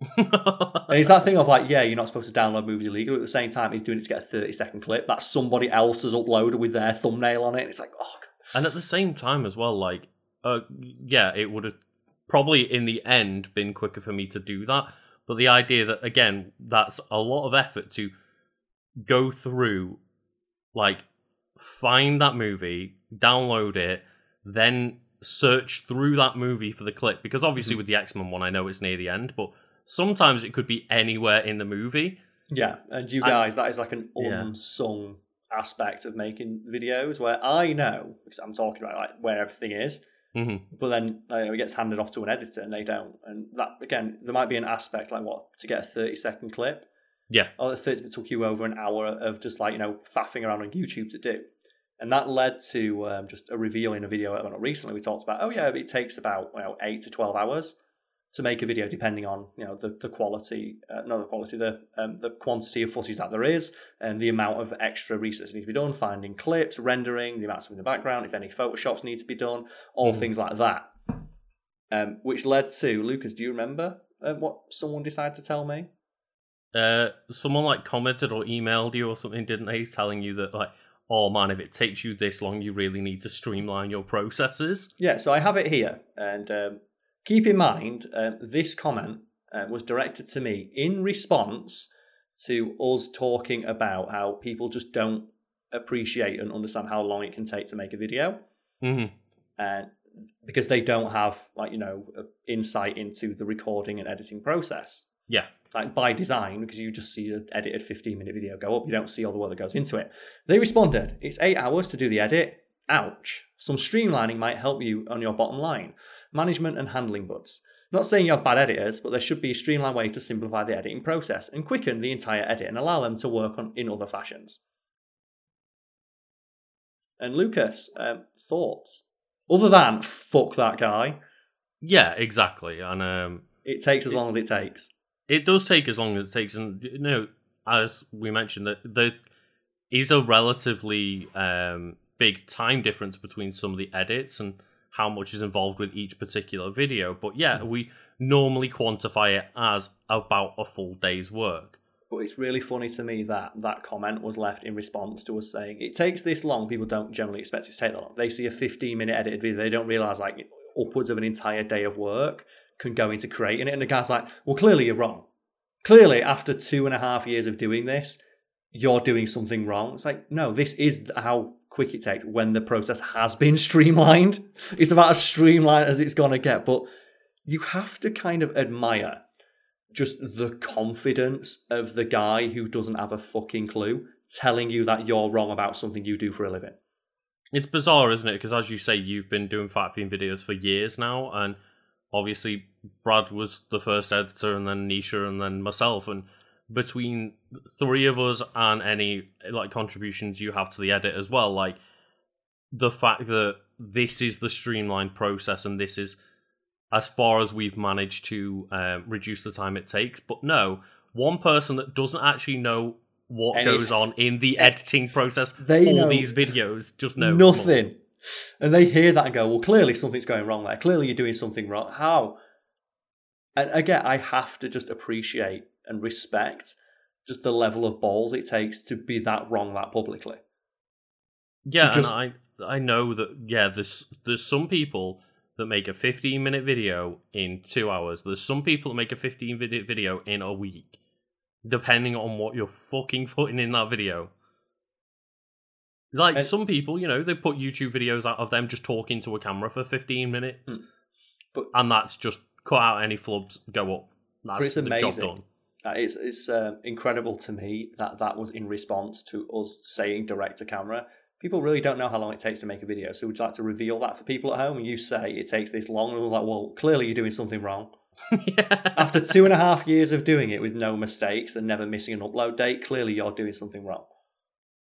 And 0.16 0.98
it's 0.98 1.08
that 1.08 1.24
thing 1.24 1.36
of 1.38 1.48
like, 1.48 1.68
yeah, 1.68 1.82
you're 1.82 1.96
not 1.96 2.06
supposed 2.08 2.32
to 2.32 2.38
download 2.40 2.66
movies 2.66 2.86
illegally. 2.86 3.16
At 3.16 3.22
the 3.22 3.28
same 3.28 3.50
time, 3.50 3.72
he's 3.72 3.82
doing 3.82 3.98
it 3.98 4.02
to 4.02 4.08
get 4.08 4.18
a 4.18 4.26
30 4.26 4.52
second 4.52 4.80
clip 4.82 5.06
that 5.08 5.22
somebody 5.22 5.70
else 5.70 6.02
has 6.02 6.14
uploaded 6.14 6.56
with 6.56 6.72
their 6.72 6.92
thumbnail 6.92 7.42
on 7.44 7.54
it. 7.56 7.62
And 7.62 7.70
it's 7.70 7.80
like, 7.80 7.92
oh, 8.00 8.16
and 8.54 8.66
at 8.66 8.74
the 8.74 8.82
same 8.82 9.14
time 9.14 9.44
as 9.46 9.56
well, 9.56 9.76
like, 9.78 10.08
uh, 10.42 10.60
yeah, 10.80 11.32
it 11.34 11.50
would 11.50 11.64
have 11.64 11.74
probably 12.28 12.60
in 12.62 12.84
the 12.84 13.04
end 13.04 13.52
been 13.54 13.74
quicker 13.74 14.00
for 14.00 14.12
me 14.12 14.26
to 14.28 14.38
do 14.38 14.64
that. 14.66 14.92
But 15.26 15.38
the 15.38 15.48
idea 15.48 15.84
that 15.86 16.04
again, 16.04 16.52
that's 16.60 17.00
a 17.10 17.18
lot 17.18 17.46
of 17.46 17.54
effort 17.54 17.90
to 17.92 18.10
go 19.06 19.30
through, 19.30 19.98
like, 20.74 20.98
find 21.58 22.20
that 22.20 22.36
movie, 22.36 22.96
download 23.14 23.76
it, 23.76 24.02
then 24.44 24.98
search 25.22 25.84
through 25.86 26.16
that 26.16 26.36
movie 26.36 26.72
for 26.72 26.84
the 26.84 26.92
clip. 26.92 27.22
Because 27.22 27.42
obviously, 27.42 27.74
with 27.74 27.86
the 27.86 27.96
X 27.96 28.14
Men 28.14 28.30
one, 28.30 28.42
I 28.42 28.50
know 28.50 28.68
it's 28.68 28.80
near 28.80 28.96
the 28.96 29.08
end, 29.08 29.32
but 29.36 29.50
sometimes 29.86 30.44
it 30.44 30.52
could 30.52 30.66
be 30.66 30.86
anywhere 30.90 31.40
in 31.40 31.58
the 31.58 31.64
movie. 31.64 32.18
Yeah, 32.50 32.76
and 32.90 33.10
you 33.10 33.22
guys, 33.22 33.56
that 33.56 33.70
is 33.70 33.78
like 33.78 33.92
an 33.92 34.10
unsung 34.14 35.16
aspect 35.56 36.04
of 36.04 36.16
making 36.16 36.62
videos 36.68 37.20
where 37.20 37.42
I 37.44 37.72
know, 37.72 38.14
because 38.24 38.38
I'm 38.38 38.52
talking 38.52 38.82
about 38.82 38.96
like 38.96 39.10
where 39.20 39.40
everything 39.40 39.72
is, 39.72 40.00
hmm 40.34 40.56
but 40.80 40.88
then 40.88 41.22
uh, 41.30 41.52
it 41.52 41.56
gets 41.56 41.74
handed 41.74 42.00
off 42.00 42.10
to 42.12 42.22
an 42.24 42.28
editor 42.28 42.60
and 42.60 42.72
they 42.72 42.82
don't. 42.82 43.14
And 43.24 43.46
that, 43.54 43.76
again, 43.80 44.18
there 44.22 44.34
might 44.34 44.48
be 44.48 44.56
an 44.56 44.64
aspect 44.64 45.12
like 45.12 45.22
what, 45.22 45.56
to 45.58 45.66
get 45.66 45.78
a 45.80 45.82
30 45.82 46.16
second 46.16 46.52
clip? 46.52 46.86
Yeah. 47.30 47.48
Or 47.58 47.70
the 47.70 47.76
30 47.76 48.04
it 48.06 48.12
took 48.12 48.30
you 48.30 48.44
over 48.44 48.64
an 48.64 48.76
hour 48.76 49.06
of 49.06 49.40
just 49.40 49.60
like, 49.60 49.72
you 49.72 49.78
know, 49.78 49.98
faffing 50.14 50.44
around 50.44 50.62
on 50.62 50.70
YouTube 50.70 51.08
to 51.10 51.18
do. 51.18 51.42
And 52.00 52.12
that 52.12 52.28
led 52.28 52.60
to 52.72 53.08
um, 53.08 53.28
just 53.28 53.50
a 53.50 53.56
reveal 53.56 53.94
in 53.94 54.04
a 54.04 54.08
video 54.08 54.34
that 54.34 54.42
went 54.42 54.54
up 54.54 54.60
recently. 54.60 54.94
We 54.94 55.00
talked 55.00 55.22
about, 55.22 55.38
oh 55.40 55.50
yeah, 55.50 55.68
it 55.68 55.86
takes 55.86 56.18
about 56.18 56.50
you 56.54 56.60
know, 56.60 56.76
eight 56.82 57.02
to 57.02 57.10
12 57.10 57.36
hours 57.36 57.76
to 58.34 58.42
make 58.42 58.62
a 58.62 58.66
video 58.66 58.88
depending 58.88 59.24
on 59.24 59.46
you 59.56 59.64
know 59.64 59.76
the 59.76 59.96
the 60.00 60.08
quality 60.08 60.76
uh, 60.92 61.02
not 61.06 61.18
the 61.18 61.24
quality 61.24 61.56
the 61.56 61.80
um, 61.96 62.18
the 62.20 62.30
quantity 62.30 62.82
of 62.82 62.92
footage 62.92 63.16
that 63.16 63.30
there 63.30 63.44
is 63.44 63.72
and 64.00 64.20
the 64.20 64.28
amount 64.28 64.60
of 64.60 64.74
extra 64.80 65.16
research 65.16 65.48
that 65.48 65.54
needs 65.54 65.66
to 65.66 65.72
be 65.72 65.80
done 65.80 65.92
finding 65.92 66.34
clips 66.34 66.78
rendering 66.78 67.38
the 67.38 67.44
amounts 67.46 67.70
in 67.70 67.76
the 67.76 67.82
background 67.82 68.26
if 68.26 68.34
any 68.34 68.48
photoshops 68.48 69.04
need 69.04 69.18
to 69.18 69.24
be 69.24 69.34
done 69.34 69.66
all 69.94 70.12
Mhm. 70.12 70.18
things 70.18 70.38
like 70.38 70.56
that 70.56 70.90
um, 71.92 72.18
which 72.22 72.44
led 72.44 72.70
to 72.72 73.02
lucas 73.02 73.34
do 73.34 73.42
you 73.44 73.50
remember 73.50 74.00
uh, 74.22 74.34
what 74.34 74.58
someone 74.70 75.02
decided 75.02 75.34
to 75.34 75.42
tell 75.42 75.64
me 75.64 75.86
Uh, 76.74 77.10
someone 77.30 77.62
like 77.64 77.84
commented 77.84 78.32
or 78.32 78.42
emailed 78.44 78.94
you 78.96 79.08
or 79.08 79.16
something, 79.16 79.44
didn't 79.46 79.66
they? 79.66 79.84
Telling 79.84 80.22
you 80.22 80.34
that 80.34 80.52
like, 80.52 80.70
oh 81.08 81.30
man, 81.30 81.52
if 81.52 81.60
it 81.60 81.70
takes 81.72 82.02
you 82.02 82.16
this 82.16 82.42
long, 82.42 82.62
you 82.62 82.72
really 82.72 83.00
need 83.00 83.22
to 83.22 83.28
streamline 83.28 83.90
your 83.90 84.02
processes. 84.02 84.92
Yeah, 84.98 85.16
so 85.18 85.32
I 85.32 85.38
have 85.38 85.56
it 85.56 85.68
here, 85.68 86.00
and 86.16 86.50
um, 86.50 86.80
keep 87.24 87.46
in 87.46 87.56
mind 87.56 88.06
um, 88.14 88.38
this 88.40 88.74
comment 88.74 89.20
uh, 89.52 89.64
was 89.68 89.82
directed 89.82 90.26
to 90.26 90.40
me 90.40 90.70
in 90.74 91.02
response 91.02 91.88
to 92.46 92.74
us 92.80 93.08
talking 93.08 93.64
about 93.64 94.10
how 94.10 94.32
people 94.42 94.68
just 94.68 94.92
don't 94.92 95.24
appreciate 95.72 96.40
and 96.40 96.52
understand 96.52 96.88
how 96.88 97.00
long 97.00 97.22
it 97.22 97.32
can 97.32 97.44
take 97.44 97.66
to 97.66 97.76
make 97.76 97.92
a 97.92 97.96
video, 97.96 98.38
hmm 98.80 99.06
and 99.58 99.88
because 100.44 100.68
they 100.68 100.80
don't 100.80 101.12
have 101.12 101.40
like 101.56 101.70
you 101.72 101.78
know 101.78 102.04
uh, 102.18 102.22
insight 102.48 102.96
into 102.98 103.34
the 103.34 103.44
recording 103.44 103.98
and 104.00 104.08
editing 104.08 104.40
process. 104.42 105.06
Yeah. 105.28 105.46
like 105.74 105.94
by 105.94 106.12
design, 106.12 106.60
because 106.60 106.78
you 106.78 106.90
just 106.90 107.14
see 107.14 107.30
an 107.32 107.48
edited 107.52 107.82
15 107.82 108.18
minute 108.18 108.34
video 108.34 108.56
go 108.58 108.76
up, 108.76 108.86
you 108.86 108.92
don't 108.92 109.08
see 109.08 109.24
all 109.24 109.32
the 109.32 109.38
work 109.38 109.50
that 109.50 109.58
goes 109.58 109.74
into 109.74 109.96
it. 109.96 110.12
They 110.46 110.58
responded, 110.58 111.16
It's 111.20 111.38
eight 111.40 111.56
hours 111.56 111.88
to 111.90 111.96
do 111.96 112.08
the 112.08 112.20
edit. 112.20 112.63
Ouch. 112.88 113.44
Some 113.56 113.76
streamlining 113.76 114.36
might 114.36 114.58
help 114.58 114.82
you 114.82 115.06
on 115.08 115.22
your 115.22 115.32
bottom 115.32 115.58
line. 115.58 115.94
Management 116.32 116.78
and 116.78 116.90
handling 116.90 117.26
buds. 117.26 117.62
Not 117.92 118.04
saying 118.06 118.26
you 118.26 118.32
have 118.32 118.44
bad 118.44 118.58
editors, 118.58 119.00
but 119.00 119.10
there 119.10 119.20
should 119.20 119.40
be 119.40 119.52
a 119.52 119.54
streamlined 119.54 119.94
way 119.94 120.08
to 120.08 120.20
simplify 120.20 120.64
the 120.64 120.76
editing 120.76 121.02
process 121.02 121.48
and 121.48 121.64
quicken 121.64 122.00
the 122.00 122.12
entire 122.12 122.42
edit 122.42 122.66
and 122.66 122.76
allow 122.76 123.00
them 123.00 123.16
to 123.18 123.28
work 123.28 123.56
on 123.56 123.72
in 123.76 123.88
other 123.88 124.06
fashions. 124.06 124.60
And 127.20 127.36
Lucas, 127.36 127.90
um, 127.96 128.24
thoughts? 128.48 129.04
Other 129.50 129.68
than 129.68 130.02
fuck 130.02 130.56
that 130.56 130.78
guy, 130.78 131.20
Yeah, 131.80 132.12
exactly. 132.12 132.80
And 132.80 133.02
um, 133.02 133.42
it 133.64 133.82
takes 133.82 134.06
as 134.06 134.14
long 134.14 134.30
as 134.30 134.36
it 134.36 134.46
takes. 134.46 134.88
it 135.28 135.44
does 135.44 135.64
take 135.64 135.86
as 135.88 135.98
long 135.98 136.16
as 136.16 136.26
it 136.26 136.32
takes. 136.32 136.54
And, 136.54 136.82
you 136.82 136.98
know, 136.98 137.28
as 137.66 138.04
we 138.10 138.30
mentioned, 138.30 138.66
that 138.66 138.78
there 138.84 139.12
is 139.90 140.10
a 140.10 140.20
relatively 140.20 141.28
um, 141.34 141.96
big 142.18 142.46
time 142.46 142.82
difference 142.82 143.16
between 143.16 143.52
some 143.52 143.72
of 143.72 143.78
the 143.78 143.90
edits 143.92 144.40
and 144.40 144.54
how 144.90 145.08
much 145.08 145.34
is 145.34 145.42
involved 145.42 145.78
with 145.78 145.94
each 145.94 146.18
particular 146.18 146.70
video. 146.70 147.14
But 147.14 147.36
yeah, 147.36 147.58
mm. 147.58 147.66
we 147.66 147.90
normally 148.18 148.68
quantify 148.68 149.38
it 149.38 149.46
as 149.56 149.90
about 150.08 150.54
a 150.56 150.64
full 150.64 150.94
day's 150.94 151.30
work. 151.30 151.80
But 152.10 152.18
it's 152.18 152.38
really 152.38 152.60
funny 152.60 152.88
to 152.90 153.02
me 153.02 153.24
that 153.24 153.52
that 153.56 153.82
comment 153.82 154.22
was 154.22 154.36
left 154.36 154.64
in 154.64 154.76
response 154.76 155.24
to 155.24 155.38
us 155.38 155.50
saying 155.50 155.80
it 155.80 155.94
takes 155.94 156.22
this 156.22 156.44
long. 156.44 156.68
People 156.68 156.86
don't 156.86 157.12
generally 157.12 157.40
expect 157.40 157.66
it 157.66 157.72
to 157.72 157.78
take 157.78 157.92
that 157.92 158.02
long. 158.02 158.12
They 158.16 158.28
see 158.28 158.46
a 158.46 158.52
15 158.52 158.96
minute 158.96 159.16
edited 159.16 159.40
video, 159.42 159.56
they 159.56 159.68
don't 159.68 159.88
realize 159.88 160.20
like 160.20 160.48
upwards 160.80 161.10
of 161.10 161.18
an 161.18 161.24
entire 161.24 161.64
day 161.64 161.82
of 161.82 161.96
work 161.96 162.46
can 162.78 162.94
go 162.94 163.10
into 163.10 163.26
creating 163.26 163.68
it. 163.68 163.72
And 163.72 163.82
the 163.82 163.86
guy's 163.86 164.10
like, 164.10 164.26
well, 164.44 164.56
clearly 164.56 164.86
you're 164.86 164.94
wrong. 164.94 165.24
Clearly, 165.82 166.22
after 166.22 166.54
two 166.54 166.86
and 166.86 166.94
a 166.94 166.98
half 166.98 167.26
years 167.26 167.46
of 167.46 167.58
doing 167.58 167.84
this, 167.84 168.18
you're 168.72 169.00
doing 169.00 169.26
something 169.26 169.66
wrong. 169.66 169.94
It's 169.94 170.04
like, 170.04 170.30
no, 170.30 170.52
this 170.52 170.74
is 170.74 171.10
how 171.16 171.54
quick 171.74 171.92
it 171.92 172.02
takes 172.02 172.24
when 172.24 172.52
the 172.52 172.60
process 172.60 173.00
has 173.00 173.34
been 173.34 173.56
streamlined. 173.68 174.44
It's 174.78 174.92
about 174.92 175.10
as 175.10 175.22
streamlined 175.22 175.88
as 175.88 175.98
it's 175.98 176.14
going 176.14 176.30
to 176.30 176.38
get. 176.38 176.64
But 176.64 176.82
you 177.44 177.58
have 177.58 177.98
to 178.00 178.10
kind 178.10 178.42
of 178.42 178.56
admire 178.56 179.22
just 179.92 180.18
the 180.36 180.50
confidence 180.60 181.64
of 181.70 181.94
the 181.94 182.04
guy 182.04 182.48
who 182.48 182.68
doesn't 182.68 182.94
have 182.94 183.12
a 183.12 183.18
fucking 183.18 183.66
clue 183.66 184.06
telling 184.30 184.70
you 184.70 184.84
that 184.84 185.06
you're 185.06 185.30
wrong 185.30 185.50
about 185.50 185.76
something 185.76 186.04
you 186.04 186.16
do 186.16 186.32
for 186.32 186.44
a 186.44 186.50
living. 186.50 186.74
It's 187.52 187.66
bizarre, 187.66 188.10
isn't 188.10 188.26
it? 188.26 188.34
Because 188.34 188.52
as 188.52 188.70
you 188.70 188.78
say, 188.78 188.94
you've 188.94 189.30
been 189.30 189.48
doing 189.48 189.68
Fat 189.68 189.94
Fiend 189.94 190.10
videos 190.10 190.42
for 190.42 190.52
years 190.52 190.98
now, 190.98 191.30
and 191.32 191.56
obviously 192.12 192.64
Brad 193.04 193.30
was 193.30 193.60
the 193.70 193.78
first 193.78 194.12
editor, 194.12 194.56
and 194.56 194.66
then 194.66 194.88
Nisha, 194.88 195.28
and 195.28 195.40
then 195.40 195.62
myself, 195.62 196.08
and 196.08 196.24
between 196.72 197.34
three 197.78 198.06
of 198.06 198.18
us 198.18 198.42
and 198.54 198.82
any 198.82 199.28
like 199.50 199.70
contributions 199.70 200.40
you 200.40 200.52
have 200.52 200.74
to 200.74 200.80
the 200.80 200.90
edit 200.90 201.14
as 201.14 201.28
well, 201.28 201.52
like 201.52 201.76
the 202.72 202.90
fact 202.90 203.26
that 203.26 203.56
this 203.78 204.20
is 204.22 204.38
the 204.38 204.48
streamlined 204.48 205.14
process, 205.14 205.64
and 205.64 205.78
this 205.78 205.98
is 205.98 206.16
as 206.92 207.08
far 207.08 207.40
as 207.40 207.52
we've 207.52 207.76
managed 207.76 208.24
to 208.26 208.68
um, 208.70 209.04
reduce 209.06 209.42
the 209.42 209.50
time 209.50 209.76
it 209.76 209.86
takes. 209.86 210.20
But 210.20 210.42
no, 210.42 210.80
one 211.12 211.38
person 211.38 211.76
that 211.76 211.94
doesn't 211.94 212.22
actually 212.22 212.58
know 212.58 212.96
what 213.28 213.58
Any- 213.58 213.70
goes 213.70 213.90
on 213.90 214.12
in 214.16 214.38
the 214.38 214.58
editing 214.58 215.08
process 215.08 215.52
They 215.52 215.84
for 215.84 215.92
know 215.92 216.08
these 216.08 216.32
videos 216.32 216.96
just 216.96 217.16
know 217.16 217.34
Nothing. 217.34 217.96
And 218.58 218.72
they 218.72 218.86
hear 218.86 219.12
that 219.12 219.26
and 219.26 219.34
go, 219.34 219.46
well, 219.46 219.60
clearly 219.60 219.92
something's 219.92 220.24
going 220.24 220.46
wrong 220.46 220.64
there. 220.64 220.78
Clearly 220.78 221.06
you're 221.06 221.14
doing 221.14 221.34
something 221.34 221.68
wrong. 221.68 221.92
How? 221.92 222.38
And 223.54 223.70
again, 223.70 224.00
I 224.06 224.16
have 224.16 224.58
to 224.60 224.68
just 224.68 224.88
appreciate 224.88 225.64
and 225.86 226.02
respect 226.02 226.74
just 227.26 227.42
the 227.42 227.52
level 227.52 227.86
of 227.86 228.00
balls 228.00 228.32
it 228.32 228.46
takes 228.46 228.80
to 228.82 228.96
be 228.96 229.18
that 229.20 229.50
wrong 229.50 229.72
that 229.74 229.92
publicly. 229.92 230.36
Yeah, 231.64 231.90
just- 231.90 232.10
and 232.12 232.34
I 232.60 232.74
I 232.74 232.78
know 232.78 233.14
that 233.14 233.36
yeah, 233.46 233.68
there's 233.68 234.04
there's 234.24 234.44
some 234.44 234.68
people 234.68 235.20
that 235.56 235.66
make 235.66 235.86
a 235.88 235.94
15 235.94 236.42
minute 236.42 236.64
video 236.64 237.18
in 237.32 237.62
two 237.64 237.90
hours. 237.90 238.22
There's 238.22 238.42
some 238.42 238.62
people 238.62 238.90
that 238.92 238.96
make 238.96 239.12
a 239.12 239.16
15 239.16 239.58
minute 239.58 239.86
video 239.86 240.20
in 240.26 240.42
a 240.42 240.52
week, 240.52 240.98
depending 241.66 242.14
on 242.16 242.38
what 242.38 242.54
you're 242.54 242.66
fucking 242.66 243.28
putting 243.28 243.58
in 243.58 243.72
that 243.72 243.88
video. 243.88 244.30
Like 246.12 246.36
And- 246.36 246.44
some 246.44 246.66
people, 246.66 246.98
you 246.98 247.08
know, 247.08 247.22
they 247.22 247.34
put 247.34 247.56
YouTube 247.56 247.92
videos 247.92 248.24
out 248.24 248.38
of 248.38 248.50
them 248.50 248.68
just 248.68 248.84
talking 248.84 249.20
to 249.22 249.34
a 249.34 249.40
camera 249.40 249.68
for 249.70 249.84
15 249.84 250.30
minutes, 250.30 250.76
hmm. 250.76 250.84
But- 251.52 251.66
and 251.74 251.90
that's 251.90 252.16
just 252.16 252.40
cut 252.64 252.80
out 252.80 253.02
any 253.02 253.16
flubs, 253.16 253.58
go 253.72 253.94
up. 253.96 254.08
That's 254.44 254.64
it's 254.66 254.74
the 254.74 254.82
job 254.82 254.92
amazing. 255.02 255.42
It's 255.84 256.16
it's 256.16 256.48
uh, 256.48 256.76
incredible 256.84 257.36
to 257.38 257.52
me 257.52 257.90
that 257.98 258.18
that 258.18 258.36
was 258.36 258.50
in 258.50 258.66
response 258.68 259.22
to 259.24 259.48
us 259.50 259.80
saying 259.82 260.26
direct 260.26 260.58
to 260.58 260.64
camera. 260.64 261.06
People 261.40 261.60
really 261.60 261.80
don't 261.80 261.98
know 261.98 262.08
how 262.08 262.18
long 262.18 262.32
it 262.32 262.38
takes 262.38 262.60
to 262.60 262.66
make 262.66 262.82
a 262.82 262.86
video, 262.86 263.12
so 263.12 263.26
would 263.26 263.38
you 263.38 263.44
like 263.44 263.54
to 263.54 263.62
reveal 263.62 264.00
that 264.00 264.16
for 264.16 264.24
people 264.24 264.54
at 264.54 264.60
home? 264.60 264.78
And 264.78 264.86
you 264.86 264.96
say 264.96 265.32
it 265.32 265.48
takes 265.48 265.70
this 265.70 265.90
long, 265.90 266.12
and 266.12 266.20
we're 266.20 266.28
like, 266.28 266.46
well, 266.46 266.72
clearly 266.76 267.06
you're 267.06 267.14
doing 267.14 267.30
something 267.30 267.60
wrong. 267.60 267.90
yeah. 268.46 268.92
After 268.96 269.20
two 269.20 269.44
and 269.44 269.52
a 269.52 269.56
half 269.58 269.86
years 269.86 270.10
of 270.12 270.24
doing 270.24 270.50
it 270.50 270.62
with 270.62 270.74
no 270.74 270.96
mistakes 270.96 271.54
and 271.54 271.66
never 271.66 271.84
missing 271.84 272.14
an 272.14 272.20
upload 272.20 272.56
date, 272.56 272.82
clearly 272.84 273.12
you're 273.12 273.32
doing 273.32 273.52
something 273.52 273.84
wrong. 273.84 274.04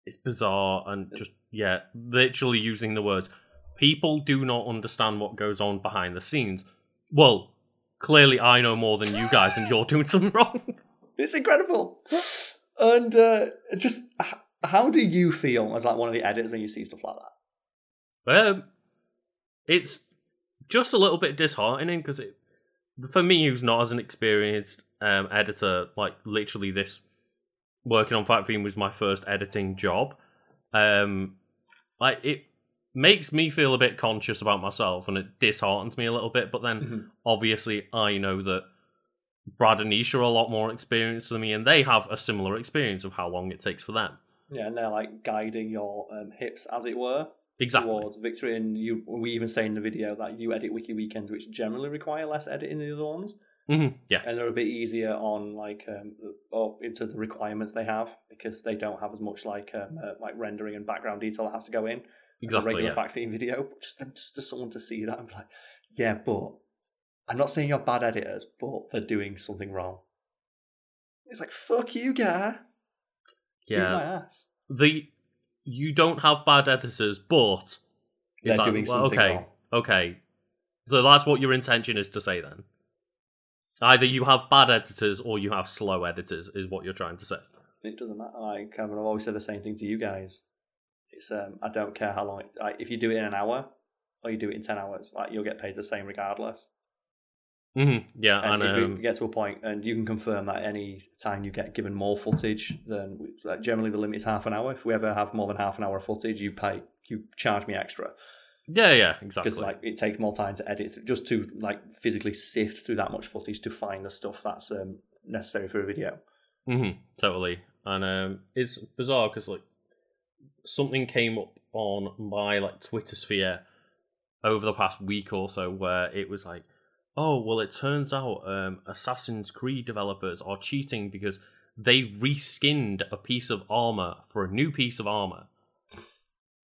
it's 0.06 0.18
bizarre 0.18 0.84
and 0.86 1.10
just 1.16 1.32
yeah, 1.50 1.80
literally 1.94 2.58
using 2.58 2.94
the 2.94 3.02
words. 3.02 3.28
People 3.76 4.20
do 4.20 4.44
not 4.44 4.66
understand 4.66 5.20
what 5.20 5.34
goes 5.36 5.60
on 5.60 5.80
behind 5.80 6.14
the 6.14 6.20
scenes. 6.20 6.64
Well, 7.10 7.52
clearly 7.98 8.38
I 8.38 8.60
know 8.60 8.76
more 8.76 8.98
than 8.98 9.14
you 9.14 9.28
guys, 9.30 9.56
and 9.56 9.68
you're 9.68 9.84
doing 9.84 10.04
something 10.04 10.30
wrong. 10.34 10.60
It's 11.16 11.34
incredible. 11.34 12.00
And 12.78 13.14
uh, 13.14 13.46
just 13.76 14.04
how 14.64 14.90
do 14.90 15.00
you 15.00 15.30
feel 15.30 15.74
as 15.76 15.84
like 15.84 15.96
one 15.96 16.08
of 16.08 16.14
the 16.14 16.24
editors 16.24 16.50
when 16.52 16.60
you 16.60 16.68
see 16.68 16.84
stuff 16.84 17.04
like 17.04 17.16
that? 18.26 18.46
Um, 18.48 18.64
it's 19.66 20.00
just 20.68 20.92
a 20.92 20.98
little 20.98 21.18
bit 21.18 21.36
disheartening 21.36 22.00
because 22.00 22.18
it, 22.18 22.36
for 23.10 23.22
me, 23.22 23.46
who's 23.48 23.62
not 23.62 23.82
as 23.82 23.92
an 23.92 23.98
experienced 23.98 24.82
um, 25.00 25.28
editor, 25.30 25.86
like 25.96 26.14
literally 26.24 26.70
this 26.70 27.00
working 27.84 28.16
on 28.16 28.24
Fat 28.24 28.46
Fiend 28.46 28.64
was 28.64 28.76
my 28.76 28.90
first 28.90 29.24
editing 29.26 29.76
job. 29.76 30.14
Um, 30.72 31.36
like 32.00 32.18
it 32.24 32.44
makes 32.94 33.32
me 33.32 33.50
feel 33.50 33.74
a 33.74 33.78
bit 33.78 33.98
conscious 33.98 34.40
about 34.40 34.60
myself, 34.62 35.06
and 35.08 35.18
it 35.18 35.38
disheartens 35.40 35.96
me 35.96 36.06
a 36.06 36.12
little 36.12 36.30
bit. 36.30 36.50
But 36.50 36.62
then, 36.62 36.80
Mhm. 36.80 37.10
obviously, 37.26 37.86
I 37.92 38.18
know 38.18 38.42
that 38.42 38.64
Brad 39.58 39.80
and 39.80 39.92
Nisha 39.92 40.14
are 40.14 40.22
a 40.22 40.28
lot 40.28 40.50
more 40.50 40.72
experienced 40.72 41.28
than 41.28 41.40
me, 41.40 41.52
and 41.52 41.66
they 41.66 41.82
have 41.82 42.06
a 42.10 42.16
similar 42.16 42.56
experience 42.56 43.04
of 43.04 43.12
how 43.12 43.28
long 43.28 43.50
it 43.52 43.60
takes 43.60 43.82
for 43.82 43.92
them. 43.92 44.18
Yeah, 44.50 44.66
and 44.66 44.76
they're 44.76 44.88
like 44.88 45.22
guiding 45.22 45.68
your 45.70 46.06
um, 46.12 46.30
hips, 46.30 46.66
as 46.66 46.84
it 46.84 46.96
were, 46.96 47.28
Exactly. 47.58 47.90
towards 47.90 48.16
victory. 48.16 48.56
And 48.56 48.76
you, 48.76 49.02
we 49.06 49.32
even 49.32 49.48
say 49.48 49.66
in 49.66 49.74
the 49.74 49.80
video 49.80 50.14
that 50.16 50.38
you 50.38 50.52
edit 50.52 50.72
wiki 50.72 50.92
weekends, 50.94 51.30
which 51.30 51.50
generally 51.50 51.88
require 51.88 52.26
less 52.26 52.46
editing 52.46 52.78
than 52.78 52.88
the 52.88 52.94
other 52.94 53.04
ones, 53.04 53.38
hmm 53.68 53.88
Yeah. 54.08 54.22
and 54.26 54.36
they're 54.36 54.48
a 54.48 54.52
bit 54.52 54.66
easier 54.66 55.12
on 55.14 55.54
like 55.54 55.84
um, 55.88 56.12
or 56.50 56.78
into 56.82 57.06
the 57.06 57.16
requirements 57.16 57.72
they 57.72 57.84
have 57.84 58.14
because 58.28 58.62
they 58.62 58.74
don't 58.74 59.00
have 59.00 59.12
as 59.12 59.20
much 59.20 59.44
like 59.46 59.70
um, 59.74 59.98
uh, 60.02 60.12
like 60.20 60.34
rendering 60.36 60.74
and 60.74 60.86
background 60.86 61.20
detail 61.20 61.46
that 61.46 61.54
has 61.54 61.64
to 61.64 61.72
go 61.72 61.86
in. 61.86 61.98
as 61.98 62.02
a 62.04 62.06
Exactly. 62.42 62.74
regular 62.74 62.90
Yeah. 62.90 62.94
Fat 62.94 63.12
Fiend 63.12 63.32
video. 63.32 63.62
But 63.62 63.80
just, 63.82 63.98
just 64.14 64.34
to 64.36 64.42
someone 64.42 64.70
to 64.70 64.80
see 64.80 65.04
that, 65.06 65.18
I'm 65.18 65.28
like, 65.34 65.46
yeah, 65.96 66.14
but 66.14 66.52
I'm 67.28 67.38
not 67.38 67.51
saying 67.51 67.68
you're 67.68 67.78
bad 67.78 68.02
editors, 68.02 68.46
but 68.60 68.90
they're 68.90 69.01
doing 69.01 69.36
something 69.38 69.72
wrong. 69.72 69.98
It's 71.26 71.40
like 71.40 71.51
fuck 71.51 71.94
you, 71.94 72.12
guy. 72.12 72.56
Yeah. 73.66 73.92
my 73.94 74.02
ass. 74.02 74.48
the 74.68 75.09
you 75.64 75.92
don't 75.92 76.20
have 76.20 76.44
bad 76.44 76.68
editors, 76.68 77.18
but 77.18 77.78
They're 78.42 78.59
like, 78.59 78.66
doing 78.66 78.84
something 78.84 79.18
okay, 79.18 79.34
wrong. 79.34 79.44
okay. 79.72 80.18
So 80.86 81.02
that's 81.02 81.24
what 81.24 81.40
your 81.40 81.55
intention 81.55 81.96
is 81.96 82.10
to 82.10 82.20
say 82.20 82.42
then. 82.42 82.64
Either 83.80 84.05
you 84.05 84.24
have 84.24 84.42
bad 84.51 84.70
editors 84.70 85.20
or 85.20 85.38
you 85.38 85.51
have 85.51 85.68
slow 85.68 86.05
editors, 86.05 86.51
is 86.55 86.68
what 86.68 86.84
you're 86.84 86.92
trying 86.92 87.16
to 87.16 87.24
say. 87.24 87.36
It 87.82 87.98
doesn't 87.98 88.16
matter. 88.16 88.38
Like 88.38 88.78
I've 88.78 88.90
always 88.92 89.24
said 89.24 89.34
the 89.34 89.40
same 89.40 89.62
thing 89.62 89.74
to 89.76 89.86
you 89.86 89.98
guys. 89.98 90.42
It's 91.10 91.30
um, 91.30 91.59
I 91.62 91.68
don't 91.68 91.94
care 91.94 92.12
how 92.12 92.24
long. 92.24 92.40
It, 92.40 92.51
like, 92.60 92.76
if 92.78 92.90
you 92.90 92.96
do 92.96 93.10
it 93.10 93.16
in 93.16 93.24
an 93.24 93.34
hour 93.34 93.66
or 94.22 94.30
you 94.30 94.36
do 94.36 94.51
it 94.51 94.56
in 94.56 94.62
ten 94.62 94.78
hours, 94.78 95.14
like 95.16 95.32
you'll 95.32 95.44
get 95.44 95.59
paid 95.59 95.76
the 95.76 95.82
same 95.82 96.06
regardless. 96.06 96.70
Hmm 97.74 97.98
Yeah, 98.18 98.40
And, 98.40 98.62
and, 98.62 98.62
if 98.62 98.84
um, 98.84 98.96
we 98.96 99.02
get 99.02 99.16
to 99.16 99.24
a 99.24 99.28
point, 99.28 99.59
and 99.62 99.84
you 99.84 99.94
can 99.94 100.06
confirm 100.06 100.46
that 100.46 100.62
any 100.62 101.02
time 101.20 101.44
you 101.44 101.51
get 101.51 101.74
given 101.74 101.94
more 101.94 102.16
footage, 102.16 102.78
then 102.86 103.34
like 103.44 103.62
generally 103.62 103.90
the 103.90 103.98
limit 103.98 104.16
is 104.16 104.24
half 104.24 104.46
an 104.46 104.52
hour. 104.52 104.72
If 104.72 104.84
we 104.84 104.94
ever 104.94 105.12
have 105.12 105.34
more 105.34 105.48
than 105.48 105.56
half 105.56 105.78
an 105.78 105.84
hour 105.84 105.96
of 105.96 106.05
footage, 106.05 106.40
you 106.40 106.52
pay, 106.52 106.82
you 107.09 107.24
charge 107.36 107.66
me 107.66 107.74
extra 107.74 108.10
yeah, 108.66 108.92
yeah, 108.92 109.14
exactly. 109.20 109.51
because 109.51 109.60
like 109.60 109.78
it 109.82 109.96
takes 109.96 110.18
more 110.18 110.34
time 110.34 110.55
to 110.55 110.68
edit, 110.68 111.05
just 111.05 111.26
to 111.28 111.51
like 111.59 111.90
physically 111.90 112.32
sift 112.32 112.84
through 112.84 112.96
that 112.96 113.12
much 113.12 113.26
footage 113.26 113.60
to 113.60 113.70
find 113.70 114.05
the 114.05 114.10
stuff 114.10 114.42
that's 114.42 114.70
um, 114.70 114.96
necessary 115.26 115.68
for 115.68 115.80
a 115.80 115.86
video. 115.86 116.18
Mm-hmm, 116.68 116.98
totally. 117.20 117.60
And 117.84 118.05
um, 118.05 118.40
it's 118.55 118.78
bizarre 118.78 119.28
because 119.28 119.48
like 119.48 119.62
something 120.64 121.06
came 121.06 121.38
up 121.38 121.59
on 121.74 122.14
my 122.16 122.59
like 122.59 122.80
Twitter 122.80 123.16
sphere 123.16 123.60
over 124.42 124.64
the 124.64 124.72
past 124.72 125.01
week 125.01 125.32
or 125.32 125.51
so 125.51 125.70
where 125.70 126.10
it 126.16 126.30
was 126.30 126.46
like, 126.46 126.62
oh 127.16 127.40
well, 127.40 127.60
it 127.60 127.72
turns 127.72 128.12
out 128.12 128.42
um, 128.46 128.80
Assassin's 128.86 129.50
Creed 129.50 129.86
developers 129.86 130.40
are 130.42 130.56
cheating 130.56 131.10
because 131.10 131.40
they 131.76 132.02
reskinned 132.02 133.02
a 133.10 133.16
piece 133.16 133.50
of 133.50 133.62
armor 133.68 134.16
for 134.28 134.44
a 134.44 134.50
new 134.50 134.70
piece 134.70 134.98
of 134.98 135.06
armor, 135.06 135.46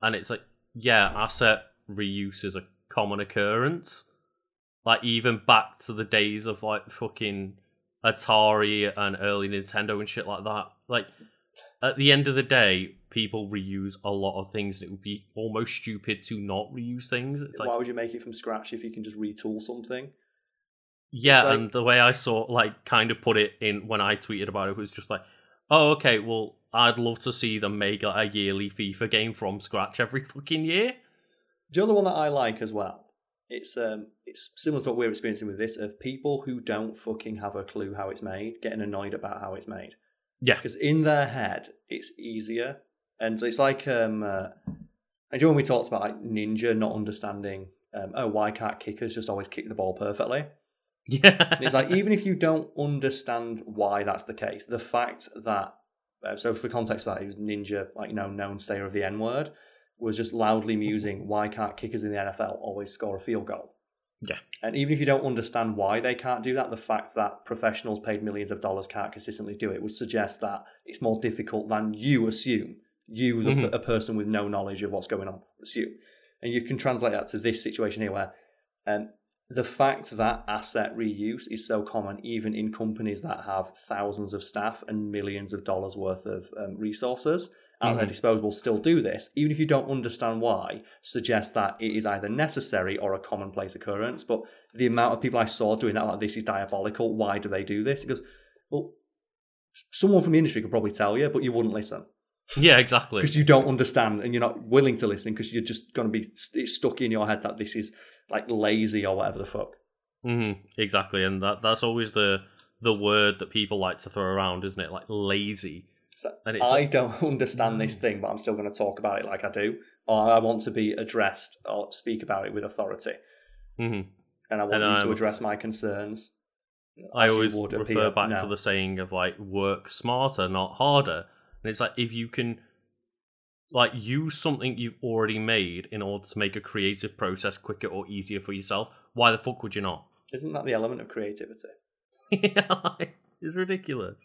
and 0.02 0.14
it's 0.14 0.30
like, 0.30 0.42
yeah, 0.74 1.12
asset 1.14 1.64
reuse 1.88 2.44
is 2.44 2.56
a 2.56 2.64
common 2.88 3.20
occurrence. 3.20 4.04
Like 4.84 5.04
even 5.04 5.42
back 5.46 5.80
to 5.80 5.92
the 5.92 6.04
days 6.04 6.46
of 6.46 6.62
like 6.62 6.90
fucking 6.90 7.58
Atari 8.04 8.90
and 8.96 9.16
early 9.20 9.48
Nintendo 9.48 10.00
and 10.00 10.08
shit 10.08 10.26
like 10.26 10.44
that. 10.44 10.66
Like 10.88 11.06
at 11.82 11.96
the 11.96 12.12
end 12.12 12.28
of 12.28 12.34
the 12.34 12.42
day, 12.42 12.94
people 13.10 13.48
reuse 13.48 13.94
a 14.04 14.10
lot 14.10 14.40
of 14.40 14.52
things, 14.52 14.80
and 14.80 14.88
it 14.88 14.90
would 14.90 15.02
be 15.02 15.26
almost 15.34 15.74
stupid 15.74 16.24
to 16.24 16.38
not 16.38 16.72
reuse 16.72 17.06
things. 17.06 17.42
It's 17.42 17.58
like, 17.58 17.68
Why 17.68 17.76
would 17.76 17.86
you 17.86 17.94
make 17.94 18.14
it 18.14 18.22
from 18.22 18.32
scratch 18.32 18.72
if 18.72 18.82
you 18.82 18.90
can 18.90 19.04
just 19.04 19.18
retool 19.18 19.60
something? 19.60 20.10
Yeah, 21.10 21.42
like- 21.42 21.54
and 21.58 21.72
the 21.72 21.82
way 21.82 22.00
I 22.00 22.12
saw, 22.12 22.46
like, 22.48 22.84
kind 22.84 23.10
of 23.10 23.20
put 23.20 23.36
it 23.36 23.52
in 23.60 23.86
when 23.86 24.00
I 24.00 24.16
tweeted 24.16 24.48
about 24.48 24.68
it 24.68 24.76
was 24.76 24.90
just 24.90 25.10
like, 25.10 25.22
oh, 25.70 25.90
okay, 25.92 26.18
well, 26.18 26.56
I'd 26.72 26.98
love 26.98 27.18
to 27.20 27.32
see 27.32 27.58
them 27.58 27.78
make 27.78 28.02
like, 28.02 28.32
a 28.32 28.36
yearly 28.36 28.70
FIFA 28.70 29.10
game 29.10 29.34
from 29.34 29.60
scratch 29.60 30.00
every 30.00 30.24
fucking 30.24 30.64
year. 30.64 30.94
Do 31.70 31.80
you 31.80 31.86
know 31.86 31.88
the 31.88 31.94
one 31.94 32.04
that 32.04 32.10
I 32.18 32.28
like 32.28 32.62
as 32.62 32.72
well? 32.72 33.06
It's 33.48 33.76
um, 33.76 34.06
it's 34.26 34.50
similar 34.54 34.80
to 34.84 34.90
what 34.90 34.98
we're 34.98 35.08
experiencing 35.08 35.48
with 35.48 35.58
this 35.58 35.76
of 35.76 35.98
people 35.98 36.42
who 36.46 36.60
don't 36.60 36.96
fucking 36.96 37.36
have 37.38 37.56
a 37.56 37.64
clue 37.64 37.94
how 37.94 38.08
it's 38.10 38.22
made, 38.22 38.62
getting 38.62 38.80
annoyed 38.80 39.14
about 39.14 39.40
how 39.40 39.54
it's 39.54 39.66
made. 39.66 39.96
Yeah. 40.40 40.54
because 40.54 40.76
in 40.76 41.02
their 41.02 41.26
head 41.26 41.68
it's 41.88 42.12
easier, 42.18 42.78
and 43.18 43.42
it's 43.42 43.58
like 43.58 43.88
um, 43.88 44.22
uh, 44.22 44.48
and 44.66 44.78
do 45.32 45.36
you 45.38 45.40
know 45.42 45.48
when 45.48 45.56
we 45.56 45.62
talked 45.64 45.88
about 45.88 46.00
like 46.00 46.22
Ninja 46.22 46.76
not 46.76 46.94
understanding, 46.94 47.66
um, 47.92 48.12
oh, 48.14 48.28
why 48.28 48.52
can't 48.52 48.78
kickers 48.78 49.14
just 49.16 49.28
always 49.28 49.48
kick 49.48 49.68
the 49.68 49.74
ball 49.74 49.94
perfectly? 49.94 50.44
Yeah. 51.10 51.58
It's 51.60 51.74
like 51.74 51.90
even 51.90 52.12
if 52.12 52.24
you 52.24 52.34
don't 52.34 52.70
understand 52.78 53.62
why 53.66 54.04
that's 54.04 54.24
the 54.24 54.34
case, 54.34 54.64
the 54.64 54.78
fact 54.78 55.28
that 55.44 55.74
uh, 56.26 56.36
so 56.36 56.54
for 56.54 56.68
context 56.68 57.06
of 57.06 57.14
that, 57.14 57.22
it 57.22 57.26
was 57.26 57.36
Ninja, 57.36 57.88
like 57.96 58.10
you 58.10 58.14
know, 58.14 58.30
known 58.30 58.58
sayer 58.58 58.84
of 58.84 58.92
the 58.92 59.02
N 59.02 59.18
word, 59.18 59.50
was 59.98 60.16
just 60.16 60.32
loudly 60.32 60.76
musing, 60.76 61.26
"Why 61.26 61.48
can't 61.48 61.76
kickers 61.76 62.04
in 62.04 62.12
the 62.12 62.18
NFL 62.18 62.58
always 62.60 62.90
score 62.90 63.16
a 63.16 63.20
field 63.20 63.46
goal?" 63.46 63.74
Yeah. 64.28 64.38
And 64.62 64.76
even 64.76 64.92
if 64.92 65.00
you 65.00 65.06
don't 65.06 65.24
understand 65.24 65.76
why 65.76 65.98
they 66.00 66.14
can't 66.14 66.42
do 66.42 66.54
that, 66.54 66.70
the 66.70 66.76
fact 66.76 67.14
that 67.14 67.46
professionals 67.46 68.00
paid 68.00 68.22
millions 68.22 68.50
of 68.50 68.60
dollars 68.60 68.86
can't 68.86 69.10
consistently 69.12 69.54
do 69.54 69.70
it 69.70 69.80
would 69.82 69.94
suggest 69.94 70.40
that 70.42 70.64
it's 70.84 71.00
more 71.00 71.18
difficult 71.20 71.68
than 71.70 71.94
you 71.94 72.26
assume. 72.28 72.76
You, 73.08 73.42
the, 73.42 73.50
Mhm. 73.50 73.72
a 73.74 73.78
person 73.78 74.16
with 74.16 74.26
no 74.28 74.46
knowledge 74.46 74.82
of 74.84 74.92
what's 74.92 75.06
going 75.08 75.26
on, 75.26 75.40
assume. 75.62 75.92
And 76.42 76.52
you 76.52 76.60
can 76.62 76.76
translate 76.76 77.12
that 77.12 77.26
to 77.28 77.38
this 77.38 77.62
situation 77.62 78.02
here, 78.02 78.12
where 78.12 78.32
um, 78.86 79.08
the 79.52 79.64
fact 79.64 80.12
that 80.12 80.44
asset 80.46 80.96
reuse 80.96 81.50
is 81.50 81.66
so 81.66 81.82
common, 81.82 82.24
even 82.24 82.54
in 82.54 82.72
companies 82.72 83.22
that 83.22 83.44
have 83.44 83.76
thousands 83.76 84.32
of 84.32 84.44
staff 84.44 84.84
and 84.86 85.10
millions 85.10 85.52
of 85.52 85.64
dollars 85.64 85.96
worth 85.96 86.24
of 86.24 86.48
um, 86.56 86.76
resources 86.76 87.50
at 87.82 87.96
their 87.96 88.04
Mhm. 88.04 88.08
disposal, 88.08 88.52
still 88.52 88.78
do 88.78 89.00
this, 89.00 89.30
even 89.34 89.50
if 89.50 89.58
you 89.58 89.66
don't 89.66 89.90
understand 89.90 90.40
why, 90.40 90.82
suggests 91.02 91.52
that 91.54 91.76
it 91.80 91.96
is 91.96 92.06
either 92.06 92.28
necessary 92.28 92.96
or 92.98 93.14
a 93.14 93.18
commonplace 93.18 93.74
occurrence. 93.74 94.22
But 94.22 94.42
the 94.72 94.86
amount 94.86 95.14
of 95.14 95.20
people 95.20 95.40
I 95.40 95.46
saw 95.46 95.74
doing 95.74 95.94
that 95.94 96.06
like 96.06 96.20
this 96.20 96.36
is 96.36 96.44
diabolical. 96.44 97.16
Why 97.16 97.38
do 97.38 97.48
they 97.48 97.64
do 97.64 97.82
this? 97.82 98.04
Because, 98.04 98.22
well, 98.70 98.92
someone 99.92 100.22
from 100.22 100.32
the 100.32 100.38
industry 100.38 100.62
could 100.62 100.70
probably 100.70 100.90
tell 100.92 101.18
you, 101.18 101.28
but 101.28 101.42
you 101.42 101.52
wouldn't 101.52 101.74
listen 101.74 102.04
yeah, 102.56 102.78
exactly. 102.78 103.20
because 103.20 103.36
you 103.36 103.44
don't 103.44 103.66
understand 103.66 104.22
and 104.22 104.34
you're 104.34 104.40
not 104.40 104.62
willing 104.62 104.96
to 104.96 105.06
listen 105.06 105.32
because 105.32 105.52
you're 105.52 105.62
just 105.64 105.92
going 105.94 106.10
to 106.10 106.12
be 106.12 106.28
st- 106.34 106.68
stuck 106.68 107.00
in 107.00 107.10
your 107.10 107.26
head 107.26 107.42
that 107.42 107.58
this 107.58 107.76
is 107.76 107.92
like 108.30 108.44
lazy 108.48 109.04
or 109.06 109.16
whatever 109.16 109.38
the 109.38 109.44
fuck. 109.44 109.72
hmm 110.22 110.52
exactly, 110.78 111.24
and 111.24 111.42
that 111.42 111.62
that's 111.62 111.82
always 111.82 112.12
the 112.12 112.38
the 112.82 112.94
word 112.94 113.38
that 113.40 113.50
people 113.50 113.78
like 113.78 113.98
to 114.00 114.10
throw 114.10 114.22
around, 114.24 114.64
isn't 114.64 114.80
it? 114.82 114.90
Like 114.90 115.04
lazy. 115.08 115.86
So 116.16 116.30
And 116.46 116.56
I 116.62 116.68
like- 116.68 116.90
don't 116.90 117.22
understand 117.32 117.80
this 117.80 117.98
thing, 117.98 118.20
but 118.20 118.28
I'm 118.28 118.38
still 118.38 118.54
going 118.54 118.70
to 118.70 118.76
talk 118.76 118.98
about 118.98 119.20
it 119.20 119.26
like 119.26 119.44
I 119.44 119.50
do, 119.50 119.76
or 120.06 120.30
I 120.32 120.38
want 120.38 120.60
to 120.62 120.70
be 120.70 120.92
addressed 120.92 121.58
or 121.66 121.92
speak 121.92 122.22
about 122.22 122.46
it 122.46 122.54
with 122.54 122.64
authority, 122.64 123.12
hmm 123.78 124.00
and 124.52 124.60
I 124.60 124.64
want 124.64 124.74
And, 124.82 124.82
you 124.82 124.96
to 125.02 125.08
um, 125.08 125.12
address 125.12 125.40
my 125.40 125.54
concerns. 125.56 126.32
I 127.14 127.28
always 127.28 127.54
refer 127.54 127.80
appear 127.82 128.10
back 128.10 128.30
now. 128.30 128.42
to 128.42 128.48
the 128.48 128.56
saying 128.56 128.98
of 128.98 129.12
like 129.12 129.38
work 129.38 129.90
smarter, 129.90 130.48
not 130.48 130.74
harder. 130.74 131.26
And 131.62 131.70
it's 131.70 131.80
like 131.80 131.92
if 131.96 132.12
you 132.12 132.28
can 132.28 132.60
like 133.72 133.92
use 133.94 134.38
something 134.38 134.78
you've 134.78 134.98
already 135.02 135.38
made 135.38 135.86
in 135.92 136.02
order 136.02 136.26
to 136.26 136.38
make 136.38 136.56
a 136.56 136.60
creative 136.60 137.16
process 137.16 137.56
quicker 137.56 137.86
or 137.86 138.06
easier 138.08 138.40
for 138.40 138.52
yourself, 138.52 138.90
why 139.14 139.30
the 139.30 139.38
fuck 139.38 139.62
would 139.62 139.74
you 139.74 139.82
not? 139.82 140.06
Isn't 140.32 140.52
that 140.52 140.64
the 140.64 140.72
element 140.72 141.00
of 141.00 141.08
creativity? 141.08 141.68
it's 142.32 143.56
ridiculous. 143.56 144.16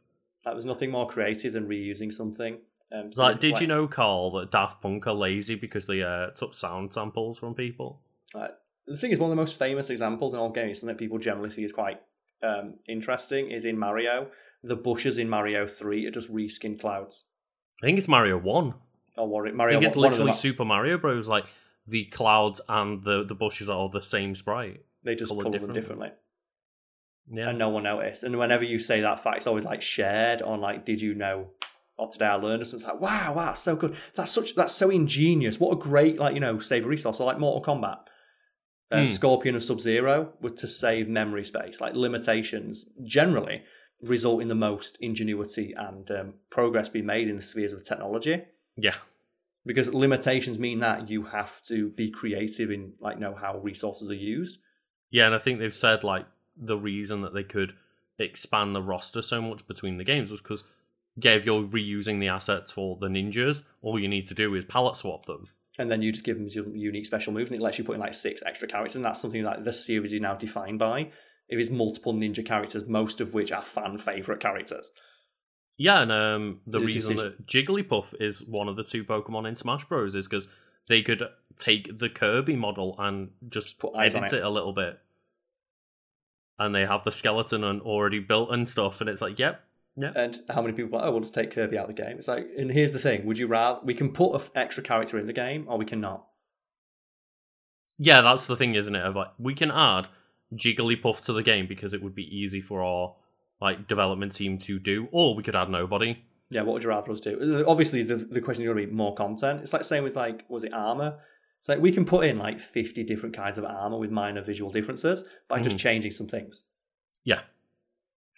That 0.43 0.55
was 0.55 0.65
nothing 0.65 0.91
more 0.91 1.07
creative 1.07 1.53
than 1.53 1.67
reusing 1.67 2.11
something. 2.13 2.59
Um, 2.91 3.11
so 3.11 3.23
like, 3.23 3.39
did 3.39 3.59
you 3.59 3.67
know, 3.67 3.87
Carl, 3.87 4.31
that 4.33 4.51
Daft 4.51 4.81
Punk 4.81 5.07
are 5.07 5.13
lazy 5.13 5.55
because 5.55 5.87
they 5.87 6.03
uh, 6.03 6.27
took 6.35 6.53
sound 6.53 6.93
samples 6.93 7.39
from 7.39 7.55
people? 7.55 7.99
Like, 8.33 8.51
the 8.85 8.95
thing 8.95 9.11
is, 9.11 9.17
one 9.17 9.31
of 9.31 9.35
the 9.35 9.41
most 9.41 9.57
famous 9.57 9.89
examples 9.89 10.33
in 10.33 10.39
all 10.39 10.51
games, 10.51 10.79
something 10.79 10.95
that 10.95 10.99
people 10.99 11.17
generally 11.17 11.49
see 11.49 11.63
as 11.63 11.71
quite 11.71 11.99
um, 12.43 12.75
interesting, 12.87 13.49
is 13.49 13.65
in 13.65 13.77
Mario. 13.77 14.27
The 14.67 14.75
bushes 14.75 15.17
in 15.17 15.29
Mario 15.29 15.67
Three 15.67 16.05
are 16.05 16.11
just 16.11 16.31
reskinned 16.33 16.79
clouds. 16.79 17.25
I 17.83 17.85
think 17.87 17.97
it's 17.99 18.07
Mario 18.07 18.37
One. 18.37 18.73
Or 19.17 19.27
what? 19.27 19.47
I 19.47 19.51
Mario. 19.51 19.79
think 19.79 19.87
it's 19.87 19.95
one 19.95 20.05
of 20.07 20.11
literally 20.13 20.31
are- 20.31 20.35
Super 20.35 20.65
Mario 20.65 20.97
Bros. 20.97 21.27
Like 21.27 21.45
the 21.87 22.05
clouds 22.05 22.61
and 22.67 23.03
the 23.03 23.23
the 23.25 23.35
bushes 23.35 23.69
are 23.69 23.77
all 23.77 23.89
the 23.89 24.01
same 24.01 24.33
sprite. 24.35 24.81
they 25.03 25.15
just 25.15 25.31
color 25.31 25.59
them 25.59 25.73
differently. 25.73 26.09
Yeah, 27.31 27.49
and 27.49 27.57
no 27.59 27.69
one 27.69 27.83
noticed. 27.83 28.23
And 28.23 28.37
whenever 28.37 28.63
you 28.63 28.77
say 28.77 29.01
that 29.01 29.19
fact, 29.23 29.37
it's 29.37 29.47
always 29.47 29.65
like 29.65 29.81
shared 29.81 30.41
on 30.41 30.61
like, 30.61 30.85
did 30.85 31.01
you 31.01 31.13
know? 31.15 31.49
Or 31.97 32.07
today 32.09 32.25
I 32.25 32.35
learned, 32.35 32.61
or 32.61 32.65
something. 32.65 32.85
It's 32.87 32.93
like, 32.93 33.01
wow, 33.01 33.33
wow, 33.33 33.45
that's 33.45 33.61
so 33.61 33.75
good. 33.75 33.95
That's 34.15 34.29
such, 34.31 34.53
that's 34.53 34.75
so 34.75 34.89
ingenious. 34.89 35.59
What 35.59 35.71
a 35.73 35.77
great, 35.77 36.19
like 36.19 36.33
you 36.33 36.39
know, 36.41 36.59
save 36.59 36.85
a 36.85 36.89
resource. 36.89 37.17
So 37.19 37.25
like 37.25 37.39
Mortal 37.39 37.63
Kombat, 37.63 37.99
um, 38.91 39.03
Hmm. 39.03 39.07
Scorpion 39.07 39.55
and 39.55 39.63
Sub 39.63 39.79
Zero 39.79 40.33
were 40.41 40.49
to 40.51 40.67
save 40.67 41.07
memory 41.07 41.43
space. 41.45 41.79
Like 41.81 41.95
limitations 41.95 42.85
generally 43.05 43.63
result 44.01 44.41
in 44.41 44.47
the 44.47 44.55
most 44.55 44.97
ingenuity 45.01 45.73
and 45.77 46.09
um, 46.11 46.33
progress 46.49 46.89
being 46.89 47.05
made 47.05 47.27
in 47.27 47.35
the 47.35 47.41
spheres 47.41 47.73
of 47.73 47.83
technology. 47.83 48.43
yeah, 48.77 48.95
Because 49.65 49.89
limitations 49.93 50.59
mean 50.59 50.79
that 50.79 51.09
you 51.09 51.23
have 51.23 51.61
to 51.63 51.89
be 51.89 52.09
creative 52.11 52.69
in 52.71 52.93
like 52.99 53.19
know 53.19 53.33
how 53.35 53.57
resources 53.59 54.09
are 54.09 54.15
used. 54.15 54.57
yeah. 55.09 55.25
And 55.25 55.35
I 55.35 55.39
think 55.39 55.59
they've 55.59 55.73
said 55.73 56.03
like 56.03 56.25
the 56.57 56.77
reason 56.77 57.21
that 57.21 57.33
they 57.33 57.43
could 57.43 57.73
expand 58.19 58.75
the 58.75 58.81
roster 58.81 59.21
so 59.21 59.41
much 59.41 59.67
between 59.67 59.97
the 59.97 60.03
games 60.03 60.31
was 60.31 60.41
because 60.41 60.63
yeah, 61.17 61.31
if 61.31 61.45
you're 61.45 61.63
reusing 61.63 62.19
the 62.19 62.27
assets 62.27 62.71
for 62.71 62.97
the 62.99 63.07
ninjas, 63.07 63.63
all 63.81 63.97
you 63.97 64.07
need 64.07 64.27
to 64.27 64.33
do 64.33 64.53
is 64.55 64.65
palette 64.65 64.97
swap 64.97 65.25
them. 65.25 65.47
And 65.79 65.89
then 65.91 66.01
you 66.01 66.11
just 66.11 66.23
give 66.25 66.37
them 66.37 66.75
unique 66.75 67.05
special 67.05 67.33
moves, 67.33 67.51
and 67.51 67.59
it 67.59 67.63
lets 67.63 67.77
you 67.77 67.83
put 67.83 67.95
in 67.95 68.01
like 68.01 68.13
six 68.13 68.41
extra 68.45 68.67
characters, 68.67 68.95
and 68.95 69.03
that's 69.03 69.19
something 69.21 69.43
that 69.43 69.63
the 69.65 69.73
series 69.73 70.13
is 70.13 70.21
now 70.21 70.35
defined 70.35 70.79
by. 70.79 71.11
It 71.47 71.59
is 71.59 71.69
multiple 71.69 72.13
ninja 72.13 72.45
characters, 72.45 72.85
most 72.87 73.21
of 73.21 73.33
which 73.33 73.51
are 73.51 73.61
fan 73.63 73.97
favorite 73.97 74.39
characters. 74.39 74.91
Yeah, 75.77 76.01
and 76.01 76.11
um, 76.11 76.61
the 76.65 76.79
The 76.79 76.85
reason 76.85 77.15
decision- 77.15 77.35
that 77.37 77.47
Jigglypuff 77.47 78.13
is 78.19 78.43
one 78.43 78.67
of 78.67 78.75
the 78.77 78.83
two 78.83 79.03
Pokemon 79.03 79.47
in 79.47 79.55
Smash 79.55 79.85
Bros. 79.85 80.15
is 80.15 80.27
because 80.27 80.47
they 80.87 81.01
could 81.01 81.21
take 81.57 81.99
the 81.99 82.09
Kirby 82.09 82.55
model 82.55 82.95
and 82.97 83.31
just, 83.49 83.77
put 83.79 83.93
eyes 83.95 84.15
on 84.15 84.23
edit 84.23 84.35
it. 84.35 84.39
it. 84.39 84.45
a 84.45 84.49
little 84.49 84.73
bit. 84.73 84.99
And 86.57 86.73
they 86.73 86.85
have 86.85 87.03
the 87.03 87.11
skeleton 87.11 87.63
and 87.63 87.81
already 87.81 88.19
built 88.19 88.51
and 88.51 88.67
stuff, 88.69 89.01
and 89.01 89.09
it's 89.09 89.21
like, 89.21 89.37
yep, 89.37 89.61
yeah. 89.97 90.11
And 90.15 90.37
how 90.49 90.61
many 90.61 90.73
people 90.73 90.97
are 90.97 91.01
like, 91.01 91.07
oh, 91.09 91.11
we'll 91.11 91.21
just 91.21 91.33
take 91.33 91.51
Kirby 91.51 91.77
out 91.77 91.89
of 91.89 91.95
the 91.95 92.01
game? 92.01 92.17
It's 92.17 92.27
like, 92.29 92.47
and 92.57 92.71
here's 92.71 92.91
the 92.93 92.99
thing: 92.99 93.25
would 93.25 93.37
you 93.37 93.47
rather 93.47 93.79
we 93.83 93.93
can 93.93 94.11
put 94.13 94.33
an 94.35 94.41
extra 94.55 94.81
character 94.83 95.19
in 95.19 95.25
the 95.27 95.33
game, 95.33 95.65
or 95.67 95.77
we 95.77 95.85
cannot? 95.85 96.25
yeah, 97.97 98.21
that's 98.21 98.47
the 98.47 98.55
thing, 98.57 98.75
isn't 98.75 98.95
it? 98.95 99.15
Like, 99.15 99.29
we 99.37 99.53
can 99.53 99.71
add 99.71 100.07
Jigglypuff 100.53 101.21
to 101.25 101.33
the 101.33 101.43
game 101.43 101.67
because 101.67 101.93
it 101.93 102.01
would 102.03 102.15
be 102.15 102.23
easy 102.23 102.61
for 102.61 102.83
our 102.83 103.15
like 103.61 103.87
development 103.87 104.33
team 104.35 104.57
to 104.59 104.79
do, 104.79 105.07
or 105.11 105.35
we 105.35 105.43
could 105.43 105.55
add 105.55 105.69
nobody. 105.69 106.23
Yeah, 106.51 106.61
what 106.61 106.73
would 106.73 106.83
you 106.83 106.89
rather 106.89 107.11
us 107.11 107.19
do? 107.19 107.63
Uh, 107.65 107.69
Obviously, 107.69 108.03
the 108.03 108.15
the 108.17 108.41
question 108.41 108.63
is 108.63 108.67
going 108.67 108.77
to 108.81 108.87
be 108.87 108.93
more 108.93 109.15
content. 109.15 109.61
It's 109.61 109.73
like 109.73 109.83
same 109.83 110.03
with 110.03 110.15
like, 110.15 110.43
was 110.49 110.63
it 110.63 110.73
armor? 110.73 111.17
It's 111.59 111.69
like 111.69 111.79
we 111.79 111.91
can 111.91 112.05
put 112.05 112.25
in 112.25 112.37
like 112.37 112.59
fifty 112.59 113.03
different 113.03 113.35
kinds 113.35 113.57
of 113.57 113.65
armor 113.65 113.97
with 113.97 114.11
minor 114.11 114.41
visual 114.43 114.69
differences 114.69 115.23
by 115.47 115.59
just 115.61 115.77
Mhm. 115.77 115.79
changing 115.79 116.11
some 116.11 116.27
things. 116.27 116.63
Yeah. 117.23 117.41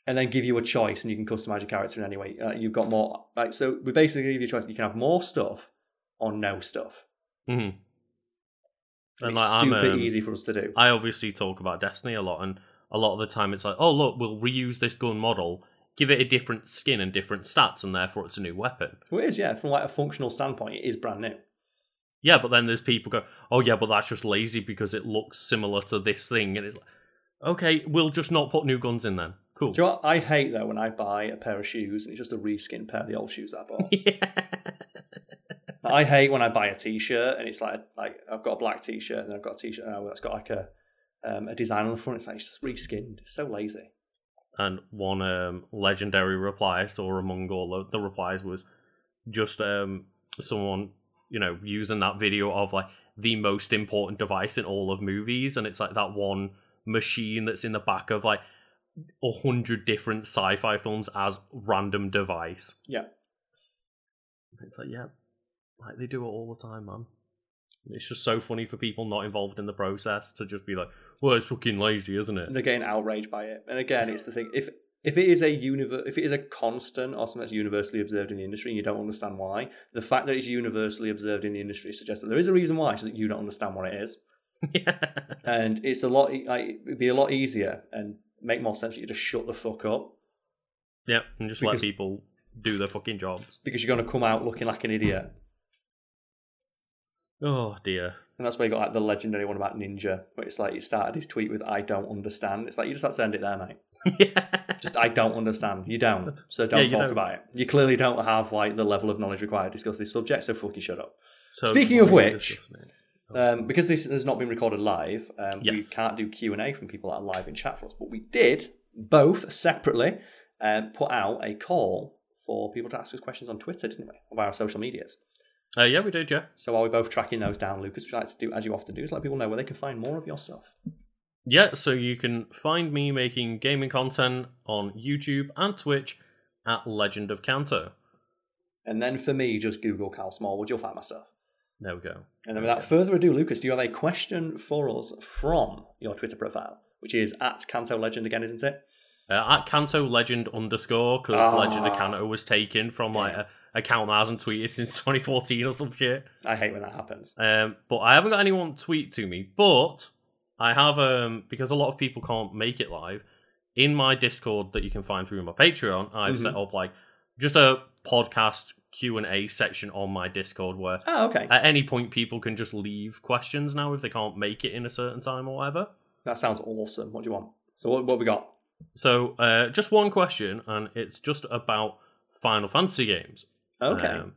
and 0.10 0.18
then 0.18 0.30
give 0.30 0.46
you 0.46 0.58
a 0.58 0.62
choice, 0.62 1.04
and 1.04 1.12
you 1.12 1.18
can 1.18 1.26
customize 1.26 1.60
your 1.60 1.68
character 1.68 2.00
in 2.00 2.06
any 2.06 2.16
way. 2.16 2.38
Uh, 2.42 2.54
you've 2.54 2.72
got 2.72 2.90
more. 2.90 3.26
Like 3.36 3.52
so, 3.52 3.78
we 3.84 3.92
basically 3.92 4.32
give 4.32 4.42
you 4.42 4.48
a 4.48 4.50
choice. 4.50 4.64
You 4.66 4.74
can 4.74 4.86
have 4.86 4.96
more 4.96 5.22
stuff 5.22 5.70
or 6.18 6.32
no 6.32 6.62
stuff. 6.62 7.06
hmm 7.46 7.70
And 9.22 9.34
it's 9.34 9.42
like 9.42 9.64
I'm, 9.64 9.70
super 9.70 9.92
um, 9.94 10.00
easy 10.00 10.22
for 10.22 10.32
us 10.32 10.44
to 10.44 10.54
do. 10.54 10.74
I 10.76 10.90
obviously 10.90 11.32
talk 11.32 11.60
about 11.60 11.82
Destiny 11.82 12.14
a 12.14 12.22
lot, 12.22 12.42
and 12.42 12.60
a 12.92 12.98
lot 12.98 13.14
of 13.14 13.20
the 13.20 13.34
time 13.34 13.54
it's 13.54 13.66
like, 13.66 13.76
oh 13.80 13.92
look, 13.92 14.18
we'll 14.18 14.40
reuse 14.40 14.80
this 14.80 14.96
gun 14.96 15.18
model, 15.18 15.64
give 15.96 16.12
it 16.12 16.22
a 16.22 16.26
different 16.26 16.70
skin 16.70 17.02
and 17.02 17.12
different 17.12 17.44
stats, 17.44 17.84
and 17.84 17.96
therefore 17.96 18.26
it's 18.26 18.38
a 18.38 18.42
new 18.42 18.56
weapon. 18.56 18.98
Well, 19.10 19.24
it 19.24 19.28
is, 19.28 19.38
yeah. 19.38 19.54
From 19.56 19.72
like 19.72 19.84
a 19.84 19.90
functional 19.90 20.30
standpoint, 20.30 20.76
it 20.76 20.84
is 20.84 20.96
brand 20.96 21.22
new. 21.22 21.36
Yeah, 22.22 22.38
but 22.40 22.50
then 22.50 22.66
there's 22.66 22.82
people 22.82 23.12
go, 23.12 23.24
oh 23.52 23.62
yeah, 23.62 23.76
but 23.76 23.88
that's 23.88 24.10
just 24.10 24.26
lazy 24.26 24.60
because 24.60 24.94
it 24.94 25.06
looks 25.06 25.40
similar 25.40 25.82
to 25.84 26.00
this 26.00 26.30
thing, 26.30 26.58
and 26.58 26.66
it's 26.66 26.76
like, 26.76 26.86
okay, 27.44 27.84
we'll 27.88 28.10
just 28.10 28.32
not 28.32 28.52
put 28.52 28.66
new 28.66 28.80
guns 28.80 29.06
in 29.06 29.16
then. 29.16 29.34
Cool. 29.58 29.72
Do 29.72 29.82
you 29.82 29.88
know 29.88 29.94
what 29.94 30.06
I 30.06 30.20
hate 30.20 30.54
though 30.54 30.68
when 30.68 30.78
I 30.78 30.90
buy 30.90 31.24
a 31.24 31.36
pair 31.36 31.60
of 31.60 31.66
shoes 31.66 32.06
and 32.06 32.12
it's 32.12 32.20
just 32.20 32.32
a 32.32 32.38
reskin 32.38 32.88
pair 32.88 33.02
of 33.02 33.08
the 33.08 33.16
old 33.16 33.32
shoes 33.32 33.56
I 33.56 33.64
bought. 33.64 33.88
yeah. 33.92 34.44
I 35.84 36.04
hate 36.04 36.32
when 36.32 36.42
I 36.42 36.50
buy 36.50 36.68
a 36.68 36.76
t-shirt 36.76 37.38
and 37.40 37.48
it's 37.48 37.62
like 37.62 37.86
like 37.98 38.18
I've 38.32 38.44
got 38.44 38.54
a 38.54 38.58
black 38.58 38.82
t-shirt 38.82 39.20
and 39.20 39.30
then 39.30 39.38
I've 39.38 39.44
got 39.44 39.56
a 39.56 39.58
t-shirt 39.58 39.86
that's 40.06 40.20
got 40.20 40.34
like 40.34 40.50
a 40.50 40.68
um, 41.24 41.48
a 41.48 41.56
design 41.56 41.86
on 41.86 41.92
the 41.92 41.98
front. 41.98 42.18
It's 42.18 42.28
like 42.28 42.38
it's 42.38 42.46
just 42.46 42.64
reskinned. 42.64 43.20
It's 43.20 43.34
so 43.34 43.46
lazy. 43.46 43.92
And 44.58 44.80
one 44.90 45.22
um, 45.22 45.66
legendary 45.72 46.36
reply 46.36 46.82
I 46.82 46.86
saw 46.88 47.18
among 47.18 47.50
all 47.52 47.86
the 47.92 48.00
replies 48.00 48.44
was 48.44 48.64
just 49.30 49.62
um, 49.62 50.06
someone, 50.40 50.92
you 51.30 51.40
know, 51.40 51.60
using 51.64 52.00
that 52.00 52.20
video 52.20 52.52
of 52.52 52.74
like 52.74 52.88
the 53.18 53.36
most 53.36 53.72
important 53.72 54.20
device 54.20 54.58
in 54.58 54.66
all 54.66 54.92
of 54.92 55.02
movies, 55.02 55.58
and 55.58 55.68
it's 55.68 55.80
like 55.80 55.94
that 55.94 56.14
one 56.14 56.52
machine 56.86 57.46
that's 57.46 57.64
in 57.64 57.74
the 57.74 57.80
back 57.80 58.10
of 58.10 58.24
like 58.24 58.40
a 59.24 59.32
hundred 59.44 59.86
different 59.86 60.24
sci-fi 60.24 60.78
films 60.78 61.10
as 61.14 61.40
random 61.52 62.10
device. 62.10 62.76
Yeah. 62.88 63.06
It's 64.62 64.80
like, 64.80 64.88
yeah, 64.90 65.08
like 65.80 65.98
they 65.98 66.08
do 66.08 66.24
it 66.24 66.28
all 66.30 66.54
the 66.54 66.68
time, 66.68 66.86
man. 66.86 67.06
It's 67.90 68.08
just 68.08 68.24
so 68.24 68.40
funny 68.42 68.66
for 68.66 68.76
people 68.78 69.06
not 69.06 69.24
involved 69.26 69.60
in 69.60 69.66
the 69.66 69.74
process 69.74 70.34
to 70.34 70.46
just 70.46 70.66
be 70.66 70.76
like, 70.76 70.90
well, 71.22 71.36
it's 71.36 71.46
fucking 71.48 71.80
lazy, 71.80 72.18
isn't 72.18 72.38
it? 72.38 72.52
They're 72.52 72.62
getting 72.62 72.84
outraged 72.84 73.32
by 73.32 73.46
it. 73.46 73.64
And 73.70 73.80
again, 73.80 74.10
it's 74.10 74.24
the 74.24 74.32
thing 74.32 74.50
if 74.54 74.70
if 75.04 75.18
it 75.18 75.26
is 75.28 75.42
a 75.42 75.46
univer- 75.56 76.06
if 76.06 76.18
it 76.18 76.24
is 76.26 76.32
a 76.34 76.38
constant 76.40 77.14
or 77.16 77.28
something 77.28 77.42
that's 77.42 77.54
universally 77.54 78.02
observed 78.02 78.32
in 78.32 78.38
the 78.38 78.44
industry 78.44 78.72
and 78.72 78.76
you 78.78 78.84
don't 78.84 79.00
understand 79.00 79.38
why, 79.38 79.70
the 79.94 80.02
fact 80.02 80.26
that 80.28 80.36
it's 80.36 80.48
universally 80.48 81.10
observed 81.10 81.46
in 81.46 81.54
the 81.54 81.62
industry 81.62 81.94
suggests 81.94 82.22
that 82.24 82.30
there 82.30 82.38
is 82.40 82.48
a 82.50 82.54
reason 82.54 82.76
why, 82.76 82.96
so 82.96 83.06
that 83.06 83.16
you 83.16 83.28
don't 83.30 83.40
understand 83.40 83.74
what 83.76 83.88
it 83.94 84.02
is. 84.02 84.20
yeah. 84.74 84.98
And 85.46 85.80
it's 85.86 86.04
a 86.04 86.10
lot. 86.10 86.32
Like, 86.46 86.82
it'd 86.86 87.00
be 87.00 87.08
a 87.08 87.14
lot 87.14 87.32
easier 87.32 87.84
and 87.94 88.16
make 88.42 88.62
more 88.62 88.76
sense 88.76 88.96
for 88.96 89.00
you 89.00 89.06
just 89.08 89.20
shut 89.22 89.48
the 89.48 89.54
fuck 89.54 89.86
up 89.86 90.14
Yeah, 91.06 91.20
and 91.40 91.48
just 91.48 91.62
Because- 91.62 91.82
let 91.84 91.88
people 91.90 92.24
do 92.60 92.76
their 92.78 92.88
fucking 92.88 93.20
jobs. 93.20 93.60
because 93.64 93.82
you're 93.84 93.96
going 93.96 94.06
to 94.06 94.12
come 94.12 94.24
out 94.24 94.44
looking 94.44 94.68
like 94.68 94.84
an 94.84 94.92
idiot. 94.92 95.32
Oh 97.42 97.76
dear. 97.84 98.16
And 98.38 98.46
that's 98.46 98.60
where 98.60 98.68
you 98.68 98.72
got 98.74 98.80
like 98.80 98.94
the 98.94 99.00
legendary 99.00 99.46
one 99.46 99.56
about 99.56 99.78
Ninja, 99.78 100.24
where 100.36 100.46
it's 100.46 100.60
like 100.60 100.74
he 100.74 100.80
started 100.80 101.16
his 101.16 101.26
tweet 101.26 101.50
with 101.52 101.64
"I 101.64 101.82
don't 101.82 102.08
understand." 102.10 102.68
It's 102.68 102.78
like 102.78 102.88
you 102.88 102.94
just 102.94 103.04
have 103.06 103.16
to 103.16 103.24
end 103.24 103.36
it 103.36 103.42
there, 103.42 103.58
mate. 103.58 103.78
yeah. 104.20 104.48
Just 104.80 104.96
I 104.96 105.08
don't 105.08 105.34
understand. 105.34 105.88
You 105.88 105.98
don't, 105.98 106.36
so 106.50 106.68
don't 106.68 106.82
Yeah, 106.82 106.86
talk 106.86 107.00
don't. 107.02 107.12
about 107.12 107.34
it. 107.34 107.42
You 107.54 107.66
clearly 107.66 107.96
don't 107.96 108.24
have 108.24 108.52
like 108.52 108.76
the 108.78 108.84
level 108.84 109.10
of 109.10 109.20
knowledge 109.20 109.42
required 109.42 109.72
to 109.72 109.76
discuss 109.76 109.98
this 109.98 110.14
subject. 110.14 110.44
So 110.44 110.54
fucking 110.54 110.82
shut 110.82 111.00
up. 111.00 111.16
So 111.54 111.68
Speaking 111.68 112.00
of 112.00 112.12
what 112.12 112.26
are 112.26 112.28
we 112.28 112.34
which, 112.34 112.48
discussing? 112.50 112.92
Um, 113.34 113.66
because 113.66 113.88
this 113.88 114.06
has 114.06 114.24
not 114.24 114.38
been 114.38 114.48
recorded 114.50 114.80
live, 114.80 115.32
um, 115.40 115.62
we 115.62 115.82
can't 115.84 116.16
do 116.16 116.30
Q 116.30 116.54
and 116.54 116.62
A 116.62 116.74
from 116.74 116.88
people 116.88 117.10
that 117.10 117.18
are 117.18 117.22
live 117.24 117.48
in 117.48 117.56
chat 117.56 117.80
for 117.80 117.88
us. 117.88 117.96
But 117.98 118.12
we 118.12 118.20
did 118.20 118.68
both 118.96 119.52
separately 119.52 120.20
um, 120.62 120.92
put 120.94 121.12
out 121.12 121.44
a 121.44 121.56
call 121.56 122.20
for 122.46 122.72
people 122.72 122.90
to 122.92 123.00
ask 123.00 123.14
us 123.16 123.20
questions 123.20 123.50
on 123.50 123.58
Twitter, 123.58 123.88
didn't 123.88 124.08
we? 124.08 124.16
Of 124.32 124.38
our 124.40 124.54
social 124.54 124.80
medias. 124.80 125.18
Uh, 125.78 125.84
yeah, 125.84 126.02
we 126.02 126.10
did, 126.10 126.32
yeah. 126.32 126.46
So 126.56 126.74
while 126.74 126.82
we're 126.82 126.90
both 126.90 127.10
tracking 127.10 127.40
those 127.40 127.58
down, 127.58 127.82
Lucas, 127.82 128.12
you 128.12 128.18
like 128.18 128.28
to 128.28 128.38
do, 128.38 128.52
as 128.52 128.66
you 128.66 128.74
often 128.74 128.96
do, 128.96 129.04
is 129.04 129.12
let 129.12 129.22
people 129.22 129.38
know 129.38 129.48
where 129.48 129.58
they 129.58 129.64
can 129.64 129.76
find 129.76 130.00
more 130.00 130.18
of 130.18 130.26
your 130.26 130.38
stuff. 130.38 130.76
Yeah, 131.46 131.76
so 131.76 131.92
you 131.92 132.16
can 132.16 132.48
find 132.52 132.92
me 132.92 133.12
making 133.12 133.60
gaming 133.60 133.90
content 133.90 134.48
on 134.66 134.92
YouTube 134.92 135.50
and 135.56 135.78
Twitch 135.78 136.18
at 136.66 136.88
Legend 136.88 137.30
of 137.32 137.42
Kanto. 137.42 137.92
And 138.86 139.02
then 139.02 139.18
for 139.18 139.34
me, 139.34 139.60
just 139.60 139.82
Google 139.82 140.10
Cal 140.10 140.32
Smallwood, 140.32 140.70
you'll 140.70 140.80
find 140.80 140.96
myself. 140.96 141.28
There 141.80 141.96
we 141.96 142.02
go. 142.02 142.22
And 142.48 142.56
then 142.56 142.64
without 142.64 142.84
further 142.84 143.16
ado, 143.16 143.32
Lucas, 143.32 143.60
do 143.60 143.68
you 143.68 143.72
have 143.72 143.80
a 143.80 143.88
question 143.88 144.58
for 144.58 144.90
us 144.90 145.14
from 145.22 145.86
your 146.00 146.16
Twitter 146.16 146.36
profile, 146.36 146.80
which 147.02 147.14
is 147.14 147.36
at 147.40 147.66
Kanto 147.68 147.98
Legend 147.98 148.26
again, 148.26 148.44
isn't 148.44 148.64
it? 148.64 148.82
Uh, 149.30 149.58
at 149.60 149.66
Kanto 149.66 150.08
Legend 150.08 150.48
underscore, 150.54 151.20
because 151.22 151.36
Ah. 151.36 151.58
Legend 151.58 151.86
of 151.86 151.98
Kanto 151.98 152.26
was 152.26 152.44
taken 152.46 152.92
from 152.92 153.12
like 153.14 153.34
a 153.34 153.48
account 153.76 154.08
that 154.08 154.18
hasn't 154.20 154.44
tweeted 154.44 154.72
since 154.72 154.96
2014 155.00 155.66
or 155.66 155.74
some 155.74 155.92
shit. 155.92 156.26
I 156.46 156.56
hate 156.56 156.72
when 156.72 156.82
that 156.82 156.94
happens. 156.94 157.36
Um, 157.38 157.76
but 157.90 157.98
I 158.00 158.14
haven't 158.16 158.32
got 158.32 158.40
anyone 158.40 158.76
tweet 158.76 159.14
to 159.16 159.28
me. 159.28 159.50
But 159.56 160.10
I 160.60 160.74
have 160.74 160.98
um 160.98 161.44
because 161.50 161.72
a 161.72 161.76
lot 161.76 161.90
of 161.90 161.98
people 161.98 162.22
can't 162.22 162.54
make 162.56 162.80
it 162.80 162.90
live. 162.90 163.24
In 163.76 163.94
my 163.94 164.16
Discord 164.16 164.72
that 164.74 164.84
you 164.84 164.90
can 164.90 165.04
find 165.04 165.28
through 165.28 165.44
my 165.44 165.52
Patreon, 165.52 166.10
I've 166.16 166.40
set 166.40 166.56
up 166.56 166.74
like 166.74 166.92
just 167.38 167.56
a 167.56 167.84
podcast 168.06 168.74
Q 168.92 169.18
and 169.18 169.28
A 169.28 169.48
section 169.50 169.92
on 169.92 170.10
my 170.10 170.28
Discord 170.30 170.78
where 170.78 171.00
Oh, 171.06 171.28
okay. 171.28 171.46
at 171.52 171.64
any 171.66 171.84
point 171.84 172.10
people 172.10 172.40
can 172.40 172.56
just 172.56 172.74
leave 172.74 173.22
questions 173.22 173.76
now 173.76 173.94
if 173.94 174.02
they 174.02 174.10
can't 174.10 174.36
make 174.38 174.64
it 174.64 174.72
in 174.74 174.86
a 174.86 174.90
certain 174.90 175.22
time 175.22 175.48
or 175.48 175.58
whatever. 175.58 175.90
That 176.24 176.40
sounds 176.40 176.60
awesome. 176.64 177.12
What 177.12 177.24
do 177.24 177.30
you 177.30 177.34
want? 177.36 177.50
So 177.76 177.90
what, 177.92 178.06
what 178.06 178.18
we 178.18 178.26
got? 178.26 178.48
So 178.94 179.36
uh, 179.40 179.70
just 179.70 179.92
one 179.92 180.10
question, 180.12 180.62
and 180.68 180.90
it's 180.96 181.20
just 181.20 181.46
about 181.52 181.98
Final 182.34 182.68
Fantasy 182.68 183.06
games. 183.06 183.46
Okay. 183.82 184.08
Um, 184.08 184.34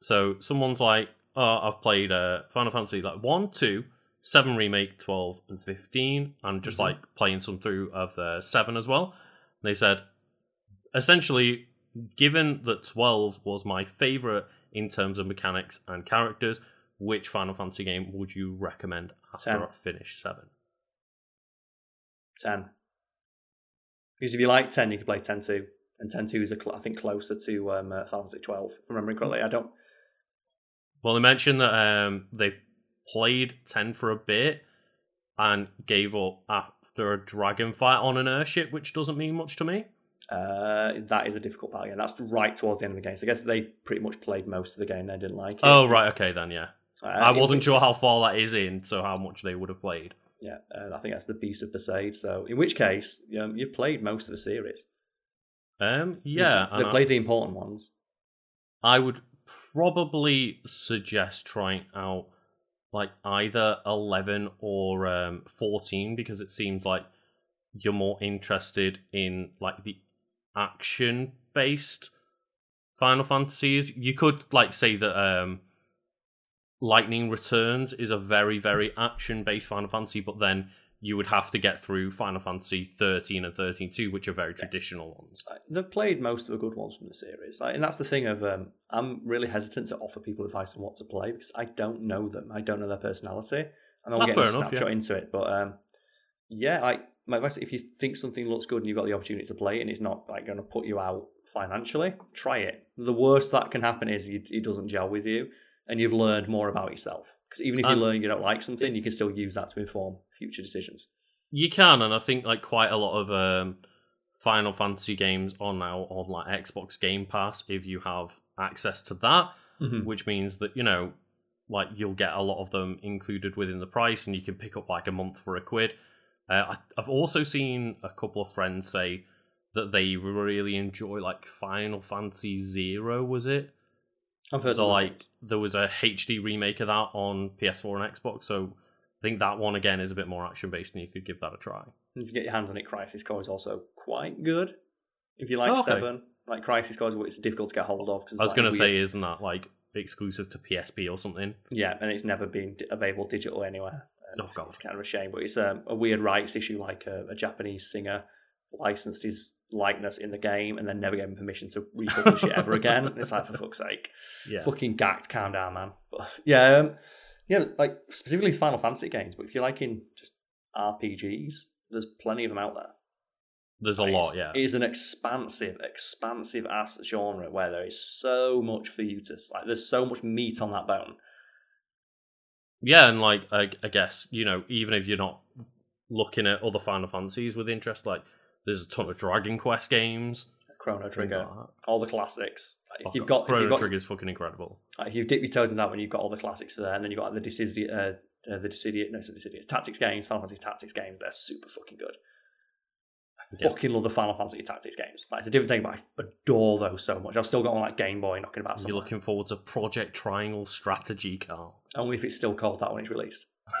so 0.00 0.36
someone's 0.40 0.80
like, 0.80 1.08
"Oh, 1.36 1.58
I've 1.68 1.80
played 1.80 2.10
uh, 2.12 2.42
Final 2.52 2.72
Fantasy 2.72 3.00
like 3.02 3.22
one, 3.22 3.50
two, 3.50 3.84
seven 4.22 4.56
remake, 4.56 4.98
twelve, 4.98 5.40
and 5.48 5.62
fifteen, 5.62 6.34
and 6.42 6.62
just 6.62 6.76
Mhm. 6.76 6.80
like 6.80 7.14
playing 7.14 7.40
some 7.42 7.58
through 7.58 7.92
of 7.92 8.14
the 8.16 8.40
seven 8.42 8.76
as 8.76 8.86
well." 8.86 9.14
And 9.62 9.70
they 9.70 9.74
said, 9.74 10.02
essentially, 10.94 11.68
given 12.16 12.62
that 12.64 12.84
twelve 12.86 13.38
was 13.44 13.64
my 13.64 13.84
favorite 13.84 14.46
in 14.72 14.88
terms 14.88 15.18
of 15.18 15.26
mechanics 15.26 15.78
and 15.86 16.04
characters, 16.04 16.60
which 16.98 17.28
Final 17.28 17.54
Fantasy 17.54 17.84
game 17.84 18.12
would 18.12 18.34
you 18.34 18.54
recommend 18.54 19.12
after 19.32 19.50
Ten. 19.52 19.62
I 19.62 19.66
finish 19.70 20.16
seven? 20.20 20.46
10. 22.40 22.70
Because 24.24 24.32
if 24.32 24.40
you 24.40 24.48
like 24.48 24.70
10, 24.70 24.90
you 24.90 24.96
can 24.96 25.04
play 25.04 25.18
10 25.18 25.42
2. 25.42 25.66
And 26.00 26.10
10 26.10 26.24
2 26.28 26.40
is, 26.40 26.50
a 26.50 26.58
cl- 26.58 26.74
I 26.74 26.78
think, 26.78 26.98
closer 26.98 27.34
to 27.44 27.72
um, 27.72 27.92
uh, 27.92 28.06
Final 28.06 28.20
Fantasy 28.24 28.38
12, 28.38 28.70
if 28.72 28.78
I'm 28.88 28.96
remembering 28.96 29.18
correctly. 29.18 29.42
I 29.42 29.48
don't. 29.48 29.66
Well, 31.02 31.12
they 31.12 31.20
mentioned 31.20 31.60
that 31.60 31.74
um, 31.74 32.28
they 32.32 32.54
played 33.06 33.56
10 33.68 33.92
for 33.92 34.10
a 34.10 34.16
bit 34.16 34.62
and 35.36 35.68
gave 35.86 36.14
up 36.14 36.40
after 36.48 37.12
a 37.12 37.22
dragon 37.22 37.74
fight 37.74 37.98
on 37.98 38.16
an 38.16 38.26
airship, 38.26 38.72
which 38.72 38.94
doesn't 38.94 39.18
mean 39.18 39.34
much 39.34 39.56
to 39.56 39.64
me. 39.64 39.84
Uh, 40.30 40.94
that 41.00 41.26
is 41.26 41.34
a 41.34 41.40
difficult 41.40 41.72
part 41.72 41.84
again. 41.84 41.98
That's 41.98 42.18
right 42.18 42.56
towards 42.56 42.78
the 42.78 42.86
end 42.86 42.92
of 42.92 43.02
the 43.02 43.06
game. 43.06 43.18
So 43.18 43.26
I 43.26 43.28
guess 43.28 43.42
they 43.42 43.60
pretty 43.60 44.00
much 44.00 44.22
played 44.22 44.46
most 44.46 44.72
of 44.72 44.78
the 44.78 44.86
game. 44.86 45.06
They 45.08 45.18
didn't 45.18 45.36
like 45.36 45.56
it. 45.56 45.64
Oh, 45.64 45.84
right, 45.84 46.08
okay, 46.14 46.32
then, 46.32 46.50
yeah. 46.50 46.68
Uh, 47.02 47.08
I 47.08 47.32
wasn't 47.32 47.58
was- 47.58 47.64
sure 47.66 47.78
how 47.78 47.92
far 47.92 48.32
that 48.32 48.40
is 48.40 48.54
in, 48.54 48.84
so 48.84 49.02
how 49.02 49.18
much 49.18 49.42
they 49.42 49.54
would 49.54 49.68
have 49.68 49.82
played. 49.82 50.14
Yeah, 50.44 50.58
uh, 50.74 50.90
I 50.94 50.98
think 50.98 51.14
that's 51.14 51.24
the 51.24 51.34
Beast 51.34 51.62
of 51.62 51.70
Besaid. 51.70 52.14
So, 52.14 52.44
in 52.46 52.56
which 52.56 52.76
case, 52.76 53.20
um, 53.40 53.56
you've 53.56 53.72
played 53.72 54.02
most 54.02 54.26
of 54.28 54.32
the 54.32 54.36
series. 54.36 54.86
Um, 55.80 56.18
yeah, 56.22 56.66
They 56.70 56.76
and 56.78 56.86
I- 56.86 56.90
played 56.90 57.08
the 57.08 57.16
important 57.16 57.56
ones. 57.56 57.92
I 58.82 58.98
would 58.98 59.22
probably 59.72 60.60
suggest 60.66 61.46
trying 61.46 61.86
out 61.94 62.26
like 62.92 63.10
either 63.24 63.78
11 63.86 64.50
or 64.58 65.06
um, 65.06 65.42
14 65.46 66.14
because 66.14 66.40
it 66.40 66.50
seems 66.50 66.84
like 66.84 67.04
you're 67.72 67.92
more 67.92 68.18
interested 68.20 69.00
in 69.12 69.50
like 69.60 69.82
the 69.82 69.96
action 70.56 71.32
based 71.54 72.10
Final 72.94 73.24
Fantasies. 73.24 73.96
You 73.96 74.14
could 74.14 74.44
like 74.52 74.72
say 74.74 74.94
that 74.96 75.18
um, 75.18 75.60
Lightning 76.84 77.30
Returns 77.30 77.94
is 77.94 78.10
a 78.10 78.18
very, 78.18 78.58
very 78.58 78.92
action 78.98 79.42
based 79.42 79.66
Final 79.68 79.88
Fantasy, 79.88 80.20
but 80.20 80.38
then 80.38 80.68
you 81.00 81.16
would 81.16 81.28
have 81.28 81.50
to 81.52 81.58
get 81.58 81.82
through 81.82 82.10
Final 82.10 82.40
Fantasy 82.40 82.84
13 82.84 83.46
and 83.46 83.54
13 83.54 83.90
2, 83.90 84.10
which 84.10 84.28
are 84.28 84.34
very 84.34 84.52
traditional 84.52 85.14
ones. 85.18 85.42
They've 85.70 85.90
played 85.90 86.20
most 86.20 86.42
of 86.42 86.48
the 86.48 86.58
good 86.58 86.74
ones 86.74 86.96
from 86.96 87.08
the 87.08 87.14
series, 87.14 87.58
like, 87.58 87.74
and 87.74 87.82
that's 87.82 87.96
the 87.96 88.04
thing 88.04 88.26
of 88.26 88.44
um, 88.44 88.66
I'm 88.90 89.22
really 89.24 89.48
hesitant 89.48 89.86
to 89.86 89.96
offer 89.96 90.20
people 90.20 90.44
advice 90.44 90.76
on 90.76 90.82
what 90.82 90.96
to 90.96 91.04
play 91.04 91.32
because 91.32 91.50
I 91.56 91.64
don't 91.64 92.02
know 92.02 92.28
them. 92.28 92.50
I 92.52 92.60
don't 92.60 92.80
know 92.80 92.88
their 92.88 92.98
personality. 92.98 93.64
And 94.04 94.14
That's 94.14 94.26
getting 94.26 94.42
a 94.42 94.52
snapshot 94.52 94.88
yeah. 94.88 94.92
into 94.92 95.14
it, 95.14 95.32
but 95.32 95.50
um, 95.50 95.74
yeah, 96.50 96.82
like 96.82 97.00
my 97.26 97.38
advice: 97.38 97.56
if 97.56 97.72
you 97.72 97.78
think 97.78 98.16
something 98.16 98.46
looks 98.46 98.66
good 98.66 98.82
and 98.82 98.86
you've 98.86 98.96
got 98.96 99.06
the 99.06 99.14
opportunity 99.14 99.46
to 99.46 99.54
play 99.54 99.78
it, 99.78 99.80
and 99.80 99.88
it's 99.88 100.02
not 100.02 100.28
like 100.28 100.44
going 100.44 100.58
to 100.58 100.62
put 100.62 100.84
you 100.84 101.00
out 101.00 101.28
financially, 101.46 102.12
try 102.34 102.58
it. 102.58 102.86
The 102.98 103.14
worst 103.14 103.52
that 103.52 103.70
can 103.70 103.80
happen 103.80 104.10
is 104.10 104.28
it 104.28 104.62
doesn't 104.62 104.88
gel 104.88 105.08
with 105.08 105.24
you, 105.24 105.48
and 105.88 106.00
you've 106.00 106.12
learned 106.12 106.48
more 106.48 106.68
about 106.68 106.90
yourself. 106.90 107.34
Because 107.48 107.62
even 107.62 107.80
if 107.80 107.86
you 107.86 107.92
Um, 107.92 108.00
learn 108.00 108.22
you 108.22 108.28
don't 108.28 108.40
like 108.42 108.62
something, 108.62 108.94
you 108.94 109.02
can 109.02 109.10
still 109.12 109.30
use 109.30 109.54
that 109.54 109.70
to 109.70 109.80
inform 109.80 110.16
future 110.38 110.62
decisions. 110.62 111.08
You 111.50 111.70
can, 111.70 112.02
and 112.02 112.12
I 112.12 112.18
think 112.18 112.44
like 112.44 112.62
quite 112.62 112.90
a 112.90 112.96
lot 112.96 113.20
of 113.20 113.30
um, 113.30 113.76
Final 114.40 114.72
Fantasy 114.72 115.14
games 115.16 115.54
are 115.60 115.72
now 115.74 116.00
on 116.10 116.28
like 116.28 116.46
Xbox 116.64 116.98
Game 116.98 117.26
Pass 117.26 117.64
if 117.68 117.86
you 117.86 118.00
have 118.00 118.30
access 118.58 119.02
to 119.04 119.14
that, 119.14 119.52
Mhm. 119.80 120.04
which 120.04 120.26
means 120.26 120.58
that 120.58 120.76
you 120.76 120.82
know, 120.82 121.12
like 121.68 121.88
you'll 121.94 122.14
get 122.14 122.32
a 122.32 122.42
lot 122.42 122.60
of 122.62 122.70
them 122.70 122.98
included 123.02 123.56
within 123.56 123.78
the 123.80 123.86
price, 123.86 124.26
and 124.26 124.34
you 124.34 124.42
can 124.42 124.54
pick 124.54 124.76
up 124.76 124.88
like 124.88 125.06
a 125.06 125.12
month 125.12 125.38
for 125.38 125.56
a 125.56 125.60
quid. 125.60 125.92
Uh, 126.48 126.64
I, 126.72 126.76
I've 126.98 127.08
also 127.08 127.42
seen 127.42 127.96
a 128.02 128.08
couple 128.10 128.42
of 128.42 128.52
friends 128.52 128.90
say 128.90 129.24
that 129.74 129.92
they 129.92 130.16
really 130.16 130.76
enjoy 130.76 131.20
like 131.20 131.46
Final 131.46 132.00
Fantasy 132.02 132.60
Zero. 132.60 133.24
Was 133.24 133.46
it? 133.46 133.70
I've 134.52 134.62
heard 134.62 134.76
So 134.76 134.86
like 134.88 135.10
like 135.12 135.24
there 135.42 135.58
was 135.58 135.74
a 135.74 135.88
HD 136.00 136.42
remake 136.42 136.80
of 136.80 136.88
that 136.88 137.08
on 137.14 137.50
PS4 137.60 138.04
and 138.04 138.14
Xbox. 138.16 138.44
So 138.44 138.72
I 138.74 139.22
think 139.22 139.38
that 139.38 139.58
one 139.58 139.74
again 139.74 140.00
is 140.00 140.10
a 140.10 140.14
bit 140.14 140.28
more 140.28 140.44
action 140.46 140.70
based, 140.70 140.94
and 140.94 141.02
you 141.02 141.08
could 141.08 141.24
give 141.24 141.40
that 141.40 141.52
a 141.54 141.56
try. 141.56 141.82
if 142.16 142.26
you 142.28 142.32
get 142.32 142.44
your 142.44 142.52
hands 142.52 142.70
on 142.70 142.76
it, 142.76 142.84
Crisis 142.86 143.22
Core 143.22 143.40
is 143.40 143.48
also 143.48 143.82
quite 143.96 144.42
good. 144.42 144.72
If 145.38 145.50
you 145.50 145.58
like 145.58 145.70
Oh, 145.70 145.74
okay. 145.80 145.82
Seven, 145.82 146.22
like 146.46 146.62
Crisis 146.62 146.96
Core, 146.96 147.08
is 147.08 147.14
it's 147.14 147.38
difficult 147.38 147.70
to 147.70 147.74
get 147.74 147.84
hold 147.86 148.08
of 148.08 148.24
because 148.24 148.38
I 148.38 148.44
was 148.44 148.52
going 148.52 148.70
to 148.70 148.76
say, 148.76 148.96
isn't 148.98 149.20
that 149.20 149.40
like 149.42 149.68
exclusive 149.94 150.50
to 150.50 150.58
PSP 150.58 151.10
or 151.10 151.18
something? 151.18 151.54
yeah, 151.70 151.96
and 152.00 152.10
it's 152.10 152.24
never 152.24 152.46
been 152.46 152.76
available 152.90 153.26
digital 153.26 153.64
anywhere. 153.64 154.06
And 154.32 154.40
Oh, 154.42 154.44
it's, 154.46 154.56
God. 154.56 154.66
it's 154.68 154.78
kind 154.78 154.94
of 154.94 155.00
a 155.00 155.04
shame, 155.04 155.30
but 155.32 155.42
it's 155.42 155.56
um, 155.56 155.82
a 155.86 155.94
weird 155.94 156.20
rights 156.20 156.54
issue. 156.56 156.78
Like 156.78 157.06
a, 157.06 157.24
a 157.30 157.34
Japanese 157.34 157.90
singer 157.90 158.24
licensed 158.78 159.22
his 159.22 159.50
likeness 159.72 160.18
in 160.18 160.30
the 160.30 160.38
game 160.38 160.78
and 160.78 160.86
then 160.86 161.00
never 161.00 161.16
gave 161.16 161.24
him 161.26 161.36
permission 161.36 161.68
to 161.70 161.84
republish 161.94 162.44
it 162.44 162.52
ever 162.52 162.72
again. 162.80 163.14
It's 163.16 163.32
like 163.32 163.46
for 163.46 163.56
fuck's 163.56 163.78
sake. 163.78 164.08
Yeah. 164.48 164.62
fucking 164.62 164.96
Gackt, 164.96 165.28
calm 165.28 165.52
down, 165.52 165.74
man. 165.74 165.92
But 166.10 166.30
yeah, 166.44 166.76
um, 166.78 166.90
yeah, 167.48 167.64
like 167.78 167.98
specifically 168.10 168.52
Final 168.52 168.78
Fantasy 168.78 169.08
games. 169.08 169.34
But 169.34 169.46
if 169.46 169.54
you're 169.54 169.62
liking 169.64 170.02
just 170.16 170.32
RPGs, 170.76 171.54
there's 171.90 172.06
plenty 172.06 172.44
of 172.44 172.50
them 172.50 172.58
out 172.58 172.74
there. 172.74 172.88
There's 173.80 173.98
a 173.98 174.04
Like, 174.04 174.12
lot, 174.12 174.36
yeah. 174.36 174.52
It 174.54 174.60
is 174.62 174.74
an 174.74 174.82
expansive, 174.82 175.76
expansive 175.82 176.64
ass 176.66 177.00
genre 177.04 177.50
where 177.50 177.70
there 177.70 177.84
is 177.86 178.02
so 178.02 178.62
much 178.62 178.88
for 178.88 179.02
you 179.02 179.20
to 179.20 179.36
like. 179.52 179.66
There's 179.66 179.88
so 179.88 180.06
much 180.06 180.22
meat 180.22 180.60
on 180.62 180.70
that 180.72 180.86
bone. 180.86 181.16
Yeah, 182.80 183.08
and 183.08 183.20
like 183.20 183.42
I, 183.50 183.70
I 183.82 183.88
guess 183.88 184.26
you 184.30 184.44
know, 184.44 184.62
even 184.68 184.94
if 184.94 185.06
you're 185.06 185.18
not 185.18 185.40
looking 186.10 186.46
at 186.46 186.62
other 186.62 186.78
Final 186.78 187.08
Fantasies 187.08 187.56
with 187.56 187.68
interest, 187.68 188.06
like 188.06 188.22
there's 188.66 188.82
a 188.82 188.88
ton 188.88 189.08
of 189.10 189.16
Dragon 189.16 189.58
Quest 189.58 189.90
games. 189.90 190.46
Chrono 190.78 191.08
Trigger, 191.08 191.38
like 191.38 191.48
all 191.88 191.98
the 191.98 192.06
classics. 192.06 192.76
Like, 192.90 193.08
if 193.08 193.14
you've 193.14 193.26
got, 193.26 193.42
if 193.42 193.46
Chrono 193.46 193.60
you've 193.62 193.70
got, 193.70 193.78
Trigger 193.78 193.96
is 193.96 194.04
fucking 194.04 194.28
incredible. 194.28 194.80
like, 194.98 195.08
if 195.08 195.14
you 195.14 195.24
dip 195.24 195.40
your 195.40 195.50
toes 195.50 195.70
in 195.70 195.76
that 195.78 195.88
one, 195.88 195.98
you've 195.98 196.10
got 196.10 196.20
all 196.20 196.28
the 196.28 196.36
classics 196.36 196.74
for 196.74 196.82
there, 196.82 196.92
and 196.94 197.02
then 197.02 197.10
you've 197.10 197.18
got 197.20 197.32
the 197.34 197.40
Dissidia, 197.40 197.90
uh, 197.90 198.52
uh, 198.52 198.58
the 198.58 198.68
Dissidia, 198.68 199.10
no, 199.10 199.18
it's 199.18 199.28
not 199.30 199.38
Dissidia, 199.38 199.54
it's 199.56 199.66
Tactics 199.66 199.98
games, 199.98 200.26
Final 200.26 200.42
Fantasy 200.42 200.60
Tactics 200.62 200.92
games. 200.92 201.18
They're 201.20 201.30
super 201.30 201.68
fucking 201.70 201.96
good. 201.98 202.14
I 203.40 203.44
Yeah. 203.60 203.68
fucking 203.70 203.92
love 203.92 204.02
the 204.02 204.10
Final 204.10 204.34
Fantasy 204.34 204.62
Tactics 204.62 204.96
games. 204.96 205.26
Like 205.32 205.38
it's 205.38 205.46
a 205.46 205.50
different 205.50 205.70
thing, 205.70 205.82
but 205.82 205.94
I 205.94 205.98
adore 206.22 206.78
those 206.78 207.02
so 207.04 207.18
much. 207.18 207.36
I've 207.38 207.46
still 207.46 207.62
got 207.62 207.72
one 207.72 207.82
like 207.82 207.96
Game 207.96 208.20
Boy 208.20 208.40
knocking 208.40 208.60
about. 208.62 208.82
You're 208.86 208.96
looking 208.96 209.20
forward 209.20 209.46
to 209.48 209.56
Project 209.56 210.14
Triangle 210.14 210.66
Strategy, 210.66 211.38
Carl. 211.38 211.80
Only 211.96 212.16
if 212.16 212.24
it's 212.24 212.36
still 212.36 212.54
called 212.54 212.80
that 212.80 212.92
when 212.92 213.00
it's 213.04 213.10
released. 213.10 213.46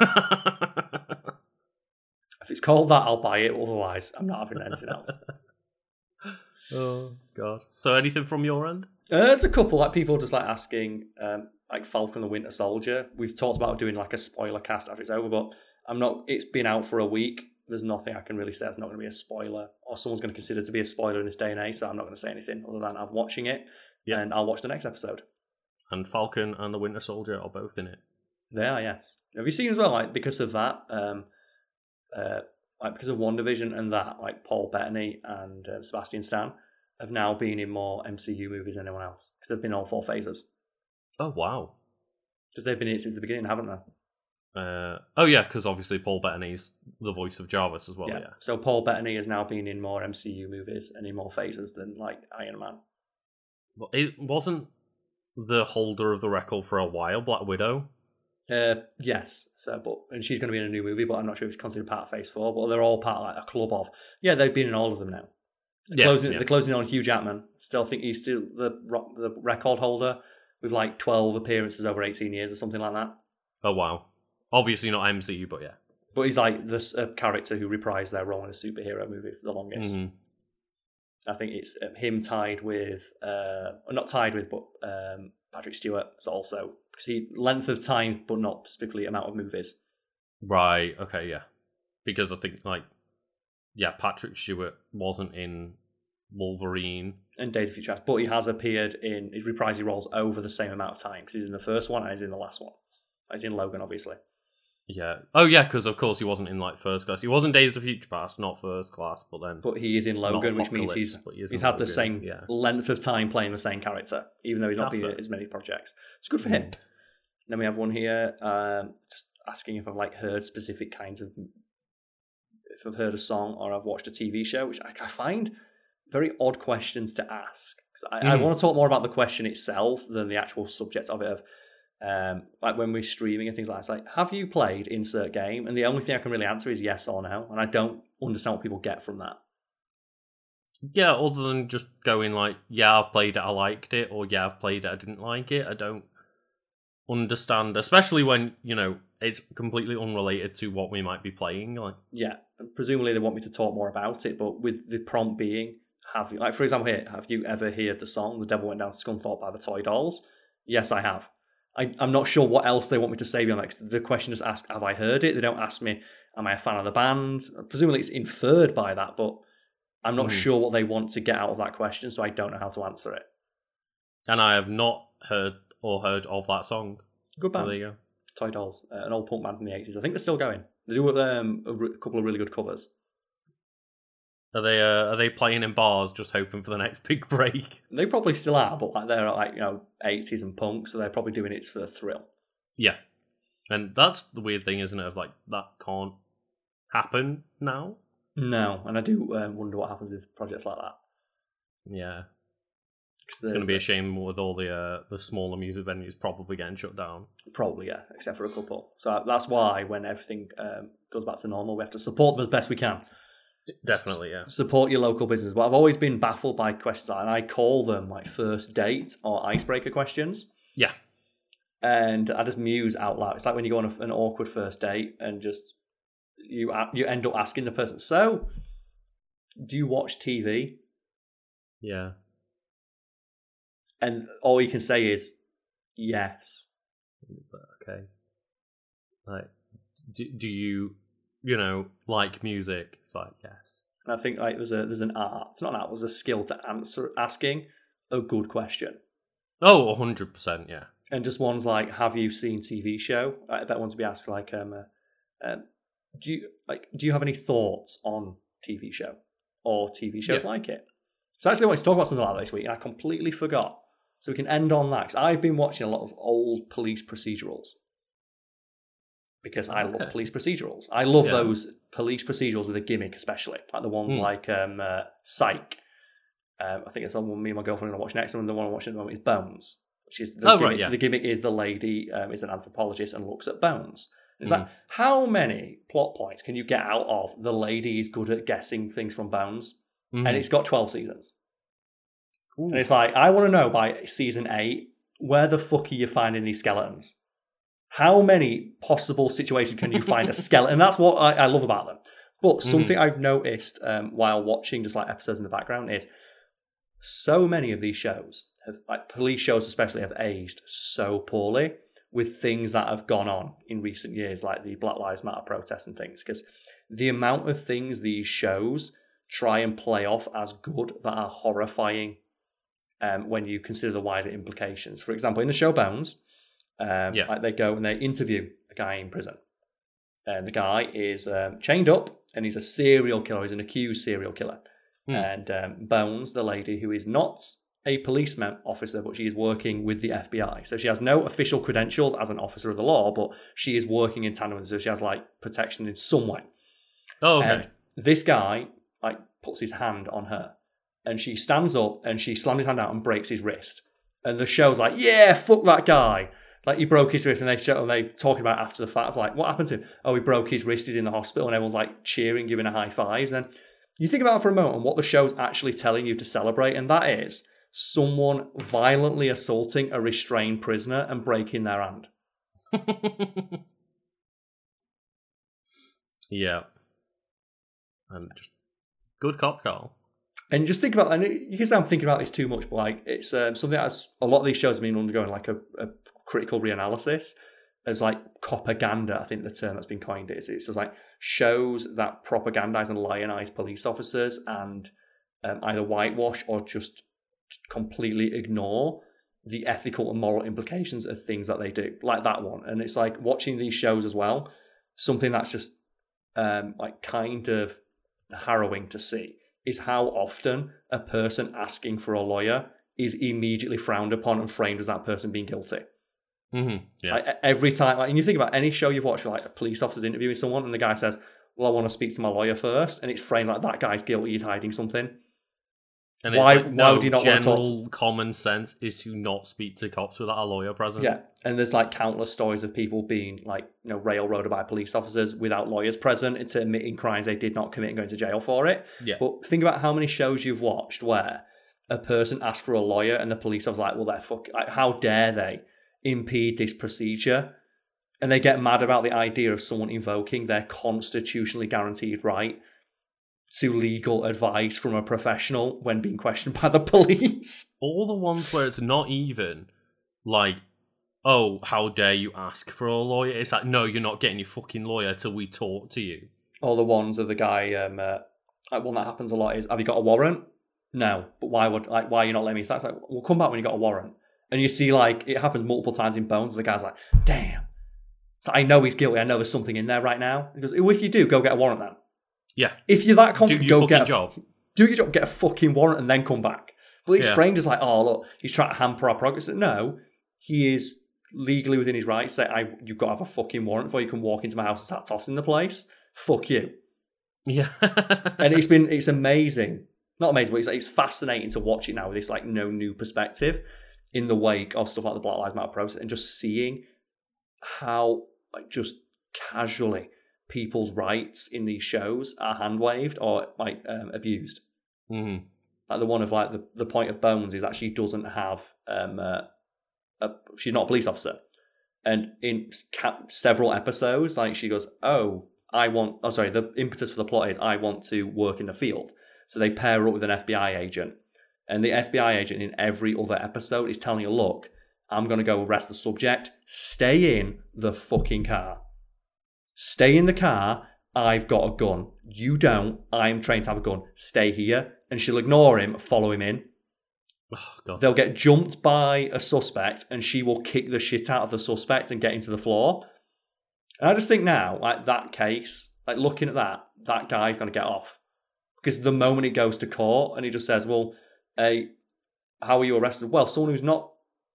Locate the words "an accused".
333.52-334.04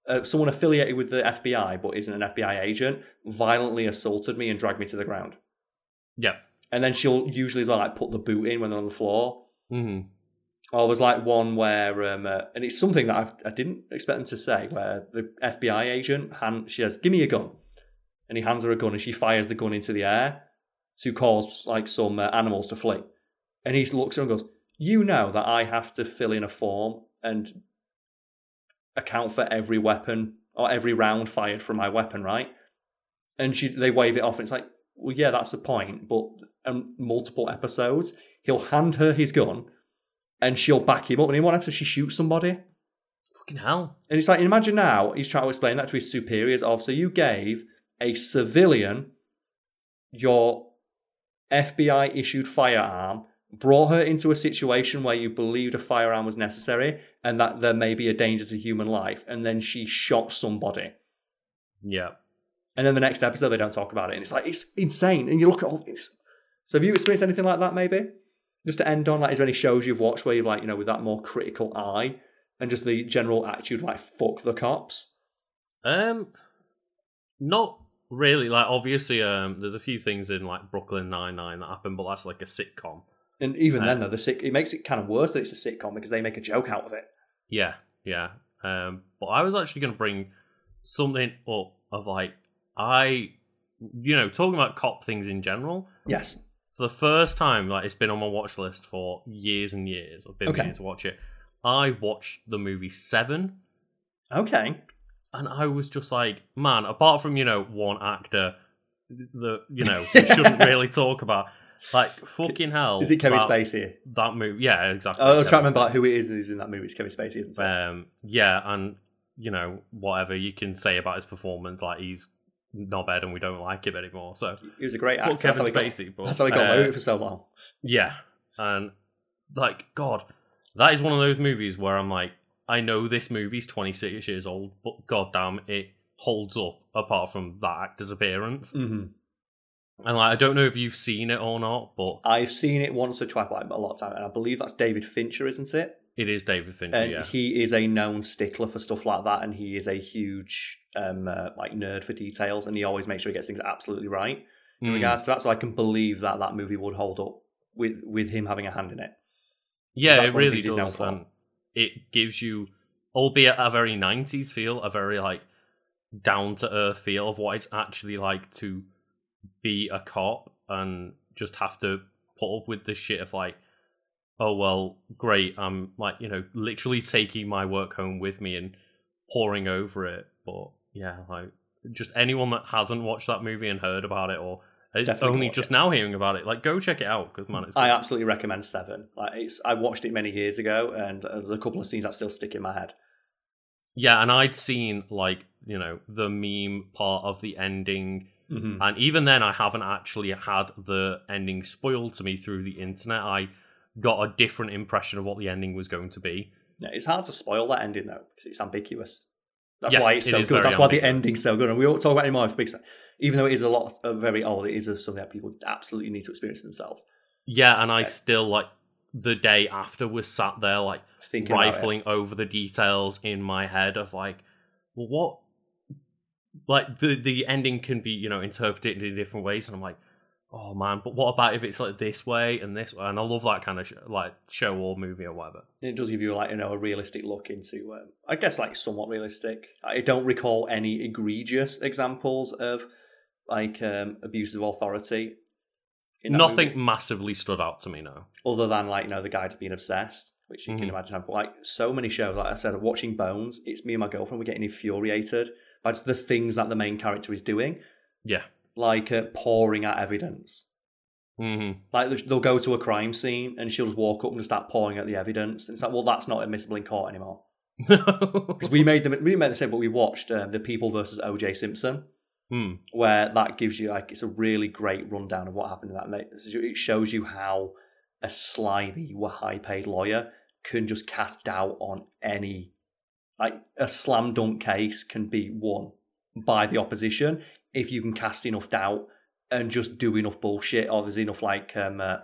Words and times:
Uh, 0.10 0.24
someone 0.24 0.50
affiliated 0.50 0.96
with 0.96 1.12
the 1.12 1.22
FBI 1.22 1.80
but 1.82 1.96
isn't 1.96 2.22
an 2.22 2.28
FBI 2.32 2.62
agent 2.62 3.04
violently 3.26 3.86
assaulted 3.86 4.38
me 4.38 4.50
and 4.50 4.60
dragged 4.60 4.80
me 4.80 4.86
to 4.88 4.96
the 4.96 5.06
ground. 5.06 5.38
Yeah. 6.18 6.38
And 6.72 6.84
then 6.84 6.94
she'll 6.94 7.30
usually 7.30 7.62
as 7.62 7.68
well 7.68 7.78
like 7.78 7.96
put 7.96 8.12
the 8.12 8.18
boot 8.18 8.48
in 8.48 8.60
when 8.60 8.72
they're 8.72 8.80
on 8.80 8.86
the 8.86 8.92
floor. 8.92 9.46
hmm 9.70 10.02
Or 10.74 10.88
there's 10.88 11.00
like 11.00 11.26
one 11.26 11.56
where, 11.56 12.04
um, 12.12 12.26
uh, 12.26 12.42
and 12.56 12.64
it's 12.64 12.80
something 12.80 13.08
that 13.08 13.16
I've, 13.16 13.34
I 13.46 13.52
didn't 13.52 13.84
expect 13.92 14.18
them 14.18 14.26
to 14.26 14.38
say, 14.38 14.68
where 14.72 15.08
the 15.12 15.32
FBI 15.44 15.86
agent, 15.86 16.34
hand, 16.34 16.70
she 16.70 16.82
says, 16.82 16.98
"Give 16.98 17.12
me 17.12 17.24
a 17.24 17.28
gun," 17.28 17.52
and 18.28 18.38
he 18.38 18.44
hands 18.44 18.64
her 18.64 18.72
a 18.72 18.76
gun, 18.76 18.92
and 18.92 19.02
she 19.02 19.12
fires 19.12 19.48
the 19.48 19.56
gun 19.56 19.74
into 19.74 19.94
the 19.94 20.04
air 20.04 20.44
to 20.98 21.14
cause 21.14 21.66
like 21.66 21.88
some 21.88 22.20
uh, 22.20 22.28
animals 22.28 22.68
to 22.68 22.76
flee. 22.76 23.04
And 23.66 23.76
he 23.76 23.86
looks 23.86 24.18
at 24.18 24.22
her 24.22 24.30
and 24.30 24.40
goes, 24.40 24.50
"You 24.78 25.04
know 25.04 25.32
that 25.32 25.48
I 25.48 25.64
have 25.64 25.94
to 25.94 26.06
fill 26.06 26.32
in 26.32 26.44
a 26.44 26.50
form 26.50 27.02
and 27.24 27.62
account 29.00 29.32
for 29.32 29.52
every 29.52 29.78
weapon 29.78 30.36
or 30.54 30.70
every 30.72 30.94
round 30.94 31.30
fired 31.30 31.62
from 31.62 31.78
my 31.78 31.90
weapon, 31.90 32.24
right?" 32.24 32.50
And 33.38 33.56
she, 33.56 33.70
they 33.70 33.92
wave 33.92 34.18
it 34.18 34.24
off, 34.24 34.36
and 34.36 34.44
it's 34.44 34.52
like, 34.52 34.68
"Well, 34.96 35.16
yeah, 35.16 35.32
that's 35.32 35.52
the 35.52 35.58
point." 35.58 36.08
But 36.08 36.28
um, 36.66 36.96
multiple 37.00 37.50
episodes, 37.50 38.14
he'll 38.44 38.60
hand 38.60 38.96
her 38.96 39.14
his 39.14 39.32
gun 39.32 39.66
and 40.42 40.58
she'll 40.58 40.80
back 40.80 41.10
him 41.10 41.20
up. 41.20 41.30
And 41.30 41.38
in 41.38 41.44
one 41.44 41.56
episode, 41.56 41.74
she 41.74 41.86
shoots 41.86 42.16
somebody. 42.16 42.58
Fucking 43.38 43.58
hell. 43.58 43.98
And 44.10 44.18
it's 44.18 44.28
like, 44.28 44.40
imagine 44.40 44.76
now, 44.76 45.12
he's 45.14 45.28
trying 45.28 45.44
to 45.44 45.50
explain 45.50 45.78
that 45.78 45.88
to 45.90 45.98
his 45.98 46.12
superiors 46.12 46.64
of, 46.64 46.82
so 46.82 46.92
you 46.92 47.10
gave 47.10 47.64
a 48.02 48.14
civilian 48.14 49.12
your 50.12 50.68
FBI 51.52 52.16
issued 52.16 52.48
firearm, 52.48 53.26
brought 53.52 53.88
her 53.88 54.02
into 54.02 54.32
a 54.32 54.36
situation 54.36 55.04
where 55.04 55.16
you 55.16 55.30
believed 55.30 55.76
a 55.76 55.80
firearm 55.80 56.26
was 56.26 56.38
necessary 56.38 57.02
and 57.24 57.40
that 57.40 57.62
there 57.62 57.74
may 57.74 57.96
be 57.96 58.08
a 58.08 58.14
danger 58.14 58.46
to 58.46 58.58
human 58.58 58.88
life, 58.88 59.26
and 59.28 59.46
then 59.46 59.60
she 59.60 59.86
shot 59.86 60.32
somebody. 60.32 60.92
Yeah. 61.82 62.12
And 62.78 62.86
then 62.86 62.94
the 62.94 63.02
next 63.02 63.24
episode, 63.24 63.50
they 63.50 63.58
don't 63.58 63.74
talk 63.74 63.92
about 63.92 64.12
it. 64.12 64.14
And 64.14 64.22
it's 64.22 64.32
like, 64.32 64.46
it's 64.46 64.72
insane. 64.78 65.28
And 65.28 65.40
you 65.40 65.50
look 65.50 65.64
at 65.64 65.70
all 65.70 65.84
this. 65.86 66.12
So 66.66 66.78
have 66.78 66.86
you 66.86 66.94
experienced 66.94 67.24
anything 67.24 67.46
like 67.46 67.60
that, 67.60 67.74
maybe? 67.74 68.10
Just 68.66 68.78
to 68.78 68.88
end 68.88 69.10
on, 69.10 69.22
like, 69.22 69.32
is 69.32 69.40
there 69.40 69.46
any 69.46 69.54
shows 69.54 69.88
you've 69.88 70.00
watched 70.00 70.26
where 70.26 70.36
you've, 70.36 70.46
like, 70.46 70.62
you 70.62 70.68
know, 70.68 70.76
with 70.76 70.88
that 70.88 71.02
more 71.02 71.22
critical 71.22 71.76
eye 71.76 72.16
and 72.60 72.70
just 72.70 72.86
the 72.86 73.04
general 73.04 73.46
attitude, 73.48 73.82
like, 73.82 73.98
fuck 73.98 74.44
the 74.44 74.54
cops? 74.54 75.14
Um, 75.84 76.28
not 77.40 77.80
really. 78.10 78.50
Like, 78.50 78.68
obviously, 78.68 79.22
um, 79.24 79.60
there's 79.60 79.74
a 79.74 79.80
few 79.80 79.98
things 80.00 80.30
in 80.30 80.46
like 80.46 80.70
Brooklyn 80.70 81.10
Nine 81.10 81.36
Nine 81.36 81.60
that 81.60 81.68
happen, 81.68 81.96
but 81.96 82.08
that's 82.08 82.26
like 82.26 82.42
a 82.42 82.46
sitcom. 82.46 83.02
And 83.42 83.56
even 83.58 83.86
then, 83.86 83.98
Uh, 83.98 84.02
though, 84.02 84.10
the 84.10 84.18
sick, 84.18 84.44
it 84.44 84.52
makes 84.52 84.74
it 84.74 84.84
kind 84.84 85.00
of 85.00 85.08
worse 85.08 85.34
that 85.34 85.40
it's 85.40 85.54
a 85.54 85.72
sitcom 85.72 85.94
because 85.96 86.10
they 86.10 86.22
make 86.22 86.38
a 86.38 86.42
joke 86.42 86.70
out 86.70 86.86
of 86.86 86.94
it. 86.94 87.06
Yeah, 87.50 87.76
yeah. 88.04 88.32
Um, 88.64 89.04
but 89.20 89.28
I 89.28 89.42
was 89.44 89.56
actually 89.56 89.82
going 89.82 89.94
to 89.94 89.98
bring 89.98 90.32
something 90.84 91.32
up 91.48 91.72
of 91.92 92.06
like 92.08 92.34
I, 92.78 93.32
you 94.02 94.16
know, 94.16 94.30
talking 94.30 94.54
about 94.56 94.76
cop 94.76 95.04
things 95.06 95.28
in 95.28 95.42
general. 95.42 95.88
Yes. 96.06 96.38
For 96.76 96.84
the 96.88 96.94
first 96.94 97.38
time, 97.38 97.68
like 97.70 97.86
it's 97.86 97.96
been 97.96 98.10
on 98.10 98.20
my 98.20 98.28
watch 98.28 98.58
list 98.58 98.86
for 98.86 99.24
years 99.26 99.74
and 99.74 99.88
years. 99.88 100.26
I've 100.30 100.38
been 100.38 100.50
Okay. 100.50 100.62
meaning 100.62 100.76
to 100.76 100.84
watch 100.84 101.06
it. 101.06 101.18
I 101.64 101.92
watched 101.92 102.50
the 102.50 102.58
movie 102.58 102.90
Seven. 102.90 103.60
Okay. 104.32 104.82
and 105.34 105.48
I 105.48 105.68
was 105.68 105.90
just 105.90 106.12
like, 106.12 106.42
man, 106.56 106.86
apart 106.86 107.22
from 107.22 107.36
you 107.38 107.46
know 107.46 107.64
one 107.64 107.98
actor, 108.02 108.56
the 109.10 109.62
you 109.70 109.86
know 109.86 110.06
we 110.14 110.26
shouldn't 110.28 110.60
really 110.66 110.88
talk 110.88 111.22
about, 111.22 111.48
like 111.94 112.12
fucking 112.28 112.72
hell. 112.72 113.00
Is 113.02 113.12
it 113.12 113.18
Kevin 113.18 113.38
that, 113.38 113.50
Spacey? 113.50 113.96
That 114.14 114.36
movie, 114.36 114.64
yeah, 114.64 114.92
exactly. 114.92 115.24
Oh, 115.24 115.34
I 115.34 115.38
was 115.38 115.50
trying 115.50 115.64
to 115.64 115.70
remember 115.70 115.82
like, 115.82 115.94
who 115.94 116.06
it 116.06 116.14
is 116.14 116.30
who's 116.30 116.50
in 116.50 116.58
that 116.58 116.70
movie. 116.70 116.86
It's 116.86 116.94
Kevin 116.94 117.12
Spacey, 117.12 117.38
isn't 117.38 117.58
it? 117.58 117.64
Um, 117.64 118.08
yeah, 118.24 118.62
and 118.66 118.96
you 119.38 119.52
know 119.52 119.82
whatever 119.92 120.36
you 120.36 120.54
can 120.54 120.76
say 120.76 120.98
about 120.98 121.16
his 121.16 121.26
performance, 121.26 121.82
like 121.82 122.00
he's 122.00 122.28
not 122.74 123.08
bad 123.08 123.24
and 123.24 123.34
we 123.34 123.40
don't 123.40 123.60
like 123.60 123.86
him 123.86 123.96
anymore. 123.96 124.36
So 124.36 124.56
he 124.78 124.84
was 124.84 124.94
a 124.94 124.98
great 124.98 125.20
actor. 125.20 125.32
That's 125.32 125.60
Kevin 125.60 125.74
got, 125.74 125.84
Spacey, 125.84 126.14
but 126.16 126.26
that's 126.26 126.38
how 126.38 126.46
he 126.46 126.52
got 126.52 126.70
uh, 126.70 126.74
away 126.74 126.92
for 126.92 127.00
so 127.00 127.16
long. 127.16 127.44
Yeah, 127.82 128.14
and 128.58 128.92
like 129.56 129.86
God, 129.96 130.24
that 130.76 130.94
is 130.94 131.02
one 131.02 131.14
of 131.14 131.20
those 131.20 131.38
movies 131.40 131.78
where 131.78 131.98
I'm 131.98 132.10
like, 132.10 132.32
I 132.68 132.82
know 132.82 133.08
this 133.08 133.32
movie's 133.32 133.66
26 133.66 134.28
years 134.28 134.46
old, 134.46 134.74
but 134.84 135.08
goddamn, 135.08 135.62
it 135.68 135.92
holds 136.18 136.58
up 136.58 136.82
apart 136.94 137.32
from 137.32 137.58
that 137.62 137.78
actor's 137.84 138.12
appearance. 138.12 138.72
hmm 138.72 139.06
And 140.06 140.18
like, 140.18 140.32
I 140.32 140.36
don't 140.36 140.56
know 140.56 140.66
if 140.66 140.76
you've 140.78 140.96
seen 140.96 141.30
it 141.30 141.40
or 141.40 141.60
not, 141.60 141.92
but 141.98 142.20
I've 142.24 142.52
seen 142.52 142.82
it 142.82 142.94
once 142.94 143.22
or 143.22 143.26
twice, 143.26 143.50
like 143.52 143.70
a 143.70 143.76
lot 143.78 143.92
of 143.94 144.00
time, 144.00 144.14
and 144.16 144.24
I 144.26 144.30
believe 144.30 144.60
that's 144.60 144.74
David 144.74 145.04
Fincher, 145.06 145.46
isn't 145.48 145.74
it? 145.74 145.96
it 146.18 146.28
is 146.28 146.44
David 146.44 146.76
Fincher. 146.76 146.98
And 146.98 147.12
yeah, 147.12 147.24
he 147.24 147.62
is 147.64 147.72
a 147.74 147.88
known 147.88 148.22
stickler 148.22 148.68
for 148.68 148.80
stuff 148.80 149.06
like 149.06 149.24
that, 149.24 149.44
and 149.44 149.54
he 149.54 149.76
is 149.78 149.88
a 149.88 149.94
huge 149.96 150.78
um 150.96 151.28
uh, 151.28 151.50
like 151.58 151.72
nerd 151.74 152.04
for 152.04 152.14
details, 152.14 152.68
and 152.68 152.76
he 152.76 152.84
always 152.84 153.08
makes 153.08 153.24
sure 153.24 153.30
he 153.30 153.34
gets 153.34 153.48
things 153.48 153.60
absolutely 153.60 154.08
right 154.08 154.46
in 154.82 154.90
Mm. 154.90 154.94
regards 154.94 155.24
to 155.24 155.32
that. 155.32 155.42
So 155.42 155.50
I 155.50 155.56
can 155.56 155.72
believe 155.74 156.22
that 156.22 156.40
that 156.40 156.56
movie 156.56 156.78
would 156.78 156.96
hold 156.96 157.20
up 157.20 157.42
with 157.76 158.00
with 158.04 158.30
him 158.30 158.46
having 158.46 158.66
a 158.68 158.72
hand 158.72 158.92
in 158.92 159.00
it. 159.00 159.12
yeah, 159.94 160.16
it 160.16 160.18
one 160.18 160.26
of 160.28 160.34
the 160.34 160.38
really 160.40 160.62
does, 160.62 161.00
and 161.00 161.26
it 161.76 161.92
gives 162.12 162.42
you, 162.42 162.68
albeit 163.16 163.56
a 163.58 163.70
very 163.70 163.96
'90s 163.96 164.52
feel, 164.52 164.82
a 164.82 164.90
very 164.90 165.20
like 165.20 165.42
down 166.22 166.56
to 166.58 166.74
earth 166.74 167.00
feel 167.00 167.30
of 167.30 167.38
what 167.38 167.56
it's 167.58 167.68
actually 167.72 168.18
like 168.18 168.52
to 168.56 168.84
be 169.62 169.90
a 169.92 170.00
cop 170.00 170.52
and 170.68 171.14
just 171.36 171.56
have 171.58 171.80
to 171.80 172.02
put 172.40 172.58
up 172.58 172.68
with 172.68 172.86
this 172.86 172.98
shit 172.98 173.22
of 173.22 173.34
like, 173.34 173.56
oh 174.40 174.54
well, 174.56 174.98
great, 175.18 175.56
I'm 175.58 175.92
like 175.98 176.16
you 176.20 176.28
know 176.28 176.44
literally 176.54 177.02
taking 177.02 177.48
my 177.48 177.66
work 177.66 177.94
home 177.94 178.20
with 178.20 178.42
me 178.42 178.56
and 178.56 178.76
pouring 179.32 179.68
over 179.68 180.06
it, 180.06 180.28
but 180.46 180.72
yeah, 180.94 181.18
like 181.30 181.52
just 181.92 182.12
anyone 182.16 182.50
that 182.52 182.64
hasn't 182.68 183.04
watched 183.04 183.28
that 183.28 183.44
movie 183.44 183.70
and 183.70 183.80
heard 183.80 184.04
about 184.04 184.30
it 184.30 184.40
or 184.40 184.62
is 184.96 185.06
Definitely 185.06 185.36
only 185.36 185.50
just 185.50 185.70
it. 185.70 185.74
now 185.74 185.92
hearing 185.92 186.16
about 186.16 186.36
it, 186.36 186.48
like 186.48 186.64
go 186.64 186.80
check 186.80 187.02
it 187.02 187.08
out 187.08 187.34
because 187.34 187.50
man, 187.50 187.64
it's 187.64 187.76
I 187.76 187.90
absolutely 187.90 188.26
recommend 188.26 188.66
Seven. 188.66 189.08
Like 189.16 189.34
it's, 189.36 189.62
I 189.64 189.76
watched 189.76 190.04
it 190.04 190.12
many 190.12 190.32
years 190.32 190.58
ago, 190.58 190.92
and 190.92 191.22
there's 191.22 191.52
a 191.52 191.58
couple 191.58 191.80
of 191.80 191.86
scenes 191.86 192.06
that 192.06 192.14
still 192.14 192.30
stick 192.30 192.56
in 192.56 192.62
my 192.62 192.74
head. 192.74 192.94
Yeah, 193.96 194.22
and 194.22 194.32
I'd 194.32 194.56
seen 194.56 195.04
like 195.12 195.46
you 195.66 195.78
know 195.78 196.00
the 196.08 196.30
meme 196.30 196.88
part 196.94 197.24
of 197.24 197.40
the 197.42 197.58
ending, 197.58 198.30
Mm-hmm. 198.52 198.82
and 198.82 198.98
even 198.98 199.26
then, 199.26 199.44
I 199.44 199.54
haven't 199.54 199.84
actually 199.84 200.32
had 200.32 200.72
the 200.78 201.22
ending 201.30 201.64
spoiled 201.64 202.14
to 202.16 202.24
me 202.24 202.36
through 202.38 202.64
the 202.64 202.80
internet. 202.82 203.22
I 203.22 203.50
got 204.00 204.24
a 204.24 204.34
different 204.38 204.74
impression 204.74 205.20
of 205.20 205.26
what 205.26 205.38
the 205.38 205.50
ending 205.50 205.76
was 205.76 205.88
going 205.88 206.10
to 206.12 206.20
be. 206.20 206.52
Yeah, 206.80 206.90
it's 206.94 207.06
hard 207.06 207.26
to 207.26 207.32
spoil 207.32 207.68
that 207.68 207.82
ending 207.82 208.08
though 208.08 208.22
because 208.36 208.46
it's 208.46 208.62
ambiguous. 208.62 209.28
That's 209.82 209.94
Yeah, 209.94 210.02
why 210.02 210.14
it's 210.14 210.28
it 210.28 210.32
so 210.32 210.46
good. 210.46 210.64
That's 210.64 210.78
why 210.78 210.88
the 210.88 211.02
ending's 211.04 211.42
so 211.42 211.56
good. 211.56 211.70
And 211.70 211.78
we 211.78 211.88
won't 211.88 212.02
talk 212.02 212.12
about 212.14 212.26
it 212.26 212.28
anymore. 212.28 212.50
For 212.50 212.56
big, 212.56 212.70
even 213.20 213.38
though 213.38 213.46
it 213.46 213.54
is 213.54 213.62
a 213.62 213.70
lot 213.70 213.94
of 214.04 214.18
very 214.18 214.44
old, 214.44 214.68
it 214.68 214.76
is 214.76 214.86
something 214.86 215.16
that 215.16 215.32
people 215.32 215.54
absolutely 215.66 216.10
need 216.10 216.24
to 216.26 216.32
experience 216.32 216.62
themselves. 216.62 217.04
Yeah, 217.46 217.82
and 217.82 217.92
I 217.92 218.02
Yeah. 218.02 218.08
still 218.08 218.48
like 218.48 218.68
the 219.14 219.36
day 219.36 219.68
after 219.68 220.08
was 220.08 220.28
sat 220.28 220.60
there 220.62 220.80
like 220.80 221.02
Thinking 221.22 221.52
rifling 221.52 222.04
over 222.06 222.36
the 222.36 222.46
details 222.46 223.20
in 223.24 223.42
my 223.42 223.68
head 223.68 223.98
of 223.98 224.14
like, 224.14 224.44
well, 224.96 225.08
what? 225.08 225.40
Like 226.68 227.00
the 227.00 227.16
the 227.16 227.46
ending 227.48 227.80
can 227.80 228.02
be 228.02 228.12
you 228.12 228.30
know 228.30 228.42
interpreted 228.42 229.02
in 229.04 229.16
different 229.16 229.46
ways, 229.46 229.68
and 229.68 229.76
I'm 229.76 229.82
like, 229.82 229.98
oh 230.52 230.74
man, 230.74 231.02
but 231.04 231.14
what 231.16 231.34
about 231.34 231.54
if 231.56 231.64
it's 231.64 231.80
like 231.80 231.98
this 232.00 232.26
way 232.26 232.60
and 232.60 232.76
this 232.76 232.94
way? 232.94 233.06
And 233.06 233.20
I 233.20 233.22
love 233.22 233.44
that 233.44 233.64
kind 233.64 233.80
of 233.80 233.88
sh- 233.88 233.94
like 234.08 234.34
show 234.50 234.76
or 234.78 234.98
movie 234.98 235.26
or 235.26 235.34
whatever. 235.34 235.64
It 235.82 235.96
does 235.96 236.10
give 236.12 236.22
you 236.22 236.36
like 236.36 236.50
you 236.52 236.58
know 236.58 236.72
a 236.74 236.78
realistic 236.78 237.24
look 237.24 237.50
into, 237.50 237.94
um, 237.94 238.10
I 238.28 238.36
guess 238.36 238.58
like 238.60 238.76
somewhat 238.76 239.10
realistic. 239.10 239.68
I 239.84 240.02
don't 240.02 240.26
recall 240.26 240.68
any 240.70 241.04
egregious 241.04 241.80
examples 241.80 242.54
of 242.54 242.84
like 243.48 243.82
um, 243.82 244.18
abuses 244.24 244.56
of 244.56 244.64
authority. 244.64 245.36
Nothing 246.24 246.70
movie, 246.70 246.80
massively 246.80 247.34
stood 247.34 247.62
out 247.62 247.82
to 247.84 247.90
me 247.90 248.02
now. 248.02 248.26
other 248.46 248.68
than 248.68 248.88
like 248.88 249.06
you 249.06 249.10
know 249.10 249.22
the 249.22 249.30
guy 249.30 249.48
being 249.58 249.72
obsessed, 249.72 250.34
which 250.48 250.68
you 250.68 250.76
can 250.76 250.86
Mhm. 250.86 250.90
imagine. 250.90 251.24
But 251.26 251.34
like 251.34 251.54
so 251.62 251.94
many 251.94 252.10
shows, 252.10 252.36
like 252.36 252.52
I 252.52 252.56
said, 252.56 252.76
watching 252.82 253.16
Bones, 253.16 253.62
it's 253.66 253.86
me 253.86 253.94
and 253.94 254.02
my 254.02 254.10
girlfriend. 254.10 254.40
We're 254.40 254.46
getting 254.46 254.64
infuriated 254.64 255.50
by 255.84 255.92
just 255.92 256.06
the 256.06 256.14
things 256.14 256.56
that 256.56 256.70
the 256.70 256.76
main 256.76 256.98
character 256.98 257.34
is 257.34 257.42
doing, 257.42 257.80
Yeah. 258.24 258.44
like 258.76 259.12
uh, 259.12 259.24
pouring 259.34 259.86
out 259.86 259.98
evidence. 260.00 260.68
hmm 261.38 261.72
Like 261.94 262.10
they'll 262.26 262.40
go 262.40 262.60
to 262.60 262.74
a 262.74 262.78
crime 262.78 263.14
scene 263.14 263.56
and 263.60 263.72
she'll 263.72 263.86
just 263.86 263.98
walk 263.98 264.24
up 264.26 264.32
and 264.32 264.40
just 264.40 264.50
start 264.50 264.70
pouring 264.70 264.98
out 265.00 265.06
the 265.08 265.16
evidence. 265.16 265.70
And 265.70 265.76
it's 265.76 265.84
like, 265.84 265.92
well, 265.94 266.04
that's 266.04 266.28
not 266.28 266.44
admissible 266.44 266.76
in 266.76 266.84
court 266.84 267.10
anymore. 267.10 267.44
Because 267.88 268.70
we 268.70 268.84
made 268.84 269.04
them, 269.04 269.16
we 269.24 269.36
made 269.38 269.52
the 269.52 269.56
same, 269.56 269.72
but 269.72 269.78
we 269.78 269.88
watched 269.88 270.32
um, 270.32 270.52
the 270.52 270.60
People 270.60 270.92
versus 270.92 271.20
O.J. 271.24 271.54
Simpson, 271.54 272.04
Hmm. 272.52 272.74
where 272.92 273.30
that 273.30 273.58
gives 273.60 273.80
you 273.80 273.90
like 273.92 274.12
it's 274.12 274.24
a 274.24 274.28
really 274.28 274.68
great 274.68 275.10
rundown 275.12 275.48
of 275.48 275.54
what 275.54 275.70
happened 275.70 275.92
in 275.92 275.98
that. 275.98 276.08
And 276.08 276.66
It 276.66 276.76
shows 276.78 277.14
you 277.14 277.24
how 277.24 277.74
a 278.22 278.30
slimy, 278.30 279.16
high-paid 279.30 279.86
lawyer 279.88 280.32
can 280.64 280.88
just 280.88 281.08
cast 281.08 281.44
doubt 281.46 281.78
on 281.80 282.06
any, 282.24 282.74
like 283.40 283.54
a 283.78 283.88
slam 283.88 284.34
dunk 284.34 284.62
case 284.62 285.04
can 285.04 285.28
be 285.28 285.52
won 285.52 285.92
by 286.36 286.66
the 286.66 286.78
opposition 286.78 287.42
if 287.74 287.92
you 287.92 288.02
can 288.02 288.14
cast 288.14 288.46
enough 288.46 288.70
doubt 288.70 289.08
and 289.52 289.72
just 289.72 289.98
do 289.98 290.16
enough 290.16 290.40
bullshit, 290.40 290.90
or 290.90 291.02
there's 291.02 291.18
enough 291.18 291.42
like 291.42 291.76
um 291.76 292.02
uh, 292.02 292.18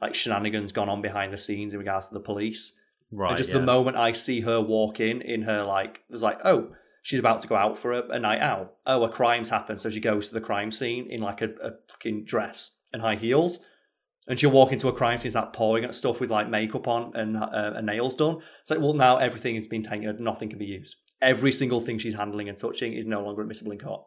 like 0.00 0.14
shenanigans 0.14 0.72
gone 0.72 0.88
on 0.88 1.02
behind 1.02 1.32
the 1.32 1.38
scenes 1.38 1.72
in 1.72 1.78
regards 1.78 2.08
to 2.08 2.14
the 2.14 2.20
police. 2.20 2.74
Right. 3.10 3.30
And 3.30 3.38
just 3.38 3.50
yeah. 3.50 3.56
the 3.56 3.62
moment 3.62 3.96
I 3.96 4.12
see 4.12 4.40
her 4.40 4.60
walk 4.60 5.00
in, 5.00 5.22
in 5.22 5.42
her 5.42 5.64
like, 5.64 6.02
there's 6.10 6.22
like, 6.22 6.40
oh, 6.44 6.72
she's 7.02 7.18
about 7.18 7.40
to 7.40 7.48
go 7.48 7.56
out 7.56 7.78
for 7.78 7.92
a, 7.92 8.06
a 8.08 8.18
night 8.18 8.40
out. 8.40 8.74
Oh, 8.86 9.02
a 9.04 9.08
crime's 9.08 9.48
happened, 9.48 9.80
so 9.80 9.88
she 9.88 10.00
goes 10.00 10.28
to 10.28 10.34
the 10.34 10.40
crime 10.42 10.70
scene 10.70 11.10
in 11.10 11.22
like 11.22 11.40
a, 11.40 11.48
a 11.62 11.70
fucking 11.88 12.24
dress 12.24 12.76
and 12.92 13.00
high 13.00 13.16
heels, 13.16 13.60
and 14.28 14.38
she'll 14.38 14.50
walk 14.50 14.72
into 14.72 14.88
a 14.88 14.92
crime 14.92 15.18
scene, 15.18 15.30
start 15.30 15.52
pouring 15.52 15.84
at 15.84 15.94
stuff 15.94 16.20
with 16.20 16.30
like 16.30 16.48
makeup 16.48 16.86
on 16.86 17.12
and 17.16 17.36
uh, 17.36 17.72
and 17.74 17.86
nails 17.86 18.14
done. 18.14 18.38
It's 18.60 18.70
like, 18.70 18.78
well, 18.78 18.92
now 18.92 19.16
everything 19.16 19.54
has 19.56 19.66
been 19.66 19.82
tainted, 19.82 20.20
nothing 20.20 20.50
can 20.50 20.58
be 20.58 20.66
used. 20.66 20.96
Every 21.20 21.50
single 21.50 21.80
thing 21.80 21.98
she's 21.98 22.14
handling 22.14 22.48
and 22.48 22.56
touching 22.56 22.92
is 22.92 23.06
no 23.06 23.24
longer 23.24 23.42
admissible 23.42 23.72
in 23.72 23.78
court. 23.78 24.02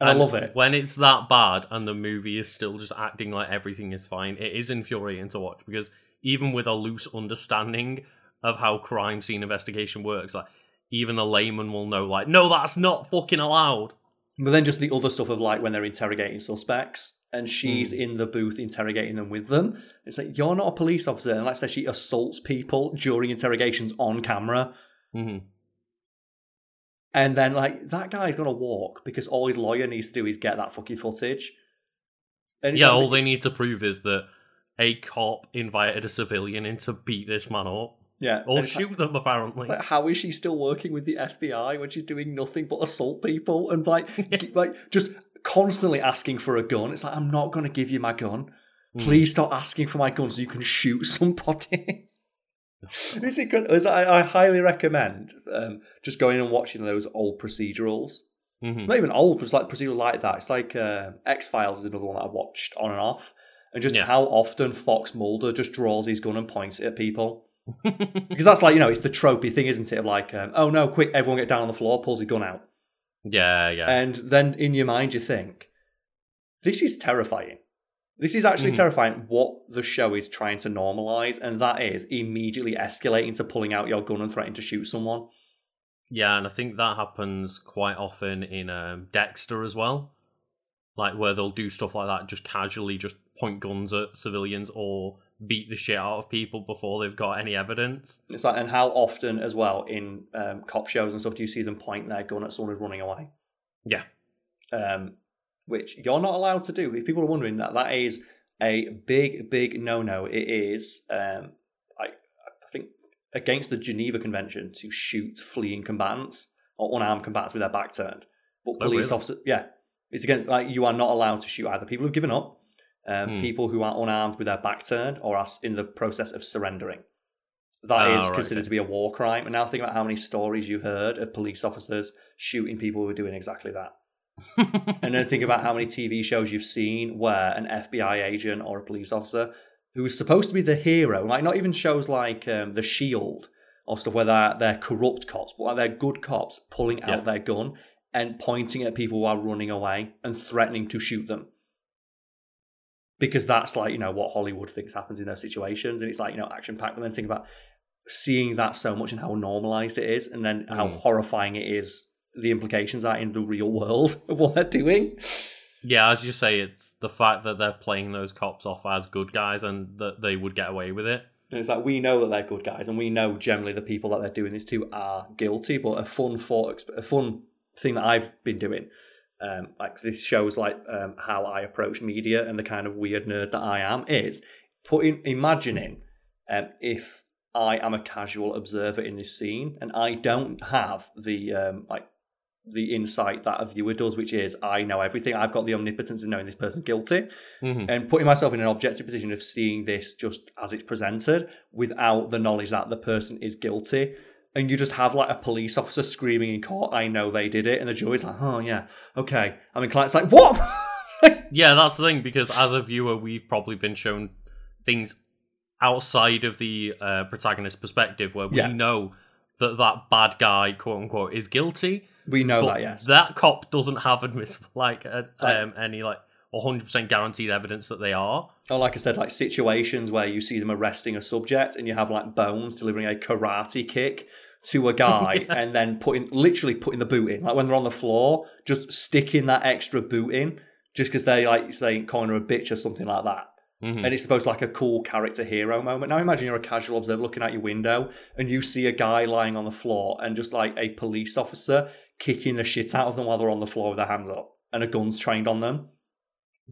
And, 0.00 0.10
I 0.10 0.12
love 0.12 0.34
it. 0.34 0.50
When 0.54 0.74
it's 0.74 0.96
that 0.96 1.28
bad 1.28 1.66
and 1.70 1.86
the 1.86 1.94
movie 1.94 2.38
is 2.38 2.52
still 2.52 2.78
just 2.78 2.92
acting 2.96 3.30
like 3.30 3.48
everything 3.48 3.92
is 3.92 4.06
fine, 4.06 4.36
it 4.36 4.56
is 4.56 4.70
infuriating 4.70 5.28
to 5.30 5.40
watch 5.40 5.60
because 5.64 5.90
even 6.22 6.52
with 6.52 6.66
a 6.66 6.72
loose 6.72 7.06
understanding 7.14 8.04
of 8.42 8.58
how 8.58 8.78
crime 8.78 9.22
scene 9.22 9.42
investigation 9.42 10.02
works, 10.02 10.34
like 10.34 10.46
even 10.90 11.18
a 11.18 11.24
layman 11.24 11.72
will 11.72 11.86
know, 11.86 12.06
like, 12.06 12.28
no, 12.28 12.48
that's 12.48 12.76
not 12.76 13.10
fucking 13.10 13.40
allowed. 13.40 13.92
But 14.38 14.50
then 14.52 14.64
just 14.64 14.80
the 14.80 14.90
other 14.92 15.10
stuff 15.10 15.28
of 15.28 15.38
like 15.38 15.62
when 15.62 15.72
they're 15.72 15.84
interrogating 15.84 16.38
suspects 16.38 17.19
and 17.32 17.48
she's 17.48 17.92
in 17.92 18.16
the 18.16 18.26
booth 18.26 18.58
interrogating 18.58 19.16
them 19.16 19.30
with 19.30 19.48
them. 19.48 19.82
It's 20.04 20.18
like 20.18 20.36
you're 20.36 20.56
not 20.56 20.68
a 20.68 20.72
police 20.72 21.06
officer, 21.06 21.32
and 21.32 21.44
like 21.44 21.56
said, 21.56 21.70
she 21.70 21.86
assaults 21.86 22.40
people 22.40 22.92
during 22.94 23.30
interrogations 23.30 23.92
on 23.98 24.20
camera. 24.20 24.74
hmm 25.12 25.38
And 27.12 27.36
then 27.36 27.54
like 27.54 27.88
that 27.88 28.10
guy's 28.10 28.36
gonna 28.36 28.52
walk 28.52 29.04
because 29.04 29.28
all 29.28 29.46
his 29.46 29.56
lawyer 29.56 29.86
needs 29.86 30.08
to 30.08 30.14
do 30.14 30.26
is 30.26 30.36
get 30.36 30.56
that 30.56 30.72
fucking 30.72 30.96
footage. 30.96 31.52
And 32.62 32.78
Yeah, 32.78 32.90
all 32.90 33.08
they 33.10 33.22
need 33.22 33.42
to 33.42 33.50
prove 33.50 33.82
is 33.82 34.02
that 34.02 34.24
a 34.78 34.94
cop 34.96 35.46
invited 35.52 36.04
a 36.04 36.08
civilian 36.08 36.66
in 36.66 36.76
to 36.78 36.92
beat 36.92 37.26
this 37.28 37.50
man 37.50 37.66
up 37.66 37.96
yeah, 38.18 38.42
or 38.46 38.58
it's 38.60 38.74
like- 38.76 38.86
shoot 38.86 38.98
them, 38.98 39.16
apparently. 39.16 39.60
It's 39.62 39.68
like, 39.70 39.80
how 39.82 40.06
is 40.08 40.16
she 40.18 40.30
still 40.30 40.58
working 40.58 40.92
with 40.92 41.06
the 41.06 41.16
FBI 41.16 41.80
when 41.80 41.88
she's 41.88 42.02
doing 42.02 42.34
nothing 42.34 42.66
but 42.66 42.82
assault 42.82 43.22
people 43.22 43.70
and 43.70 43.86
like, 43.86 44.08
like 44.54 44.74
just 44.90 45.12
constantly 45.42 46.00
asking 46.00 46.38
for 46.38 46.56
a 46.56 46.62
gun? 46.62 46.92
It's 46.92 47.04
like, 47.04 47.16
I'm 47.16 47.30
not 47.30 47.52
going 47.52 47.64
to 47.64 47.70
give 47.72 47.90
you 47.90 48.00
my 48.00 48.12
gun. 48.12 48.50
Hmm. 48.94 49.00
Please 49.02 49.30
stop 49.30 49.52
asking 49.52 49.86
for 49.88 49.98
my 49.98 50.10
gun 50.10 50.30
so 50.30 50.40
you 50.40 50.46
can 50.46 50.60
shoot 50.60 51.04
somebody. 51.04 52.06
Is 53.22 53.38
it 53.38 53.50
good? 53.50 53.70
Is- 53.70 53.86
I, 53.86 54.20
I 54.20 54.22
highly 54.22 54.60
recommend 54.60 55.34
um, 55.52 55.80
just 56.02 56.18
going 56.18 56.40
and 56.40 56.50
watching 56.50 56.84
those 56.84 57.06
old 57.14 57.38
procedurals. 57.38 58.12
Mhm. 58.64 58.86
Not 58.88 58.96
even 58.98 59.10
old, 59.12 59.38
but 59.38 59.44
it's 59.44 59.52
like 59.54 59.68
procedural 59.68 59.96
like 59.96 60.20
that. 60.20 60.36
It's 60.36 60.50
like 60.50 60.76
uh, 60.76 61.12
X 61.24 61.46
Files 61.46 61.78
is 61.78 61.84
another 61.84 62.04
one 62.04 62.16
that 62.16 62.24
I 62.24 62.28
watched 62.30 62.74
on 62.78 62.90
and 62.90 63.00
off, 63.00 63.32
and 63.72 63.82
just 63.82 63.94
Yeah. 63.94 64.04
how 64.04 64.24
often 64.24 64.72
Fox 64.72 65.14
Mulder 65.14 65.50
just 65.52 65.72
draws 65.72 66.06
his 66.06 66.20
gun 66.20 66.36
and 66.36 66.46
points 66.46 66.78
it 66.78 66.86
at 66.86 66.96
people 66.96 67.46
because 68.28 68.44
that's 68.44 68.60
like 68.62 68.74
you 68.74 68.78
know 68.80 68.88
it's 68.90 69.00
the 69.00 69.08
tropey 69.08 69.50
thing, 69.50 69.64
isn't 69.66 69.90
it? 69.92 69.98
Of 69.98 70.04
like, 70.04 70.34
um, 70.34 70.52
oh 70.54 70.68
no, 70.68 70.88
quick, 70.88 71.10
everyone 71.14 71.38
get 71.38 71.48
down 71.48 71.62
on 71.62 71.68
the 71.68 71.72
floor, 71.74 72.02
pulls 72.02 72.20
his 72.20 72.28
gun 72.28 72.42
out, 72.42 72.62
yeah, 73.24 73.70
yeah. 73.70 73.90
and 73.90 74.14
then 74.16 74.54
in 74.54 74.74
your 74.74 74.86
mind 74.86 75.14
you 75.14 75.20
think, 75.20 75.68
this 76.62 76.82
is 76.82 76.96
terrifying. 76.98 77.58
This 78.18 78.34
is 78.34 78.44
actually 78.44 78.72
Mhm. 78.72 78.76
terrifying. 78.76 79.12
What 79.28 79.70
the 79.70 79.82
show 79.82 80.14
is 80.14 80.28
trying 80.28 80.58
to 80.60 80.68
normalize, 80.68 81.38
and 81.40 81.58
that 81.60 81.80
is 81.82 82.04
immediately 82.04 82.74
escalating 82.74 83.34
to 83.36 83.44
pulling 83.44 83.72
out 83.72 83.88
your 83.88 84.02
gun 84.02 84.20
and 84.20 84.30
threatening 84.30 84.54
to 84.54 84.62
shoot 84.62 84.84
someone. 84.84 85.28
Yeah, 86.10 86.36
and 86.36 86.46
I 86.46 86.50
think 86.50 86.76
that 86.76 86.96
happens 86.96 87.58
quite 87.58 87.96
often 87.96 88.42
in 88.42 88.68
um, 88.68 89.08
Dexter 89.12 89.62
as 89.62 89.74
well. 89.74 90.12
Like 90.96 91.14
where 91.16 91.32
they'll 91.32 91.50
do 91.50 91.70
stuff 91.70 91.94
like 91.94 92.08
that, 92.08 92.26
just 92.28 92.44
casually 92.44 92.98
just 92.98 93.16
point 93.38 93.60
guns 93.60 93.94
at 93.94 94.16
civilians 94.16 94.70
or 94.74 95.18
beat 95.46 95.70
the 95.70 95.76
shit 95.76 95.96
out 95.96 96.18
of 96.18 96.28
people 96.28 96.60
before 96.60 97.02
they've 97.02 97.16
got 97.16 97.38
any 97.40 97.56
evidence. 97.56 98.20
It's 98.28 98.44
like, 98.44 98.56
and 98.56 98.68
how 98.68 98.88
often 98.90 99.38
as 99.40 99.54
well 99.54 99.84
in 99.84 100.24
um, 100.34 100.62
cop 100.66 100.88
shows 100.88 101.12
and 101.12 101.20
stuff 101.20 101.34
do 101.34 101.42
you 101.42 101.46
see 101.46 101.62
them 101.62 101.76
point 101.76 102.08
their 102.08 102.22
gun 102.22 102.44
at 102.44 102.52
someone 102.52 102.74
who's 102.74 102.80
running 102.82 103.00
away? 103.00 103.28
Yeah. 103.84 104.02
um, 104.72 105.14
which 105.66 105.96
you're 106.04 106.20
not 106.20 106.34
allowed 106.34 106.64
to 106.64 106.72
do. 106.72 106.94
If 106.94 107.04
people 107.04 107.22
are 107.22 107.26
wondering 107.26 107.56
that, 107.58 107.74
that 107.74 107.92
is 107.92 108.20
a 108.60 108.88
big, 109.06 109.48
big 109.50 109.80
no-no. 109.80 110.26
It 110.26 110.48
is, 110.48 111.02
um, 111.10 111.52
I, 111.98 112.06
I 112.06 112.66
think, 112.72 112.86
against 113.32 113.70
the 113.70 113.76
Geneva 113.76 114.18
Convention 114.18 114.72
to 114.76 114.90
shoot 114.90 115.38
fleeing 115.38 115.82
combatants 115.84 116.48
or 116.76 116.94
unarmed 117.00 117.22
combatants 117.24 117.54
with 117.54 117.60
their 117.60 117.68
back 117.70 117.92
turned. 117.92 118.26
But 118.64 118.72
Oh, 118.72 118.78
police 118.78 119.06
really? 119.06 119.16
officers, 119.16 119.38
yeah, 119.46 119.66
it's 120.10 120.24
against 120.24 120.48
like 120.48 120.68
you 120.68 120.84
are 120.84 120.92
not 120.92 121.10
allowed 121.10 121.40
to 121.40 121.48
shoot 121.48 121.68
either 121.68 121.86
people 121.86 122.04
who've 122.04 122.12
given 122.12 122.30
up, 122.30 122.59
um, 123.06 123.28
Hmm. 123.36 123.40
people 123.40 123.68
who 123.68 123.82
are 123.82 124.00
unarmed 124.02 124.36
with 124.38 124.46
their 124.46 124.58
back 124.58 124.84
turned, 124.84 125.18
or 125.22 125.36
are 125.36 125.46
in 125.62 125.76
the 125.76 125.84
process 125.84 126.32
of 126.32 126.44
surrendering. 126.44 127.00
That 127.82 128.02
Ah, 128.02 128.16
is 128.16 128.24
right, 128.24 128.34
considered 128.34 128.60
okay. 128.60 128.64
to 128.66 128.70
be 128.70 128.76
a 128.76 128.82
war 128.82 129.10
crime. 129.12 129.46
And 129.46 129.52
now 129.54 129.64
think 129.66 129.82
about 129.82 129.94
how 129.94 130.04
many 130.04 130.16
stories 130.16 130.68
you've 130.68 130.82
heard 130.82 131.16
of 131.18 131.32
police 131.32 131.64
officers 131.64 132.12
shooting 132.36 132.76
people 132.78 133.02
who 133.02 133.08
are 133.08 133.14
doing 133.14 133.34
exactly 133.34 133.72
that. 133.72 133.92
And 135.02 135.14
then 135.14 135.24
think 135.26 135.42
about 135.42 135.62
how 135.62 135.72
many 135.72 135.86
TV 135.86 136.22
shows 136.22 136.52
you've 136.52 136.62
seen 136.64 137.18
where 137.18 137.52
an 137.56 137.66
FBI 137.66 138.22
agent 138.22 138.62
or 138.62 138.78
a 138.78 138.82
police 138.84 139.12
officer 139.12 139.52
who 139.94 140.04
is 140.04 140.16
supposed 140.16 140.48
to 140.50 140.54
be 140.54 140.62
the 140.62 140.76
hero, 140.76 141.24
like 141.26 141.42
not 141.42 141.56
even 141.56 141.72
shows 141.72 142.08
like 142.08 142.46
um, 142.48 142.74
The 142.74 142.82
Shield 142.82 143.48
or 143.86 143.96
stuff 143.98 144.14
where 144.14 144.24
they're, 144.24 144.54
they're 144.58 144.78
corrupt 144.78 145.26
cops, 145.26 145.54
but 145.56 145.64
like 145.64 145.76
they're 145.76 145.88
good 145.96 146.22
cops 146.22 146.60
pulling 146.70 146.98
Yeah. 146.98 147.16
out 147.16 147.24
their 147.24 147.38
gun 147.38 147.74
and 148.12 148.38
pointing 148.38 148.82
at 148.82 148.94
people 148.94 149.18
who 149.20 149.24
are 149.24 149.38
running 149.38 149.70
away 149.70 150.10
and 150.22 150.36
threatening 150.36 150.86
to 150.88 150.98
shoot 151.00 151.26
them. 151.26 151.46
Because 153.20 153.46
that's 153.46 153.76
like, 153.76 153.92
you 153.92 153.98
know, 153.98 154.10
what 154.10 154.32
Hollywood 154.32 154.68
thinks 154.68 154.94
happens 154.94 155.20
in 155.20 155.26
those 155.26 155.40
situations. 155.40 156.02
And 156.02 156.08
it's 156.10 156.18
like, 156.18 156.32
you 156.34 156.40
know, 156.40 156.48
action 156.52 156.76
packed. 156.76 156.96
And 156.96 157.04
then 157.04 157.12
think 157.12 157.26
about 157.26 157.46
seeing 158.08 158.56
that 158.56 158.74
so 158.74 158.96
much 158.96 159.12
and 159.12 159.20
how 159.20 159.34
normalized 159.36 159.96
it 159.98 160.10
is 160.10 160.26
and 160.26 160.44
then 160.44 160.66
how 160.68 160.88
Mm. 160.88 161.00
horrifying 161.00 161.54
it 161.54 161.66
is 161.70 162.06
the 162.34 162.50
implications 162.50 163.04
are 163.04 163.16
in 163.16 163.32
the 163.32 163.40
real 163.40 163.70
world 163.70 164.20
of 164.28 164.40
what 164.40 164.54
they're 164.54 164.64
doing. 164.64 165.16
yeah, 165.84 166.10
as 166.10 166.24
you 166.24 166.32
say, 166.32 166.60
it's 166.60 166.94
the 167.00 167.08
fact 167.08 167.44
that 167.44 167.58
they're 167.58 167.72
playing 167.72 168.12
those 168.12 168.32
cops 168.32 168.66
off 168.66 168.84
as 168.86 169.06
good 169.06 169.32
guys 169.32 169.62
and 169.62 169.98
that 169.98 170.20
they 170.20 170.34
would 170.36 170.54
get 170.56 170.68
away 170.70 170.90
with 170.92 171.06
it. 171.06 171.22
And 171.50 171.58
it's 171.58 171.68
like 171.68 171.84
we 171.84 172.00
know 172.00 172.20
that 172.20 172.30
they're 172.30 172.42
good 172.48 172.62
guys, 172.64 172.86
and 172.88 172.96
we 172.96 173.10
know 173.10 173.34
generally 173.36 173.72
the 173.72 173.82
people 173.82 174.10
that 174.10 174.20
they're 174.20 174.30
doing 174.30 174.52
this 174.52 174.64
to 174.66 174.88
are 174.92 175.26
guilty. 175.36 175.78
But 175.78 175.98
a 175.98 176.04
fun 176.04 176.38
thought, 176.38 176.84
a 176.96 177.02
fun 177.02 177.42
thing 177.76 177.94
that 177.96 178.04
I've 178.04 178.30
been 178.44 178.58
doing, 178.58 178.88
um, 179.40 179.68
like 179.78 180.00
this 180.00 180.24
shows 180.24 180.56
like 180.58 180.76
um, 180.88 181.14
how 181.18 181.44
I 181.44 181.62
approach 181.62 182.00
media 182.02 182.48
and 182.48 182.58
the 182.58 182.62
kind 182.62 182.86
of 182.86 182.96
weird 182.96 183.26
nerd 183.26 183.52
that 183.52 183.62
I 183.62 183.80
am 183.80 184.04
is 184.08 184.42
putting 184.84 185.22
imagining 185.24 186.02
um, 186.48 186.68
if 186.80 187.24
I 187.54 187.78
am 187.78 187.94
a 187.94 188.02
casual 188.02 188.54
observer 188.54 189.00
in 189.00 189.16
this 189.16 189.36
scene 189.38 189.78
and 189.80 189.92
I 189.92 190.14
don't 190.14 190.62
have 190.64 191.08
the 191.16 191.54
um, 191.54 191.86
like 191.88 192.06
the 192.66 192.94
insight 192.94 193.42
that 193.44 193.60
a 193.60 193.64
viewer 193.64 193.94
does, 193.94 194.16
which 194.18 194.32
is 194.34 194.54
I 194.62 194.82
know 194.82 195.00
everything. 195.00 195.34
I've 195.34 195.52
got 195.52 195.64
the 195.64 195.72
omnipotence 195.74 196.22
of 196.22 196.28
knowing 196.28 196.44
this 196.44 196.54
person 196.54 196.82
guilty 196.82 197.26
Mhm. 197.62 197.86
and 197.88 198.08
putting 198.08 198.26
myself 198.26 198.52
in 198.52 198.60
an 198.60 198.66
objective 198.66 199.06
position 199.06 199.32
of 199.32 199.42
seeing 199.42 199.84
this 199.84 200.14
just 200.14 200.42
as 200.62 200.72
it's 200.74 200.82
presented 200.82 201.48
without 201.72 202.28
the 202.28 202.38
knowledge 202.38 202.70
that 202.70 202.90
the 202.90 202.98
person 202.98 203.38
is 203.38 203.56
guilty. 203.56 204.14
And 204.54 204.68
you 204.70 204.76
just 204.76 204.92
have 204.92 205.14
like 205.14 205.30
a 205.30 205.36
police 205.36 205.78
officer 205.78 206.02
screaming 206.02 206.52
in 206.54 206.60
court, 206.62 206.92
I 206.92 207.06
know 207.06 207.30
they 207.30 207.48
did 207.48 207.66
it. 207.68 207.78
And 207.80 207.88
the 207.88 207.94
jury's 207.94 208.24
like, 208.24 208.34
oh, 208.40 208.58
yeah, 208.58 208.86
okay. 209.16 209.54
I 209.74 209.80
mean, 209.80 209.90
client's 209.90 210.14
like, 210.14 210.30
what? 210.30 210.60
Yeah, 211.52 211.74
that's 211.74 211.96
the 211.96 212.04
thing 212.04 212.22
because 212.22 212.48
as 212.56 212.72
a 212.72 212.80
viewer, 212.80 213.16
we've 213.16 213.42
probably 213.48 213.74
been 213.74 213.96
shown 213.96 214.30
things 214.84 215.16
outside 215.82 216.44
of 216.44 216.58
the 216.58 216.94
uh, 217.00 217.24
protagonist 217.24 217.80
perspective 217.80 218.34
where 218.34 218.48
we 218.48 218.58
Yeah. 218.58 218.68
know 218.68 219.14
that 219.58 219.76
that 219.76 220.08
bad 220.10 220.36
guy, 220.38 220.72
quote 220.72 221.02
unquote, 221.02 221.34
is 221.34 221.48
guilty. 221.48 222.08
we 222.28 222.44
know 222.44 222.66
that, 222.66 222.80
yes. 222.80 223.04
that 223.06 223.34
cop 223.34 223.70
doesn't 223.70 223.96
have 223.96 224.22
admissible 224.22 224.68
like 224.74 225.04
Like- 225.04 225.26
um, 225.42 225.74
any 225.76 226.02
like 226.04 226.18
100% 226.54 227.08
guaranteed 227.08 227.50
evidence 227.50 227.88
that 227.88 228.00
they 228.00 228.12
are. 228.12 228.50
Or 228.68 228.78
like 228.78 228.94
I 228.94 228.96
said, 228.96 229.16
like 229.16 229.30
situations 229.30 230.10
where 230.10 230.26
you 230.26 230.40
see 230.40 230.58
them 230.58 230.70
arresting 230.70 231.16
a 231.16 231.20
subject 231.20 231.76
and 231.76 231.86
you 231.86 231.94
have 231.94 232.10
like 232.10 232.34
Bones 232.34 232.76
delivering 232.76 233.06
a 233.06 233.14
karate 233.14 233.88
kick 233.88 234.28
to 234.64 234.88
a 234.88 234.92
guy 234.92 235.46
and 235.48 235.74
then 235.74 235.98
putting 235.98 236.28
literally 236.30 236.74
putting 236.74 236.98
the 236.98 237.06
boot 237.06 237.30
in. 237.30 237.42
Like 237.42 237.54
when 237.54 237.66
they're 237.66 237.76
on 237.76 237.84
the 237.84 237.90
floor, 237.90 238.46
just 238.66 238.92
sticking 238.92 239.46
that 239.46 239.64
extra 239.64 240.02
boot 240.02 240.34
in 240.34 240.60
just 240.94 241.10
because 241.10 241.24
they 241.24 241.46
like 241.46 241.72
saying 241.72 242.06
calling 242.06 242.30
her 242.30 242.36
a 242.36 242.40
bitch 242.40 242.70
or 242.72 242.76
something 242.76 243.06
like 243.06 243.24
that. 243.24 243.46
Mhm. 243.82 244.04
And 244.04 244.12
it's 244.12 244.22
supposed 244.22 244.42
to 244.42 244.50
like 244.50 244.60
a 244.60 244.68
cool 244.68 245.02
character 245.02 245.44
hero 245.44 245.80
moment. 245.82 246.10
Now 246.10 246.18
imagine 246.18 246.46
you're 246.46 246.56
a 246.56 246.60
casual 246.60 246.98
observer 246.98 247.22
looking 247.22 247.42
out 247.42 247.52
your 247.52 247.62
window 247.62 248.10
and 248.36 248.50
you 248.50 248.60
see 248.60 248.86
a 248.86 248.92
guy 248.92 249.24
lying 249.24 249.56
on 249.56 249.64
the 249.64 249.70
floor 249.70 250.18
and 250.20 250.36
just 250.36 250.52
like 250.52 250.74
a 250.76 250.90
police 250.90 251.38
officer 251.38 251.88
kicking 252.18 252.56
the 252.56 252.64
shit 252.64 252.94
out 252.94 253.06
of 253.06 253.16
them 253.16 253.26
while 253.26 253.38
they're 253.38 253.48
on 253.48 253.60
the 253.60 253.66
floor 253.66 253.90
with 253.90 253.96
their 253.96 254.06
hands 254.06 254.28
up 254.28 254.50
and 254.72 254.82
a 254.82 254.86
gun's 254.86 255.18
trained 255.18 255.48
on 255.48 255.60
them. 255.60 255.88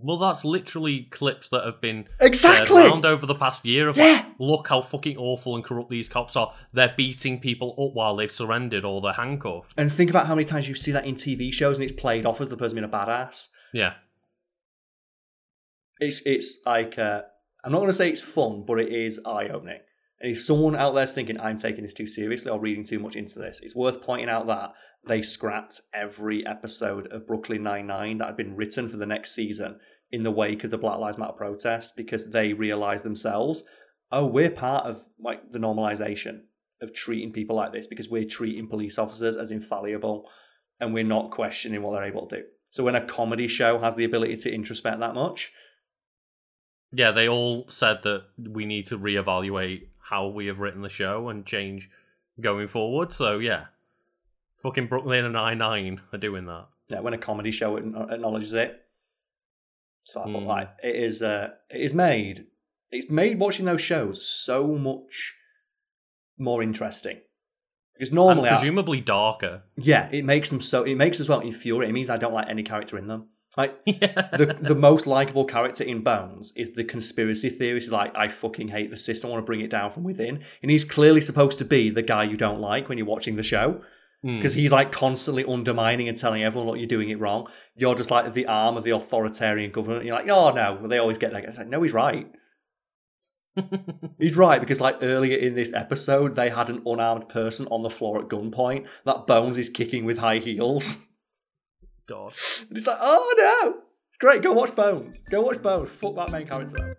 Well, 0.03 0.16
that's 0.19 0.45
literally 0.45 1.05
clips 1.11 1.49
that 1.49 1.65
have 1.65 1.81
been 1.81 2.07
Exactly. 2.20 2.83
around 2.83 3.05
over 3.07 3.27
the 3.27 3.35
past 3.35 3.65
year 3.65 3.89
of 3.89 3.97
Yeah. 3.97 4.05
like, 4.05 4.27
look 4.39 4.69
how 4.69 4.83
fucking 4.83 5.16
awful 5.16 5.55
and 5.57 5.65
corrupt 5.65 5.91
these 5.91 6.09
cops 6.09 6.37
are. 6.37 6.55
They're 6.73 6.95
beating 6.97 7.41
people 7.41 7.73
up 7.73 7.95
while 7.95 8.16
they've 8.16 8.33
surrendered 8.33 8.85
or 8.85 9.01
they're 9.01 9.12
handcuffed. 9.12 9.75
And 9.77 9.91
think 9.91 10.11
about 10.11 10.27
how 10.27 10.35
many 10.35 10.45
times 10.45 10.69
you 10.69 10.75
see 10.75 10.93
that 10.93 11.05
in 11.07 11.15
TV 11.15 11.53
shows 11.53 11.79
and 11.79 11.89
it's 11.89 11.99
played 11.99 12.27
off 12.27 12.41
as 12.41 12.49
the 12.51 12.57
person 12.57 12.77
being 12.77 12.85
a 12.85 12.89
badass. 12.89 13.49
Yeah. 13.73 13.95
It's 16.01 16.25
it's 16.27 16.59
like 16.65 16.99
uh, 16.99 17.23
I'm 17.65 17.73
not 17.73 17.79
going 17.79 17.91
to 17.91 17.95
say 17.97 18.09
it's 18.09 18.20
fun, 18.20 18.65
but 18.66 18.79
it 18.81 18.89
is 18.93 19.20
eye 19.27 19.49
opening. 19.49 19.81
And 20.20 20.33
if 20.33 20.43
someone 20.43 20.77
out 20.77 20.95
there's 20.95 21.15
thinking 21.15 21.41
I'm 21.41 21.59
taking 21.59 21.83
this 21.83 21.95
too 21.95 22.07
seriously 22.07 22.51
or 22.51 22.61
reading 22.61 22.85
too 22.85 22.99
much 22.99 23.16
into 23.16 23.39
this, 23.39 23.61
it's 23.62 23.75
worth 23.75 24.03
pointing 24.03 24.29
out 24.29 24.47
that 24.49 24.73
they 25.07 25.23
scrapped 25.23 25.81
every 25.95 26.47
episode 26.47 27.07
of 27.12 27.27
Brooklyn 27.27 27.62
Nine 27.62 27.87
Nine 27.87 28.19
that 28.19 28.27
had 28.27 28.37
been 28.37 28.57
written 28.57 28.89
for 28.89 28.97
the 28.97 29.07
next 29.07 29.35
season 29.35 29.79
in 30.11 30.23
the 30.23 30.31
wake 30.31 30.65
of 30.65 30.70
the 30.70 30.79
Black 30.79 30.99
Lives 30.99 31.19
Matter 31.19 31.33
protest 31.33 31.95
because 31.97 32.31
they 32.31 32.53
realized 32.53 33.05
themselves, 33.05 33.65
oh, 34.11 34.27
we're 34.27 34.51
part 34.51 34.87
of 34.87 35.03
like 35.19 35.53
the 35.53 35.59
normalization 35.59 36.41
of 36.81 36.95
treating 36.95 37.33
people 37.33 37.57
like 37.57 37.73
this 37.73 37.87
because 37.87 38.09
we're 38.09 38.25
treating 38.25 38.69
police 38.69 38.99
officers 38.99 39.37
as 39.37 39.51
infallible 39.51 40.29
and 40.81 40.95
we're 40.95 41.05
not 41.05 41.31
questioning 41.31 41.83
what 41.83 41.93
they're 41.93 42.09
able 42.09 42.27
to 42.27 42.37
do. 42.39 42.45
So 42.70 42.85
when 42.85 42.95
a 42.95 43.05
comedy 43.05 43.49
show 43.49 43.79
has 43.79 43.97
the 43.97 44.05
ability 44.05 44.37
to 44.37 44.53
introspect 44.53 45.01
that 45.01 45.15
much, 45.15 45.53
Yeah, 46.93 47.11
they 47.11 47.29
all 47.29 47.66
said 47.69 47.99
that 48.05 48.25
we 48.39 48.65
need 48.65 48.87
to 48.87 48.99
reevaluate 48.99 49.89
how 50.01 50.29
we 50.29 50.47
have 50.47 50.59
written 50.59 50.83
the 50.83 50.89
show 50.89 51.29
and 51.29 51.45
change 51.45 51.89
going 52.41 52.69
forward. 52.69 53.12
So, 53.12 53.39
yeah. 53.39 53.66
Fucking 54.62 54.86
Brooklyn 54.89 55.24
and 55.24 55.35
Nine 55.35 55.59
Nine 55.59 56.01
are 56.12 56.18
doing 56.18 56.47
that. 56.47 56.66
yeah, 56.89 57.01
when 57.01 57.14
a 57.14 57.18
comedy 57.18 57.51
show 57.51 57.76
acknowledges 57.76 58.52
it, 58.55 58.80
it's 60.02 60.16
like, 60.16 60.32
but 60.32 60.40
Hmm. 60.40 60.47
like 60.47 60.68
it 60.82 60.97
is, 60.97 61.22
uh, 61.22 61.51
it 61.70 61.80
is 61.80 61.94
made. 61.94 62.47
It's 62.90 63.10
made 63.10 63.39
watching 63.39 63.66
those 63.66 63.80
shows 63.82 64.26
so 64.26 64.68
much 64.76 65.35
more 66.39 66.62
interesting 66.62 67.18
because 67.94 68.09
And 68.09 68.16
normally, 68.16 68.48
I- 68.48 68.55
presumably 68.56 69.01
darker. 69.01 69.62
yeah, 69.76 70.09
it 70.10 70.24
makes 70.24 70.48
them 70.51 70.60
so. 70.60 70.82
It 70.85 70.94
makes 70.94 71.20
us 71.20 71.28
well 71.28 71.40
infuriating. 71.40 71.90
It 71.90 71.94
means 71.94 72.10
I 72.10 72.16
don't 72.16 72.32
like 72.32 72.48
any 72.48 72.62
character 72.62 72.97
in 72.98 73.06
them. 73.06 73.28
Like 73.56 73.78
yeah. 73.86 74.28
the 74.36 74.56
the 74.60 74.74
most 74.74 75.06
likable 75.06 75.44
character 75.44 75.82
in 75.85 76.01
Bones 76.02 76.52
is 76.56 76.72
the 76.72 76.85
conspiracy 76.85 77.48
theorist. 77.51 77.86
He's 77.86 77.93
like, 77.93 78.12
I 78.16 78.28
fucking 78.28 78.68
hate 78.68 78.90
the 78.90 78.97
system. 78.97 79.28
I 79.28 79.32
want 79.35 79.43
to 79.44 79.47
bring 79.47 79.60
it 79.60 79.70
down 79.70 79.90
from 79.90 80.05
within. 80.05 80.43
And 80.62 80.70
he's 80.70 80.85
clearly 80.85 81.20
supposed 81.20 81.59
to 81.59 81.64
be 81.64 81.90
the 81.90 82.02
guy 82.02 82.24
you 82.24 82.36
don't 82.36 82.60
like 82.60 82.89
when 82.89 82.98
you're 82.98 83.06
watching 83.06 83.36
the 83.36 83.43
show. 83.43 83.82
Hmm. 84.23 84.39
because 84.39 84.55
he's 84.55 84.73
like 84.73 84.90
constantly 84.90 85.45
undermining 85.45 86.09
and 86.09 86.16
telling 86.16 86.43
everyone, 86.43 86.66
look, 86.69 86.78
you're 86.78 86.89
doing 86.89 87.09
it 87.09 87.20
wrong. 87.20 87.47
You're 87.77 87.95
just 87.95 88.11
like 88.11 88.32
the 88.32 88.47
arm 88.47 88.77
of 88.77 88.82
the 88.82 88.90
authoritarian 88.90 89.70
government. 89.70 90.05
You're 90.05 90.16
like, 90.16 90.28
oh 90.28 90.51
no, 90.51 90.86
they 90.89 90.99
always 90.99 91.19
get 91.19 91.32
that. 91.32 91.45
It's 91.45 91.59
like, 91.59 91.69
no, 91.69 91.82
he's 91.82 91.93
right. 91.93 92.28
He's 94.19 94.36
right 94.36 94.61
because 94.61 94.81
like 94.81 94.99
earlier 95.03 95.36
in 95.36 95.55
this 95.55 95.73
episode, 95.73 96.36
they 96.36 96.51
had 96.51 96.70
an 96.70 96.82
unarmed 96.86 97.28
person 97.28 97.66
on 97.73 97.82
the 97.82 97.90
floor 97.90 98.20
at 98.20 98.28
gunpoint 98.28 98.86
that 99.05 99.27
Bones 99.27 99.59
is 99.59 99.69
kicking 99.69 100.05
with 100.05 100.19
high 100.19 100.39
heels. 100.39 100.99
God. 102.07 102.35
And 102.69 102.77
it's 102.77 102.86
like, 102.86 102.99
oh 103.01 103.35
no! 103.36 103.82
It's 104.09 104.19
great, 104.19 104.43
go 104.43 104.53
watch 104.53 104.74
Bones. 104.74 105.23
Go 105.31 105.43
watch 105.43 105.61
Bones. 105.61 105.90
Fuck 105.90 106.15
that 106.15 106.31
main 106.31 106.47
character. 106.47 106.97